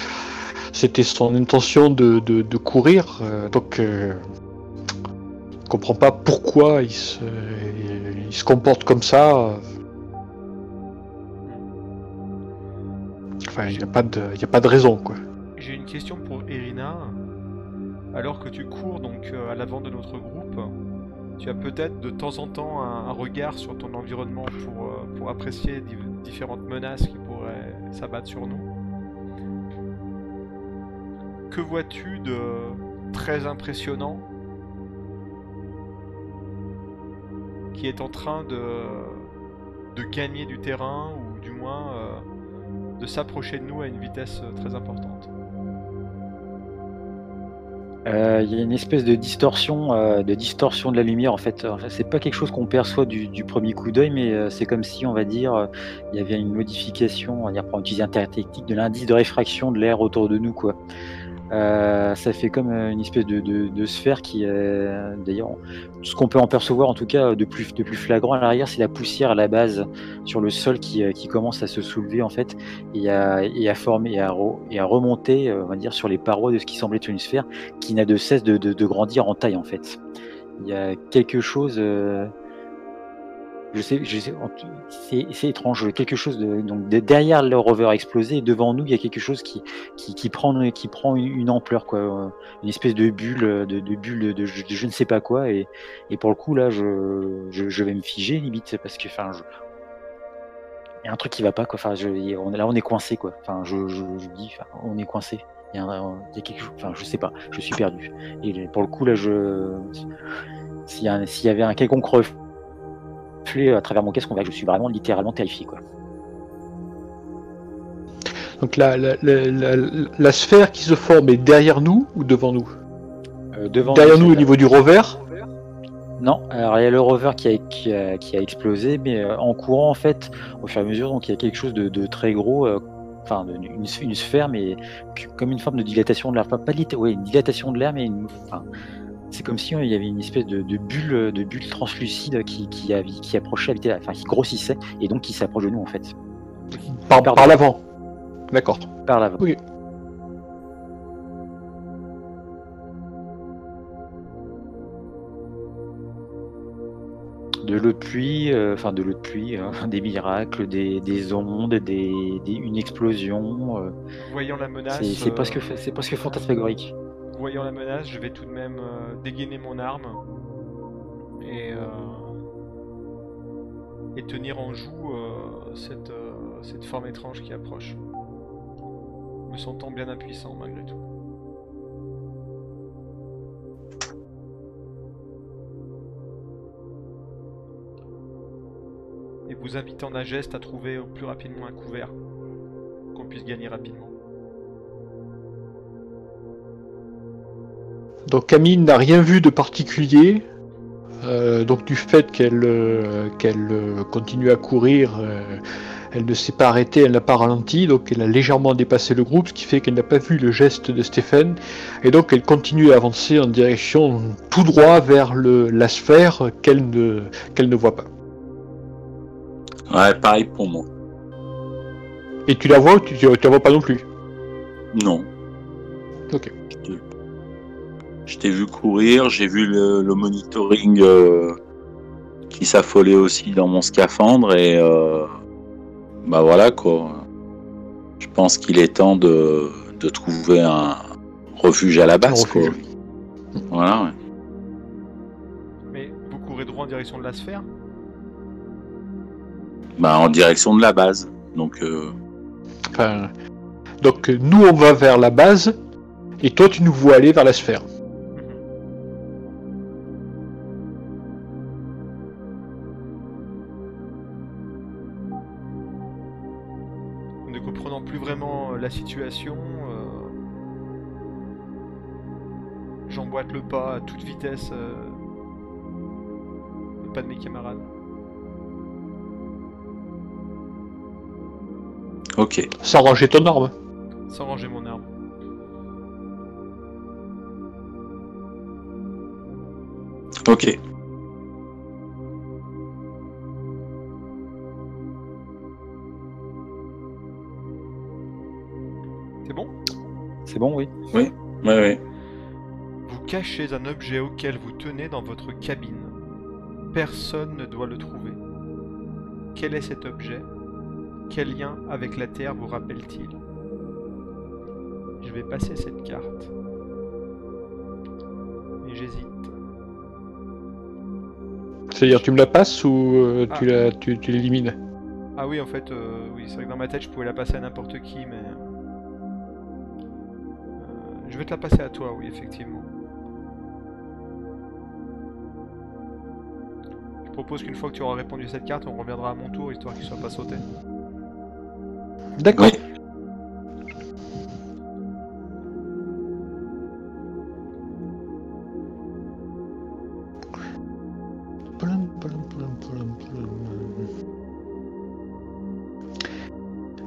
c'était 0.72 1.02
son 1.02 1.34
intention 1.34 1.90
de, 1.90 2.56
courir, 2.56 3.20
euh, 3.22 3.48
donc 3.48 3.78
euh, 3.78 4.14
je 5.64 5.68
comprends 5.68 5.94
pas 5.94 6.12
pourquoi 6.12 6.82
il 6.82 6.90
se, 6.90 7.20
il 8.26 8.32
se 8.32 8.44
comporte 8.44 8.84
comme 8.84 9.02
ça. 9.02 9.56
Enfin, 13.48 13.66
il 13.68 13.78
n'y 13.78 13.82
a, 13.82 13.86
pas 13.86 14.02
de- 14.02 14.68
raison. 14.68 15.00
J'ai 15.56 15.74
une 15.74 15.84
question 15.84 16.16
pour 16.16 16.42
Irina. 16.48 16.96
Alors 18.14 18.40
que 18.40 18.48
tu 18.48 18.64
cours 18.64 19.00
donc 19.00 19.30
euh, 19.32 19.50
à 19.52 19.54
l'avant 19.54 19.80
de 19.80 19.88
notre 19.90 20.18
groupe, 20.18 20.60
tu 21.38 21.48
as 21.48 21.54
peut-être 21.54 22.00
de 22.00 22.10
temps 22.10 22.38
en 22.38 22.48
temps 22.48 22.82
un, 22.82 23.12
regard 23.12 23.54
sur 23.54 23.76
ton 23.78 23.94
environnement 23.94 24.44
pour, 24.64 24.90
pour 25.16 25.30
apprécier 25.30 25.80
di- 25.80 25.94
différentes 26.24 26.68
menaces 26.68 27.02
qui 27.06 27.16
pourraient 27.28 27.74
s'abattre 27.92 28.26
sur 28.26 28.46
nous. 28.46 28.79
Que 31.50 31.60
vois-tu 31.60 32.20
de 32.20 32.38
très 33.12 33.46
impressionnant 33.46 34.20
qui 37.74 37.88
est 37.88 38.00
en 38.00 38.08
train 38.08 38.44
de, 38.44 40.02
gagner 40.12 40.46
du 40.46 40.58
terrain 40.58 41.12
ou 41.14 41.40
du 41.40 41.50
moins 41.50 41.92
euh, 41.94 43.00
de 43.00 43.06
s'approcher 43.06 43.58
de 43.58 43.64
nous 43.64 43.82
à 43.82 43.86
une 43.86 43.98
vitesse 43.98 44.40
euh, 44.42 44.52
très 44.52 44.74
importante? 44.74 45.28
Euh, 48.06 48.42
Il 48.42 48.54
y 48.54 48.58
a 48.58 48.62
une 48.62 48.72
espèce 48.72 49.04
de 49.04 49.14
distorsion, 49.14 49.88
de 50.22 50.34
distorsion 50.34 50.90
de 50.90 50.96
la 50.96 51.02
lumière 51.02 51.34
en 51.34 51.36
fait. 51.36 51.66
C'est 51.88 52.08
pas 52.08 52.18
quelque 52.18 52.34
chose 52.34 52.50
qu'on 52.50 52.66
perçoit 52.66 53.04
du, 53.06 53.44
premier 53.44 53.72
coup 53.72 53.90
d'œil, 53.90 54.10
mais 54.10 54.48
c'est 54.50 54.64
comme 54.66 54.84
si, 54.84 55.04
on 55.04 55.12
va 55.12 55.24
dire, 55.24 55.68
il 56.12 56.18
y 56.18 56.22
avait 56.22 56.40
une 56.40 56.54
modification, 56.54 57.42
on 57.42 57.46
va 57.46 57.52
dire 57.52 57.66
pour 57.66 57.80
utiliser 57.80 58.02
un 58.02 58.08
terme 58.08 58.30
technique, 58.30 58.66
de 58.66 58.74
l'indice 58.74 59.04
de 59.04 59.14
réfraction 59.14 59.70
de 59.70 59.78
l'air 59.78 60.00
autour 60.00 60.30
de 60.30 60.38
nous, 60.38 60.54
quoi. 60.54 60.76
Euh, 61.52 62.14
ça 62.14 62.32
fait 62.32 62.48
comme 62.48 62.70
euh, 62.70 62.90
une 62.90 63.00
espèce 63.00 63.26
de, 63.26 63.40
de- 63.40 63.66
de 63.68 63.84
sphère 63.86 64.22
qui, 64.22 64.44
euh, 64.44 65.16
d'ailleurs, 65.26 65.50
ce 66.02 66.14
qu'on 66.14 66.28
peut 66.28 66.38
en 66.38 66.46
percevoir 66.46 66.88
en 66.88 66.94
tout 66.94 67.06
cas 67.06 67.34
de 67.34 67.44
plus, 67.44 67.74
de 67.74 67.82
plus 67.82 67.96
flagrant 67.96 68.34
à 68.34 68.40
l'arrière, 68.40 68.68
c'est 68.68 68.78
la 68.78 68.86
poussière 68.88 69.32
à 69.32 69.34
la 69.34 69.48
base 69.48 69.84
sur 70.24 70.40
le 70.40 70.50
sol 70.50 70.78
qui, 70.78 71.02
qui 71.12 71.26
commence 71.26 71.62
à 71.64 71.66
se 71.66 71.82
soulever 71.82 72.22
en 72.22 72.28
fait 72.28 72.56
et 72.94 73.10
à, 73.10 73.42
et 73.44 73.68
à 73.68 73.74
former 73.74 74.12
et 74.14 74.20
à, 74.20 74.84
remonter, 74.84 75.52
on 75.52 75.66
va 75.66 75.76
dire, 75.76 75.92
sur 75.92 76.06
les 76.08 76.18
parois 76.18 76.52
de 76.52 76.58
ce 76.58 76.66
qui 76.66 76.76
semble 76.76 76.94
être 76.96 77.08
une 77.08 77.18
sphère 77.18 77.44
qui 77.80 77.94
n'a 77.94 78.04
de 78.04 78.16
cesse 78.16 78.44
de, 78.44 78.56
de- 78.56 78.72
de 78.72 78.86
grandir 78.86 79.26
en 79.28 79.34
taille 79.34 79.56
en 79.56 79.64
fait. 79.64 79.98
Il 80.62 80.68
y 80.68 80.72
a 80.72 80.94
quelque 81.10 81.40
chose, 81.40 81.76
euh, 81.78 82.26
je 83.72 83.82
sais, 83.82 84.00
je 84.04 84.18
sais, 84.18 84.34
c'est 84.88 85.48
étrange, 85.48 85.92
quelque 85.92 86.16
chose 86.16 86.38
de, 86.38 86.60
donc 86.60 86.88
de- 86.88 86.98
derrière 86.98 87.42
le 87.42 87.56
rover 87.56 87.90
explosé 87.92 88.38
et 88.38 88.42
devant 88.42 88.74
nous 88.74 88.84
il 88.84 88.90
y 88.90 88.94
a 88.94 88.98
quelque 88.98 89.20
chose 89.20 89.42
qui, 89.42 89.62
qui, 89.96 90.14
qui 90.14 90.28
prend, 90.28 90.70
qui 90.70 90.88
prend 90.88 91.14
une, 91.16 91.50
ampleur 91.50 91.86
quoi, 91.86 91.98
euh, 92.00 92.28
une 92.62 92.68
espèce 92.68 92.94
de 92.94 93.10
bulle, 93.10 93.66
de, 93.66 93.80
de 93.80 93.94
bulle 93.96 94.34
de, 94.34 94.44
je, 94.44 94.64
je 94.68 94.86
ne 94.86 94.90
sais 94.90 95.04
pas 95.04 95.20
quoi 95.20 95.50
et, 95.50 95.68
et 96.10 96.16
pour 96.16 96.30
le 96.30 96.36
coup 96.36 96.54
là 96.54 96.70
je, 96.70 97.46
je, 97.50 97.68
je 97.68 97.84
vais 97.84 97.94
me 97.94 98.02
figer 98.02 98.38
limite 98.40 98.76
parce 98.82 98.98
que 98.98 99.08
enfin 99.08 99.30
il 101.02 101.06
y 101.06 101.08
a 101.08 101.12
un 101.12 101.16
truc 101.16 101.32
qui 101.32 101.42
va 101.42 101.52
pas 101.52 101.64
quoi, 101.64 101.78
enfin 101.82 101.94
a- 101.94 102.36
on, 102.38 102.50
là 102.50 102.66
on 102.66 102.74
est 102.74 102.80
coincé 102.80 103.16
quoi, 103.16 103.34
enfin 103.40 103.62
je, 103.64 103.76
dis, 104.34 104.52
enfin, 104.52 104.66
on 104.84 104.98
est 104.98 105.06
coincé. 105.06 105.40
Il 105.72 105.76
y, 105.76 105.80
a 105.80 105.84
il 106.32 106.36
y 106.36 106.38
a 106.40 106.42
quelque 106.42 106.60
chose, 106.60 106.72
enfin 106.76 106.90
je 106.94 107.04
sais 107.04 107.16
pas, 107.16 107.32
je 107.52 107.60
suis 107.60 107.74
perdu. 107.74 108.12
Et 108.42 108.66
pour 108.72 108.82
le 108.82 108.88
coup 108.88 109.04
là 109.04 109.14
je, 109.14 109.70
s'il 110.86 111.04
y, 111.04 111.08
a 111.08 111.22
y 111.22 111.48
avait 111.48 111.62
un 111.62 111.74
quelconque 111.74 112.02
reflet 113.44 113.72
à 113.74 113.80
travers 113.80 114.02
mon 114.02 114.12
casque, 114.12 114.30
on 114.30 114.34
verrait 114.34 114.44
que 114.46 114.52
je 114.52 114.56
suis 114.56 114.66
vraiment 114.66 114.88
littéralement 114.88 115.32
terrifié 115.32 115.66
quoi. 115.66 115.78
Donc 118.60 118.76
la, 118.76 118.96
la, 118.96 119.14
la, 119.22 119.76
la- 120.18 120.32
sphère 120.32 120.70
qui 120.70 120.82
se 120.82 120.94
forme 120.94 121.30
est 121.30 121.38
derrière 121.38 121.80
nous 121.80 122.06
ou 122.14 122.24
devant 122.24 122.52
nous? 122.52 122.68
Euh, 123.56 123.68
devant 123.68 123.94
Derrière 123.94 124.18
nous 124.18 124.32
au 124.32 124.36
niveau 124.36 124.54
du 124.56 124.66
rover? 124.66 125.00
Non, 126.20 126.42
alors 126.50 126.78
il 126.78 126.82
y 126.82 126.86
a 126.86 126.90
le 126.90 127.00
rover 127.00 127.30
qui 127.34 127.48
a, 127.48 127.56
qui 127.56 127.94
a, 127.94 128.18
qui 128.18 128.36
a 128.36 128.42
explosé, 128.42 128.98
mais 128.98 129.20
euh, 129.20 129.38
en 129.38 129.54
courant 129.54 129.88
en 129.88 129.94
fait, 129.94 130.30
au 130.62 130.66
fur 130.66 130.82
et 130.82 130.84
à 130.84 130.86
mesure, 130.86 131.08
donc 131.08 131.26
il 131.28 131.30
y 131.30 131.34
a 131.34 131.38
quelque 131.38 131.54
chose 131.56 131.72
de, 131.72 131.88
de 131.88 132.06
très 132.06 132.34
gros, 132.34 132.66
euh, 132.66 132.78
enfin 133.22 133.46
une, 133.48 133.86
une 134.02 134.14
sphère, 134.14 134.50
mais 134.50 134.76
comme 135.38 135.50
une 135.50 135.58
forme 135.58 135.76
de 135.76 135.82
dilatation 135.82 136.30
de 136.30 136.36
l'air, 136.36 136.46
pas, 136.46 136.58
pas 136.58 136.72
de 136.72 136.76
lit- 136.76 136.94
ouais, 136.94 137.12
une 137.12 137.22
dilatation 137.22 137.72
de 137.72 137.78
l'air, 137.78 137.94
mais 137.94 138.04
une- 138.04 138.26
c'est 139.30 139.44
comme 139.44 139.58
si 139.58 139.74
euh, 139.74 139.84
il 139.84 139.90
y 139.90 139.94
avait 139.94 140.06
une 140.06 140.18
espèce 140.20 140.46
de, 140.46 140.62
de 140.62 140.76
bulle, 140.76 141.32
de 141.32 141.44
bulle 141.44 141.66
translucide 141.68 142.42
qui, 142.44 142.68
qui, 142.68 142.92
a- 142.94 143.02
qui 143.02 143.36
approchait, 143.36 143.74
enfin 143.96 144.12
qui 144.12 144.24
grossissait 144.24 144.76
et 145.00 145.08
donc 145.08 145.22
qui 145.22 145.32
s'approche 145.32 145.64
de 145.64 145.70
nous 145.70 145.80
en 145.80 145.86
fait, 145.86 146.14
Par, 147.08 147.46
l'avant. 147.46 147.80
D'accord. 148.52 148.78
par 149.06 149.20
l'avant. 149.20 149.36
Oui. 149.40 149.56
De 157.64 157.74
l'eau 157.76 157.92
de 157.92 157.96
pluie, 157.98 158.52
euh, 158.52 158.74
enfin 158.74 158.92
de 158.92 159.02
l'eau 159.02 159.12
de 159.12 159.18
pluie, 159.18 159.56
euh, 159.56 159.70
des 159.86 160.00
miracles, 160.00 160.66
des, 160.66 161.00
des 161.00 161.32
ondes, 161.32 161.74
des, 161.74 162.10
des- 162.44 162.52
une 162.52 162.76
explosion. 162.76 163.78
euh, 163.78 163.90
Voyant 164.32 164.56
la 164.56 164.68
menace, 164.68 164.98
c'est 164.98 165.04
c'est 165.14 165.30
euh, 165.30 165.34
presque, 165.34 165.58
c'est 165.76 165.92
presque 165.92 166.16
fantasmagorique. 166.16 166.94
Voyant 167.40 167.64
la 167.64 167.72
menace, 167.72 168.06
je 168.06 168.18
vais 168.18 168.30
tout 168.30 168.44
de 168.44 168.50
même 168.50 168.76
euh, 168.78 169.16
dégainer 169.24 169.56
mon 169.56 169.78
arme 169.78 170.06
et, 171.42 171.72
euh, 171.72 171.86
tenir 174.28 174.60
en 174.60 174.74
joue 174.74 175.14
euh, 175.14 175.74
cette, 175.74 176.84
forme 176.84 177.06
étrange 177.06 177.40
qui 177.40 177.54
approche. 177.54 177.96
Me 179.50 179.56
sentant 179.56 179.90
bien 179.90 180.08
impuissant 180.08 180.54
malgré 180.54 180.84
tout. 180.84 181.00
et 189.48 189.54
vous 189.54 189.76
invitant 189.76 190.12
d'un 190.12 190.22
geste 190.22 190.54
à 190.54 190.60
trouver 190.60 191.00
plus 191.12 191.24
rapidement 191.24 191.66
un 191.66 191.72
couvert 191.72 192.08
qu'on 193.16 193.26
puisse 193.26 193.44
gagner 193.44 193.66
rapidement. 193.66 194.19
Donc 198.28 198.46
Camille 198.46 198.76
n'a 198.76 198.96
rien 198.96 199.20
vu 199.20 199.40
de 199.40 199.50
particulier. 199.50 200.42
Euh, 201.24 201.64
donc 201.64 201.84
du 201.84 201.96
fait 201.96 202.30
qu'elle 202.30 202.64
euh, 202.64 203.28
qu'elle 203.38 203.68
euh, 203.70 204.04
continue 204.04 204.50
à 204.50 204.56
courir, 204.56 205.20
elle 206.12 206.24
ne 206.24 206.34
s'est 206.34 206.52
pas 206.52 206.68
arrêtée, 206.68 207.02
elle 207.02 207.12
n'a 207.12 207.20
pas 207.20 207.36
ralenti, 207.36 207.86
donc 207.86 208.10
elle 208.10 208.22
a 208.22 208.26
légèrement 208.26 208.74
dépassé 208.74 209.14
le 209.14 209.22
groupe, 209.22 209.48
ce 209.48 209.52
qui 209.52 209.64
fait 209.64 209.80
qu'elle 209.80 209.94
n'a 209.94 210.02
pas 210.02 210.18
vu 210.18 210.38
le 210.38 210.50
geste 210.50 210.90
de 210.90 211.02
Stéphane, 211.02 211.56
et 212.02 212.10
donc 212.10 212.32
elle 212.32 212.42
continue 212.42 212.92
à 212.92 212.96
avancer 212.96 213.38
en 213.38 213.46
direction 213.46 214.20
tout 214.50 214.62
droit 214.62 215.00
vers 215.00 215.34
le, 215.34 215.68
la 215.68 215.88
sphère 215.88 216.50
qu'elle 216.62 216.88
ne, 216.88 217.20
qu'elle 217.54 217.68
ne 217.68 217.76
voit 217.76 217.94
pas. 217.94 218.04
Ouais, 219.94 220.14
pareil 220.14 220.44
pour 220.44 220.68
moi. 220.68 220.84
Et 222.48 222.54
tu 222.54 222.66
la 222.68 222.78
vois 222.78 222.94
ou 222.94 223.00
tu, 223.00 223.14
tu 223.14 223.26
la 223.26 223.50
vois 223.50 223.60
pas 223.60 223.70
non 223.70 223.80
plus? 223.80 224.00
Non. 225.04 225.22
Ok. 226.32 226.50
Je 228.30 228.38
t'ai- 228.38 228.50
vu 228.50 228.66
courir, 228.66 229.28
j'ai 229.28 229.48
vu 229.48 229.66
le, 229.66 230.02
le 230.02 230.14
monitoring 230.14 231.00
euh, 231.00 231.52
qui 232.48 232.64
s'affolait 232.64 233.16
aussi 233.16 233.50
dans 233.50 233.66
mon 233.66 233.82
scaphandre 233.82 234.54
et 234.54 234.78
euh, 234.78 235.26
bah 236.28 236.40
voilà 236.40 236.70
quoi. 236.70 237.26
Je 238.20 238.28
pense 238.28 238.56
qu'il 238.56 238.78
est 238.78 238.96
temps 238.98 239.16
de, 239.16 239.70
de 239.98 240.08
trouver 240.08 240.60
un 240.60 240.94
refuge 241.56 241.98
à 241.98 242.06
la 242.06 242.18
base. 242.18 242.44
Quoi. 242.46 242.62
Voilà. 243.68 244.04
ouais. 244.04 244.10
Mais 245.92 246.12
vous 246.30 246.38
courez 246.38 246.64
droit 246.64 246.84
en 246.84 246.88
direction 246.88 247.18
de 247.18 247.24
la 247.24 247.32
sphère? 247.32 247.62
Bah, 249.98 250.18
en 250.18 250.28
direction 250.28 250.76
de 250.76 250.82
la 250.82 250.92
base. 250.92 251.28
Donc 251.56 251.82
euh, 251.82 252.10
Enfin, 252.90 253.28
donc 254.02 254.28
nous 254.28 254.62
on 254.64 254.72
va 254.72 254.92
vers 254.92 255.18
la 255.18 255.30
base, 255.30 255.76
et 256.42 256.50
toi 256.50 256.68
tu 256.68 256.82
nous 256.84 256.92
vois 256.92 257.16
aller 257.16 257.32
vers 257.32 257.44
la 257.44 257.52
sphère. 257.52 257.82
Ne 267.50 267.58
comprenant 267.58 268.00
plus 268.00 268.18
vraiment 268.18 268.72
euh, 268.72 268.78
la 268.78 268.90
situation, 268.90 269.56
euh, 269.56 270.28
j'emboîte 273.08 273.50
le 273.52 273.60
pas 273.60 273.96
à 273.96 274.00
toute 274.00 274.22
vitesse. 274.22 274.70
euh, 274.72 274.94
le 277.04 277.12
pas 277.12 277.22
de 277.22 277.26
mes 277.26 277.38
camarades. 277.38 277.80
ok. 282.38 282.68
Sans 282.82 283.02
ranger 283.02 283.28
ton 283.28 283.44
arme. 283.46 283.70
Sans 284.28 284.46
ranger 284.46 284.68
mon 284.68 284.86
arme. 284.86 285.02
Ok. 290.48 290.78
Bon, 300.60 300.76
oui. 300.76 300.88
Ouais, 301.14 301.32
ouais. 301.64 302.00
Vous 303.08 303.18
cachez 303.26 303.72
un 303.72 303.86
objet 303.86 304.20
auquel 304.20 304.58
vous 304.58 304.72
tenez 304.72 305.08
dans 305.08 305.22
votre 305.22 305.58
cabine. 305.58 305.96
Personne 306.92 307.56
ne 307.56 307.64
doit 307.64 307.86
le 307.86 307.96
trouver. 307.98 308.32
Quel 309.54 309.74
est 309.74 309.80
cet 309.80 310.04
objet? 310.04 310.40
Quel 311.30 311.56
lien 311.56 311.76
avec 311.90 312.16
la 312.16 312.26
Terre 312.26 312.54
vous 312.54 312.66
rappelle-t-il? 312.66 313.28
Je 315.22 315.32
vais 315.32 315.42
passer 315.42 315.76
cette 315.76 316.02
carte. 316.02 316.50
Mais 318.86 318.94
j'hésite. 318.94 319.26
C'est-à-dire 321.90 322.22
tu 322.22 322.30
me 322.32 322.36
la 322.38 322.46
passes 322.46 322.84
ou 322.84 323.12
euh, 323.14 323.46
tu, 323.58 323.70
Ah. 323.70 323.84
la, 323.84 323.92
tu, 323.92 324.18
tu 324.18 324.30
l'élimines? 324.30 324.76
Ah 325.36 325.46
oui, 325.48 325.60
en 325.60 325.66
fait, 325.66 325.90
euh, 325.90 326.28
oui, 326.34 326.44
c'est 326.46 326.56
vrai 326.56 326.64
que 326.64 326.70
dans 326.70 326.76
ma 326.76 326.88
tête, 326.88 327.02
je 327.02 327.08
pouvais 327.08 327.26
la 327.26 327.32
passer 327.32 327.56
à 327.56 327.60
n'importe 327.60 328.00
qui, 328.02 328.18
mais... 328.26 328.42
je 331.40 331.44
vais 331.44 331.48
te 331.48 331.54
la 331.54 331.68
passer 331.68 331.80
à 331.80 331.88
toi, 331.88 332.12
oui, 332.12 332.26
effectivement. 332.26 332.82
Je 337.24 337.30
propose 337.30 337.62
qu'une 337.62 337.74
fois 337.74 337.88
que 337.88 337.96
tu 337.96 338.02
auras 338.02 338.16
répondu 338.16 338.44
à 338.44 338.48
cette 338.48 338.66
carte, 338.66 338.86
on 338.86 338.94
reviendra 338.94 339.30
à 339.30 339.34
mon 339.34 339.48
tour, 339.48 339.72
histoire 339.72 339.94
qu'il 339.94 340.04
soit 340.04 340.18
pas 340.18 340.28
sauté. 340.28 340.56
D'accord. 342.40 342.66
Oui. 342.66 342.78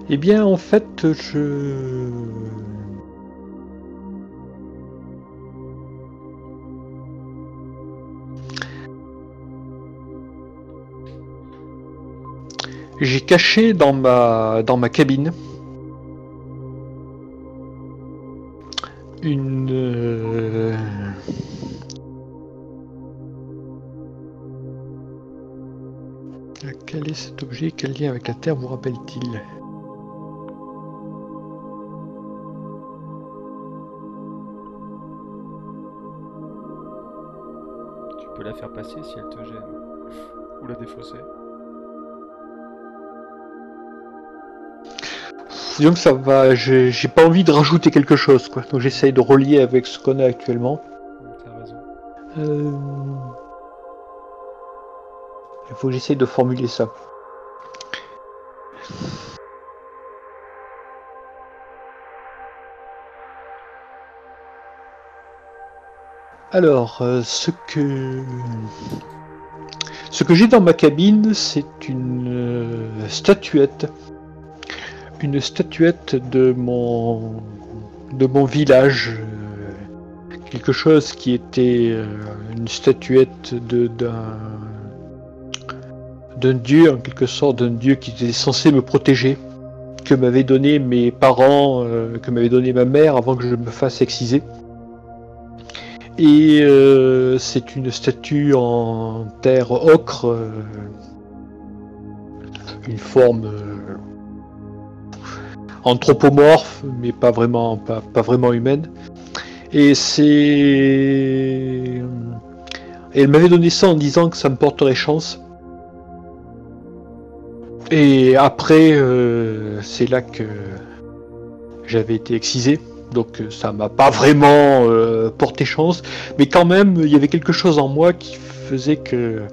Eh 0.10 0.18
bien, 0.18 0.44
en 0.44 0.58
fait, 0.58 1.14
je. 1.14 1.93
J'ai 13.04 13.20
caché 13.20 13.74
dans 13.74 13.92
ma 13.92 14.64
dans 14.64 14.78
ma 14.78 14.88
cabine 14.88 15.34
une 19.22 19.70
euh, 19.70 20.74
Quel 26.86 27.10
est 27.10 27.14
cet 27.14 27.44
objet 27.44 27.72
Quel 27.72 27.92
lien 27.92 28.10
avec 28.10 28.30
la 28.30 28.36
Terre 28.36 28.56
vous 28.56 28.68
rappelle-t-il? 28.68 29.42
Tu 38.22 38.28
peux 38.34 38.44
la 38.44 38.54
faire 38.54 38.72
passer 38.72 39.04
si 39.04 39.16
elle 39.18 39.28
te 39.28 39.44
gêne. 39.44 39.58
Ou 40.62 40.68
la 40.68 40.76
défausser. 40.76 41.18
Disons 45.78 45.94
que 45.94 46.00
ça 46.00 46.14
va, 46.14 46.54
j'ai 46.54 47.08
pas 47.08 47.26
envie 47.26 47.44
de 47.44 47.52
rajouter 47.52 47.90
quelque 47.90 48.16
chose, 48.16 48.48
quoi. 48.48 48.62
Donc 48.72 48.82
j'essaye 48.82 49.12
de 49.12 49.22
relier 49.22 49.60
avec 49.60 49.88
ce 49.88 49.98
qu'on 49.98 50.20
a 50.20 50.26
actuellement. 50.26 50.82
Euh, 52.38 52.72
Il 55.70 55.76
faut 55.76 55.88
que 55.88 55.94
j'essaye 55.94 56.16
de 56.16 56.26
formuler 56.26 56.68
ça. 56.68 56.90
Alors, 66.52 67.00
euh, 67.02 67.22
ce 67.24 67.50
que 67.68 68.22
ce 70.12 70.24
que 70.24 70.36
j'ai 70.36 70.46
dans 70.48 70.62
ma 70.62 70.74
cabine, 70.74 71.34
c'est 71.34 71.90
une 71.90 72.28
euh, 72.28 73.10
statuette, 73.10 73.92
une 75.24 75.40
statuette 75.40 76.16
de 76.32 76.54
mon 76.56 77.42
de 78.12 78.28
mon 78.28 78.44
village. 78.46 79.18
euh, 79.18 80.38
quelque 80.52 80.72
chose 80.72 81.14
qui 81.14 81.34
était 81.34 81.90
euh, 81.92 82.06
une 82.56 82.68
statuette 82.68 83.56
de 83.68 83.88
d'un 83.88 84.38
d'un 86.40 86.54
dieu 86.54 86.92
en 86.92 86.98
quelque 86.98 87.26
sorte 87.26 87.60
d'un 87.60 87.70
dieu 87.72 87.96
qui 87.96 88.12
était 88.12 88.34
censé 88.34 88.72
me 88.72 88.82
protéger 88.82 89.38
que 90.04 90.14
m'avaient 90.14 90.44
donné 90.44 90.78
mes 90.78 91.10
parents 91.12 91.84
euh, 91.86 92.18
que 92.18 92.30
m'avait 92.30 92.50
donné 92.50 92.74
ma 92.74 92.86
mère 92.86 93.16
avant 93.16 93.36
que 93.36 93.48
je 93.48 93.56
me 93.56 93.72
fasse 93.72 94.02
exciser 94.02 94.44
et 96.20 96.64
c'est 97.40 97.76
une 97.76 97.90
statue 97.90 98.54
en 98.54 99.26
terre 99.42 99.72
ocre 99.72 100.38
une 102.88 103.00
forme 103.00 103.50
anthropomorphe 105.84 106.84
mais 107.02 107.12
pas 107.12 107.32
vraiment 107.32 107.78
pas, 107.78 108.02
humaine 108.54 108.88
et 109.74 109.96
c'est. 109.96 110.22
Et 113.16 113.22
elle 113.22 113.28
m'avait 113.28 113.50
donné 113.50 113.70
ça 113.70 113.88
en 113.88 113.96
disant 113.96 114.30
que 114.30 114.38
ça 114.38 114.50
me 114.50 114.56
porterait 114.56 114.96
chance. 114.96 115.40
Et 117.92 118.36
après, 118.36 118.94
euh, 118.94 119.82
c'est 119.82 120.10
là 120.10 120.22
que 120.22 120.44
j'avais 121.86 122.16
été 122.16 122.36
excisé. 122.36 122.80
Donc 123.12 123.42
euh, 123.42 123.52
ça 123.52 123.72
m'a 123.72 123.90
pas 123.90 124.10
vraiment 124.10 124.88
euh, 124.88 125.30
porté 125.30 125.66
chance. 125.66 126.02
Mais 126.40 126.48
quand 126.48 126.66
même, 126.66 126.96
il 126.98 127.10
y 127.10 127.16
avait 127.16 127.28
quelque 127.28 127.54
chose 127.54 127.78
en 127.78 127.88
moi 127.88 128.14
qui 128.14 128.36
faisait 128.36 128.98
que. 128.98 129.44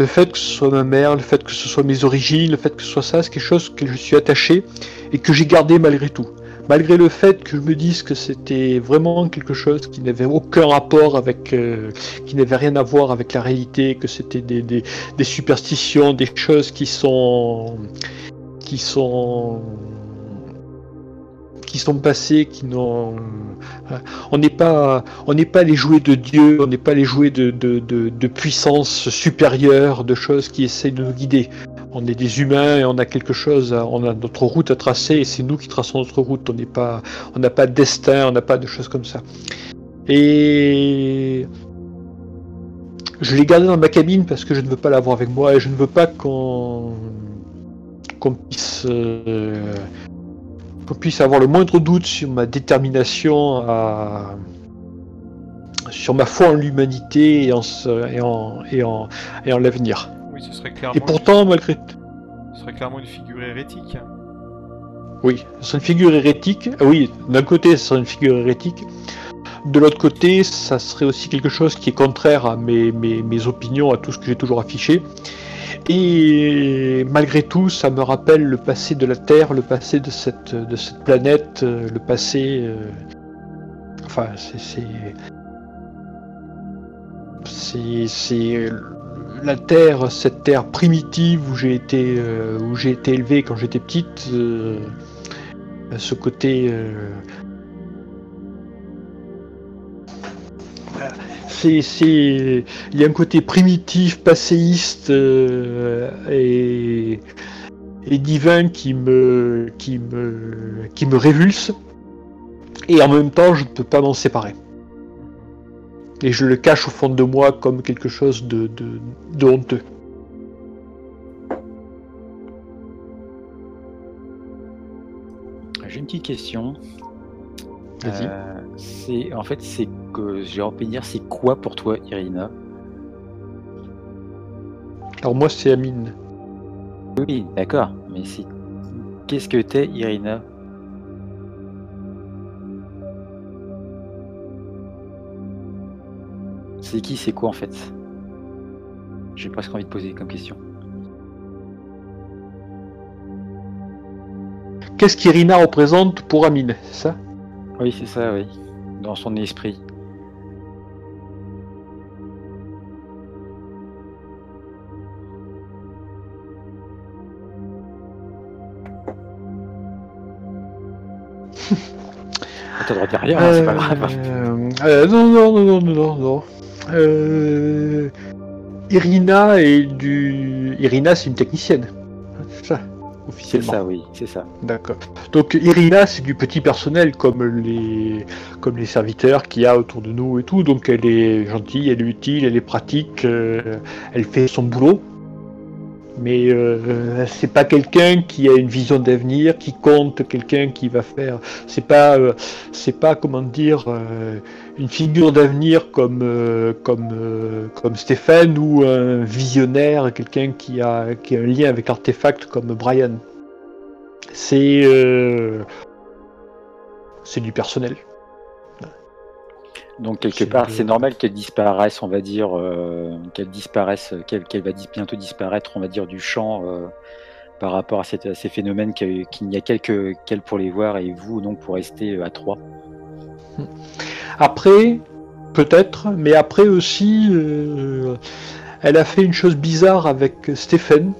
Le 0.00 0.06
fait 0.06 0.32
que 0.32 0.38
ce 0.38 0.46
soit 0.46 0.70
ma 0.70 0.82
mère, 0.82 1.14
le 1.14 1.20
fait 1.20 1.44
que 1.44 1.52
ce 1.52 1.68
soit 1.68 1.82
mes 1.82 2.04
origines, 2.04 2.52
le 2.52 2.56
fait 2.56 2.74
que 2.74 2.82
ce 2.82 2.88
soit 2.88 3.02
ça, 3.02 3.22
c'est 3.22 3.28
quelque 3.28 3.42
chose 3.42 3.68
que 3.68 3.86
je 3.86 3.92
suis 3.92 4.16
attaché 4.16 4.64
et 5.12 5.18
que 5.18 5.34
j'ai 5.34 5.44
gardé 5.44 5.78
malgré 5.78 6.08
tout. 6.08 6.26
Malgré 6.70 6.96
le 6.96 7.10
fait 7.10 7.44
que 7.44 7.58
je 7.58 7.60
me 7.60 7.74
dise 7.74 8.02
que 8.02 8.14
c'était 8.14 8.78
vraiment 8.78 9.28
quelque 9.28 9.52
chose 9.52 9.82
qui 9.88 10.00
n'avait 10.00 10.24
aucun 10.24 10.66
rapport 10.66 11.18
avec, 11.18 11.52
euh, 11.52 11.90
qui 12.24 12.34
n'avait 12.34 12.56
rien 12.56 12.76
à 12.76 12.82
voir 12.82 13.10
avec 13.10 13.34
la 13.34 13.42
réalité, 13.42 13.94
que 13.94 14.08
c'était 14.08 14.40
des, 14.40 14.62
des, 14.62 14.84
des 15.18 15.24
superstitions, 15.24 16.14
des 16.14 16.30
choses 16.34 16.70
qui 16.70 16.86
sont, 16.86 17.76
qui 18.58 18.78
sont 18.78 19.60
qui 21.70 21.78
sont 21.78 21.94
passés, 21.94 22.46
qui 22.46 22.66
n'ont. 22.66 23.14
On 24.32 24.38
n'est 24.38 24.50
pas, 24.50 25.04
on 25.28 25.34
n'est 25.34 25.44
pas 25.44 25.62
les 25.62 25.76
jouets 25.76 26.00
de 26.00 26.16
Dieu, 26.16 26.60
on 26.60 26.66
n'est 26.66 26.78
pas 26.78 26.94
les 26.94 27.04
jouets 27.04 27.30
de, 27.30 27.52
de, 27.52 27.78
de, 27.78 28.26
puissance 28.26 29.08
supérieure, 29.08 30.02
de 30.02 30.16
choses 30.16 30.48
qui 30.48 30.64
essaient 30.64 30.90
de 30.90 31.04
nous 31.04 31.12
guider. 31.12 31.48
On 31.92 32.04
est 32.06 32.16
des 32.16 32.40
humains 32.40 32.78
et 32.78 32.84
on 32.84 32.98
a 32.98 33.04
quelque 33.04 33.32
chose, 33.32 33.72
on 33.72 34.02
a 34.02 34.14
notre 34.14 34.42
route 34.42 34.72
à 34.72 34.76
tracer 34.76 35.16
et 35.18 35.24
c'est 35.24 35.44
nous 35.44 35.56
qui 35.56 35.68
traçons 35.68 35.98
notre 35.98 36.20
route. 36.22 36.50
On 36.50 36.54
n'est 36.54 36.66
pas, 36.66 37.02
on 37.36 37.38
n'a 37.38 37.50
pas 37.50 37.68
de 37.68 37.72
destin, 37.72 38.26
on 38.26 38.32
n'a 38.32 38.42
pas 38.42 38.58
de 38.58 38.66
choses 38.66 38.88
comme 38.88 39.04
ça. 39.04 39.22
Et 40.08 41.46
je 43.20 43.36
l'ai 43.36 43.46
gardé 43.46 43.68
dans 43.68 43.76
ma 43.76 43.88
cabine 43.88 44.24
parce 44.26 44.44
que 44.44 44.54
je 44.54 44.60
ne 44.60 44.68
veux 44.68 44.76
pas 44.76 44.90
l'avoir 44.90 45.16
avec 45.16 45.28
moi 45.28 45.54
et 45.54 45.60
je 45.60 45.68
ne 45.68 45.76
veux 45.76 45.86
pas 45.86 46.08
qu'on 46.08 46.94
qu'on 48.18 48.34
puisse 48.34 48.86
euh, 48.90 49.74
qu'on 50.90 50.98
puisse 50.98 51.20
avoir 51.20 51.38
le 51.38 51.46
moindre 51.46 51.78
doute 51.78 52.04
sur 52.04 52.28
ma 52.28 52.46
détermination 52.46 53.58
à 53.68 54.34
sur 55.90 56.14
ma 56.14 56.24
foi 56.26 56.48
en 56.48 56.54
l'humanité 56.54 57.44
et 57.46 57.52
en 57.52 57.62
ce- 57.62 58.12
et 58.12 58.20
en 58.20 58.62
et 58.72 58.82
en 58.82 59.08
et 59.46 59.52
en 59.52 59.58
l'avenir. 59.58 60.08
Oui, 60.34 60.40
ce 60.42 60.52
serait 60.52 60.72
clairement, 60.72 60.94
Et 60.96 61.00
pourtant 61.00 61.44
malgré 61.46 61.76
ce 62.54 62.60
serait 62.60 62.72
clairement 62.72 62.98
une 62.98 63.06
figure 63.06 63.40
hérétique. 63.42 63.96
oui, 65.22 65.44
c'est 65.60 65.76
une 65.76 65.82
figure 65.82 66.12
hérétique. 66.12 66.70
Ah 66.80 66.84
oui, 66.84 67.08
d'un 67.28 67.42
côté, 67.42 67.76
c'est 67.76 67.96
une 67.96 68.04
figure 68.04 68.36
hérétique. 68.38 68.82
De 69.66 69.78
l'autre 69.78 69.98
côté, 69.98 70.42
ça 70.42 70.78
serait 70.78 71.04
aussi 71.04 71.28
quelque 71.28 71.48
chose 71.48 71.74
qui 71.76 71.90
est 71.90 71.92
contraire 71.92 72.46
à 72.46 72.56
mes, 72.56 72.90
mes, 72.92 73.22
mes 73.22 73.46
opinions, 73.46 73.92
à 73.92 73.96
tout 73.96 74.10
ce 74.10 74.18
que 74.18 74.26
j'ai 74.26 74.36
toujours 74.36 74.58
affiché. 74.58 75.02
Et 75.92 77.04
malgré 77.10 77.42
tout, 77.42 77.68
ça 77.68 77.90
me 77.90 78.00
rappelle 78.00 78.44
le 78.44 78.56
passé 78.56 78.94
de 78.94 79.06
la 79.06 79.16
Terre, 79.16 79.52
le 79.52 79.60
passé 79.62 79.98
de 79.98 80.08
cette, 80.10 80.54
planète, 81.04 81.64
euh, 81.64 81.88
le 81.92 81.98
passé. 81.98 82.60
euh, 82.62 82.76
Enfin, 84.04 84.28
c'est. 84.36 84.58
c'est- 87.44 88.06
c'est 88.06 88.70
la 89.42 89.56
Terre, 89.56 90.12
cette 90.12 90.44
Terre 90.44 90.64
primitive 90.66 91.40
où 91.50 91.56
j'ai 91.56 91.74
été, 91.74 92.16
euh, 92.18 92.58
élevé 93.06 93.42
quand 93.42 93.56
j'étais 93.56 93.80
petite. 93.80 94.28
euh, 94.32 94.78
ce 95.96 96.14
côté. 96.14 96.72
C'est, 101.60 101.82
c'est, 101.82 102.64
il 102.90 102.98
y 102.98 103.04
a 103.04 103.06
un 103.06 103.12
côté 103.12 103.42
primitif, 103.42 104.20
passéiste 104.20 105.10
euh, 105.10 106.10
et, 106.30 107.20
et 108.06 108.18
divin 108.18 108.68
qui 108.68 108.94
me, 108.94 109.70
qui 109.76 109.98
me, 109.98 110.88
qui 110.94 111.04
me 111.04 111.18
révulse. 111.18 111.70
Et 112.88 113.02
en 113.02 113.08
même 113.08 113.30
temps, 113.30 113.54
je 113.54 113.64
ne 113.64 113.68
peux 113.68 113.84
pas 113.84 114.00
m'en 114.00 114.14
séparer. 114.14 114.54
Et 116.22 116.32
je 116.32 116.46
le 116.46 116.56
cache 116.56 116.88
au 116.88 116.90
fond 116.90 117.10
de 117.10 117.22
moi 117.22 117.52
comme 117.52 117.82
quelque 117.82 118.08
chose 118.08 118.44
de, 118.44 118.66
de, 118.66 118.98
de 119.34 119.46
honteux. 119.46 119.82
J'ai 125.88 125.98
une 125.98 126.06
petite 126.06 126.22
question. 126.22 126.72
Vas-y. 128.02 128.24
Euh, 128.24 128.59
c'est 128.80 129.32
en 129.34 129.42
fait 129.44 129.60
c'est 129.62 129.88
que 130.12 130.42
j'ai 130.42 130.62
envie 130.62 130.86
de 130.86 130.90
dire 130.92 131.04
c'est 131.04 131.20
quoi 131.28 131.56
pour 131.56 131.76
toi 131.76 131.96
Irina? 132.10 132.50
Alors 135.22 135.34
moi, 135.34 135.50
c'est 135.50 135.70
Amine. 135.70 136.14
Oui, 137.18 137.44
d'accord, 137.54 137.90
mais 138.10 138.24
c'est 138.24 138.46
qu'est-ce 139.26 139.48
que 139.48 139.60
t'es 139.60 139.86
Irina? 139.86 140.42
C'est 146.80 147.00
qui, 147.02 147.16
c'est 147.16 147.32
quoi 147.32 147.50
en 147.50 147.52
fait? 147.52 147.76
J'ai 149.36 149.50
presque 149.50 149.74
envie 149.74 149.84
de 149.84 149.88
poser 149.88 150.12
comme 150.12 150.28
question. 150.28 150.56
Qu'est-ce 154.96 155.16
qu'Irina 155.16 155.56
représente 155.58 156.22
pour 156.22 156.46
Amine 156.46 156.76
C'est 156.82 157.08
ça? 157.08 157.16
Oui, 157.78 157.92
c'est 157.92 158.06
ça, 158.06 158.32
oui. 158.34 158.46
Dans 159.00 159.14
son 159.14 159.36
esprit. 159.36 159.78
T'as 172.86 172.94
droit 172.94 173.06
de 173.06 173.10
dire 173.10 173.20
rien, 173.20 173.38
hein, 173.38 173.52
c'est 173.52 173.64
pas 173.64 173.74
grave. 173.74 174.08
Euh, 174.26 174.70
euh, 174.84 175.06
non, 175.06 175.26
non, 175.28 175.52
non, 175.52 175.80
non, 175.80 175.94
non, 175.94 176.16
non. 176.16 176.42
Euh, 176.92 178.08
Irina 178.90 179.60
est 179.60 179.82
du. 179.82 180.76
Irina, 180.80 181.14
c'est 181.14 181.28
une 181.28 181.36
technicienne. 181.36 181.86
C'est 182.62 182.74
ça, 183.30 183.36
C'est 183.38 183.58
officiellement. 183.58 183.72
ça, 183.72 183.84
oui, 183.84 184.02
c'est 184.12 184.26
ça. 184.26 184.44
D'accord. 184.62 184.96
Donc 185.32 185.54
Irina, 185.60 186.06
c'est 186.06 186.22
du 186.22 186.34
petit 186.34 186.60
personnel 186.60 187.16
comme 187.16 187.42
les 187.44 188.26
comme 188.60 188.76
les 188.76 188.86
serviteurs 188.86 189.44
qu'il 189.44 189.62
y 189.62 189.66
a 189.66 189.76
autour 189.78 190.02
de 190.02 190.12
nous 190.12 190.38
et 190.38 190.42
tout. 190.44 190.62
Donc 190.62 190.88
elle 190.88 191.06
est 191.06 191.46
gentille, 191.46 191.90
elle 191.90 192.02
est 192.02 192.04
utile, 192.04 192.44
elle 192.44 192.56
est 192.56 192.60
pratique, 192.60 193.24
euh, 193.24 193.76
elle 194.12 194.24
fait 194.24 194.46
son 194.48 194.62
boulot. 194.62 195.00
Mais 196.22 196.50
euh, 196.50 197.24
c'est 197.26 197.52
pas 197.52 197.64
quelqu'un 197.64 198.22
qui 198.22 198.48
a 198.48 198.52
une 198.52 198.68
vision 198.68 198.98
d'avenir, 198.98 199.56
qui 199.56 199.72
compte, 199.72 200.28
quelqu'un 200.28 200.68
qui 200.68 200.88
va 200.88 201.00
faire. 201.02 201.38
C'est 201.66 201.86
pas 201.86 202.18
euh, 202.18 202.34
c'est 202.72 202.98
pas 203.00 203.14
comment 203.14 203.40
dire 203.40 203.84
euh, 203.88 204.38
une 204.80 204.88
figure 204.88 205.30
d'avenir 205.30 205.90
comme 205.90 206.20
euh, 206.22 206.72
comme 206.82 207.10
euh, 207.12 207.68
comme 207.80 207.96
Stéphane 207.96 208.56
ou 208.58 208.82
un 208.82 209.22
visionnaire, 209.24 210.12
quelqu'un 210.12 210.52
qui 210.52 210.80
a 210.80 211.14
qui 211.14 211.36
a 211.36 211.40
un 211.40 211.46
lien 211.46 211.68
avec 211.68 211.86
l'artefact 211.88 212.46
comme 212.46 212.68
Brian. 212.68 213.12
C'est 214.32 214.80
euh, 214.84 215.62
c'est 217.24 217.40
du 217.42 217.52
personnel. 217.52 217.94
Donc 219.98 220.20
quelque 220.20 220.44
part, 220.44 220.70
c'est 220.70 220.84
normal 220.84 221.14
qu'elle 221.16 221.34
disparaisse, 221.34 222.02
on 222.02 222.08
va 222.08 222.22
dire, 222.22 222.48
qu'elle 223.34 223.50
disparaisse, 223.50 224.14
qu'elle 224.26 224.62
va 224.62 224.70
bientôt 224.94 225.14
disparaître, 225.14 225.72
on 225.74 225.80
va 225.80 225.88
dire, 225.88 226.06
du 226.06 226.18
champ 226.18 226.62
par 227.58 227.72
rapport 227.72 228.00
à, 228.00 228.04
cette- 228.04 228.24
à 228.24 228.34
ces 228.34 228.48
phénomènes 228.48 228.94
qu'il 228.94 229.26
n'y 229.42 229.58
a 229.58 229.60
qu'elle 229.60 230.40
pour 230.40 230.56
les 230.56 230.70
voir 230.70 230.96
et 230.96 231.12
vous 231.12 231.42
donc 231.42 231.60
pour 231.60 231.74
rester 231.74 232.22
à 232.22 232.30
trois. 232.30 232.56
Après, 234.38 235.00
peut-être, 235.52 236.08
mais 236.16 236.34
après 236.34 236.68
aussi, 236.68 237.28
euh, 237.30 238.14
elle 238.82 238.96
a 238.96 239.04
fait 239.04 239.22
une 239.22 239.32
chose 239.32 239.56
bizarre 239.56 240.06
avec 240.06 240.50
Stéphane, 240.54 241.12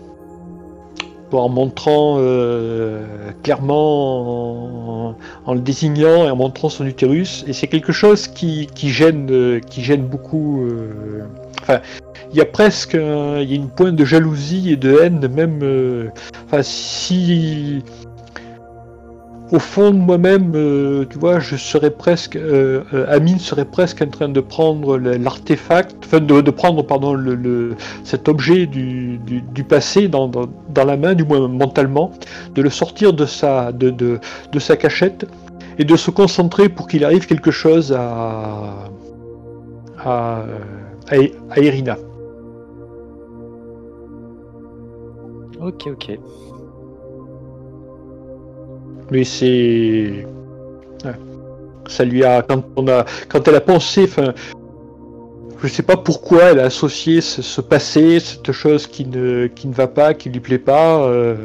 en 1.33 1.49
montrant 1.49 2.17
euh, 2.19 3.05
clairement, 3.43 5.15
en, 5.47 5.55
le 5.55 5.61
désignant 5.61 6.27
et 6.27 6.31
en 6.31 6.37
montrant 6.37 6.69
son 6.69 6.87
utérus, 6.87 7.45
et 7.47 7.53
c'est 7.53 7.67
quelque 7.67 7.93
chose 7.93 8.27
qui, 8.27 8.69
gêne, 8.77 9.29
euh, 9.31 9.61
qui 9.61 9.83
gêne 9.83 10.03
beaucoup. 10.03 10.67
Enfin, 11.63 11.81
il 12.33 12.39
y 12.39 12.41
a 12.41 12.47
presque, 12.47 12.95
il 12.95 13.51
y 13.51 13.53
a 13.53 13.57
une 13.57 13.69
pointe 13.69 13.97
de 13.97 14.05
jalousie 14.05 14.73
et 14.73 14.77
de 14.77 14.99
haine, 14.99 15.29
même. 15.29 16.11
Enfin, 16.47 16.63
si 16.63 17.83
au 19.53 19.59
fond 19.59 19.91
de 19.91 19.99
moi-même, 19.99 20.53
euh, 20.55 21.05
tu 21.09 21.19
vois, 21.19 21.41
je 21.41 21.57
serais 21.57 21.91
presque, 21.91 22.37
euh, 22.37 22.83
euh, 22.95 23.07
Amine 23.09 23.39
serait 23.39 23.65
presque 23.65 24.01
en 24.03 24.09
train 24.09 24.29
de 24.29 24.41
prendre 24.41 24.97
l'artefact, 24.97 25.97
enfin 26.05 26.21
de, 26.21 26.51
prendre 26.51 26.83
pardon 26.83 27.17
cet 28.05 28.29
objet 28.29 28.67
du, 28.67 29.19
passé 29.69 30.09
dans, 30.09 30.31
la 30.77 30.97
main, 30.97 31.15
du 31.15 31.25
moins 31.25 31.49
mentalement, 31.49 32.13
de 32.55 32.63
le 32.63 32.71
sortir 32.71 33.13
de 33.13 33.27
sa 33.27 33.73
cachette 34.79 35.27
et 35.79 35.85
de 35.85 35.97
se 35.97 36.11
concentrer 36.11 36.69
pour 36.69 36.87
qu'il 36.87 37.05
arrive 37.05 37.27
quelque 37.27 37.51
chose 37.51 37.93
à, 37.93 38.91
à 40.05 40.45
Irina. 41.61 41.97
Ok, 45.61 45.89
ok. 45.89 46.19
Mais 49.11 49.25
c'est. 49.25 50.27
Ça 51.89 52.05
lui 52.05 52.25
a. 52.25 52.43
Quand, 52.43 52.89
a, 52.89 53.05
quand 53.29 53.49
elle 53.49 53.57
a 53.57 53.61
pensé. 53.61 54.05
Enfin. 54.05 54.35
Je 55.63 55.69
sais 55.69 55.83
pas 55.83 55.99
pourquoi 55.99 56.45
elle 56.45 56.61
a 56.61 56.65
associé 56.65 57.21
ce, 57.21 57.61
passé, 57.61 58.19
cette 58.19 58.51
chose 58.51 58.87
qui 58.87 59.05
ne, 59.05 59.47
ne 59.47 59.73
va 59.75 59.89
pas, 59.89 60.15
qui 60.15 60.31
lui 60.31 60.41
plaît 60.41 60.59
pas, 60.59 61.03
euh, 61.03 61.37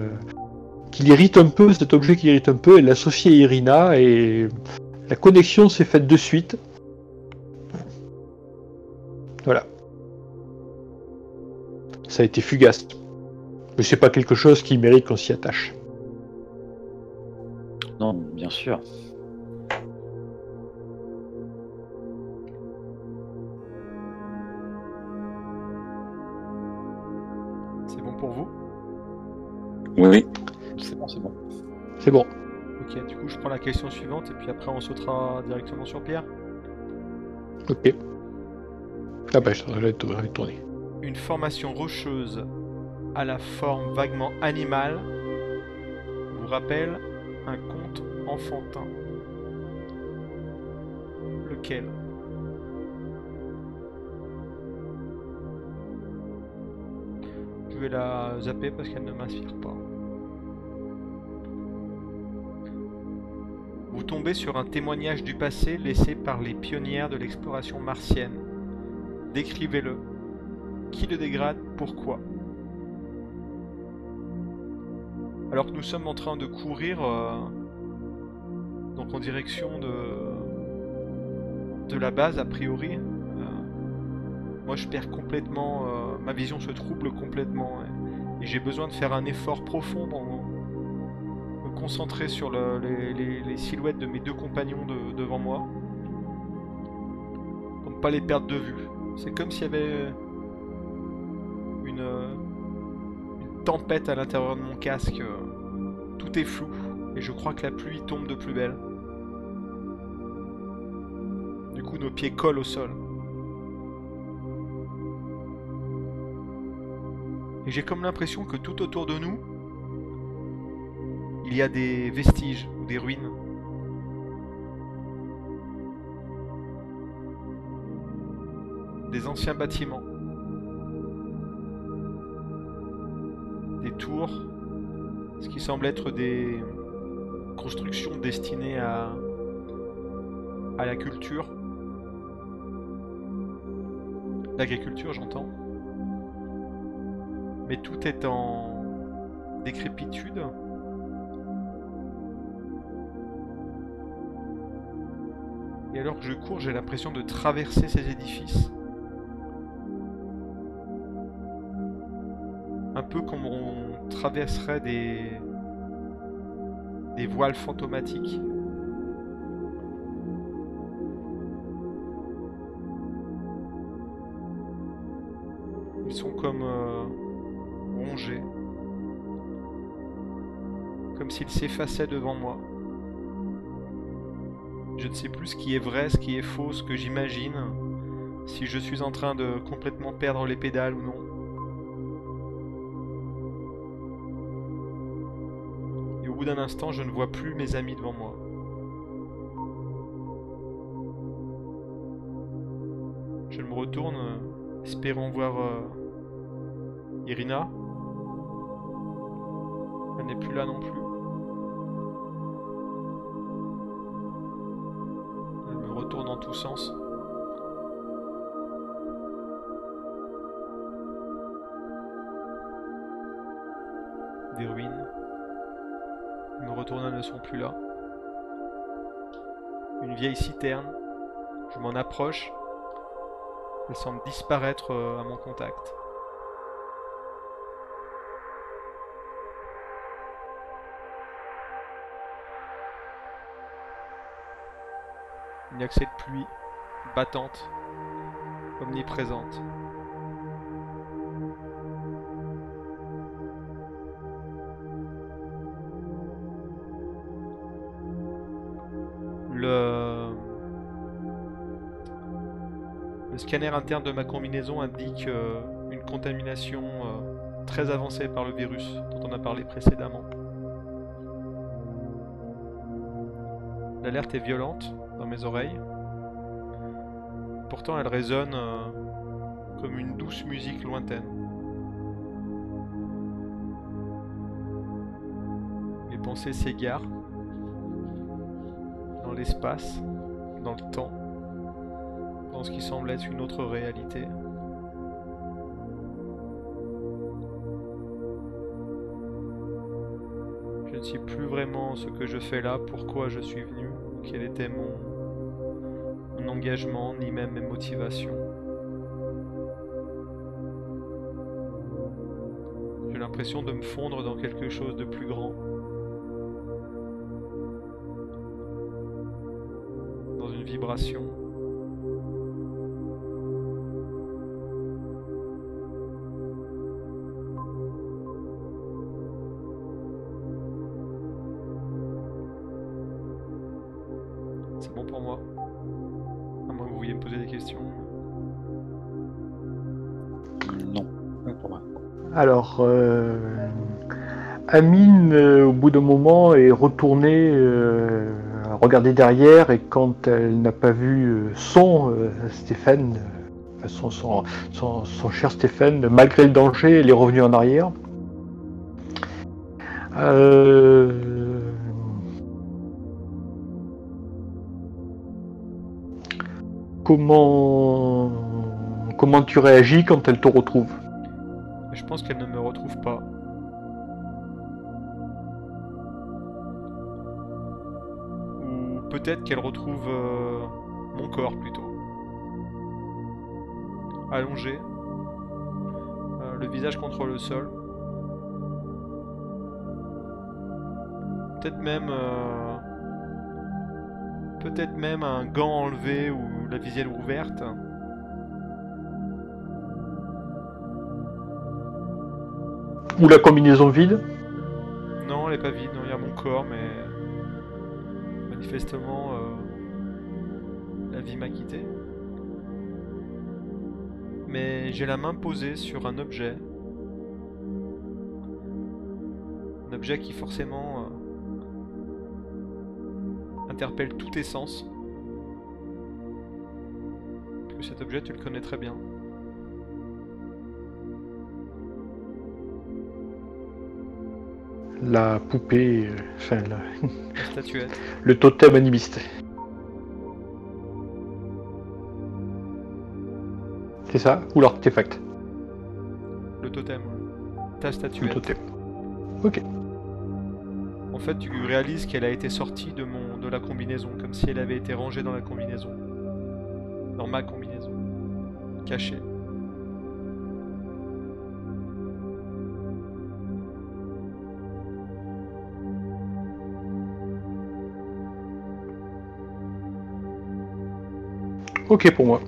qui 0.89 1.03
l'irrite 1.03 1.37
un 1.37 1.47
peu, 1.47 1.73
cet 1.73 1.93
objet 1.93 2.15
qui 2.15 2.27
l'irrite 2.27 2.47
un 2.47 2.55
peu, 2.55 2.79
elle 2.79 2.85
l'a 2.85 2.93
associé 2.93 3.31
à 3.31 3.35
Irina 3.35 3.99
et 3.99 4.47
la 5.09 5.17
connexion 5.17 5.67
s'est 5.67 5.83
faite 5.83 6.07
de 6.07 6.15
suite. 6.15 6.57
Voilà. 9.43 9.65
Ça 12.07 12.23
a 12.23 12.25
été 12.25 12.39
fugace. 12.39 12.87
Mais 13.77 13.83
c'est 13.83 13.97
pas 13.97 14.09
quelque 14.09 14.35
chose 14.35 14.63
qui 14.63 14.77
mérite 14.77 15.05
qu'on 15.07 15.17
s'y 15.17 15.33
attache. 15.33 15.73
Non, 17.99 18.13
bien 18.13 18.49
sûr. 18.49 18.79
C'est 27.87 28.01
bon 28.01 28.13
pour 28.13 28.31
vous? 28.31 28.47
Oui. 29.97 30.25
C'est 30.77 30.97
bon, 30.97 31.07
c'est 31.07 31.19
bon. 31.21 31.31
C'est 31.99 32.11
bon. 32.11 32.25
Ok, 32.81 33.07
du 33.07 33.15
coup 33.15 33.27
je 33.27 33.37
prends 33.39 33.49
la 33.49 33.59
question 33.59 33.89
suivante 33.89 34.29
et 34.29 34.33
puis 34.33 34.49
après 34.49 34.69
on 34.69 34.81
sautera 34.81 35.41
directement 35.47 35.85
sur 35.85 36.03
Pierre. 36.03 36.23
Ok. 37.69 37.95
Ah 39.33 39.39
bah, 39.39 39.53
je 39.53 39.65
vais 39.79 39.93
tourner. 39.93 40.61
Une 41.01 41.15
formation 41.15 41.73
rocheuse 41.73 42.45
à 43.15 43.25
la 43.25 43.37
forme 43.37 43.93
vaguement 43.93 44.31
animale 44.41 44.99
vous 46.41 46.47
rappelle 46.47 46.99
un 47.47 47.57
conte 47.57 47.84
enfantin. 48.27 48.87
Lequel? 51.49 51.85
Je 57.69 57.77
vais 57.77 57.89
la 57.89 58.39
zapper 58.39 58.71
parce 58.71 58.87
qu'elle 58.89 59.03
ne 59.03 59.11
m'inspire 59.11 59.53
pas. 59.55 59.75
Vous 63.91 64.03
tombez 64.03 64.33
sur 64.33 64.57
un 64.57 64.65
témoignage 64.65 65.23
du 65.23 65.35
passé 65.35 65.77
laissé 65.77 66.15
par 66.15 66.41
les 66.41 66.53
pionnières 66.53 67.09
de 67.09 67.17
l'exploration 67.17 67.79
martienne. 67.79 68.39
Décrivez-le. 69.33 69.97
Qui 70.91 71.07
le 71.07 71.17
dégrade? 71.17 71.57
Pourquoi? 71.77 72.19
Alors 75.51 75.65
que 75.65 75.71
nous 75.71 75.83
sommes 75.83 76.07
en 76.07 76.13
train 76.13 76.37
de 76.37 76.45
courir 76.45 77.03
euh, 77.03 77.39
donc 78.95 79.13
en 79.13 79.19
direction 79.19 79.79
de 79.79 79.89
de 81.89 81.97
la 81.99 82.09
base 82.09 82.39
a 82.39 82.45
priori, 82.45 82.95
euh, 82.95 83.01
moi 84.65 84.75
je 84.75 84.87
perds 84.87 85.11
complètement, 85.11 85.83
euh, 85.85 86.17
ma 86.23 86.33
vision 86.33 86.59
se 86.59 86.71
trouble 86.71 87.11
complètement 87.11 87.79
et, 88.41 88.45
j'ai 88.45 88.59
besoin 88.59 88.87
de 88.87 88.93
faire 88.93 89.13
un 89.13 89.25
effort 89.25 89.63
profond 89.63 90.07
pour 90.07 90.23
me 90.23 91.75
concentrer 91.79 92.27
sur 92.27 92.49
le- 92.51 92.79
les, 92.79 93.57
silhouettes 93.57 93.97
de 93.97 94.05
mes 94.05 94.19
deux 94.19 94.33
compagnons 94.33 94.85
de- 94.85 95.13
devant 95.15 95.39
moi 95.39 95.65
pour 97.83 97.91
ne 97.91 97.97
pas 98.01 98.11
les 98.11 98.21
perdre 98.21 98.45
de 98.47 98.55
vue. 98.57 98.87
C'est 99.17 99.31
comme 99.35 99.49
s'il 99.51 99.63
y 99.63 99.65
avait 99.65 100.11
une, 101.85 101.99
une 101.99 103.63
tempête 103.63 104.09
à 104.09 104.15
l'intérieur 104.15 104.55
de 104.57 104.61
mon 104.61 104.75
casque. 104.75 105.19
euh, 105.21 105.37
Tout 106.19 106.37
est 106.37 106.43
flou 106.43 106.67
et 107.15 107.21
je 107.21 107.31
crois 107.31 107.53
que 107.53 107.63
la 107.63 107.71
pluie 107.71 108.01
tombe 108.05 108.27
de 108.27 108.35
plus 108.35 108.53
belle. 108.53 108.75
Du 111.73 111.81
coup, 111.81 111.97
nos 111.97 112.11
pieds 112.11 112.31
collent 112.31 112.59
au 112.59 112.63
sol. 112.63 112.91
Et 117.67 117.71
j'ai 117.71 117.83
comme 117.83 118.03
l'impression 118.03 118.45
que 118.45 118.57
tout 118.57 118.81
autour 118.81 119.05
de 119.05 119.17
nous, 119.17 119.39
il 121.45 121.55
y 121.55 121.61
a 121.61 121.69
des 121.69 122.09
vestiges 122.11 122.67
ou 122.79 122.85
des 122.85 122.97
ruines. 122.97 123.31
Des 129.11 129.25
anciens 129.25 129.53
bâtiments. 129.53 130.03
Des 133.83 133.91
tours. 133.91 134.41
Ce 135.39 135.47
qui 135.47 135.59
semble 135.59 135.85
être 135.85 136.11
des 136.11 136.61
constructions 137.55 138.15
destinées 138.17 138.77
à, 138.77 139.11
à 140.77 140.85
la 140.85 140.95
culture. 140.95 141.49
L'agriculture, 144.57 145.13
j'entends. 145.13 145.49
Mais 147.67 147.77
tout 147.77 148.07
est 148.07 148.25
en 148.25 148.83
décrépitude. 149.63 150.41
Et 155.93 155.99
alors 155.99 156.17
que 156.17 156.23
je 156.23 156.33
cours, 156.33 156.59
j'ai 156.59 156.73
l'impression 156.73 157.11
de 157.11 157.21
traverser 157.21 157.87
ces 157.87 158.09
édifices. 158.09 158.71
Un 162.95 163.03
peu 163.03 163.21
comme 163.21 163.45
on 163.45 164.07
traverserait 164.09 164.79
des 164.79 165.39
des 167.15 167.27
voiles 167.27 167.55
fantomatiques. 167.55 168.39
Ils 176.07 176.13
sont 176.13 176.31
comme 176.31 176.61
euh, 176.61 177.03
rongés. 177.97 178.41
Comme 181.17 181.31
s'ils 181.31 181.49
s'effaçaient 181.49 182.07
devant 182.07 182.35
moi. 182.35 182.57
Je 184.97 185.07
ne 185.07 185.13
sais 185.13 185.29
plus 185.29 185.47
ce 185.47 185.55
qui 185.55 185.75
est 185.75 185.79
vrai, 185.79 186.09
ce 186.09 186.17
qui 186.17 186.37
est 186.37 186.41
faux, 186.41 186.71
ce 186.71 186.83
que 186.83 186.95
j'imagine. 186.95 187.53
Si 188.45 188.65
je 188.65 188.77
suis 188.77 189.01
en 189.01 189.11
train 189.11 189.35
de 189.35 189.59
complètement 189.69 190.13
perdre 190.13 190.45
les 190.45 190.55
pédales 190.55 190.93
ou 190.93 191.01
non. 191.01 191.34
D'un 196.45 196.59
instant, 196.59 196.91
je 196.91 197.01
ne 197.01 197.09
vois 197.09 197.31
plus 197.31 197.55
mes 197.55 197.75
amis 197.75 197.95
devant 197.95 198.13
moi. 198.13 198.35
Je 203.49 203.61
me 203.61 203.73
retourne, 203.73 204.15
euh, 204.15 204.83
espérant 204.83 205.29
voir 205.31 205.59
euh, 205.59 205.81
Irina. 207.27 207.67
Elle 210.19 210.25
n'est 210.27 210.35
plus 210.35 210.53
là 210.53 210.65
non 210.65 210.79
plus. 210.79 210.91
Elle 215.71 215.77
me 215.77 215.93
retourne 215.93 216.29
en 216.29 216.37
tous 216.37 216.53
sens. 216.53 216.93
Ne 227.15 227.21
sont 227.21 227.39
plus 227.39 227.57
là. 227.57 227.73
Une 230.01 230.15
vieille 230.15 230.35
citerne. 230.35 230.93
Je 231.73 231.79
m'en 231.79 231.95
approche. 231.95 232.51
Elle 233.89 233.95
semble 233.95 234.21
disparaître 234.25 234.91
euh, 234.91 235.19
à 235.19 235.23
mon 235.23 235.37
contact. 235.37 235.93
Il 245.71 245.77
n'y 245.77 245.83
a 245.83 245.87
que 245.87 245.93
cette 245.93 246.09
pluie 246.17 246.45
battante, 247.15 247.69
omniprésente. 248.81 249.61
Scanner 263.45 263.67
interne 263.67 264.01
de 264.01 264.11
ma 264.11 264.23
combinaison 264.23 264.81
indique 264.81 265.27
euh, 265.27 265.61
une 265.91 266.01
contamination 266.01 266.81
euh, 266.81 267.65
très 267.67 267.91
avancée 267.91 268.27
par 268.27 268.43
le 268.43 268.53
virus 268.53 268.95
dont 269.11 269.29
on 269.29 269.31
a 269.31 269.37
parlé 269.37 269.63
précédemment. 269.63 270.23
L'alerte 274.01 274.33
est 274.33 274.39
violente 274.39 274.95
dans 275.19 275.27
mes 275.27 275.43
oreilles. 275.43 275.79
Pourtant 277.69 277.99
elle 277.99 278.07
résonne 278.07 278.55
euh, 278.55 278.87
comme 279.79 279.99
une 279.99 280.17
douce 280.17 280.43
musique 280.45 280.83
lointaine. 280.83 281.29
Mes 286.09 286.17
pensées 286.17 286.53
s'égarent 286.53 287.05
dans 289.23 289.33
l'espace, 289.33 290.01
dans 290.63 290.73
le 290.73 290.91
temps, 290.91 291.11
ce 292.65 292.71
qui 292.71 292.81
semble 292.81 293.11
être 293.11 293.27
une 293.27 293.41
autre 293.41 293.63
réalité. 293.63 294.23
Je 300.91 300.97
ne 300.97 301.03
sais 301.03 301.19
plus 301.19 301.45
vraiment 301.45 301.95
ce 301.95 302.07
que 302.07 302.25
je 302.25 302.39
fais 302.39 302.61
là, 302.61 302.79
pourquoi 302.79 303.29
je 303.29 303.39
suis 303.39 303.61
venu, 303.61 303.89
quel 304.23 304.41
était 304.41 304.67
mon, 304.67 304.97
mon 306.39 306.47
engagement, 306.47 307.13
ni 307.13 307.31
même 307.31 307.51
mes 307.51 307.61
motivations. 307.61 308.35
J'ai 313.11 313.19
l'impression 313.19 313.61
de 313.61 313.73
me 313.73 313.83
fondre 313.83 314.23
dans 314.23 314.37
quelque 314.37 314.69
chose 314.69 314.95
de 314.95 315.05
plus 315.05 315.27
grand. 315.27 315.53
Dans 320.39 320.49
une 320.49 320.63
vibration. 320.63 321.24
Amine, 344.75 345.31
euh, 345.31 345.67
au 345.67 345.71
bout 345.71 345.89
d'un 345.89 346.01
moment, 346.01 346.53
est 346.53 346.69
retournée 346.69 347.49
euh, 347.49 348.29
regarder 348.81 349.13
derrière 349.13 349.69
et 349.69 349.79
quand 349.79 350.27
elle 350.27 350.61
n'a 350.61 350.73
pas 350.73 350.91
vu 350.91 351.27
euh, 351.27 351.51
son 351.55 352.09
euh, 352.09 352.29
Stéphane, 352.49 353.17
son, 353.87 354.43
cher 355.31 355.51
Stéphane, 355.51 356.09
malgré 356.09 356.43
le 356.43 356.49
danger, 356.49 356.99
elle 356.99 357.09
est 357.09 357.13
revenue 357.13 357.41
en 357.41 357.53
arrière. 357.53 357.89
Comment 367.05 368.31
comment 369.17 369.41
tu 369.41 369.59
réagis 369.59 370.03
quand 370.03 370.27
elle 370.27 370.41
te 370.41 370.49
retrouve? 370.49 370.91
Je 371.93 372.03
pense 372.03 372.23
qu'elle 372.23 372.39
ne 372.39 372.45
me 372.45 372.59
retrouve 372.59 372.99
pas. 372.99 373.21
Peut-être 379.19 379.43
qu'elle 379.45 379.59
retrouve 379.59 380.07
euh, 380.09 380.59
mon 381.17 381.29
corps 381.29 381.55
plutôt. 381.57 381.97
Allongé. 384.29 384.77
Euh, 386.41 386.55
le 386.59 386.67
visage 386.67 386.97
contre 386.97 387.25
le 387.25 387.37
sol. 387.37 387.69
Peut-être 391.61 391.77
même... 391.77 392.09
euh, 392.09 392.75
Peut-être 394.59 394.97
même 394.97 395.23
un 395.23 395.45
gant 395.45 395.83
enlevé 395.83 396.31
ou 396.31 396.67
la 396.69 396.77
visière 396.77 397.07
ouverte. 397.15 397.63
Ou 403.21 403.27
la 403.29 403.37
combinaison 403.37 403.89
vide? 403.89 404.19
Non, 405.29 405.47
elle 405.47 405.55
est 405.55 405.61
pas 405.61 405.69
vide, 405.69 405.91
non, 405.93 406.01
il 406.03 406.09
y 406.09 406.13
a 406.13 406.17
mon 406.17 406.33
corps, 406.35 406.65
mais 406.67 406.89
euh, 408.75 409.55
la 411.11 411.21
vie 411.21 411.37
m'a 411.37 411.49
quitté. 411.49 411.85
Mais 414.47 414.91
j'ai 414.91 415.05
la 415.05 415.15
main 415.17 415.33
posée 415.33 415.75
sur 415.75 416.05
un 416.07 416.17
objet. 416.17 416.57
Un 419.89 419.93
objet 419.93 420.19
qui 420.19 420.33
forcément 420.33 421.05
euh, 421.05 421.05
interpelle 423.69 424.09
tous 424.15 424.29
tes 424.31 424.43
sens. 424.43 424.85
Parce 427.63 427.75
que 427.75 427.83
cet 427.83 428.01
objet, 428.01 428.21
tu 428.21 428.33
le 428.33 428.39
connais 428.39 428.61
très 428.61 428.77
bien. 428.77 428.95
La 435.07 435.39
poupée, 435.39 436.07
euh, 436.07 436.15
enfin 436.37 436.57
la- 436.69 436.77
La 437.07 437.45
statuette. 437.51 437.99
le 438.23 438.35
totem 438.39 438.75
animiste. 438.75 439.19
C'est 444.05 444.17
ça 444.17 444.41
Ou 444.55 444.61
l'artefact? 444.61 445.19
Le 446.63 446.69
totem. 446.71 447.01
Ta 447.81 447.87
Le 447.89 447.93
statuette. 447.93 448.33
totem. 448.33 448.57
En 451.13 451.19
fait, 451.19 451.37
tu 451.37 451.49
réalises 451.65 452.05
qu'elle 452.05 452.25
a 452.25 452.29
été 452.29 452.49
sortie 452.49 452.91
de 452.91 453.03
mon 453.03 453.37
de 453.41 453.47
la 453.47 453.59
combinaison, 453.59 454.09
comme 454.19 454.33
si 454.33 454.49
elle 454.49 454.59
avait 454.59 454.75
été 454.77 454.93
rangée 454.93 455.21
dans 455.23 455.31
la 455.33 455.41
combinaison. 455.41 455.89
Dans 457.17 457.27
ma 457.27 457.43
combinaison. 457.43 457.91
Cachée. 458.85 459.19
Ok 471.89 472.13
pour 472.15 472.25
moi. 472.25 472.39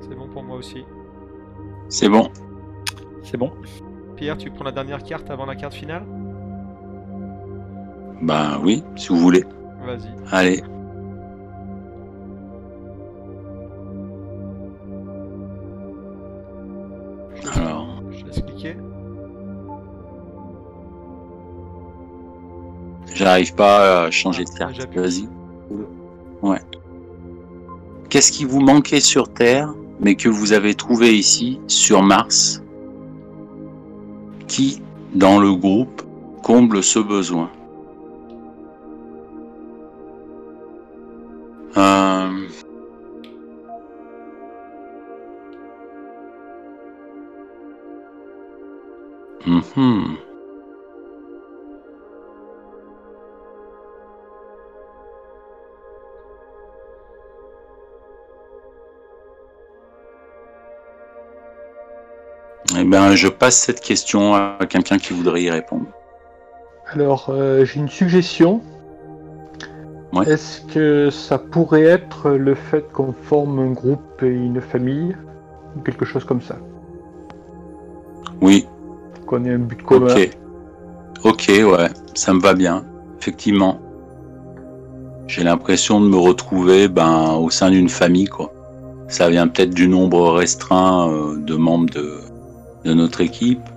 C'est 0.00 0.14
bon 0.14 0.28
pour 0.28 0.42
moi 0.44 0.56
aussi. 0.56 0.84
C'est 1.88 2.08
bon. 2.08 2.30
C'est 3.22 3.36
bon 3.36 3.50
Pierre, 4.16 4.36
tu 4.38 4.50
prends 4.50 4.64
la 4.64 4.72
dernière 4.72 5.02
carte 5.02 5.30
avant 5.30 5.46
la 5.46 5.56
carte 5.56 5.74
finale? 5.74 6.04
Ben 8.22 8.58
oui, 8.62 8.82
si 8.96 9.08
vous 9.08 9.18
voulez. 9.18 9.44
Vas-y. 9.84 10.08
Allez. 10.32 10.62
Alors, 17.54 18.02
Je 18.10 18.24
laisse 18.24 18.42
cliquer. 18.42 18.76
j'arrive 23.14 23.54
pas 23.54 24.04
à 24.06 24.10
changer 24.10 24.44
de 24.44 24.50
Ah, 24.54 24.58
carte. 24.72 24.94
Vas-y. 24.94 25.28
Qu'est-ce 28.16 28.32
qui 28.32 28.46
vous 28.46 28.60
manquait 28.60 29.00
sur 29.00 29.28
Terre, 29.28 29.74
mais 30.00 30.14
que 30.14 30.30
vous 30.30 30.54
avez 30.54 30.74
trouvé 30.74 31.14
ici, 31.18 31.60
sur 31.66 32.02
Mars 32.02 32.62
Qui, 34.48 34.80
dans 35.14 35.38
le 35.38 35.52
groupe, 35.52 36.00
comble 36.42 36.82
ce 36.82 36.98
besoin? 36.98 37.50
Ben, 62.96 63.14
je 63.14 63.28
passe 63.28 63.58
cette 63.58 63.82
question 63.82 64.34
à 64.34 64.56
quelqu'un 64.66 64.96
qui 64.96 65.12
voudrait 65.12 65.42
y 65.42 65.50
répondre. 65.50 65.84
Alors, 66.86 67.26
euh, 67.28 67.62
j'ai 67.66 67.78
une 67.78 67.90
suggestion. 67.90 68.62
Ouais. 70.14 70.26
Est-ce 70.26 70.62
que 70.72 71.10
ça 71.10 71.36
pourrait 71.36 71.82
être 71.82 72.30
le 72.30 72.54
fait 72.54 72.90
qu'on 72.92 73.12
forme 73.12 73.58
un 73.58 73.72
groupe 73.72 74.22
et 74.22 74.28
une 74.28 74.62
famille 74.62 75.14
Ou 75.76 75.80
quelque 75.80 76.06
chose 76.06 76.24
comme 76.24 76.40
ça? 76.40 76.56
Oui, 78.40 78.66
Qu'on 79.26 79.44
ait 79.44 79.52
un 79.52 79.58
but 79.58 79.82
commun 79.82 80.14
ok. 80.14 80.30
Ok, 81.24 81.48
ouais, 81.48 81.88
ça 82.14 82.32
me 82.32 82.40
va 82.40 82.54
bien, 82.54 82.82
effectivement. 83.20 83.78
J'ai 85.26 85.44
l'impression 85.44 86.00
de 86.00 86.08
me 86.08 86.16
retrouver 86.16 86.88
ben, 86.88 87.34
au 87.34 87.50
sein 87.50 87.70
d'une 87.70 87.90
famille, 87.90 88.28
quoi. 88.28 88.54
Ça 89.08 89.28
vient 89.28 89.48
peut-être 89.48 89.74
du 89.74 89.86
nombre 89.86 90.30
restreint 90.30 91.10
euh, 91.10 91.36
de 91.36 91.56
membres 91.56 91.90
de, 91.90 92.25
de 92.86 92.94
notre 92.94 93.20
équipe, 93.20 93.68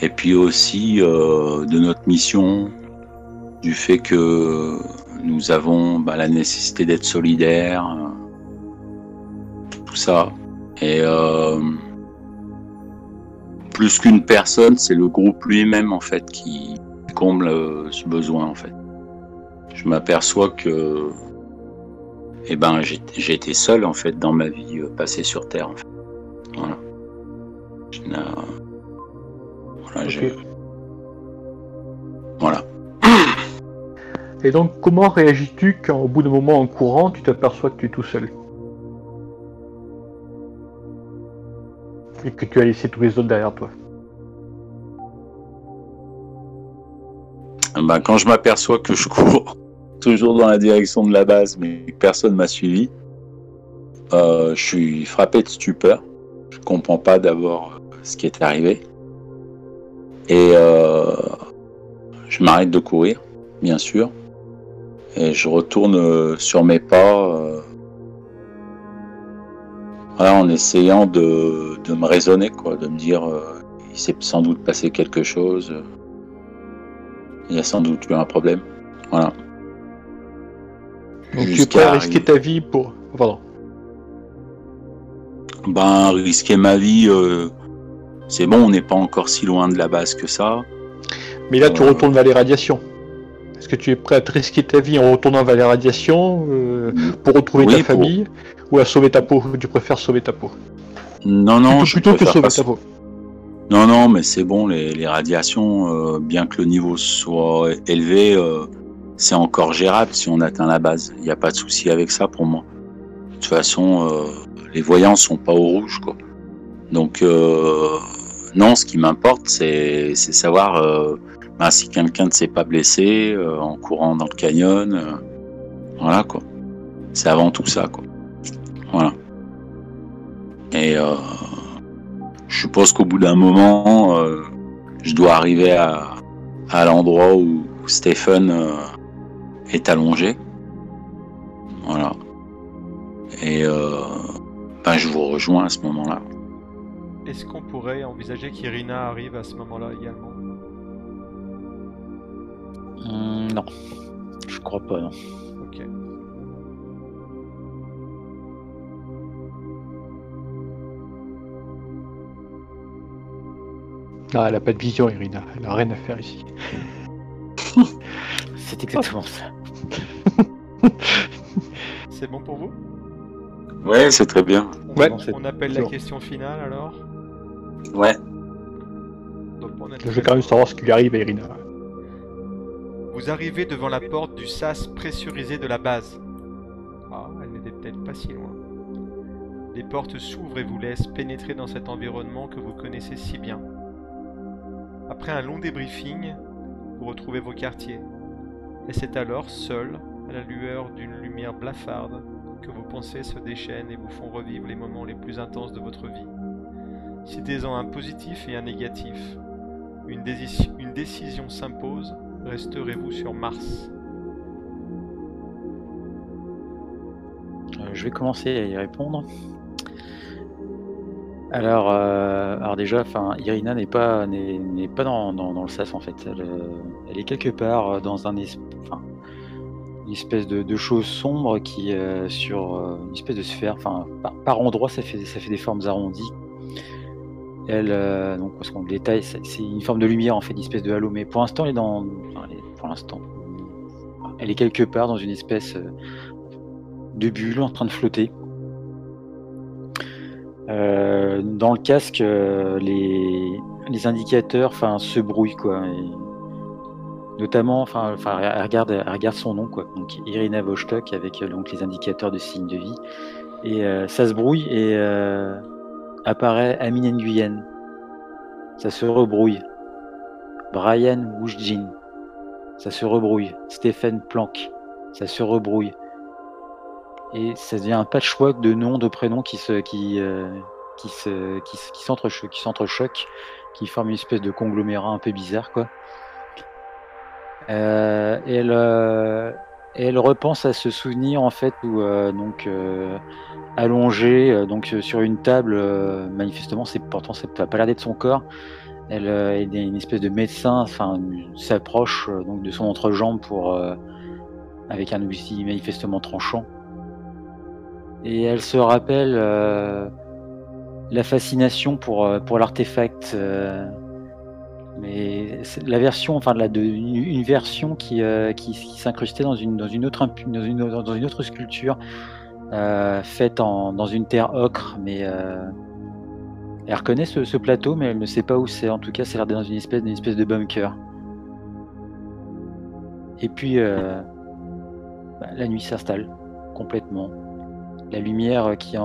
et 0.00 0.08
puis 0.08 0.34
aussi 0.34 1.00
euh, 1.00 1.66
de 1.66 1.78
notre 1.78 2.00
mission, 2.06 2.70
du 3.62 3.74
fait 3.74 3.98
que 3.98 4.78
nous 5.22 5.50
avons 5.50 6.00
ben, 6.00 6.16
la 6.16 6.28
nécessité 6.28 6.86
d'être 6.86 7.04
solidaires, 7.04 7.86
euh, 7.86 9.76
tout 9.84 9.96
ça. 9.96 10.32
Et 10.80 11.00
euh, 11.02 11.60
plus 13.74 13.98
qu'une 13.98 14.24
personne, 14.24 14.78
c'est 14.78 14.94
le 14.94 15.08
groupe 15.08 15.44
lui-même 15.44 15.92
en 15.92 16.00
fait 16.00 16.24
qui 16.30 16.74
comble 17.14 17.50
ce 17.90 18.06
besoin 18.06 18.46
en 18.46 18.54
fait. 18.54 18.72
Je 19.74 19.86
m'aperçois 19.88 20.50
que 20.50 21.10
et 22.48 22.56
ben 22.56 22.80
été 22.80 23.54
seul 23.54 23.84
en 23.84 23.92
fait 23.92 24.18
dans 24.18 24.32
ma 24.32 24.48
vie 24.48 24.80
passée 24.96 25.24
sur 25.24 25.48
Terre. 25.48 25.70
Voilà. 26.56 26.76
Voilà. 32.38 32.62
Et 34.44 34.50
donc, 34.50 34.80
comment 34.80 35.08
réagis-tu 35.08 35.78
quand, 35.84 35.98
au 35.98 36.08
bout 36.08 36.22
d'un 36.22 36.30
moment 36.30 36.60
en 36.60 36.66
courant, 36.66 37.10
tu 37.10 37.22
t'aperçois 37.22 37.70
que 37.70 37.80
tu 37.80 37.86
es 37.86 37.88
tout 37.88 38.02
seul? 38.02 38.30
Et 42.24 42.30
que 42.30 42.44
tu 42.44 42.60
as 42.60 42.64
laissé 42.64 42.88
tous 42.88 43.00
les 43.00 43.18
autres 43.18 43.28
derrière 43.28 43.54
toi? 43.54 43.70
Ben, 47.74 48.00
quand 48.00 48.18
je 48.18 48.26
m'aperçois 48.26 48.78
que 48.78 48.94
je 48.94 49.08
cours 49.08 49.56
toujours 50.00 50.38
dans 50.38 50.48
la 50.48 50.58
direction 50.58 51.04
de 51.04 51.12
la 51.12 51.24
base, 51.24 51.58
mais 51.58 51.84
que 51.86 51.92
personne 51.92 52.34
m'a 52.34 52.46
suivi, 52.46 52.90
euh, 54.12 54.54
je 54.54 54.64
suis 54.64 55.04
frappé 55.04 55.42
de 55.42 55.48
stupeur. 55.48 56.02
Je 56.50 56.58
comprends 56.60 56.98
pas 56.98 57.18
d'abord 57.18 57.75
ce 58.06 58.16
qui 58.16 58.26
est 58.26 58.40
arrivé. 58.40 58.80
Et 60.28 60.52
euh, 60.54 61.14
je 62.28 62.42
m'arrête 62.42 62.70
de 62.70 62.78
courir, 62.78 63.20
bien 63.62 63.78
sûr. 63.78 64.10
Et 65.16 65.32
je 65.32 65.48
retourne 65.48 65.96
euh, 65.96 66.36
sur 66.36 66.62
mes 66.62 66.78
pas 66.78 66.96
euh, 66.96 67.60
voilà, 70.16 70.34
en 70.34 70.48
essayant 70.48 71.06
de, 71.06 71.76
de 71.84 71.94
me 71.94 72.06
raisonner, 72.06 72.50
quoi, 72.50 72.76
de 72.76 72.86
me 72.86 72.96
dire 72.96 73.24
euh, 73.24 73.40
il 73.90 73.98
s'est 73.98 74.16
sans 74.20 74.42
doute 74.42 74.62
passé 74.62 74.90
quelque 74.90 75.22
chose. 75.22 75.72
il 77.50 77.56
y 77.56 77.58
a 77.58 77.62
sans 77.62 77.80
doute 77.80 78.08
eu 78.08 78.14
un 78.14 78.24
problème. 78.24 78.60
Voilà. 79.10 79.32
Donc, 81.34 81.46
tu 81.46 81.60
es 81.60 81.66
prêt 81.66 81.82
à 81.82 81.92
risquer 81.92 82.22
ta 82.22 82.38
vie 82.38 82.60
pour. 82.60 82.92
Pardon. 83.16 83.38
Ben, 85.66 86.12
risquer 86.12 86.56
ma 86.56 86.76
vie, 86.76 87.08
euh, 87.08 87.48
c'est 88.28 88.46
bon, 88.46 88.56
on 88.58 88.70
n'est 88.70 88.82
pas 88.82 88.94
encore 88.96 89.28
si 89.28 89.46
loin 89.46 89.68
de 89.68 89.76
la 89.78 89.88
base 89.88 90.14
que 90.14 90.26
ça. 90.26 90.62
Mais 91.50 91.58
là, 91.58 91.70
tu 91.70 91.82
Euh. 91.82 91.88
retournes 91.88 92.12
vers 92.12 92.24
les 92.24 92.32
radiations. 92.32 92.80
Est-ce 93.58 93.68
que 93.68 93.76
tu 93.76 93.90
es 93.90 93.96
prêt 93.96 94.16
à 94.16 94.20
te 94.20 94.32
risquer 94.32 94.62
ta 94.62 94.80
vie 94.80 94.98
en 94.98 95.12
retournant 95.12 95.42
vers 95.44 95.56
les 95.56 95.62
radiations 95.62 96.46
euh, 96.50 96.92
pour 97.24 97.34
retrouver 97.34 97.64
Oui, 97.66 97.72
ta 97.74 97.78
pour- 97.78 97.86
famille 98.02 98.24
ou 98.70 98.78
à 98.78 98.84
sauver 98.84 99.10
ta 99.10 99.22
peau 99.22 99.42
Tu 99.58 99.68
préfères 99.68 99.98
sauver 99.98 100.20
ta 100.20 100.32
peau? 100.32 100.50
Non, 101.24 101.58
non, 101.60 101.78
Plutôt, 101.78 101.84
je 101.86 101.92
plutôt 101.94 102.14
que 102.16 102.24
sauver 102.26 102.40
pas 102.42 102.48
ta 102.50 102.64
peau. 102.64 102.78
Non, 103.70 103.86
non, 103.86 104.08
mais 104.08 104.22
c'est 104.22 104.44
bon, 104.44 104.66
les, 104.68 104.92
les 104.92 105.06
radiations, 105.08 106.14
euh, 106.14 106.18
bien 106.20 106.46
que 106.46 106.58
le 106.58 106.64
niveau 106.66 106.96
soit 106.96 107.70
élevé, 107.88 108.36
c'est 109.16 109.34
encore 109.34 109.72
gérable 109.72 110.10
si 110.12 110.28
on 110.28 110.40
atteint 110.40 110.66
la 110.66 110.78
base. 110.78 111.12
Il 111.18 111.24
n'y 111.24 111.30
a 111.30 111.36
pas 111.36 111.50
de 111.50 111.56
souci 111.56 111.90
avec 111.90 112.10
ça 112.10 112.28
pour 112.28 112.44
moi. 112.46 112.62
De 113.30 113.34
toute 113.36 113.46
façon, 113.46 114.08
les 114.72 114.82
voyants 114.82 115.16
sont 115.16 115.36
pas 115.36 115.52
au 115.52 115.62
rouge, 115.66 116.00
quoi. 116.04 116.14
Donc, 116.92 117.22
euh, 117.22 117.88
non, 118.56 118.74
ce 118.74 118.86
qui 118.86 118.96
m'importe, 118.96 119.48
c'est 119.48 120.14
savoir 120.14 120.76
euh, 120.76 121.16
ben, 121.58 121.70
si 121.70 121.90
quelqu'un 121.90 122.24
ne 122.24 122.30
s'est 122.30 122.48
pas 122.48 122.64
blessé 122.64 123.32
euh, 123.32 123.60
en 123.60 123.76
courant 123.76 124.16
dans 124.16 124.24
le 124.24 124.34
canyon. 124.34 124.94
euh, 124.94 125.12
voilà, 125.98 126.24
quoi. 126.24 126.40
C'est 127.12 127.28
avant 127.28 127.50
tout 127.50 127.66
ça, 127.66 127.86
quoi. 127.86 128.02
Voilà. 128.92 129.12
Et 130.72 130.94
je 132.48 132.60
suppose 132.60 132.92
qu'au 132.92 133.04
bout 133.04 133.18
d'un 133.18 133.34
moment, 133.34 134.18
je 135.02 135.14
dois 135.14 135.36
arriver 135.36 135.72
à, 135.72 136.08
à 136.68 136.84
l'endroit 136.84 137.34
où 137.34 137.64
Stephen 137.86 138.52
est 139.70 139.88
allongé. 139.88 140.36
Voilà. 141.86 142.12
Et 143.42 143.64
ben, 144.84 144.92
je 144.98 145.08
vous 145.08 145.24
rejoins 145.28 145.64
à 145.64 145.68
ce 145.70 145.80
moment-là. 145.80 146.20
Est-ce 147.26 147.44
qu'on 147.44 147.62
pourrait 147.62 148.04
envisager 148.04 148.50
qu'Irina 148.50 149.08
arrive 149.08 149.34
à 149.36 149.42
ce 149.42 149.54
moment-là 149.56 149.90
également? 150.00 150.30
Hum, 153.08 153.48
non, 153.52 153.64
je 154.48 154.58
crois 154.60 154.80
pas, 154.80 155.00
non. 155.00 155.10
Ok. 155.62 155.82
Ah, 164.34 164.46
elle 164.48 164.56
a 164.56 164.60
pas 164.60 164.72
de 164.72 164.78
vision, 164.78 165.08
Irina. 165.08 165.42
Elle 165.56 165.66
a 165.66 165.74
rien 165.74 165.90
à 165.90 165.94
faire 165.94 166.18
ici. 166.20 166.44
C'est 168.56 168.82
exactement 168.82 169.22
ça. 169.22 169.44
C'est 172.10 172.30
bon 172.30 172.40
pour 172.40 172.56
vous? 172.56 172.70
Ouais, 173.84 174.10
c'est 174.10 174.26
très 174.26 174.42
bien. 174.42 174.68
on, 174.88 175.00
Ouais. 175.00 175.10
on- 175.32 175.44
appelle 175.44 175.72
la 175.74 175.82
question 175.82 176.18
finale 176.18 176.58
alors? 176.60 176.92
Ouais. 177.94 178.16
Donc, 179.60 179.72
Je 180.04 180.10
veux 180.10 180.22
quand 180.22 180.34
même 180.34 180.42
savoir 180.42 180.68
ce 180.68 180.74
qui 180.74 180.84
lui 180.84 180.92
arrive 180.92 181.14
à 181.14 181.18
Irina. 181.18 181.48
Vous 183.14 183.30
arrivez 183.30 183.64
devant 183.64 183.88
la 183.88 184.00
porte 184.00 184.34
du 184.34 184.46
sas 184.46 184.86
pressurisé 184.88 185.58
de 185.58 185.66
la 185.66 185.78
base. 185.78 186.20
Ah, 187.10 187.30
elle 187.42 187.50
n'était 187.50 187.70
peut-être 187.70 188.04
pas 188.04 188.14
si 188.14 188.28
loin. 188.28 188.54
Les 189.74 189.84
portes 189.84 190.18
s'ouvrent 190.18 190.58
et 190.58 190.64
vous 190.64 190.78
laissent 190.78 191.06
pénétrer 191.06 191.54
dans 191.54 191.66
cet 191.66 191.88
environnement 191.88 192.48
que 192.48 192.60
vous 192.60 192.72
connaissez 192.72 193.16
si 193.16 193.38
bien. 193.38 193.60
Après 195.08 195.32
un 195.32 195.42
long 195.42 195.58
débriefing, 195.58 196.34
vous 196.98 197.06
retrouvez 197.06 197.40
vos 197.40 197.52
quartiers. 197.52 198.00
Et 198.88 198.92
c'est 198.92 199.16
alors, 199.16 199.48
seul, 199.48 199.98
à 200.28 200.32
la 200.32 200.42
lueur 200.42 200.90
d'une 200.90 201.16
lumière 201.16 201.54
blafarde, 201.54 202.22
que 202.62 202.70
vos 202.70 202.82
pensées 202.82 203.22
se 203.22 203.38
déchaînent 203.38 203.90
et 203.90 203.96
vous 203.96 204.08
font 204.08 204.28
revivre 204.28 204.66
les 204.66 204.74
moments 204.74 205.04
les 205.04 205.14
plus 205.14 205.38
intenses 205.38 205.72
de 205.72 205.80
votre 205.80 206.06
vie. 206.06 206.26
Citez-en 207.26 207.74
un 207.74 207.84
positif 207.84 208.48
et 208.48 208.56
un 208.56 208.62
négatif. 208.62 209.36
Une, 210.08 210.22
décision 210.94 211.48
s'impose, 211.48 212.14
resterez-vous 212.44 213.10
sur 213.10 213.34
Mars 213.34 213.90
Euh, 217.80 217.90
je 217.92 218.04
vais 218.04 218.10
commencer 218.10 218.50
à 218.50 218.64
y 218.64 218.76
répondre. 218.76 219.24
Alors, 221.50 221.90
euh, 221.90 222.76
déjà, 222.76 223.04
Irina 223.38 223.74
n'est 223.74 223.86
pas 223.86 224.26
dans, 224.26 225.62
le 225.62 225.68
sas 225.68 225.94
en 225.94 226.00
fait. 226.00 226.14
Elle, 226.26 226.42
euh, 226.42 227.14
est 227.14 227.24
quelque 227.24 227.48
part 227.48 228.00
dans 228.00 228.26
un 228.26 228.36
une 228.36 230.12
espèce 230.12 230.46
de, 230.46 230.76
chose 230.76 231.06
sombre 231.06 231.58
qui 231.58 231.92
sur 232.28 232.98
une 233.08 233.12
espèce 233.12 233.36
de 233.36 233.42
sphère. 233.42 233.76
Par, 233.76 234.06
par 234.44 234.60
endroits, 234.60 234.88
ça 234.88 235.02
ça 235.02 235.40
fait 235.40 235.50
des 235.50 235.56
formes 235.56 235.80
arrondies. 235.86 236.30
Elle, 237.68 237.88
euh, 237.90 238.36
donc, 238.36 238.54
parce 238.56 238.70
qu'on 238.70 238.82
le 238.82 238.88
détaille, 238.88 239.22
c'est 239.22 239.40
une 239.58 239.80
forme 239.80 239.98
de 239.98 240.06
lumière 240.06 240.36
en 240.36 240.40
fait, 240.40 240.52
une 240.52 240.60
espèce 240.60 240.82
de 240.82 240.92
halo. 240.92 241.10
Mais 241.10 241.24
pour 241.24 241.40
l'instant, 241.40 241.64
elle 241.64 241.70
est 241.70 241.74
dans, 241.74 242.04
elle 242.44 242.56
est- 242.58 242.62
pour 242.78 242.88
l'instant, 242.88 243.20
elle 244.38 244.50
est 244.50 244.54
quelque 244.54 244.84
part 244.84 245.08
dans 245.08 245.16
une 245.16 245.30
espèce 245.30 245.74
euh, 245.74 245.90
de 247.16 247.28
bulle 247.30 247.60
en 247.60 247.68
train 247.70 247.84
de 247.86 247.90
flotter. 247.90 248.30
Euh, 250.68 251.42
dans 251.42 251.72
le 251.72 251.78
casque, 251.78 252.18
les, 252.18 253.60
les 253.88 254.06
indicateurs 254.06 254.70
enfin, 254.70 254.98
se 254.98 255.20
brouillent. 255.20 255.56
Quoi, 255.56 255.82
notamment, 257.38 257.82
enfin, 257.82 258.12
enfin, 258.14 258.38
elle 258.40 258.62
regarde, 258.62 259.04
regarde 259.06 259.34
son 259.34 259.54
nom, 259.54 259.66
quoi. 259.66 259.86
Donc 259.96 260.16
Irina 260.26 260.62
Vostok 260.62 261.12
avec 261.12 261.40
les 261.40 261.82
indicateurs 261.82 262.30
de 262.30 262.38
signes 262.38 262.66
de 262.66 262.76
vie. 262.76 262.94
Et 263.64 263.82
ça 264.08 264.28
se 264.28 264.34
brouille 264.34 264.66
et 264.70 264.96
apparaît 266.26 266.76
Amine 266.80 267.16
Nguyen. 267.16 267.64
Ça 268.76 268.90
se 268.90 269.06
rebrouille. 269.06 269.62
Brian 270.72 271.24
Woojin. 271.40 271.88
Ça 272.76 272.90
se 272.90 273.06
rebrouille. 273.06 273.54
Stephen 273.68 274.20
Planck. 274.20 274.70
Ça 275.12 275.26
se 275.26 275.42
rebrouille. 275.42 275.94
Et 277.32 277.54
ça 277.56 277.78
devient 277.78 277.94
un 277.94 278.04
patchwork 278.04 278.60
de 278.60 278.74
noms, 278.74 278.98
de 278.98 279.08
prénoms 279.08 279.42
qui 279.42 279.56
se, 279.56 279.80
qui, 279.80 280.20
euh, 280.20 280.48
qui 280.98 281.08
se, 281.08 281.60
qui, 281.60 281.78
qui 282.50 282.62
qui 283.74 283.86
forment 283.86 284.08
une 284.08 284.14
espèce 284.14 284.40
de 284.40 284.50
conglomérat 284.50 285.08
un 285.08 285.18
peu 285.18 285.32
bizarre, 285.32 285.70
quoi. 285.70 285.88
Euh, 287.68 288.38
et 288.46 288.62
euh, 288.62 289.52
elle 289.98 290.18
repense 290.18 290.64
à 290.66 290.72
ce 290.72 290.90
souvenir 290.90 291.42
en 291.42 291.50
fait 291.50 291.74
où 291.82 292.00
euh, 292.00 292.32
donc 292.32 292.66
euh, 292.66 293.18
allongée 293.76 294.50
euh, 294.50 294.66
donc 294.66 294.94
sur 295.00 295.20
une 295.20 295.38
table, 295.38 295.76
manifestement 296.30 296.84
c'est 296.84 296.98
pourtant 296.98 297.32
ça 297.32 297.48
n'a 297.58 297.66
pas 297.66 297.76
l'air 297.78 297.86
d'être 297.86 298.00
son 298.00 298.14
corps. 298.14 298.42
Elle 299.08 299.28
est 299.28 299.84
une 299.84 299.94
espèce 299.94 300.20
de 300.20 300.28
médecin, 300.28 300.80
enfin 300.80 301.20
s'approche 301.54 302.28
donc 302.44 302.62
de 302.62 302.72
son 302.72 302.86
entrejambe 302.86 303.40
avec 304.90 305.12
un 305.12 305.22
outil 305.22 305.64
manifestement 305.64 306.18
tranchant. 306.18 306.64
Et 308.24 308.42
elle 308.42 308.60
se 308.60 308.78
rappelle 308.78 309.34
la 311.10 311.22
fascination 311.22 311.96
pour 311.96 312.58
l'artefact. 312.58 313.36
Mais 314.98 315.60
la 315.86 315.98
version, 315.98 316.36
enfin 316.36 316.54
la, 316.54 316.68
de, 316.68 316.80
une, 316.80 317.42
version 317.42 317.94
qui, 317.94 318.22
euh, 318.22 318.52
qui, 318.52 318.72
qui 318.72 318.98
s'incrustait 318.98 319.42
dans 319.42 319.54
une, 319.54 319.76
dans, 319.76 319.88
une 319.88 320.06
autre, 320.06 320.26
dans, 320.46 320.62
une, 320.62 320.78
dans 320.78 321.14
une 321.14 321.24
autre 321.24 321.42
sculpture 321.42 321.98
euh, 322.72 323.22
faite 323.22 323.60
en, 323.60 323.92
dans 323.92 324.06
une 324.06 324.26
terre 324.26 324.54
ocre, 324.54 324.98
mais 325.02 325.20
euh, 325.22 325.62
elle 326.86 326.94
reconnaît 326.94 327.26
ce, 327.26 327.56
plateau, 327.56 327.94
mais 327.94 328.06
elle 328.06 328.18
ne 328.18 328.26
sait 328.26 328.42
pas 328.42 328.56
où 328.56 328.66
c'est. 328.66 328.88
En 328.88 328.98
tout 328.98 329.12
cas, 329.12 329.24
c'est 329.24 329.36
l'air 329.36 329.46
dans 329.46 329.62
une 329.62 329.76
espèce, 329.76 330.00
une 330.00 330.08
espèce 330.08 330.36
de 330.36 330.44
bunker. 330.44 330.96
Et 333.40 333.48
puis, 333.48 333.76
bah, 333.76 335.48
la 335.54 335.68
nuit 335.68 335.80
s'installe 335.80 336.30
complètement. 336.74 337.30
La 338.12 338.20
lumière 338.20 338.76
qui, 338.78 338.96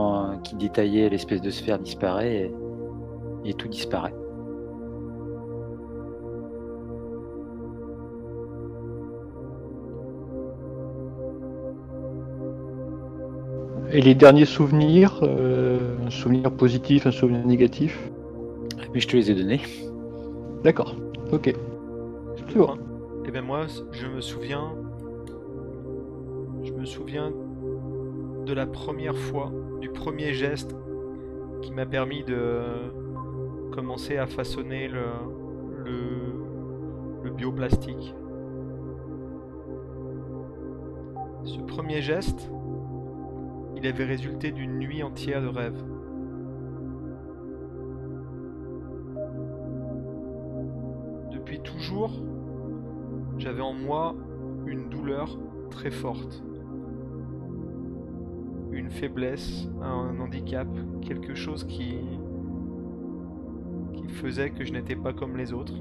qui 0.43 0.55
détaillait 0.55 1.09
l'espèce 1.09 1.41
de 1.41 1.49
sphère 1.49 1.79
disparaît 1.79 2.51
et 3.43 3.53
tout 3.55 3.67
disparaît. 3.67 4.13
Et 13.93 13.99
les 13.99 14.15
derniers 14.15 14.45
souvenirs, 14.45 15.19
euh, 15.21 15.97
un 16.05 16.09
souvenir 16.09 16.49
positif, 16.51 17.05
un 17.07 17.11
souvenir 17.11 17.45
négatif 17.45 18.09
Mais 18.93 19.01
je 19.01 19.07
te 19.07 19.17
les 19.17 19.29
ai 19.31 19.35
donnés. 19.35 19.59
D'accord, 20.63 20.95
ok. 21.33 21.53
C'est. 22.37 22.77
Et 23.25 23.31
ben 23.31 23.43
moi, 23.43 23.65
je 23.91 24.07
me 24.07 24.21
souviens. 24.21 24.71
Je 26.63 26.71
me 26.71 26.85
souviens 26.85 27.33
de 28.45 28.53
la 28.53 28.65
première 28.65 29.17
fois, 29.17 29.51
du 29.81 29.89
premier 29.89 30.33
geste 30.33 30.73
qui 31.61 31.71
m'a 31.73 31.85
permis 31.85 32.23
de 32.23 32.61
commencer 33.73 34.17
à 34.17 34.25
façonner 34.25 34.87
le, 34.87 35.03
le, 35.83 35.91
le 37.23 37.29
bioplastique. 37.31 38.15
Ce 41.43 41.59
premier 41.59 42.01
geste, 42.01 42.49
il 43.81 43.87
avait 43.87 44.05
résulté 44.05 44.51
d'une 44.51 44.77
nuit 44.77 45.01
entière 45.01 45.41
de 45.41 45.47
rêves. 45.47 45.83
Depuis 51.31 51.59
toujours, 51.61 52.11
j'avais 53.39 53.61
en 53.61 53.73
moi 53.73 54.15
une 54.67 54.87
douleur 54.89 55.39
très 55.71 55.89
forte. 55.89 56.43
Une 58.71 58.91
faiblesse, 58.91 59.67
un 59.81 60.19
handicap, 60.19 60.67
quelque 61.01 61.33
chose 61.33 61.63
qui, 61.63 61.95
qui 63.93 64.07
faisait 64.09 64.51
que 64.51 64.63
je 64.63 64.73
n'étais 64.73 64.95
pas 64.95 65.11
comme 65.11 65.37
les 65.37 65.53
autres. 65.53 65.73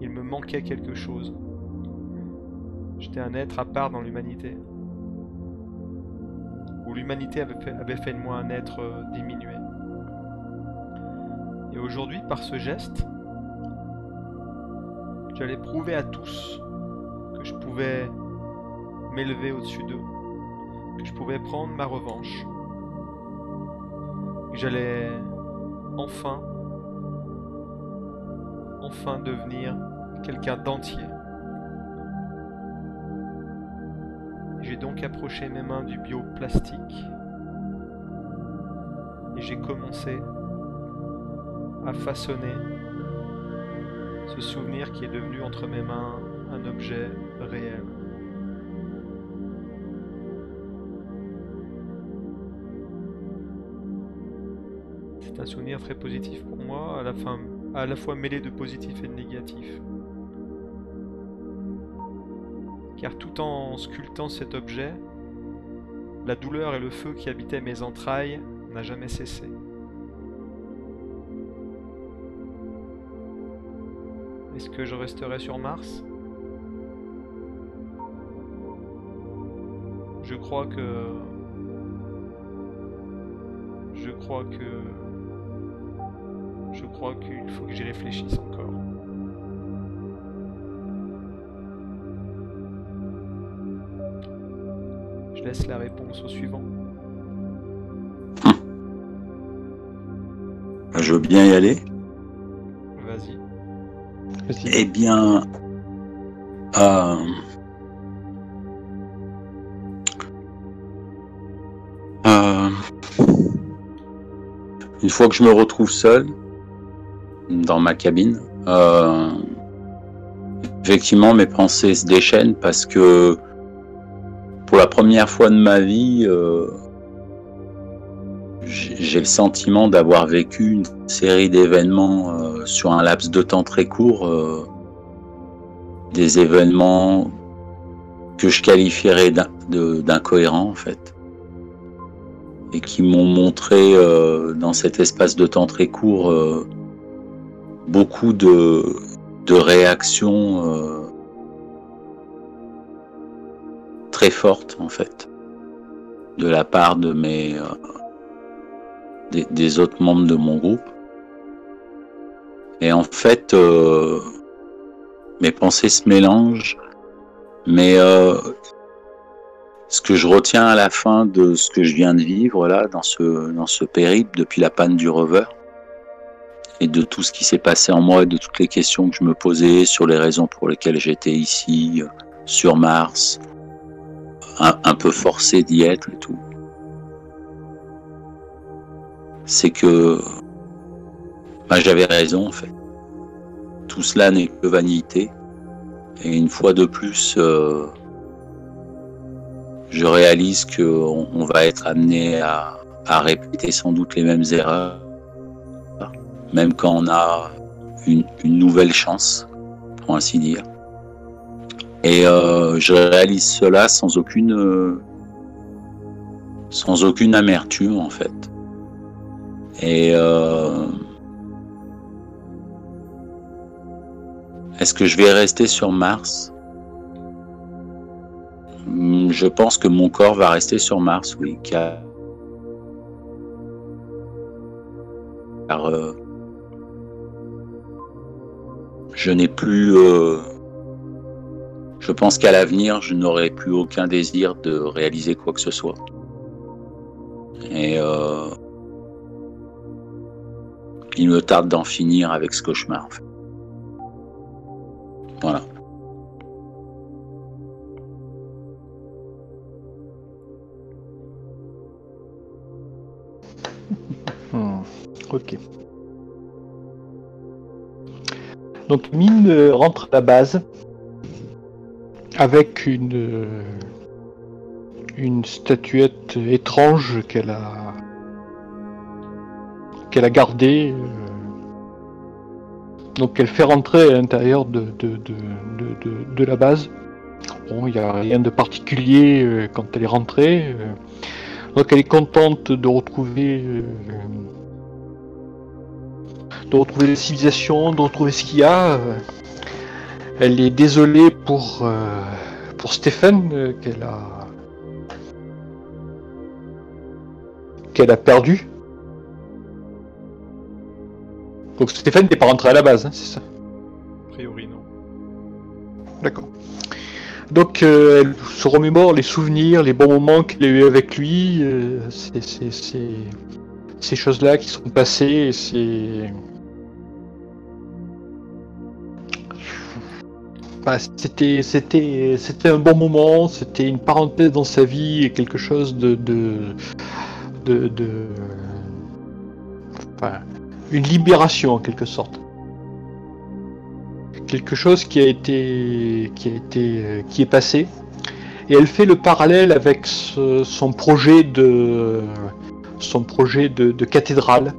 Il 0.00 0.08
me 0.08 0.22
manquait 0.22 0.62
quelque 0.62 0.94
chose. 0.94 1.34
J'étais 2.98 3.20
un 3.20 3.34
être 3.34 3.58
à 3.58 3.66
part 3.66 3.90
dans 3.90 4.00
l'humanité. 4.00 4.56
Où 6.86 6.94
l'humanité 6.94 7.40
avait 7.40 7.56
fait, 7.96 8.12
de 8.12 8.18
moi 8.18 8.36
un 8.36 8.50
être 8.50 8.80
euh, 8.80 9.02
diminué. 9.12 9.54
Et 11.72 11.78
aujourd'hui, 11.78 12.20
par 12.28 12.38
ce 12.38 12.56
geste, 12.56 13.06
j'allais 15.34 15.56
prouver 15.56 15.94
à 15.94 16.02
tous 16.02 16.60
que 17.36 17.44
je 17.44 17.54
pouvais 17.54 18.08
m'élever 19.12 19.52
au-dessus 19.52 19.82
d'eux, 19.84 20.00
que 20.98 21.04
je 21.04 21.12
pouvais 21.14 21.38
prendre 21.38 21.74
ma 21.74 21.84
revanche, 21.84 22.44
que 24.52 24.58
j'allais 24.58 25.10
enfin, 25.96 26.40
enfin 28.80 29.18
devenir 29.18 29.76
quelqu'un 30.22 30.56
d'entier. 30.56 31.02
J'ai 34.64 34.76
donc 34.78 35.02
approché 35.02 35.50
mes 35.50 35.62
mains 35.62 35.82
du 35.82 35.98
bioplastique 35.98 37.04
et 39.36 39.42
j'ai 39.42 39.58
commencé 39.58 40.18
à 41.86 41.92
façonner 41.92 42.54
ce 44.34 44.40
souvenir 44.40 44.90
qui 44.92 45.04
est 45.04 45.08
devenu 45.08 45.42
entre 45.42 45.66
mes 45.66 45.82
mains 45.82 46.18
un 46.50 46.64
objet 46.64 47.10
réel. 47.40 47.84
C'est 55.20 55.40
un 55.40 55.46
souvenir 55.46 55.78
très 55.78 55.94
positif 55.94 56.42
pour 56.42 56.56
moi, 56.56 57.00
à 57.74 57.86
la, 57.86 57.96
fois 57.96 58.14
mêlé 58.14 58.40
de 58.40 58.48
positif 58.48 59.04
et 59.04 59.08
de 59.08 59.14
négatif. 59.14 59.78
Car 63.04 63.18
tout 63.18 63.38
en 63.42 63.76
sculptant 63.76 64.30
cet 64.30 64.54
objet, 64.54 64.94
la 66.26 66.36
douleur 66.36 66.74
et 66.74 66.80
le 66.80 66.88
feu 66.88 67.12
qui 67.12 67.28
habitaient 67.28 67.60
mes 67.60 67.82
entrailles 67.82 68.40
n'a 68.72 68.82
jamais 68.82 69.08
cessé. 69.08 69.44
Est-ce 74.56 74.70
que 74.70 74.86
je 74.86 74.94
resterai 74.94 75.38
sur 75.38 75.58
Mars? 75.58 76.02
Je 80.22 80.34
crois 80.36 80.66
que... 80.66 81.08
Je 83.96 84.12
crois 84.12 84.44
que... 84.44 84.80
Je 86.72 86.86
crois 86.86 87.14
qu'il 87.16 87.50
faut 87.50 87.66
que 87.66 87.72
j'y 87.74 87.82
réfléchisse 87.82 88.38
encore. 88.38 88.93
Laisse 95.44 95.66
la 95.66 95.78
réponse 95.78 96.22
au 96.24 96.28
suivant. 96.28 96.62
Je 100.96 101.12
veux 101.12 101.18
bien 101.18 101.44
y 101.44 101.52
aller? 101.52 101.76
Vas-y. 103.06 103.36
Vas-y. 104.48 104.80
Eh 104.80 104.84
bien, 104.86 105.42
euh, 106.78 107.16
euh, 112.26 112.70
une 115.02 115.10
fois 115.10 115.28
que 115.28 115.34
je 115.34 115.42
me 115.42 115.52
retrouve 115.52 115.90
seul 115.90 116.26
dans 117.50 117.80
ma 117.80 117.94
cabine, 117.94 118.40
euh, 118.66 119.30
effectivement 120.84 121.34
mes 121.34 121.46
pensées 121.46 121.94
se 121.94 122.06
déchaînent 122.06 122.54
parce 122.54 122.86
que 122.86 123.36
première 125.04 125.28
fois 125.28 125.50
de 125.50 125.56
ma 125.56 125.80
vie, 125.80 126.24
euh, 126.26 126.66
j'ai 128.64 129.18
le 129.18 129.26
sentiment 129.26 129.88
d'avoir 129.88 130.26
vécu 130.26 130.70
une 130.70 130.86
série 131.08 131.50
d'événements 131.50 132.30
euh, 132.30 132.64
sur 132.64 132.90
un 132.90 133.02
laps 133.02 133.30
de 133.30 133.42
temps 133.42 133.64
très 133.64 133.84
court, 133.84 134.26
euh, 134.26 134.66
des 136.14 136.38
événements 136.38 137.30
que 138.38 138.48
je 138.48 138.62
qualifierais 138.62 139.30
d'incohérents 139.68 140.70
en 140.70 140.74
fait, 140.74 141.14
et 142.72 142.80
qui 142.80 143.02
m'ont 143.02 143.26
montré 143.26 143.92
dans 144.56 144.72
cet 144.72 145.00
espace 145.00 145.36
de 145.36 145.46
temps 145.46 145.66
très 145.66 145.88
court 145.88 146.32
beaucoup 147.88 148.32
de 148.32 149.52
réactions 149.52 151.12
très 154.24 154.30
fortes 154.30 154.78
en 154.80 154.88
fait, 154.88 155.28
de 156.38 156.48
la 156.48 156.64
part 156.64 156.96
de 156.96 157.12
mes 157.12 157.58
euh, 157.58 159.42
des, 159.50 159.78
autres 159.78 160.02
membres 160.02 160.26
de 160.26 160.34
mon 160.34 160.56
groupe. 160.56 160.88
Et 162.80 162.90
en 162.90 163.04
fait, 163.04 163.52
euh, 163.52 164.18
mes 165.42 165.52
pensées 165.52 165.90
se 165.90 166.08
mélangent, 166.08 166.78
mais 167.66 167.98
euh, 167.98 168.36
ce 169.88 170.00
que 170.00 170.14
je 170.14 170.26
retiens 170.26 170.68
à 170.68 170.74
la 170.74 170.88
fin 170.88 171.26
de 171.26 171.54
ce 171.54 171.68
que 171.70 171.84
je 171.84 171.94
viens 171.94 172.14
de 172.14 172.22
vivre 172.22 172.66
là, 172.66 172.86
dans 172.86 173.02
ce, 173.02 173.52
dans 173.52 173.66
ce 173.66 173.84
périple 173.84 174.38
depuis 174.38 174.62
la 174.62 174.70
panne 174.70 174.96
du 174.96 175.10
rover, 175.10 175.44
et 176.80 176.88
de 176.88 177.02
tout 177.02 177.22
ce 177.22 177.30
qui 177.30 177.44
s'est 177.44 177.58
passé 177.58 177.92
en 177.92 178.00
moi 178.00 178.22
et 178.22 178.26
de 178.26 178.38
toutes 178.38 178.58
les 178.58 178.68
questions 178.68 179.10
que 179.10 179.16
je 179.16 179.24
me 179.24 179.34
posais 179.34 179.84
sur 179.84 180.06
les 180.06 180.16
raisons 180.16 180.46
pour 180.46 180.70
lesquelles 180.70 180.98
j'étais 180.98 181.32
ici, 181.32 182.02
sur 182.46 182.76
Mars, 182.76 183.38
un, 184.58 184.94
peu 184.94 185.10
forcé 185.10 185.62
d'y 185.62 185.82
être 185.82 186.08
et 186.10 186.18
tout 186.18 186.38
c'est 189.46 189.70
que 189.70 190.20
bah, 191.68 191.80
j'avais 191.80 192.04
raison 192.04 192.48
en 192.48 192.52
fait. 192.52 192.72
Tout 193.88 194.02
cela 194.02 194.30
n'est 194.30 194.48
que 194.48 194.66
vanité. 194.66 195.30
Et 196.22 196.36
une 196.36 196.48
fois 196.48 196.72
de 196.72 196.86
plus, 196.86 197.34
euh, 197.36 197.86
je 199.90 200.06
réalise 200.06 200.64
qu'on 200.64 201.28
on 201.32 201.44
va 201.44 201.66
être 201.66 201.86
amené 201.86 202.40
à, 202.40 202.78
répéter 203.06 203.70
sans 203.70 203.92
doute 203.92 204.14
les 204.14 204.24
mêmes 204.24 204.44
erreurs, 204.50 204.98
même 206.54 206.72
quand 206.72 206.96
on 206.96 207.06
a 207.06 207.50
une 208.06 208.24
nouvelle 208.44 208.92
chance, 208.92 209.46
pour 209.98 210.16
ainsi 210.16 210.38
dire. 210.38 210.62
Et 212.04 212.26
euh, 212.26 212.78
je 212.78 212.92
réalise 212.92 213.44
cela 213.44 213.88
sans 213.88 214.18
aucune, 214.18 214.52
euh, 214.52 215.00
sans 216.68 217.02
aucune 217.02 217.34
amertume 217.34 217.98
en 217.98 218.10
fait. 218.10 218.30
Et 219.80 220.12
euh, 220.14 220.84
est-ce 224.78 224.92
que 224.92 225.06
je 225.06 225.16
vais 225.16 225.32
rester 225.32 225.66
sur 225.66 225.92
Mars? 225.92 226.52
Hmm, 228.86 229.30
Je 229.30 229.46
pense 229.46 229.78
que 229.78 229.88
mon 229.88 230.10
corps 230.10 230.34
va 230.34 230.50
rester 230.50 230.78
sur 230.78 231.00
Mars, 231.00 231.34
oui, 231.40 231.58
car, 231.62 232.02
car, 235.70 235.90
je 239.14 239.30
n'ai 239.30 239.48
plus. 239.48 239.96
Je 242.04 242.12
pense 242.12 242.36
qu'à 242.36 242.52
l'avenir, 242.52 243.00
je 243.00 243.14
n'aurai 243.14 243.48
plus 243.48 243.72
aucun 243.72 244.06
désir 244.06 244.54
de 244.56 244.78
réaliser 244.78 245.34
quoi 245.34 245.54
que 245.54 245.60
ce 245.60 245.70
soit. 245.70 245.94
Et 247.70 247.98
euh, 247.98 248.50
il 251.16 251.30
me 251.30 251.40
tarde 251.40 251.68
d'en 251.68 251.82
finir 251.82 252.30
avec 252.30 252.52
ce 252.52 252.62
cauchemar. 252.62 253.08
Voilà. 255.40 255.62
Hmm, 264.52 264.82
Ok. 265.32 265.58
Donc 268.88 269.10
Mine 269.12 269.48
euh, 269.48 269.74
rentre 269.74 270.08
à 270.12 270.16
la 270.16 270.20
base 270.20 270.62
avec 272.36 272.86
une 272.86 273.46
une 275.16 275.44
statuette 275.44 276.36
étrange 276.36 277.22
qu'elle 277.28 277.50
a 277.50 277.94
qu'elle 280.10 280.24
a 280.24 280.30
gardée. 280.30 280.92
euh, 280.92 281.06
donc 283.16 283.38
elle 283.38 283.46
fait 283.46 283.62
rentrer 283.62 284.08
à 284.08 284.12
l'intérieur 284.12 284.64
de, 284.64 284.80
de, 284.98 285.16
de, 285.18 286.34
de, 286.36 286.44
la 286.44 286.56
base. 286.56 286.90
Bon, 287.68 287.86
il 287.86 287.92
n'y 287.94 287.98
a 288.00 288.12
rien 288.12 288.40
de 288.40 288.50
particulier 288.50 289.42
euh, 289.44 289.68
quand 289.72 289.96
elle 289.96 290.02
est 290.02 290.06
rentrée. 290.06 290.74
euh. 290.78 290.92
donc 291.76 291.92
elle 291.92 291.98
est 292.00 292.02
contente 292.08 292.72
de 292.72 292.88
retrouver 292.88 293.62
de 296.70 296.76
retrouver 296.76 297.06
la 297.08 297.16
civilisation, 297.16 297.92
de 297.92 298.00
retrouver 298.00 298.32
ce 298.32 298.44
qu'il 298.44 298.60
y 298.60 298.64
a. 298.64 298.98
Elle 300.40 300.60
est 300.60 300.70
désolée 300.70 301.30
pour, 301.30 301.80
euh, 301.82 302.20
pour 302.76 302.92
Stéphane 302.92 303.50
euh, 303.52 303.72
qu'elle 303.80 304.02
a 304.02 304.18
qu'elle 307.92 308.10
a 308.10 308.16
perdu. 308.16 308.66
Donc 311.78 311.90
Stéphane 311.90 312.26
n'est 312.28 312.36
pas 312.36 312.46
rentré 312.46 312.68
à 312.70 312.72
la 312.72 312.82
base, 312.82 313.06
hein, 313.06 313.10
c'est 313.12 313.34
ça 313.34 313.40
A 313.40 314.32
priori, 314.32 314.66
non. 314.66 314.82
D'accord. 316.22 316.48
Donc 317.52 317.82
euh, 317.84 318.22
elle 318.22 318.34
se 318.56 318.66
remémore 318.66 319.12
les 319.12 319.22
souvenirs, 319.22 319.82
les 319.84 319.92
bons 319.92 320.08
moments 320.08 320.42
qu'elle 320.42 320.64
a 320.64 320.68
eu 320.68 320.84
avec 320.84 321.16
lui, 321.16 321.58
euh, 321.62 322.00
ces, 322.10 322.40
ces- 322.40 324.16
choses-là 324.16 324.58
qui 324.58 324.68
sont 324.68 324.88
passées, 324.90 325.48
et 325.48 325.52
c'est... 325.52 326.32
Bah, 330.84 330.98
c'était, 330.98 331.62
un 332.66 332.78
bon 332.78 332.94
moment, 332.94 333.48
c'était 333.48 333.88
une 333.88 333.98
parenthèse 333.98 334.52
dans 334.52 334.64
sa 334.64 334.84
vie 334.84 335.24
et 335.24 335.30
quelque 335.30 335.56
chose 335.56 335.96
de, 335.96 336.18
une 340.92 341.02
libération 341.04 341.72
en 341.72 341.78
quelque 341.78 342.04
sorte. 342.04 342.38
Quelque 344.46 344.76
chose 344.76 345.04
qui 345.04 345.20
a 345.20 345.26
été 345.26 346.30
qui 346.34 346.52
euh, 346.76 347.22
est 347.38 347.46
passé. 347.46 347.86
Et 348.68 348.74
elle 348.74 348.86
fait 348.86 349.06
le 349.06 349.16
parallèle 349.16 349.72
avec 349.72 350.06
son 350.06 350.92
projet 350.92 351.44
de 351.44 352.22
cathédrale 354.04 354.74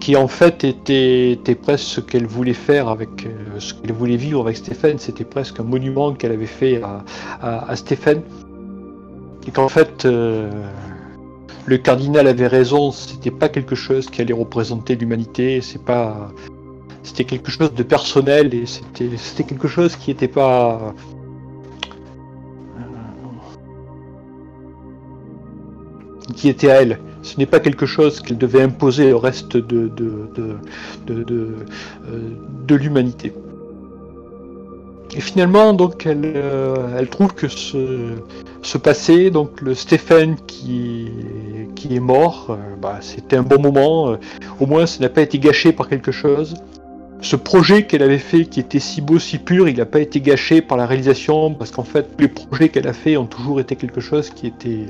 qui 0.00 0.16
en 0.16 0.28
fait 0.28 0.64
était, 0.64 1.38
presque 1.62 1.86
ce 1.86 2.00
qu'elle 2.00 2.26
voulait 2.26 2.54
faire 2.54 2.88
avec 2.88 3.26
euh, 3.26 3.60
ce 3.60 3.74
qu'elle 3.74 3.92
voulait 3.92 4.16
vivre 4.16 4.40
avec 4.40 4.56
Stéphane. 4.56 4.98
C'était 4.98 5.24
presque 5.24 5.60
un 5.60 5.64
monument 5.64 6.14
qu'elle 6.14 6.32
avait 6.32 6.46
fait 6.46 6.80
à, 6.82 7.76
Stéphane. 7.76 8.22
Et 9.46 9.50
qu'en 9.50 9.68
fait 9.68 10.04
euh, 10.04 10.50
le 11.66 11.78
cardinal 11.78 12.26
avait 12.26 12.46
raison. 12.46 12.90
C'était 12.90 13.30
pas 13.30 13.48
quelque 13.48 13.74
chose 13.74 14.06
qui 14.06 14.22
allait 14.22 14.34
représenter 14.34 14.96
l'humanité. 14.96 15.60
C'était 15.60 17.24
quelque 17.24 17.50
chose 17.50 17.72
de 17.74 17.82
personnel 17.82 18.54
et 18.54 18.64
c'était 18.66 19.44
quelque 19.44 19.68
chose 19.68 19.96
qui 19.96 20.10
n'était 20.10 20.28
pas 20.28 20.94
qui 26.32 26.48
était 26.48 26.70
à 26.70 26.82
elle. 26.82 26.98
Ce 27.22 27.36
n'est 27.38 27.46
pas 27.46 27.60
quelque 27.60 27.86
chose 27.86 28.20
qu'elle 28.20 28.38
devait 28.38 28.62
imposer 28.62 29.12
au 29.12 29.18
reste 29.18 29.56
de 29.56 29.90
euh, 31.08 31.56
l'humanité. 32.68 33.32
Et 35.16 35.20
finalement, 35.20 35.72
donc, 35.72 36.06
elle, 36.06 36.32
euh, 36.36 37.04
trouve 37.06 37.34
que 37.34 37.48
ce, 37.48 38.78
passé, 38.78 39.30
donc 39.30 39.60
le 39.60 39.74
Stéphane 39.74 40.36
qui, 40.46 41.08
est 41.90 42.00
mort, 42.00 42.48
euh, 42.50 42.56
bah, 42.80 42.98
c'était 43.00 43.36
un 43.36 43.42
bon 43.42 43.60
moment. 43.60 44.16
au 44.60 44.66
moins, 44.66 44.86
ça 44.86 45.00
n'a 45.00 45.08
pas 45.08 45.22
été 45.22 45.38
gâché 45.38 45.72
par 45.72 45.88
quelque 45.88 46.12
chose 46.12 46.54
ce 47.22 47.36
projet 47.36 47.84
qu'elle 47.84 48.02
avait 48.02 48.18
fait, 48.18 48.44
qui 48.44 48.60
était 48.60 48.78
si 48.78 49.00
beau, 49.00 49.18
si 49.18 49.38
pur, 49.38 49.68
il 49.68 49.76
n'a 49.76 49.86
pas 49.86 50.00
été 50.00 50.20
gâché 50.20 50.62
par 50.62 50.78
la 50.78 50.86
réalisation, 50.86 51.52
parce 51.54 51.70
qu'en 51.70 51.84
fait, 51.84 52.06
les 52.18 52.28
projets 52.28 52.68
qu'elle 52.68 52.88
a 52.88 52.92
fait 52.92 53.16
ont 53.16 53.26
toujours 53.26 53.60
été 53.60 53.76
quelque 53.76 54.00
chose 54.00 54.30
qui 54.30 54.46
était, 54.46 54.86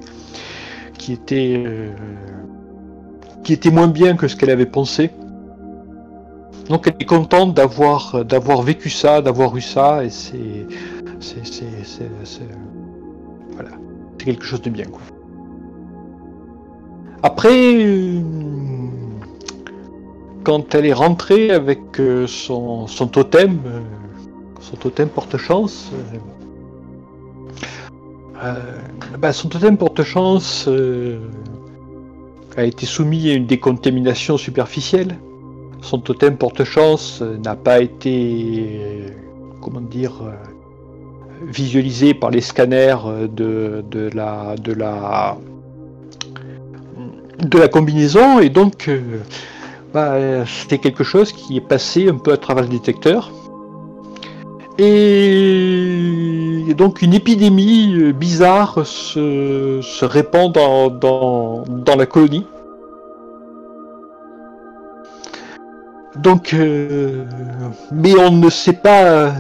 qui 1.00 1.12
était, 1.12 1.62
euh, 1.66 1.90
qui 3.42 3.52
était 3.52 3.70
moins 3.70 3.88
bien 3.88 4.16
que 4.16 4.28
ce 4.28 4.36
qu'elle 4.36 4.50
avait 4.50 4.66
pensé. 4.66 5.10
Donc, 6.68 6.86
elle 6.86 6.94
est 7.00 7.04
contente 7.04 7.54
d'avoir, 7.54 8.62
vécu 8.62 8.90
ça, 8.90 9.22
d'avoir 9.22 9.56
eu 9.56 9.60
ça, 9.60 10.04
et 10.04 10.10
c'est, 10.10 10.66
c'est, 11.18 11.42
voilà, 13.54 13.70
c'est 14.18 14.24
quelque 14.26 14.44
chose 14.44 14.62
de 14.62 14.70
bien, 14.70 14.86
quoi. 14.86 15.00
Après. 17.22 17.84
euh, 17.84 18.20
quand 20.44 20.74
elle 20.74 20.86
est 20.86 20.92
rentrée 20.92 21.50
avec 21.50 22.00
euh, 22.00 22.26
son, 22.26 22.86
totem, 23.12 23.60
son 24.60 24.76
totem 24.76 25.08
porte-chance, 25.08 25.90
euh, 25.92 26.16
euh, 26.16 26.18
bah, 29.18 29.32
son 29.32 29.48
totem 29.48 29.76
porte-chance 29.76 30.66
euh, 30.68 31.18
a 32.56 32.64
été 32.64 32.86
soumis 32.86 33.30
à 33.30 33.34
une 33.34 33.46
décontamination 33.46 34.36
superficielle. 34.36 35.18
Son 35.82 35.98
totem 35.98 36.36
porte-chance 36.36 37.20
euh, 37.22 37.38
n'a 37.38 37.56
pas 37.56 37.80
été, 37.80 38.80
euh, 38.80 39.08
comment 39.60 39.80
dire, 39.80 40.22
euh, 40.22 40.32
visualisé 41.42 42.14
par 42.14 42.30
les 42.30 42.40
scanners 42.40 42.96
euh, 43.06 43.26
de, 43.28 44.10
la 44.14 44.56
de 44.56 44.72
la 44.72 45.36
de 47.38 47.58
la 47.58 47.68
combinaison 47.68 48.38
et 48.40 48.50
donc 48.50 48.88
euh, 48.88 49.00
bah, 49.94 50.12
euh, 50.12 50.44
c'était 50.46 50.78
quelque 50.78 51.04
chose 51.04 51.32
qui 51.32 51.56
est 51.56 51.66
passé 51.66 52.08
un 52.08 52.18
peu 52.18 52.32
à 52.32 52.36
travers 52.36 52.64
le 52.64 52.70
détecteur. 52.70 53.32
Et, 54.78 55.79
et 56.70 56.74
donc 56.74 57.02
une 57.02 57.14
épidémie 57.14 57.94
euh, 57.96 58.12
bizarre 58.12 58.86
se, 58.86 60.04
répand 60.04 60.52
dans, 60.52 61.64
la 61.98 62.06
colonie. 62.06 62.46
Donc, 66.14 66.54
euh, 66.54 67.24
mais 67.90 68.16
on 68.16 68.30
ne 68.30 68.48
sait 68.48 68.74
pas 68.74 69.02
euh, 69.02 69.30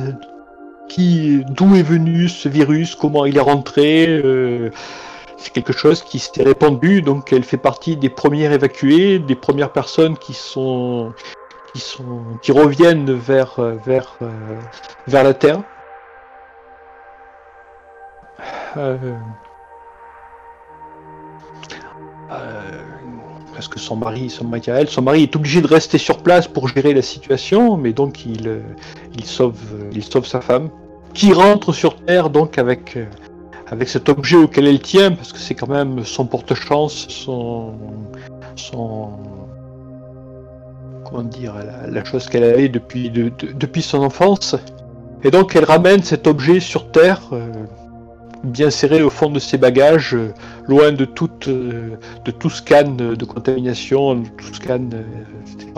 qui, 0.88 1.44
d'où 1.50 1.76
est 1.76 1.82
venu 1.82 2.28
ce 2.28 2.48
virus, 2.48 2.96
comment 2.96 3.24
il 3.26 3.36
est 3.36 3.40
rentré. 3.40 4.20
c'est 5.36 5.52
quelque 5.52 5.72
chose 5.72 6.02
qui 6.02 6.18
s'est 6.18 6.42
répandu, 6.42 7.00
donc 7.00 7.32
elle 7.32 7.44
fait 7.44 7.58
partie 7.58 7.96
des 7.96 8.10
premières 8.10 8.52
évacuées, 8.52 9.20
des 9.20 9.36
premières 9.36 9.70
personnes 9.70 10.16
qui 10.18 10.34
sont 10.34 11.12
qui 11.72 11.80
sont 11.80 12.22
qui 12.42 12.50
reviennent 12.50 13.12
vers 13.12 13.60
la 15.06 15.34
Terre. 15.34 15.60
Euh, 18.76 18.96
euh, 22.30 22.82
parce 23.54 23.68
que 23.68 23.78
son 23.78 23.96
mari, 23.96 24.30
son 24.30 24.44
mari 24.46 24.62
son 24.86 25.02
mari 25.02 25.24
est 25.24 25.36
obligé 25.36 25.60
de 25.60 25.66
rester 25.66 25.98
sur 25.98 26.18
place 26.22 26.46
pour 26.48 26.68
gérer 26.68 26.94
la 26.94 27.02
situation, 27.02 27.76
mais 27.76 27.92
donc 27.92 28.24
il 28.24 28.46
euh, 28.48 28.60
sauve 29.24 29.58
il 29.92 30.04
sauve 30.04 30.26
sa 30.26 30.40
femme, 30.40 30.70
qui 31.14 31.32
rentre 31.32 31.72
sur 31.72 31.96
Terre 31.96 32.30
donc 32.30 32.58
avec 32.58 32.96
avec 33.66 33.88
cet 33.88 34.08
objet 34.08 34.36
auquel 34.36 34.66
elle 34.66 34.80
tient, 34.80 35.12
parce 35.12 35.32
que 35.32 35.38
c'est 35.38 35.54
quand 35.54 35.68
même 35.68 36.04
son 36.04 36.26
porte-chance, 36.26 37.06
son, 37.08 37.74
son, 38.56 39.10
comment 41.04 41.22
dire, 41.22 41.54
la, 41.88 42.04
chose 42.04 42.28
qu'elle 42.28 42.42
avait 42.42 42.68
depuis, 42.68 43.10
de- 43.10 43.28
de- 43.28 43.52
depuis 43.52 43.82
son 43.82 43.98
enfance. 44.02 44.56
Et 45.22 45.30
donc 45.30 45.54
elle 45.54 45.64
ramène 45.64 46.02
cet 46.02 46.26
objet 46.26 46.58
sur 46.58 46.90
Terre, 46.90 47.20
bien 48.44 48.70
serré 48.70 49.02
au 49.02 49.10
fond 49.10 49.30
de 49.30 49.38
ses 49.38 49.58
bagages, 49.58 50.14
euh, 50.14 50.32
loin 50.66 50.92
de, 50.92 51.04
toute, 51.04 51.48
euh, 51.48 51.96
tout 52.38 52.50
scan 52.50 52.90
de 52.90 53.24
contamination, 53.24 54.16
de 54.16 54.28
tout 54.28 54.54
scan, 54.54 54.88
euh, 54.92 55.02
etc. 55.42 55.72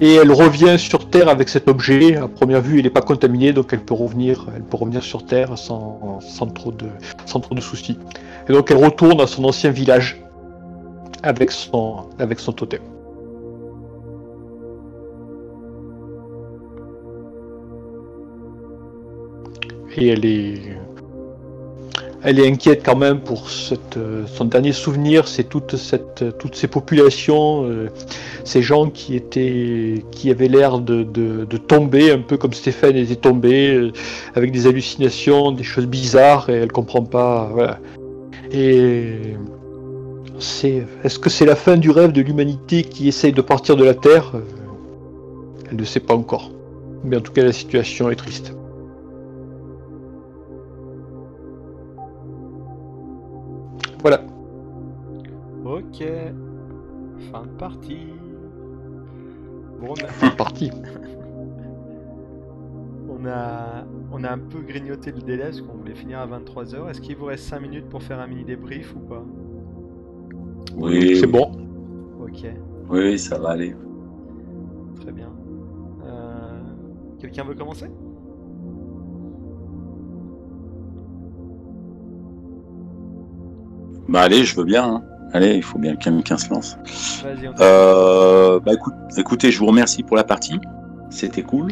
Et 0.00 0.14
elle 0.14 0.32
revient 0.32 0.78
sur 0.78 1.10
Terre 1.10 1.28
avec 1.28 1.48
cet 1.48 1.68
objet. 1.68 2.16
À 2.16 2.28
première 2.28 2.62
vue, 2.62 2.78
il 2.78 2.84
n'est 2.84 2.90
pas 2.90 3.02
contaminé, 3.02 3.52
donc 3.52 3.72
elle 3.72 3.80
peut 3.80 3.94
revenir, 3.94 4.46
elle 4.56 4.62
peut 4.62 4.78
revenir 4.78 5.02
sur 5.02 5.24
Terre 5.26 5.58
sans, 5.58 6.20
sans, 6.20 6.46
trop 6.46 6.72
de, 6.72 6.86
sans 7.26 7.40
trop 7.40 7.54
de 7.54 7.60
soucis. 7.60 7.98
Et 8.48 8.52
donc 8.52 8.70
elle 8.70 8.82
retourne 8.82 9.20
à 9.20 9.26
son 9.26 9.44
ancien 9.44 9.70
village 9.70 10.22
avec 11.22 11.50
son, 11.50 12.06
avec 12.18 12.40
son 12.40 12.52
totem. 12.52 12.80
Et 19.96 20.08
elle 20.08 20.24
est, 20.24 20.71
elle 22.24 22.38
est 22.38 22.46
inquiète 22.46 22.82
quand 22.84 22.96
même 22.96 23.20
pour 23.20 23.48
euh, 23.96 24.24
son 24.26 24.44
dernier 24.44 24.72
souvenir, 24.72 25.26
c'est 25.26 25.44
toute 25.44 25.76
cette, 25.76 26.24
toutes 26.38 26.54
ces 26.54 26.68
populations, 26.68 27.64
euh, 27.64 27.88
ces 28.44 28.62
gens 28.62 28.88
qui 28.90 29.16
étaient, 29.16 30.04
qui 30.10 30.30
avaient 30.30 30.48
l'air 30.48 30.78
de, 30.78 31.04
tomber, 31.56 32.12
un 32.12 32.20
peu 32.20 32.36
comme 32.36 32.52
Stéphane 32.52 32.96
était 32.96 33.16
tombé, 33.16 33.74
euh, 33.74 33.92
avec 34.34 34.52
des 34.52 34.66
hallucinations, 34.66 35.52
des 35.52 35.64
choses 35.64 35.86
bizarres, 35.86 36.48
et 36.48 36.54
elle 36.54 36.72
comprend 36.72 37.02
pas. 37.02 37.50
Et 38.52 39.36
c'est, 40.42 40.84
est-ce 41.04 41.18
que 41.18 41.30
c'est 41.30 41.46
la 41.46 41.56
fin 41.56 41.76
du 41.76 41.90
rêve 41.90 42.12
de 42.12 42.20
l'humanité 42.20 42.82
qui 42.82 43.08
essaye 43.08 43.32
de 43.32 43.42
partir 43.42 43.76
de 43.76 43.84
la 43.84 43.94
Terre? 43.94 44.32
Euh, 44.34 44.40
Elle 45.70 45.76
ne 45.76 45.84
sait 45.84 46.00
pas 46.00 46.14
encore. 46.14 46.50
Mais 47.04 47.16
en 47.16 47.20
tout 47.20 47.32
cas, 47.32 47.44
la 47.44 47.52
situation 47.52 48.10
est 48.10 48.16
triste. 48.16 48.52
Voilà. 54.02 54.20
Ok. 55.64 56.04
Fin 57.30 57.42
de 57.44 57.48
partie. 57.58 58.06
Bon, 59.80 59.88
on 59.90 60.04
a, 60.04 60.08
C'est 60.18 60.36
parti. 60.36 60.70
on 63.08 63.24
a, 63.26 63.84
on 64.12 64.24
a 64.24 64.30
un 64.32 64.38
peu 64.38 64.60
grignoté 64.60 65.12
le 65.12 65.20
délai 65.20 65.44
parce 65.44 65.60
qu'on 65.60 65.74
voulait 65.76 65.94
finir 65.94 66.18
à 66.20 66.26
23h. 66.26 66.90
Est-ce 66.90 67.00
qu'il 67.00 67.16
vous 67.16 67.26
reste 67.26 67.44
5 67.44 67.60
minutes 67.60 67.88
pour 67.88 68.02
faire 68.02 68.18
un 68.20 68.26
mini 68.26 68.44
débrief 68.44 68.94
ou 68.96 69.00
pas? 69.00 69.22
Oui, 70.76 71.16
C'est 71.16 71.26
bon. 71.26 71.52
Ok, 72.20 72.46
Oui, 72.90 73.18
ça 73.18 73.38
va 73.38 73.50
aller. 73.50 73.74
très 75.00 75.12
bien. 75.12 75.28
Euh, 76.06 76.60
Quelqu'un 77.20 77.44
veut 77.44 77.54
commencer? 77.54 77.86
Bah 84.08 84.20
allez, 84.22 84.44
je 84.44 84.56
veux 84.56 84.64
bien. 84.64 84.84
hein. 84.84 85.02
Allez, 85.34 85.54
il 85.54 85.62
faut 85.62 85.78
bien 85.78 85.96
que 85.96 86.04
quelqu'un 86.04 86.36
se 86.36 86.50
lance. 86.50 86.76
Euh, 87.60 88.60
bah 88.60 88.72
écoute, 88.74 88.94
écoutez, 89.16 89.50
je 89.50 89.58
vous 89.58 89.66
remercie 89.66 90.02
pour 90.02 90.16
la 90.16 90.24
partie. 90.24 90.60
C'était 91.08 91.42
cool. 91.42 91.68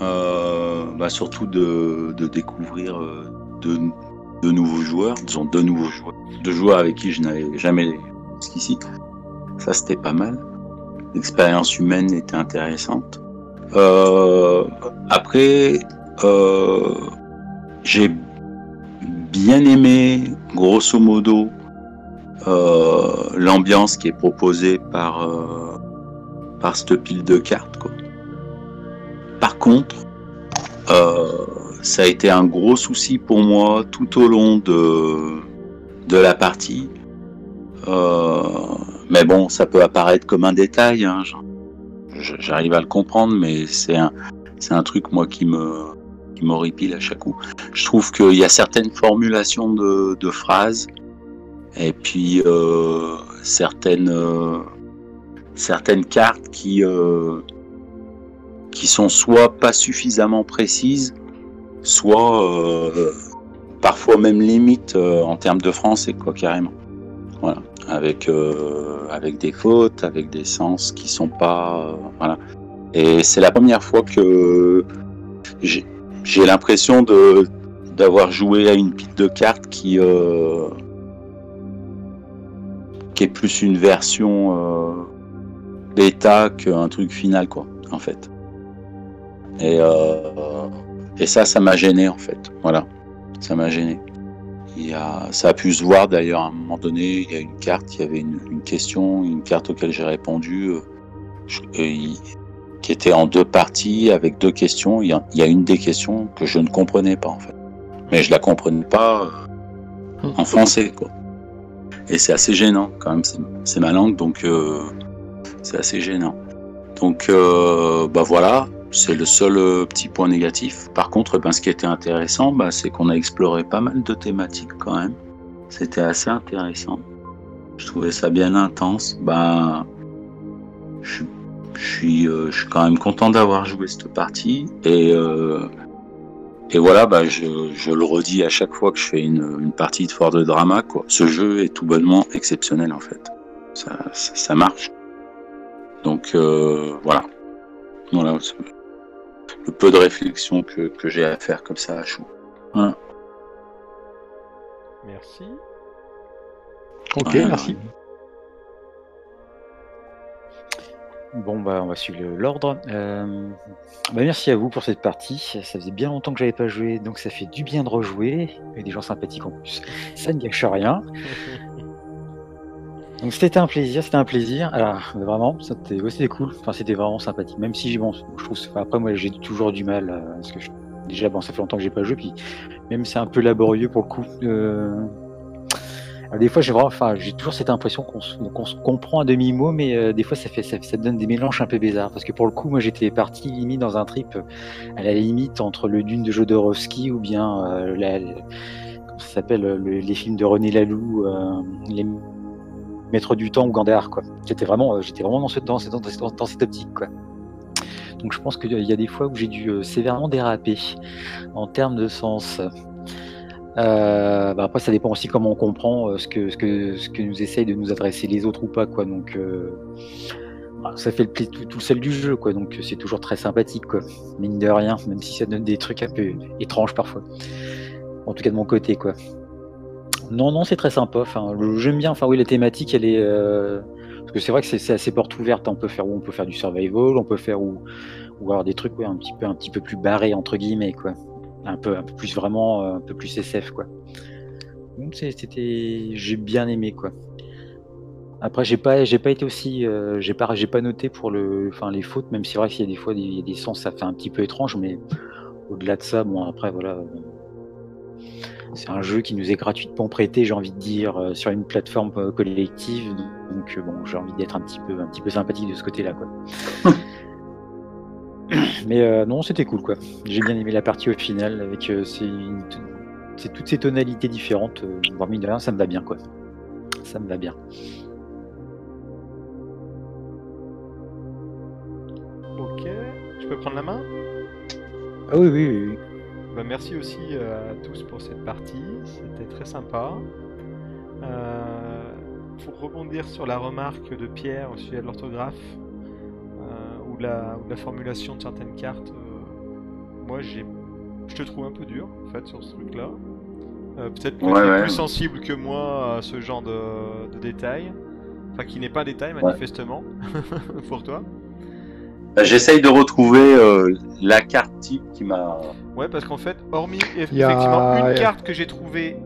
Euh, 0.00 0.84
bah 0.98 1.08
surtout 1.08 1.46
de, 1.46 2.12
de 2.16 2.26
découvrir 2.26 2.98
euh, 3.00 3.30
de, 3.62 3.78
de 4.42 4.50
nouveaux 4.50 4.82
joueurs, 4.82 5.14
disons 5.24 5.44
de 5.44 5.60
nouveaux 5.60 5.88
joueurs, 5.90 6.14
de 6.42 6.50
joueurs 6.50 6.78
avec 6.78 6.96
qui 6.96 7.12
je 7.12 7.22
n'avais 7.22 7.46
jamais 7.56 7.88
jusqu'ici. 8.40 8.78
Ça 9.58 9.72
c'était 9.72 9.96
pas 9.96 10.12
mal. 10.12 10.38
L'expérience 11.14 11.78
humaine 11.78 12.12
était 12.12 12.36
intéressante. 12.36 13.20
Euh, 13.74 14.64
après, 15.08 15.78
j'ai 17.84 18.10
bien 19.36 19.64
aimé, 19.64 20.24
grosso 20.54 20.98
modo, 20.98 21.48
euh, 22.46 23.28
l'ambiance 23.36 23.96
qui 23.96 24.08
est 24.08 24.12
proposée 24.16 24.78
par 24.78 25.22
euh, 25.22 25.78
par 26.60 26.74
cette 26.76 26.94
pile 27.02 27.22
de 27.22 27.36
cartes. 27.38 27.78
Par 29.40 29.58
contre, 29.58 29.94
euh, 30.90 31.28
ça 31.82 32.02
a 32.02 32.06
été 32.06 32.30
un 32.30 32.44
gros 32.44 32.76
souci 32.76 33.18
pour 33.18 33.42
moi 33.42 33.84
tout 33.90 34.18
au 34.22 34.28
long 34.28 34.56
de 34.58 35.40
de 36.08 36.16
la 36.16 36.34
partie. 36.34 36.88
Euh, 37.88 38.42
mais 39.10 39.24
bon, 39.24 39.48
ça 39.48 39.66
peut 39.66 39.82
apparaître 39.82 40.26
comme 40.26 40.44
un 40.44 40.52
détail. 40.52 41.04
hein, 41.04 41.22
J'arrive 42.38 42.72
à 42.72 42.80
le 42.80 42.86
comprendre, 42.86 43.34
mais 43.34 43.66
c'est 43.66 43.96
un 43.96 44.12
c'est 44.58 44.72
un 44.74 44.82
truc 44.82 45.12
moi 45.12 45.26
qui 45.26 45.44
me 45.44 45.95
qui 46.36 46.44
m'horripile 46.44 46.94
à 46.94 47.00
chaque 47.00 47.18
coup. 47.18 47.36
Je 47.72 47.84
trouve 47.84 48.12
qu'il 48.12 48.34
y 48.34 48.44
a 48.44 48.48
certaines 48.48 48.90
formulations 48.90 49.72
de, 49.72 50.30
phrases 50.30 50.86
et 51.76 51.92
puis 51.92 52.42
euh, 52.44 53.16
certaines 53.42 54.08
euh, 54.08 54.58
certaines 55.54 56.04
cartes 56.04 56.48
qui 56.50 56.84
euh, 56.84 57.40
qui 58.70 58.86
sont 58.86 59.08
soit 59.08 59.56
pas 59.56 59.72
suffisamment 59.72 60.44
précises, 60.44 61.14
soit 61.82 62.92
parfois 63.80 64.18
même 64.18 64.40
limite 64.40 64.96
en 64.96 65.36
termes 65.36 65.60
de 65.60 65.70
français 65.70 66.12
quoi 66.12 66.34
carrément. 66.34 66.72
Voilà, 67.40 67.62
avec 67.88 68.28
avec 69.10 69.38
des 69.38 69.52
fautes, 69.52 70.04
avec 70.04 70.28
des 70.28 70.44
sens 70.44 70.92
qui 70.92 71.08
sont 71.08 71.28
pas 71.28 71.98
voilà. 72.18 72.38
Et 72.92 73.22
c'est 73.22 73.40
la 73.40 73.50
première 73.50 73.82
fois 73.82 74.02
que 74.02 74.84
j'ai 76.26 76.44
l'impression 76.44 77.02
de 77.02 77.46
d'avoir 77.96 78.30
joué 78.32 78.68
à 78.68 78.74
une 78.74 78.92
pile 78.92 79.14
de 79.14 79.28
cartes 79.28 79.68
qui 79.68 79.98
euh, 79.98 80.68
qui 83.14 83.24
est 83.24 83.28
plus 83.28 83.62
une 83.62 83.78
version 83.78 84.32
euh, 84.50 84.94
bêta 85.94 86.50
qu'un 86.50 86.88
truc 86.88 87.12
final 87.12 87.48
quoi 87.48 87.64
en 87.92 88.00
fait. 88.00 88.28
Et 89.60 89.78
euh, 89.80 90.68
et 91.16 91.26
ça 91.26 91.44
ça 91.44 91.60
m'a 91.60 91.76
gêné 91.76 92.08
en 92.08 92.18
fait. 92.18 92.52
Voilà. 92.62 92.84
Ça 93.38 93.54
m'a 93.54 93.70
gêné. 93.70 94.00
Il 94.76 94.90
y 94.90 94.94
a 94.94 95.28
ça 95.30 95.50
a 95.50 95.54
pu 95.54 95.72
se 95.72 95.84
voir 95.84 96.08
d'ailleurs 96.08 96.40
à 96.40 96.46
un 96.48 96.50
moment 96.50 96.76
donné 96.76 97.20
il 97.20 97.32
y 97.32 97.36
a 97.36 97.40
une 97.40 97.56
carte 97.60 97.94
il 97.94 98.00
y 98.00 98.04
avait 98.04 98.18
une, 98.20 98.60
question 98.64 99.22
une 99.22 99.42
carte 99.42 99.70
auquel 99.70 99.92
j'ai 99.92 100.04
répondu 100.04 100.70
euh, 100.70 100.80
qui 102.86 102.92
était 102.92 103.12
en 103.12 103.26
deux 103.26 103.44
parties 103.44 104.12
avec 104.12 104.38
deux 104.38 104.52
questions. 104.52 105.02
Il 105.02 105.08
y, 105.34 105.42
a, 105.42 105.46
une 105.46 105.64
des 105.64 105.76
questions 105.76 106.28
que 106.36 106.46
je 106.46 106.60
ne 106.60 106.68
comprenais 106.68 107.16
pas 107.16 107.30
en 107.30 107.40
fait. 107.40 107.56
Mais 108.12 108.22
je 108.22 108.30
la 108.30 108.38
comprenais 108.38 108.84
pas 108.84 109.22
euh, 110.22 110.28
en 110.36 110.44
français 110.44 110.92
quoi. 110.94 111.08
Et 112.08 112.16
c'est 112.16 112.32
assez 112.32 112.54
gênant 112.54 112.92
quand 113.00 113.10
même. 113.10 113.24
C'est- 113.64 113.80
ma 113.80 113.90
langue 113.90 114.14
donc 114.14 114.44
euh, 114.44 114.82
c'est 115.64 115.78
assez 115.78 116.00
gênant. 116.00 116.36
Donc 117.00 117.26
euh, 117.28 118.06
bah 118.06 118.22
voilà. 118.22 118.68
C'est 118.92 119.16
le 119.16 119.24
seul 119.24 119.56
euh, 119.56 119.84
petit 119.84 120.06
point 120.06 120.28
négatif. 120.28 120.88
Par 120.94 121.10
contre 121.10 121.38
ben, 121.38 121.50
ce 121.50 121.60
qui 121.60 121.70
était 121.70 121.88
intéressant 121.88 122.52
bah, 122.52 122.70
c'est 122.70 122.90
qu'on 122.90 123.08
a 123.08 123.14
exploré 123.14 123.64
pas 123.64 123.80
mal 123.80 124.04
de 124.04 124.14
thématiques 124.14 124.78
quand 124.78 124.94
même. 124.94 125.14
C'était 125.70 126.02
assez 126.02 126.30
intéressant. 126.30 127.00
Je 127.78 127.86
trouvais 127.86 128.12
ça 128.12 128.30
bien 128.30 128.54
intense. 128.54 129.18
Bah 129.20 129.84
je, 131.02 131.24
je 131.78 131.98
suis 131.98 132.28
euh, 132.28 132.50
je 132.50 132.60
suis 132.60 132.68
quand 132.68 132.84
même 132.84 132.98
content 132.98 133.30
d'avoir 133.30 133.64
joué 133.64 133.86
cette 133.86 134.12
partie 134.12 134.66
et 134.84 135.12
euh, 135.12 135.68
et 136.70 136.78
voilà, 136.78 137.06
bah, 137.06 137.24
je, 137.24 137.70
je 137.74 137.92
le 137.92 138.04
redis 138.04 138.42
à 138.42 138.48
chaque 138.48 138.74
fois 138.74 138.90
que 138.90 138.98
je 138.98 139.04
fais 139.04 139.22
une, 139.22 139.56
une 139.60 139.72
partie 139.72 140.06
de 140.08 140.12
Fort 140.12 140.30
de 140.30 140.42
Drama. 140.42 140.82
Quoi. 140.82 141.04
Ce 141.06 141.26
jeu 141.26 141.62
est 141.62 141.68
tout 141.68 141.86
bonnement 141.86 142.26
exceptionnel 142.32 142.92
en 142.92 142.98
fait. 142.98 143.20
Ça, 143.74 143.96
ça, 144.12 144.34
ça 144.34 144.54
marche. 144.56 144.90
Donc 146.02 146.32
euh, 146.34 146.94
voilà. 147.04 147.22
Voilà 148.12 148.38
le 149.66 149.72
peu 149.72 149.90
de 149.90 149.96
réflexion 149.96 150.62
que, 150.62 150.88
que 150.88 151.08
j'ai 151.08 151.24
à 151.24 151.36
faire 151.36 151.62
comme 151.62 151.76
ça 151.76 151.98
à 151.98 152.04
chaud. 152.04 152.26
Voilà. 152.72 152.96
Merci. 155.06 155.44
Ok, 157.16 157.34
Ouais, 157.34 157.46
merci. 157.46 157.76
Bon, 161.34 161.60
bah, 161.60 161.80
on 161.82 161.86
va 161.86 161.96
suivre 161.96 162.20
l'ordre. 162.36 162.78
Euh, 162.88 163.48
bah, 164.14 164.22
merci 164.22 164.50
à 164.50 164.56
vous 164.56 164.68
pour 164.70 164.82
cette 164.82 165.00
partie. 165.00 165.38
Ça 165.62 165.78
faisait 165.78 165.90
bien 165.90 166.08
longtemps 166.08 166.32
que 166.32 166.38
j'avais 166.38 166.52
pas 166.52 166.68
joué, 166.68 166.98
donc 166.98 167.18
ça 167.18 167.28
fait 167.30 167.46
du 167.46 167.62
bien 167.62 167.84
de 167.84 167.88
rejouer. 167.88 168.50
Avec 168.72 168.84
des 168.84 168.90
gens 168.90 169.02
sympathiques 169.02 169.44
en 169.44 169.50
plus. 169.50 169.82
Ça 170.14 170.32
ne 170.32 170.38
gâche 170.40 170.64
rien. 170.64 171.02
Donc 173.22 173.32
c'était 173.32 173.56
un 173.58 173.66
plaisir, 173.66 174.02
c'était 174.02 174.16
un 174.18 174.26
plaisir. 174.26 174.68
Alors 174.74 175.14
vraiment, 175.14 175.58
c'était 175.60 175.98
ouais, 176.02 176.28
cool. 176.28 176.50
Enfin, 176.60 176.74
c'était 176.74 176.92
vraiment 176.92 177.18
sympathique. 177.18 177.56
Même 177.58 177.74
si 177.74 177.96
bon, 177.96 178.12
je 178.12 178.44
trouve. 178.44 178.58
enfin, 178.70 178.82
après 178.82 178.98
moi, 178.98 179.14
j'ai 179.14 179.30
toujours 179.30 179.72
du 179.72 179.84
mal. 179.84 180.10
euh, 180.10 180.34
parce 180.34 180.52
que 180.52 180.60
je- 180.60 180.70
déjà, 181.08 181.30
bon, 181.30 181.40
ça 181.40 181.54
fait 181.54 181.58
longtemps 181.62 181.78
que 181.78 181.82
j'ai 181.82 181.88
pas 181.88 182.02
joué, 182.02 182.14
puis 182.16 182.34
même 182.90 183.06
c'est 183.06 183.18
un 183.18 183.26
peu 183.26 183.40
laborieux 183.40 183.88
pour 183.88 184.02
le 184.02 184.08
coup. 184.08 184.24
Euh, 184.42 185.06
des 186.38 186.48
fois, 186.48 186.62
j'ai 186.62 186.72
enfin, 186.72 187.14
j'ai 187.16 187.32
toujours 187.32 187.52
cette 187.52 187.70
impression 187.70 188.02
qu'on 188.02 188.20
se 188.20 188.76
comprend 188.76 189.20
à 189.20 189.24
demi-mot, 189.24 189.72
mais 189.72 189.94
euh, 189.94 190.12
des 190.12 190.22
fois, 190.22 190.36
ça, 190.36 190.48
fait, 190.48 190.62
ça, 190.62 190.96
donne 190.96 191.16
des 191.16 191.26
mélanges 191.26 191.60
un 191.60 191.66
peu 191.66 191.78
bizarres. 191.78 192.10
Parce 192.10 192.24
que 192.24 192.32
pour 192.32 192.46
le 192.46 192.52
coup, 192.52 192.68
moi, 192.68 192.80
j'étais 192.80 193.10
parti 193.10 193.50
limite 193.50 193.80
dans 193.80 193.96
un 193.96 194.04
trip 194.04 194.38
à 194.96 195.02
la 195.02 195.14
limite 195.14 195.60
entre 195.60 195.88
le 195.88 196.02
Dune 196.02 196.22
de 196.22 196.32
Jodorowsky 196.32 197.10
ou 197.10 197.18
bien 197.18 197.64
euh, 197.66 198.20
ça 199.18 199.26
s'appelle, 199.36 199.64
les 199.84 200.14
films 200.14 200.36
de 200.36 200.44
René 200.44 200.70
Laloux, 200.70 201.26
les 201.88 202.04
Maîtres 203.12 203.36
du 203.36 203.50
Temps 203.50 203.66
ou 203.66 203.70
Gandhar, 203.70 204.10
quoi. 204.10 204.22
J'étais 204.46 204.64
vraiment, 204.64 205.00
j'étais 205.00 205.22
vraiment 205.22 205.40
dans, 205.40 205.48
ce, 205.48 205.60
dans, 205.60 205.78
dans, 205.78 206.46
cette 206.46 206.62
optique, 206.62 206.92
quoi. 206.94 207.08
Donc 208.18 208.32
je 208.32 208.40
pense 208.40 208.56
qu'il 208.56 208.72
y 208.72 208.92
a 208.92 208.96
des 208.96 209.06
fois 209.06 209.26
où 209.26 209.34
j'ai 209.34 209.46
dû 209.46 209.68
euh, 209.68 209.82
sévèrement 209.82 210.28
déraper 210.28 210.78
en 211.54 211.66
termes 211.66 211.96
de 211.96 212.08
sens. 212.08 212.60
Euh, 213.78 214.54
bah, 214.54 214.64
après, 214.64 214.80
ça 214.80 214.90
dépend 214.90 215.10
aussi 215.10 215.28
comment 215.28 215.50
on 215.50 215.54
comprend 215.54 216.08
euh, 216.08 216.18
ce, 216.18 216.28
que, 216.28 216.48
ce, 216.50 216.56
que, 216.56 216.96
ce 216.96 217.10
que 217.10 217.22
nous 217.22 217.42
essayent 217.42 217.66
de 217.66 217.74
nous 217.74 217.92
adresser 217.92 218.26
les 218.26 218.46
autres 218.46 218.64
ou 218.64 218.68
pas. 218.68 218.86
Quoi. 218.86 219.04
Donc, 219.04 219.38
bah, 220.82 220.92
ça 220.96 221.10
fait 221.12 221.24
le 221.24 221.32
tout, 221.32 221.64
tout, 221.64 221.78
le 221.78 221.82
sel 221.82 222.00
du 222.00 222.12
jeu. 222.12 222.36
Quoi. 222.36 222.52
Donc, 222.52 222.78
c'est 222.82 222.96
toujours 222.96 223.20
très 223.20 223.36
sympathique. 223.36 223.84
Quoi. 223.86 224.00
Mine 224.38 224.58
de 224.58 224.68
rien, 224.68 224.96
même 225.08 225.20
si 225.20 225.36
ça 225.36 225.46
donne 225.46 225.64
des 225.64 225.76
trucs 225.76 226.02
un 226.02 226.08
peu 226.08 226.32
étranges 226.60 226.94
parfois. 226.94 227.22
En 228.26 228.34
tout 228.34 228.42
cas, 228.42 228.50
de 228.50 228.56
mon 228.56 228.64
côté. 228.64 228.96
Quoi. 228.96 229.12
Non, 230.30 230.50
non, 230.52 230.64
c'est 230.64 230.76
très 230.76 230.90
sympa. 230.90 231.20
Enfin, 231.20 231.54
j'aime 231.76 231.98
bien. 231.98 232.10
Enfin, 232.10 232.26
oui, 232.26 232.36
la 232.36 232.44
thématique, 232.44 232.94
elle 232.94 233.04
est. 233.04 233.22
Parce 234.20 234.32
que 234.32 234.40
c'est 234.40 234.50
vrai 234.50 234.60
que 234.62 234.66
c'est 234.66 234.92
assez 234.92 235.12
porte 235.12 235.38
ouverte. 235.38 235.68
On 235.68 235.76
peut 235.76 235.86
faire 235.86 236.06
on 236.06 236.18
peut 236.18 236.32
faire 236.32 236.46
du 236.46 236.52
survival, 236.52 237.16
on 237.16 237.22
peut 237.22 237.36
faire 237.36 237.60
ou, 237.60 237.84
ou 238.40 238.50
avoir 238.50 238.64
des 238.64 238.74
trucs 238.74 238.92
un 239.00 239.16
petit 239.16 239.32
peu 239.38 239.46
un 239.46 239.54
petit 239.54 239.70
peu 239.70 239.80
plus 239.80 239.96
barrés 239.96 240.34
entre 240.34 240.56
guillemets 240.56 240.92
quoi. 240.92 241.14
Un 241.66 241.76
peu 241.76 241.96
un 241.96 242.02
peu 242.02 242.14
plus 242.14 242.34
vraiment 242.34 242.82
euh, 242.82 242.94
un 242.94 243.00
peu 243.00 243.14
plus 243.14 243.36
SF 243.36 243.72
quoi. 243.72 243.84
Donc 244.98 245.14
c'était 245.14 246.10
j'ai 246.12 246.36
bien 246.36 246.68
aimé 246.68 246.92
quoi. 246.92 247.12
Après 248.40 248.64
j'ai 248.64 248.76
pas 248.76 249.04
j'ai 249.04 249.18
pas 249.18 249.30
été 249.30 249.44
aussi 249.44 249.84
euh, 249.84 250.20
j'ai 250.20 250.34
pas 250.34 250.54
j'ai 250.54 250.66
pas 250.66 250.80
noté 250.80 251.08
pour 251.08 251.30
le 251.30 251.70
enfin 251.72 251.90
les 251.90 252.02
fautes 252.02 252.30
même 252.30 252.44
si 252.44 252.52
c'est 252.52 252.58
vrai 252.58 252.68
qu'il 252.68 252.80
y 252.80 252.88
a 252.88 252.92
des 252.92 252.96
fois 252.96 253.12
il 253.14 253.34
y 253.34 253.40
a 253.40 253.42
des 253.42 253.54
sens 253.54 253.80
ça 253.80 253.90
fait 253.90 254.04
un 254.04 254.12
petit 254.12 254.30
peu 254.30 254.42
étrange 254.42 254.76
mais 254.76 254.98
au-delà 255.70 255.96
de 255.96 256.02
ça 256.02 256.22
bon 256.22 256.44
après 256.44 256.70
voilà 256.70 256.98
c'est 258.76 258.90
un 258.90 259.02
jeu 259.02 259.20
qui 259.20 259.34
nous 259.34 259.50
est 259.50 259.56
gratuitement 259.56 260.08
prêté, 260.08 260.44
j'ai 260.44 260.52
envie 260.52 260.70
de 260.70 260.78
dire, 260.78 261.16
euh, 261.16 261.34
sur 261.34 261.50
une 261.50 261.64
plateforme 261.64 262.12
euh, 262.16 262.30
collective. 262.30 263.14
Donc 263.50 263.74
euh, 263.76 263.82
bon, 263.82 264.04
j'ai 264.04 264.16
envie 264.16 264.34
d'être 264.34 264.54
un 264.54 264.60
petit 264.60 264.78
peu, 264.86 265.00
un 265.00 265.06
petit 265.06 265.22
peu 265.22 265.30
sympathique 265.30 265.68
de 265.68 265.74
ce 265.74 265.82
côté-là, 265.82 266.12
quoi. 266.12 266.28
Mais 268.86 269.26
non, 269.26 269.42
c'était 269.42 269.64
cool, 269.64 269.82
quoi. 269.82 269.94
J'ai 270.24 270.40
bien 270.40 270.56
aimé 270.56 270.72
la 270.72 270.82
partie 270.82 271.10
au 271.10 271.14
final, 271.14 271.60
avec 271.60 271.90
c'est 273.36 273.52
toutes 273.52 273.66
ces 273.66 273.78
tonalités 273.78 274.28
différentes. 274.28 274.84
Bon, 275.18 275.26
mine 275.26 275.40
de 275.40 275.46
rien, 275.46 275.58
ça 275.58 275.72
me 275.72 275.78
va 275.78 275.86
bien, 275.86 276.02
quoi. 276.02 276.16
Ça 277.04 277.18
me 277.18 277.28
va 277.28 277.36
bien. 277.36 277.54
Ok, 282.58 282.88
je 283.40 283.46
peux 283.46 283.58
prendre 283.58 283.76
la 283.76 283.82
main? 283.82 284.00
Ah 285.30 285.38
oui, 285.38 285.48
oui, 285.48 285.68
oui. 285.68 285.98
Bah, 286.54 286.62
merci 286.64 286.96
aussi 286.96 287.18
euh, 287.32 287.72
à 287.72 287.74
tous 287.86 288.02
pour 288.04 288.22
cette 288.22 288.42
partie, 288.44 288.82
c'était 289.04 289.44
très 289.44 289.66
sympa. 289.66 290.12
Euh, 291.22 292.12
pour 292.64 292.80
rebondir 292.80 293.26
sur 293.26 293.46
la 293.46 293.58
remarque 293.58 294.16
de 294.16 294.26
Pierre 294.26 294.70
au 294.72 294.76
sujet 294.78 295.02
de 295.02 295.06
l'orthographe 295.06 295.54
euh, 297.22 297.54
ou, 297.64 297.68
la, 297.68 297.76
formulation 297.76 298.36
de 298.36 298.42
certaines 298.42 298.74
cartes, 298.76 299.12
moi 300.26 300.40
je 300.40 301.34
te 301.34 301.42
trouve 301.42 301.66
un 301.66 301.72
peu 301.72 301.84
dur 301.84 302.08
en 302.26 302.30
fait 302.30 302.46
sur 302.46 302.62
ce 302.62 302.72
truc-là. 302.72 303.08
Peut-être 303.96 304.38
que 304.38 304.44
tu 304.44 304.76
es 304.76 304.82
plus 304.82 304.90
sensible 304.90 305.40
que 305.40 305.54
moi 305.54 306.16
à 306.16 306.22
ce 306.22 306.40
genre 306.40 306.62
de, 306.62 307.32
de 307.32 307.38
détails. 307.38 307.92
Enfin, 308.52 308.64
qui 308.64 308.80
n'est 308.80 308.88
pas 308.88 309.02
un 309.02 309.04
détail 309.04 309.34
manifestement 309.34 310.02
pour 310.88 311.02
toi. 311.02 311.22
Bah, 312.36 312.44
j'essaye 312.44 312.82
de 312.82 312.88
retrouver 312.88 313.54
euh, 313.54 313.94
la 314.20 314.42
carte 314.42 314.78
type 314.80 315.02
qui 315.14 315.24
m'a. 315.24 315.58
Ouais, 315.96 316.06
parce 316.08 316.26
qu'en 316.26 316.36
fait, 316.36 316.58
hormis 316.70 316.98
effectivement 317.16 317.96
une 317.96 318.14
carte 318.14 318.42
que 318.42 318.52
j'ai 318.52 318.66
trouvée 318.66 319.16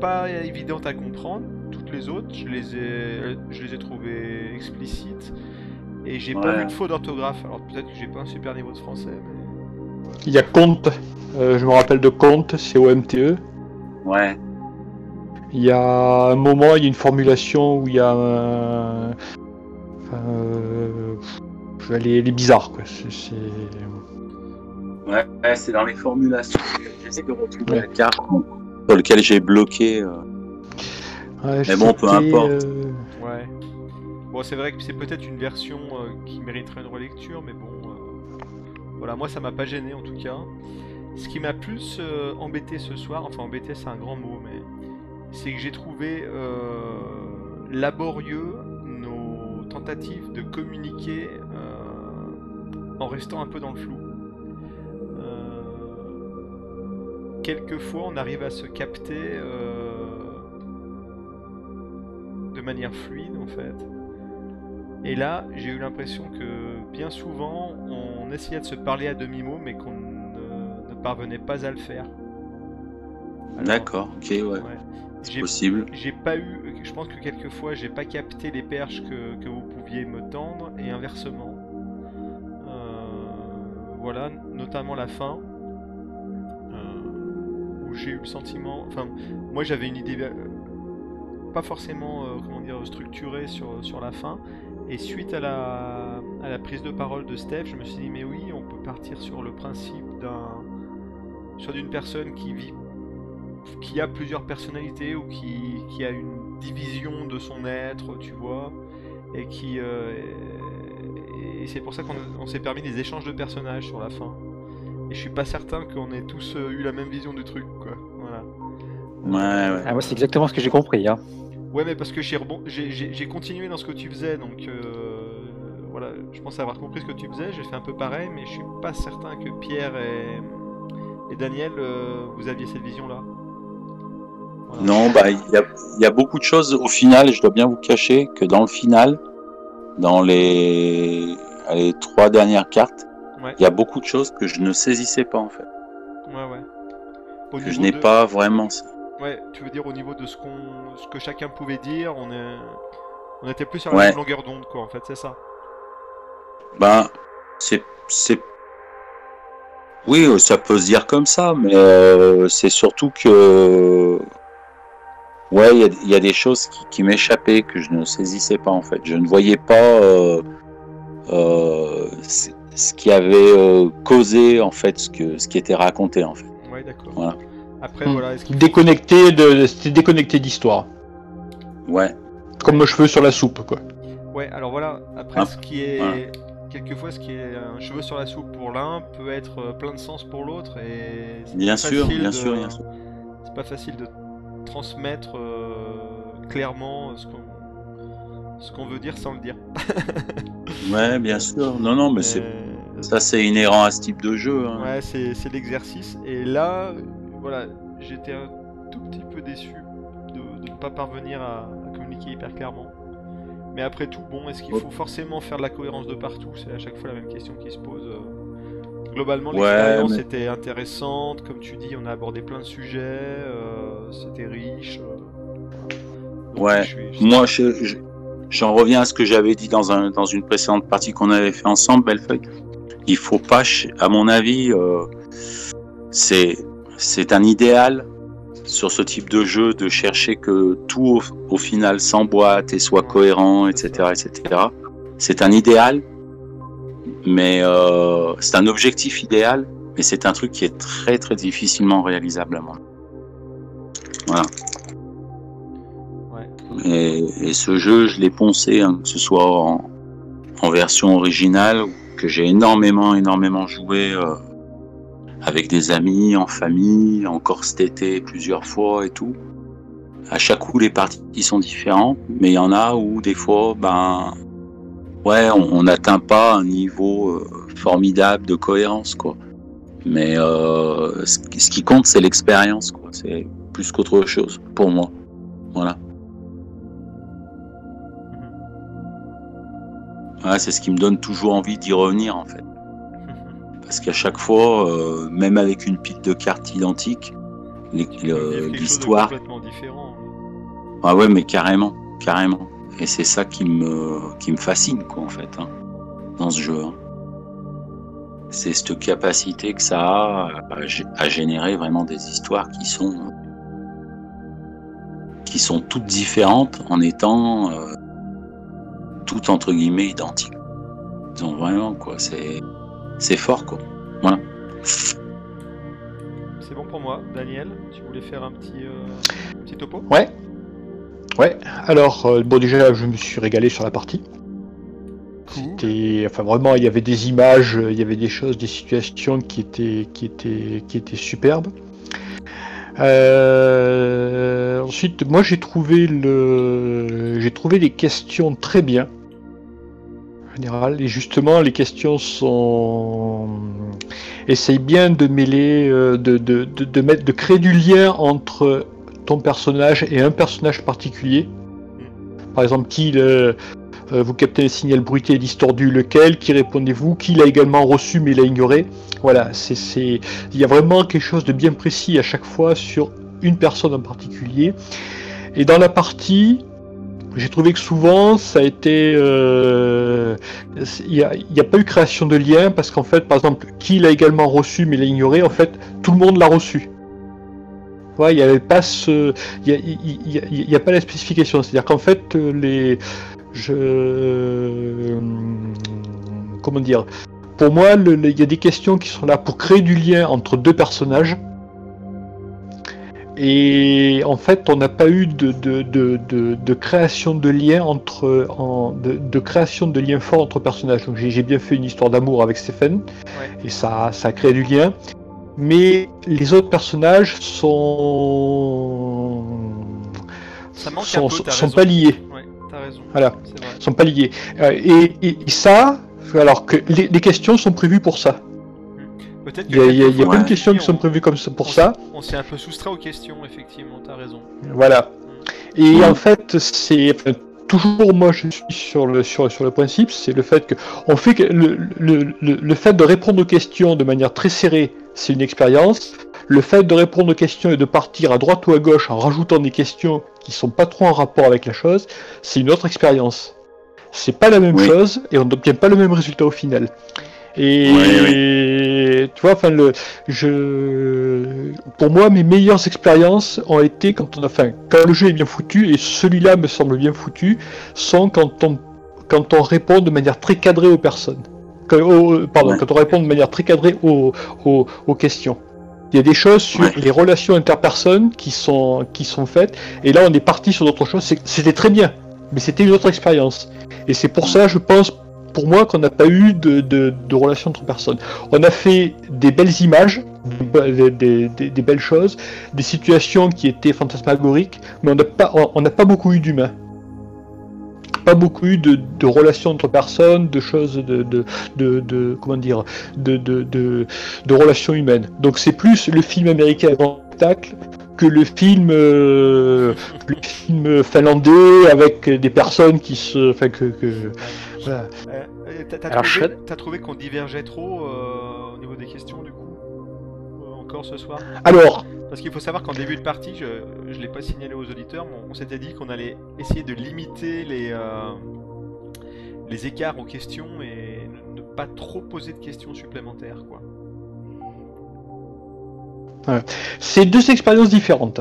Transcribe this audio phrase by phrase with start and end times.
[0.00, 5.32] pas évidente à comprendre, toutes les autres, je les ai, je les ai trouvées explicites.
[6.06, 7.42] Et j'ai pas vu de faux d'orthographe.
[7.44, 9.44] Alors peut-être que j'ai pas un super niveau de français, mais.
[10.26, 10.88] Il y a compte.
[11.36, 13.36] Euh, je me rappelle de compte, c'est O-M-T-E.
[14.04, 14.38] Ouais.
[15.52, 19.10] Il y a un moment, il y a une formulation où il y a un.
[20.12, 21.14] Euh,
[21.90, 22.82] elle est, bizarre, quoi.
[22.84, 23.34] C'est,
[25.06, 26.58] Ouais, c'est dans les formulations.
[27.04, 28.18] J'essaie de retrouver la carte
[28.88, 30.02] sur laquelle j'ai bloqué.
[30.02, 31.62] Euh.
[31.68, 32.50] Mais bon, peu importe.
[32.50, 32.93] Euh, ouais.
[34.34, 37.70] Bon, c'est vrai que c'est peut-être une version euh, qui mériterait une relecture, mais bon.
[38.98, 40.36] Voilà, moi ça m'a pas gêné en tout cas.
[41.16, 42.00] Ce qui m'a plus
[42.38, 44.60] embêté ce soir, enfin embêté c'est un grand mot, mais
[45.30, 46.26] c'est que j'ai trouvé
[47.70, 51.28] laborieux nos tentatives de communiquer
[52.98, 53.96] en restant un peu dans le flou.
[55.20, 55.62] Euh,
[57.42, 60.02] quelquefois, on arrive à se capter euh,
[62.54, 63.93] de manière fluide, en fait.
[65.04, 69.58] Et là, j'ai eu l'impression que bien souvent, on essayait de se parler à demi-mot,
[69.62, 72.06] mais qu'on ne, parvenait pas à le faire.
[73.62, 74.60] D'accord, ok, ouais.
[75.22, 75.86] C'est possible.
[75.92, 79.60] J'ai pas eu, je pense que quelquefois, j'ai pas capté les perches que, que vous
[79.60, 81.54] pouviez me tendre, et inversement
[84.04, 85.38] voilà, notamment la fin,
[86.74, 89.08] euh, où j'ai eu le sentiment, enfin,
[89.50, 90.30] moi j'avais une idée euh,
[91.54, 94.38] pas forcément, euh, comment dire, structurée sur, sur la fin,
[94.88, 98.10] et suite à la, à la prise de parole de Steph, je me suis dit,
[98.10, 100.62] mais oui, on peut partir sur le principe d'un,
[101.58, 102.74] sur d'une personne qui vit,
[103.80, 108.72] qui a plusieurs personnalités, ou qui, qui a une division de son être, tu vois,
[109.34, 109.78] et qui
[111.64, 114.34] et c'est pour ça qu'on s'est permis des échanges de personnages sur la fin.
[115.10, 117.64] Et je suis pas certain qu'on ait tous euh, eu la même vision du truc,
[117.80, 117.92] quoi.
[118.18, 118.42] Voilà.
[119.24, 119.82] Ouais, ouais.
[119.86, 121.18] Ah, moi, c'est exactement ce que j'ai compris, hein.
[121.74, 124.84] Ouais, mais parce que j'ai continué dans ce que tu faisais, donc euh,
[125.90, 128.46] voilà, je pense avoir compris ce que tu faisais, j'ai fait un peu pareil, mais
[128.46, 133.20] je suis pas certain que Pierre et, Daniel, euh, vous aviez cette vision-là.
[134.82, 137.76] Non, bah, il y y a, beaucoup de choses au final, je dois bien vous
[137.76, 139.18] cacher que dans le final,
[139.98, 141.36] dans les,
[142.00, 143.08] trois dernières cartes,
[143.58, 145.66] il y a beaucoup de choses que je ne saisissais pas en fait.
[146.28, 147.60] Ouais, ouais.
[147.64, 148.68] que je n'ai pas vraiment.
[149.24, 152.30] Ouais, tu veux dire au niveau de ce, qu'on, ce que chacun pouvait dire, on,
[152.30, 152.56] est...
[153.42, 155.34] on était plus sur la même longueur d'onde, quoi, en fait, c'est ça.
[156.78, 157.08] Ben,
[157.58, 157.82] c'est.
[158.06, 158.38] c'est...
[160.06, 164.18] Oui, euh, ça peut se dire comme ça, mais euh, c'est surtout que.
[165.50, 168.04] Ouais, il y a- il y, a des choses qui, qui m'échappaient, que je ne
[168.04, 169.00] saisissais pas en fait.
[169.04, 170.42] Je ne voyais pas euh,
[171.32, 176.24] euh, ce ce qui avait euh, causé en fait ce, que, ce qui était raconté
[176.24, 176.44] en fait.
[176.70, 177.12] Ouais, d'accord.
[177.14, 177.36] Voilà.
[177.84, 178.12] Après, Hmm.
[178.12, 180.86] voilà, faut- Déconnecté de, c'était déconnecté d'histoire.
[181.86, 182.14] Ouais,
[182.64, 183.78] Comme nos cheveux sur la soupe, quoi.
[184.34, 185.98] Ouais, alors voilà, après Ah, ce qui est.
[185.98, 186.14] voilà.
[186.70, 189.92] Quelquefois, ce qui est un cheveu sur la soupe pour l'un peut être euh, plein
[189.92, 191.42] de sens pour l'autre et.
[191.44, 192.84] c'est bien sûr, bien de- sûr, bien sûr.
[193.44, 194.06] C'est pas facile de
[194.64, 197.40] transmettre euh, clairement ce qu'on
[198.60, 199.56] ce qu'on veut dire sans le dire.
[200.92, 201.78] Ouais, bien sûr.
[201.78, 204.66] Non, non, mais c'est Euh, ça, c'est inhérent à ce type de jeu.
[204.66, 204.80] hein.
[204.82, 206.16] Ouais, c'est c'est l'exercice.
[206.26, 207.00] Et là, euh,
[207.44, 207.66] voilà,
[208.00, 208.48] j'étais un
[208.90, 209.74] tout petit peu déçu
[210.32, 212.86] de, de ne pas parvenir à, à communiquer hyper clairement.
[213.74, 216.48] Mais après tout, bon, est-ce qu'il faut forcément faire de la cohérence de partout?
[216.54, 218.02] C'est à chaque fois la même question qui se pose.
[218.06, 219.12] euh.
[219.12, 221.42] Globalement, Ouais, l'expérience mais- était intéressante.
[221.46, 222.98] Comme tu dis, on a abordé plein de sujets.
[223.00, 225.00] euh, C'était riche.
[225.02, 225.16] euh.
[226.54, 227.96] Donc, Ouais, je suis- je- Moi, je- je-
[228.48, 231.52] j'en reviens à ce que j'avais dit dans, un, dans une précédente partie qu'on avait
[231.52, 232.40] fait ensemble, Bellefeuille.
[233.06, 233.62] Il faut pas,
[233.98, 235.04] à mon avis, euh,
[236.10, 236.56] c'est
[236.96, 238.06] c'est un idéal
[238.64, 243.02] sur ce type de jeu de chercher que tout au, au final s'emboîte et soit
[243.02, 244.56] cohérent, etc., etc.
[245.18, 246.02] C'est un idéal,
[247.26, 249.66] mais euh, c'est un objectif idéal,
[249.96, 252.80] mais c'est un truc qui est très très difficilement réalisable à avis.
[254.26, 254.42] Voilà.
[256.32, 256.48] Ouais.
[256.84, 259.90] Et, et ce jeu, je l'ai poncé, hein, que ce soit en,
[260.62, 261.84] en version originale,
[262.16, 264.34] que j'ai énormément, énormément joué euh,
[265.44, 269.34] avec des amis, en famille, encore cet été plusieurs fois et tout.
[270.30, 273.74] À chaque coup, les parties sont différentes, mais il y en a où des fois,
[273.78, 274.32] ben,
[275.24, 279.36] ouais, on n'atteint pas un niveau euh, formidable de cohérence, quoi.
[280.06, 283.10] Mais euh, ce, qui- ce qui compte, c'est l'expérience, quoi.
[283.12, 285.10] C'est plus qu'autre chose pour moi.
[285.74, 285.98] Voilà.
[290.44, 292.62] Ouais, c'est ce qui me donne toujours envie d'y revenir en fait.
[293.84, 297.34] Parce qu'à chaque fois, euh, même avec une pile de cartes identiques,
[297.92, 299.28] l'histoire.
[299.28, 300.14] complètement différent.
[301.02, 302.68] Ah ouais, mais carrément, carrément.
[302.98, 305.68] Et c'est ça qui me, qui me fascine quoi en fait hein,
[306.38, 306.80] dans ce jeu.
[306.84, 306.94] hein.
[308.50, 310.48] C'est cette capacité que ça a
[311.16, 313.32] à générer vraiment des histoires qui sont
[315.44, 317.94] qui sont toutes différentes en étant euh,
[319.26, 320.56] toutes entre guillemets identiques.
[321.38, 322.60] Donc vraiment quoi, c'est
[323.18, 323.78] c'est fort quoi.
[324.22, 324.38] Voilà.
[324.82, 327.20] C'est bon pour moi.
[327.34, 329.06] Daniel, tu voulais faire un petit, euh,
[329.64, 330.02] petit topo?
[330.10, 330.28] Ouais.
[331.38, 331.56] Ouais.
[331.86, 334.22] Alors, euh, bon, déjà, je me suis régalé sur la partie.
[335.48, 339.38] C'était, enfin, vraiment, il y avait des images, il y avait des choses, des situations
[339.38, 341.68] qui étaient, qui étaient, qui étaient superbes.
[342.98, 349.08] Euh, ensuite, moi, j'ai trouvé le, j'ai trouvé les questions très bien.
[350.54, 353.48] Général, et justement, les questions sont,
[354.46, 358.86] essaye bien de mêler, euh, de, de, de, mettre, de créer du lien entre
[359.26, 361.48] ton personnage et un personnage particulier.
[362.54, 363.54] Par exemple, qui euh,
[364.12, 368.32] vous captez un signal bruité et distordu, lequel, qui répondez-vous, qui l'a également reçu mais
[368.32, 368.86] l'a ignoré.
[369.22, 370.20] Voilà, c'est,
[370.52, 373.10] il y a vraiment quelque chose de bien précis à chaque fois sur
[373.42, 374.72] une personne en particulier.
[375.56, 376.64] Et dans la partie,
[377.36, 380.36] j'ai trouvé que souvent ça a été, euh,
[381.08, 384.10] il n'y a, pas eu création de lien parce qu'en fait, par exemple, qui l'a
[384.10, 386.90] également reçu mais l'a ignoré, en fait, tout le monde l'a reçu.
[388.18, 389.34] Il n'y avait pas ce,
[389.66, 389.72] il
[390.28, 392.98] y a, a- pas la spécification, c'est-à-dire qu'en fait les,
[396.62, 397.06] comment dire,
[397.56, 400.56] pour moi, il y a des questions qui sont là pour créer du lien entre
[400.56, 401.36] deux personnages.
[403.36, 407.82] Et en fait, on n'a pas eu de, de, de, de, de création de lien
[407.82, 411.04] entre, en, de, création de lien fort entre personnages.
[411.06, 413.00] Donc j'ai bien fait une histoire d'amour avec Stéphane,
[413.64, 414.92] et ça, ça a créé du lien.
[415.56, 419.44] Mais les autres personnages sont
[420.72, 421.76] Ça manque sont, un peu, t'as sont raison.
[421.76, 422.14] pas liés.
[422.32, 423.00] Ouais, t'as raison.
[423.12, 423.34] Voilà.
[423.80, 424.30] Sont pas liés.
[424.60, 425.98] Et, et- et ça,
[426.34, 428.40] alors que les, les questions sont prévues pour ça.
[429.44, 430.72] Peut-être Il y a, il y a- il y a quelquefois, plein de on- questions
[430.74, 431.92] qui sont on- prévues comme ça, pour on ça.
[432.14, 434.40] On s'est un peu soustrait aux questions, effectivement, t'as raison.
[434.72, 435.10] Voilà.
[435.76, 437.32] Et en fait, c'est enfin,
[437.68, 440.74] toujours moi je suis sur le sur, sur le principe, c'est le fait que
[441.08, 444.48] on fait que le, le, le, le fait de répondre aux questions de manière très
[444.48, 446.12] serrée, c'est une expérience.
[446.46, 449.18] Le fait de répondre aux questions et de partir à droite ou à gauche en
[449.18, 452.06] rajoutant des questions qui sont pas trop en rapport avec la chose,
[452.42, 453.54] c'est une autre expérience.
[454.12, 454.86] C'est pas la même Oui.
[454.86, 456.88] chose et on n'obtient pas le même résultat au final.
[457.56, 459.92] Et Ouais, tu vois, enfin, le,
[460.26, 465.28] je, pour moi, mes meilleures expériences ont été quand on a, enfin, quand le jeu
[465.28, 467.58] est bien foutu, et celui-là me semble bien foutu,
[467.94, 468.78] sont quand on,
[469.28, 471.42] quand on répond de manière très cadrée aux personnes.
[471.86, 471.98] Quand,
[472.52, 472.76] pardon, Ouais.
[472.78, 474.32] quand on répond de manière très cadrée aux,
[474.64, 475.56] aux, aux questions.
[476.12, 480.12] Il y a des choses sur les relations interpersonnes qui sont, qui sont faites, et
[480.12, 481.24] là on est parti sur d'autres choses.
[481.44, 482.12] C'était très bien,
[482.52, 483.70] mais c'était une autre expérience.
[484.06, 485.12] Et c'est pour ça, je pense,
[485.54, 488.18] pour moi, qu'on n'a pas eu de, de, relation entre personnes.
[488.52, 490.22] On a fait des belles images,
[490.74, 492.36] des, des- belles choses,
[492.74, 496.72] des situations qui étaient fantasmagoriques, mais on n'a pas, on- n'a pas beaucoup eu d'humains.
[498.24, 501.44] Pas beaucoup eu de, de relations entre personnes, de choses de, de,
[501.76, 502.84] de, comment dire,
[503.16, 504.06] de, de,
[504.50, 505.28] relations humaines.
[505.40, 507.76] Donc c'est plus le film américain grand spectacle
[508.16, 509.94] que le film, euh,
[510.28, 514.30] le film finlandais avec des personnes qui se, enfin que, que
[514.82, 515.08] voilà.
[515.28, 516.10] Euh, euh, t'as,
[516.74, 519.76] trouvé, je- qu'on divergeait trop euh, au niveau des questions du coup
[520.62, 521.40] Euh, Encore ce soir?
[521.64, 524.84] Alors, Parce qu'il faut savoir qu'en début de partie, je ne l'ai pas signalé aux
[524.84, 528.32] auditeurs, mais on, s'était dit qu'on allait essayer de limiter les, euh,
[529.68, 533.64] les écarts aux questions et ne, ne pas trop poser de questions supplémentaires.
[533.68, 533.80] Quoi.
[536.98, 538.40] C'est deux expériences différentes.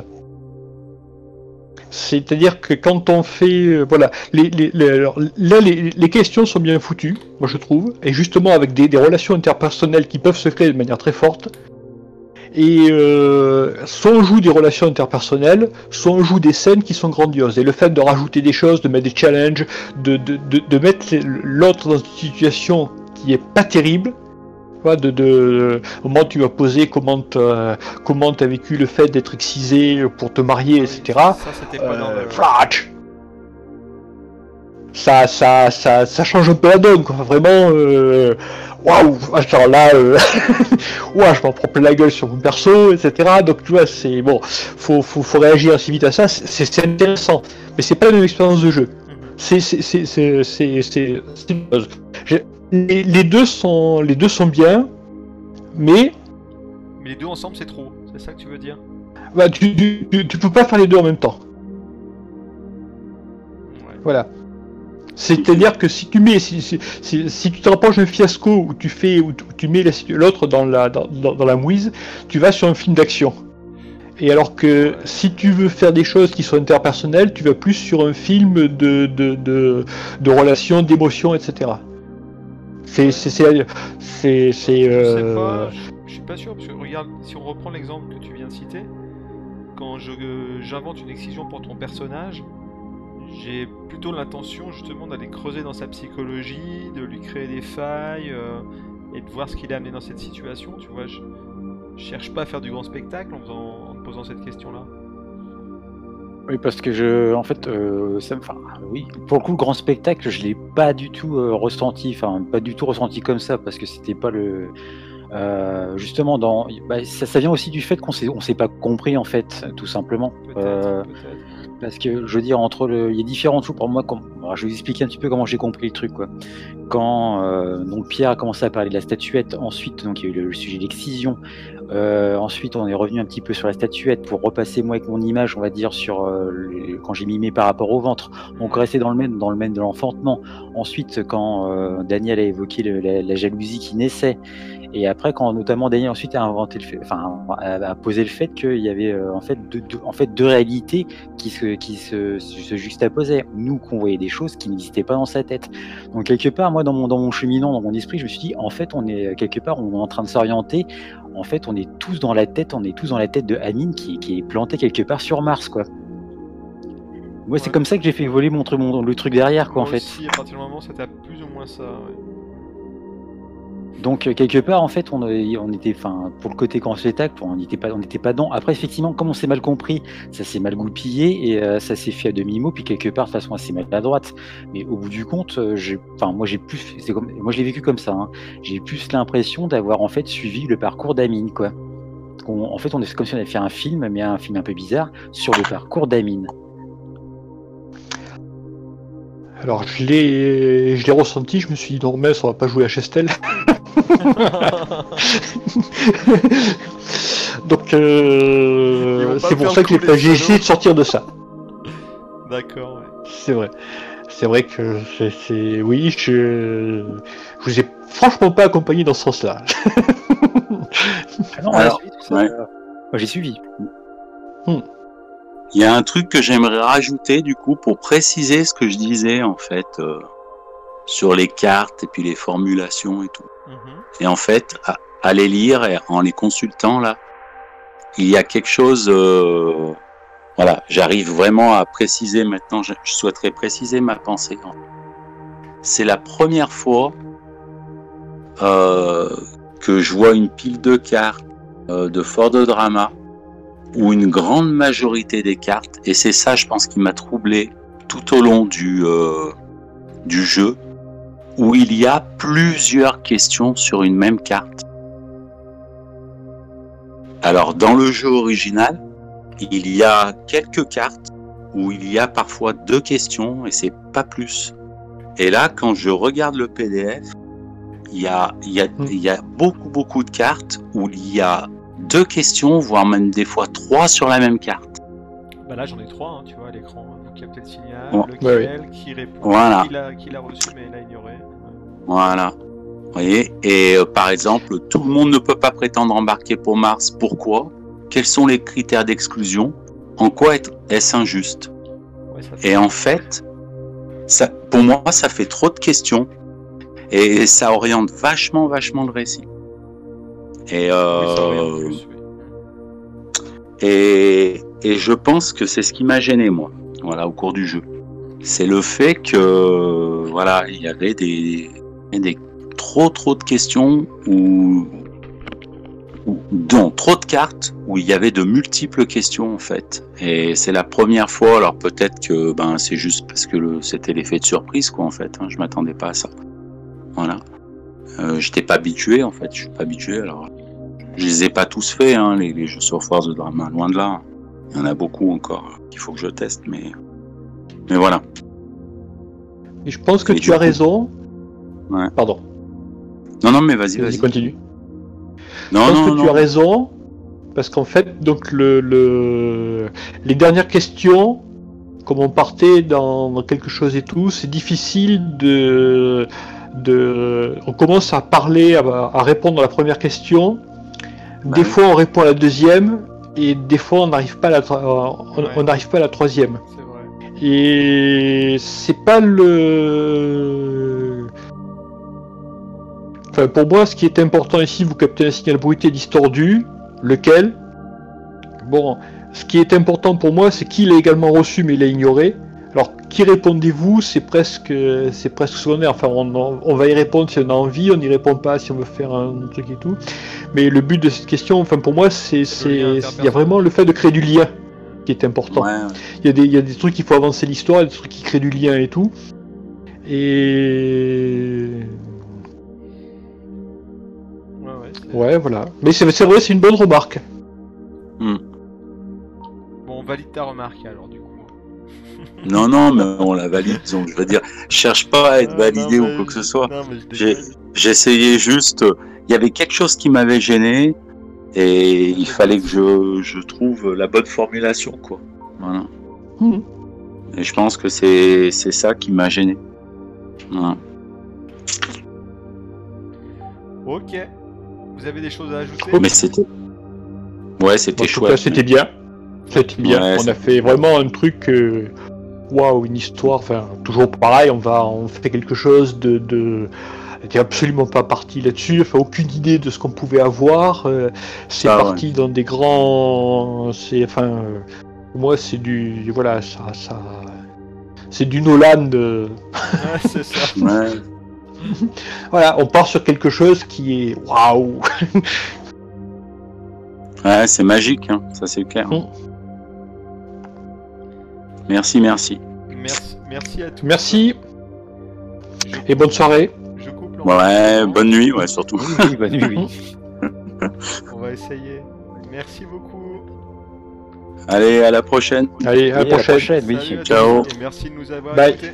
[1.93, 7.47] C'est-à-dire que quand on fait, euh, voilà, les, là les, questions sont bien foutues, moi
[7.47, 11.11] je trouve, et justement avec des, relations interpersonnelles qui peuvent se créer de manière très
[11.11, 11.49] forte.
[12.55, 17.09] Et euh, soit on joue des relations interpersonnelles, soit on joue des scènes qui sont
[17.09, 17.59] grandioses.
[17.59, 19.65] Et le fait de rajouter des choses, de mettre des challenges,
[20.03, 21.05] de, de, de, de mettre
[21.43, 24.13] l'autre dans une situation qui est pas terrible,
[24.83, 28.85] vois, de, de, au moment où tu vas poser comment t'as comment t'as vécu le
[28.85, 31.01] fait d'être excisé pour te marier, etc.
[31.15, 32.29] Ça, c'était pas Euh, le...
[32.29, 32.89] flatch.
[34.95, 37.15] Ça, ça, ça, ça change un peu la donne, quoi.
[37.15, 38.35] Vraiment, euh,
[38.85, 39.17] waouh,
[39.49, 40.19] genre là, euh,
[41.15, 43.39] je m'en prends plein la gueule sur mon perso, etc.
[43.43, 46.27] Donc, tu vois, c'est bon, faut, faut, faut réagir assez vite à ça.
[46.27, 47.41] C'est c'est intéressant,
[47.75, 48.81] mais c'est pas même expérience de jeu.
[49.07, 49.15] Mhm.
[49.35, 51.89] C'est, c'est, c'est, c'est, c'est, c'est- c'est une chose.
[52.25, 54.87] J'ai- Les, les deux sont, les deux sont bien,
[55.75, 56.11] mais
[57.01, 57.91] Mais les deux ensemble, c'est trop.
[58.11, 58.77] C'est ça que tu veux dire
[59.35, 61.39] bah, tu, tu, tu, tu peux pas faire les deux en même temps.
[63.87, 63.95] Ouais.
[64.03, 64.27] Voilà.
[65.15, 68.73] C'est-à-dire que si tu mets, si, si, si, si tu te rapproches d'un fiasco où
[68.73, 71.91] tu fais, où tu, mets l'autre dans la, dans, dans, dans la mouise,
[72.27, 73.33] tu vas sur un film d'action.
[74.19, 77.73] Et alors que si tu veux faire des choses qui sont interpersonnelles, tu vas plus
[77.73, 79.85] sur un film de, de, de,
[80.21, 81.71] de relations, d'émotions, etc.
[82.93, 85.69] C'est, c'est, c'est, euh, pas,
[86.05, 88.51] je, suis pas sûr, parce que regarde, si on reprend l'exemple que tu viens de
[88.51, 88.83] citer,
[89.75, 92.43] quand euh, j'invente une excision pour ton personnage,
[93.41, 98.59] j'ai plutôt l'intention justement d'aller creuser dans sa psychologie, de lui créer des failles euh,
[99.15, 101.07] et de voir ce qu'il a amené dans cette situation, tu vois.
[101.07, 101.19] Je,
[101.97, 104.85] je cherche pas à faire du grand spectacle en, faisant- en te posant cette question-là.
[106.47, 108.55] Oui, parce que je, en fait, euh, ça me, enfin,
[108.91, 112.45] oui, pour le coup, le grand spectacle, je l'ai pas du tout euh, ressenti, enfin,
[112.51, 114.67] pas du tout ressenti comme ça, parce que c'était pas le,
[115.31, 118.67] euh, justement, dans, bah, ça, ça vient aussi du fait qu'on s'est, on s'est pas
[118.67, 120.33] compris en fait, tout simplement.
[120.53, 121.79] Peut-être, peut-être.
[121.79, 124.03] parce que je veux dire entre le, il y a différentes choses pour moi.
[124.39, 126.27] Alors, je vais vous expliquer un petit peu comment j'ai compris le truc quoi.
[126.89, 127.41] Quand
[127.85, 130.41] donc Pierre a commencé à parler de la statuette, ensuite donc il y a eu
[130.41, 131.37] le, le sujet de l'excision.
[131.93, 135.07] Euh, ensuite on est revenu un petit peu sur la statuette pour repasser moi avec
[135.07, 138.31] mon image, on va dire sur euh, quand j'ai mimé par rapport au ventre.
[138.59, 140.41] Donc rester dans le même dans le même de l'enfantement.
[140.75, 144.37] Ensuite quand euh, Daniel a évoqué la, jalousie qui naissait.
[144.95, 148.49] Et après, quand notamment Daniel ensuite a inventé le fait, enfin, a, posé le fait
[148.49, 153.43] qu'il y avait en fait deux, réalités qui se juxtaposaient.
[153.55, 155.67] Nous, qu'on voyait des choses qui n'existaient pas dans sa tête.
[156.13, 158.39] Donc quelque part, moi, dans mon, dans mon cheminant, dans mon esprit, je me suis
[158.39, 160.85] dit, en fait, on est quelque part, on est en train de s'orienter.
[161.35, 163.55] En fait, on est tous dans la tête, on est tous dans la tête de
[163.57, 165.83] Amine qui, qui est plantée quelque part sur Mars, quoi.
[167.47, 167.71] Moi, c'est Ouais.
[167.73, 168.63] comme ça que j'ai fait voler mon,
[169.01, 169.97] le truc derrière, quoi, en Moi fait.
[169.97, 171.83] aussi, à partir du moment c'était plus ou moins ça.
[171.83, 172.15] ouais.
[174.01, 177.55] Donc euh, quelque part en fait on, euh, était pour le côté grand spectacle on
[177.55, 178.51] n'était pas on n'était pas dedans.
[178.51, 182.11] Après effectivement comme on s'est mal compris ça s'est mal goupillé et euh, ça s'est
[182.11, 184.33] fait à demi mot puis quelque part de façon assez maladroite.
[184.73, 185.59] Mais au bout du compte
[186.15, 188.11] enfin moi j'ai plus c'est comme moi je l'ai vécu comme ça.
[188.13, 188.29] hein.
[188.61, 191.71] J'ai plus l'impression d'avoir en fait suivi le parcours d'Amine quoi.
[192.47, 194.63] En fait on est comme si on avait fait un film mais un film un
[194.63, 196.47] peu bizarre sur le parcours d'Amine.
[199.63, 202.67] Alors je l'ai, je l'ai ressenti, je me suis dit non mais ça va pas
[202.67, 203.29] jouer à Chestel.
[207.67, 211.23] Donc euh, c'est pour ça que j'ai pas- j'ai essayé de sortir de ça.
[212.49, 213.01] D'accord, ouais.
[213.29, 213.69] C'est vrai.
[214.29, 217.03] c'est vrai que c'est, c'est- oui, je,
[217.61, 219.61] je vous ai franchement pas accompagné dans ce sens-là.
[221.57, 222.49] Ah non, Alors, on ouais.
[222.49, 222.67] Moi,
[223.15, 223.55] j'ai suivi.
[225.73, 228.97] Il y a un truc que j'aimerais rajouter du coup pour préciser ce que je
[228.97, 230.19] disais en fait euh,
[231.05, 233.43] sur les cartes et puis les formulations et tout.
[233.67, 233.75] Mhm.
[234.19, 237.17] Et en fait, à, à les lire et en les consultant là,
[238.17, 239.09] il y a quelque chose.
[239.09, 239.93] euh,
[240.57, 242.83] voilà, j'arrive vraiment à préciser maintenant.
[242.83, 244.59] Je, je souhaiterais préciser ma pensée.
[244.63, 244.77] en fait.
[245.81, 247.11] C'est la première fois
[248.61, 249.35] euh,
[249.81, 251.43] que je vois une pile de cartes
[251.87, 253.11] de Fort de Drama
[253.95, 257.71] où une grande majorité des cartes, et c'est ça, je pense, qui m'a troublé
[258.07, 259.51] tout au long du euh,
[260.25, 260.77] du jeu,
[261.57, 264.81] où il y a plusieurs questions sur une même carte.
[267.41, 269.01] Alors, dans le jeu original,
[269.59, 271.29] il y a quelques cartes
[271.73, 274.73] où il y a parfois deux questions et c'est pas plus.
[275.37, 277.23] Et là, quand je regarde le PDF,
[278.11, 281.35] il y a, il y a, il y a beaucoup, beaucoup de cartes où il
[281.35, 281.67] y a
[282.09, 284.97] deux questions, voire même des fois trois sur la même carte.
[285.69, 287.05] Bah là j'en ai trois, hein, tu vois, à l'écran.
[287.25, 288.59] Vous captez le signal, Ouais.
[288.67, 289.83] lequel, qui répond, Voilà.
[289.87, 291.33] qui l'a qui l'a reçu mais l'a ignoré.
[292.07, 292.53] Voilà.
[293.05, 296.75] Vous voyez Et euh, par exemple, tout le monde ne peut pas prétendre embarquer pour
[296.77, 297.11] Mars.
[297.11, 297.71] Pourquoi?
[298.09, 299.73] Quels sont les critères d'exclusion?
[300.17, 301.71] En quoi est- est-ce injuste?
[302.35, 303.43] Ouais, ça fait- Et en fait,
[304.27, 306.27] ça, pour moi, ça fait trop de questions
[307.11, 309.43] et ça oriente vachement, vachement le récit.
[310.71, 312.07] Et, euh, oriente plus, oui.
[313.81, 316.71] et, et je pense que c'est ce qui m'a gêné, moi,
[317.03, 317.81] voilà, au cours du jeu.
[318.41, 321.69] C'est le fait que, voilà, il y avait des,
[322.11, 322.37] des
[322.77, 324.87] trop, trop de questions ou,
[326.51, 330.05] dont trop de cartes où il y avait de multiples questions, en fait.
[330.19, 334.13] Et c'est la première fois, alors peut-être que, ben, c'est juste parce que le- c'était
[334.13, 335.37] l'effet de surprise, quoi, en fait.
[335.41, 336.29] Hein, je m'attendais pas à ça.
[337.13, 337.37] Voilà.
[338.19, 339.49] Euh, J'étais pas habitué, en fait.
[339.53, 340.49] Je suis pas habitué, alors.
[341.15, 343.89] Je les ai pas tous faits, hein, les, les jeux sur Force de Drama, loin
[343.89, 344.21] de là.
[344.71, 346.91] Il y en a beaucoup encore qu'il faut que je teste, mais.
[347.89, 348.21] Mais voilà.
[349.85, 351.09] Et je pense que Et tu as coup- raison.
[351.89, 352.09] Ouais.
[352.15, 352.39] Pardon.
[353.43, 354.55] Non, non, mais vas-y, Vas-y, continue.
[355.71, 356.89] Non, je pense non, que tu as raison,
[357.55, 359.89] parce qu'en fait, donc le, le-
[360.23, 361.41] les dernières questions,
[362.05, 366.27] comme on partait dans, dans quelque chose et tout, c'est difficile de,
[366.75, 368.79] de, on commence à parler, à,
[369.13, 370.57] à répondre à la première question.
[371.45, 371.67] Bah des oui.
[371.67, 373.01] fois, on répond à la deuxième,
[373.35, 375.47] et des fois, on n'arrive pas à la, tro- on- Ouais.
[375.57, 376.59] on n'arrive pas à la troisième.
[376.75, 377.01] C'est vrai.
[377.41, 381.27] Et c'est pas le.
[383.31, 386.65] Enfin, pour moi, ce qui est important ici, vous captez un signal bruité distordu.
[387.01, 387.53] Lequel?
[388.69, 388.97] Bon,
[389.33, 392.37] ce qui est important pour moi, c'est qu'il l'a également reçu, mais il l'a ignoré.
[392.73, 394.01] Alors, qui répondez-vous?
[394.01, 394.73] C'est presque,
[395.11, 395.91] c'est presque secondaire.
[395.91, 398.71] Enfin, on, on va y répondre si on a envie, on n'y répond pas si
[398.71, 399.95] on veut faire un truc et tout.
[400.55, 403.69] Mais le but de cette question, enfin, pour moi, c'est, il y a vraiment le
[403.69, 404.47] fait de créer du lien
[405.05, 405.61] qui est important.
[405.61, 405.93] Ouais, ouais.
[406.23, 408.09] Il y, a des, il y a des trucs, il faut avancer l'histoire, des trucs
[408.09, 409.11] qui créent du lien et tout.
[410.09, 411.67] Et.
[414.61, 415.65] Ouais, ouais, c'est- Ouais, voilà.
[415.83, 417.19] Mais c'est c'est vrai, c'est une bonne remarque.
[418.19, 418.39] Bon,
[419.99, 421.32] on valide ta remarque alors du coup.
[422.49, 423.79] Non, non, mais on la valide.
[423.91, 426.43] Donc, je veux dire, je cherche pas à être validé non, ou quoi que ce
[426.43, 426.69] soit.
[427.73, 428.85] J'essayais juste.
[429.27, 430.95] Il y avait quelque chose qui m'avait gêné
[431.55, 435.19] et il fallait que je, je trouve la bonne formulation, quoi.
[435.59, 435.83] Voilà.
[436.41, 436.61] Mhm.
[437.37, 439.57] Et je pense que c'est c'est ça qui m'a gêné.
[440.51, 440.75] Voilà.
[443.85, 444.15] Ok.
[444.97, 445.91] Vous avez des choses à ajouter?
[446.01, 446.45] Mais c'était.
[447.61, 448.31] Ouais, c'était En tout chouette.
[448.31, 448.87] cas, c'était bien.
[449.49, 450.01] C'était bien.
[450.01, 451.47] Ouais, on a fait vraiment un truc.
[451.49, 451.87] euh,
[452.53, 453.39] Waouh, une histoire.
[453.39, 454.49] Enfin, toujours pareil.
[454.51, 456.17] On va, on fait quelque chose de.
[456.19, 456.69] de...
[457.21, 458.81] on était absolument pas parti là-dessus.
[458.81, 460.85] Enfin, aucune idée de ce qu'on pouvait avoir.
[460.85, 461.09] euh,
[461.49, 463.71] c'est Ah, parti dans des grands.
[463.73, 464.23] C'est enfin.
[464.23, 464.59] euh,
[465.15, 466.11] moi, c'est du.
[466.11, 467.01] Voilà, ça, ça.
[468.11, 468.89] C'est du Nolan.
[468.93, 470.39] euh, Ouais, c'est ça.
[470.61, 470.89] Ouais.
[472.29, 474.81] Voilà, on part sur quelque chose qui est waouh.
[477.25, 478.89] Ouais, c'est magique, hein, ça c'est clair.
[478.89, 479.05] Mm.
[481.69, 482.39] Merci, merci.
[482.69, 483.85] Merci, merci à tous.
[483.85, 484.33] Merci
[485.87, 486.51] et bonne soirée.
[486.77, 488.79] je coupe Ouais, bonne nuit, ouais, surtout.
[488.99, 489.95] Oui, bonne nuit, oui.
[491.13, 491.81] On va essayer.
[492.31, 493.21] Merci beaucoup.
[494.47, 495.47] Allez, à la prochaine.
[495.65, 497.03] Allez, à Oui, la prochaine.
[497.03, 497.43] Ciao.
[497.43, 498.51] Et merci de nous avoir Bye.
[498.51, 498.73] écoutés.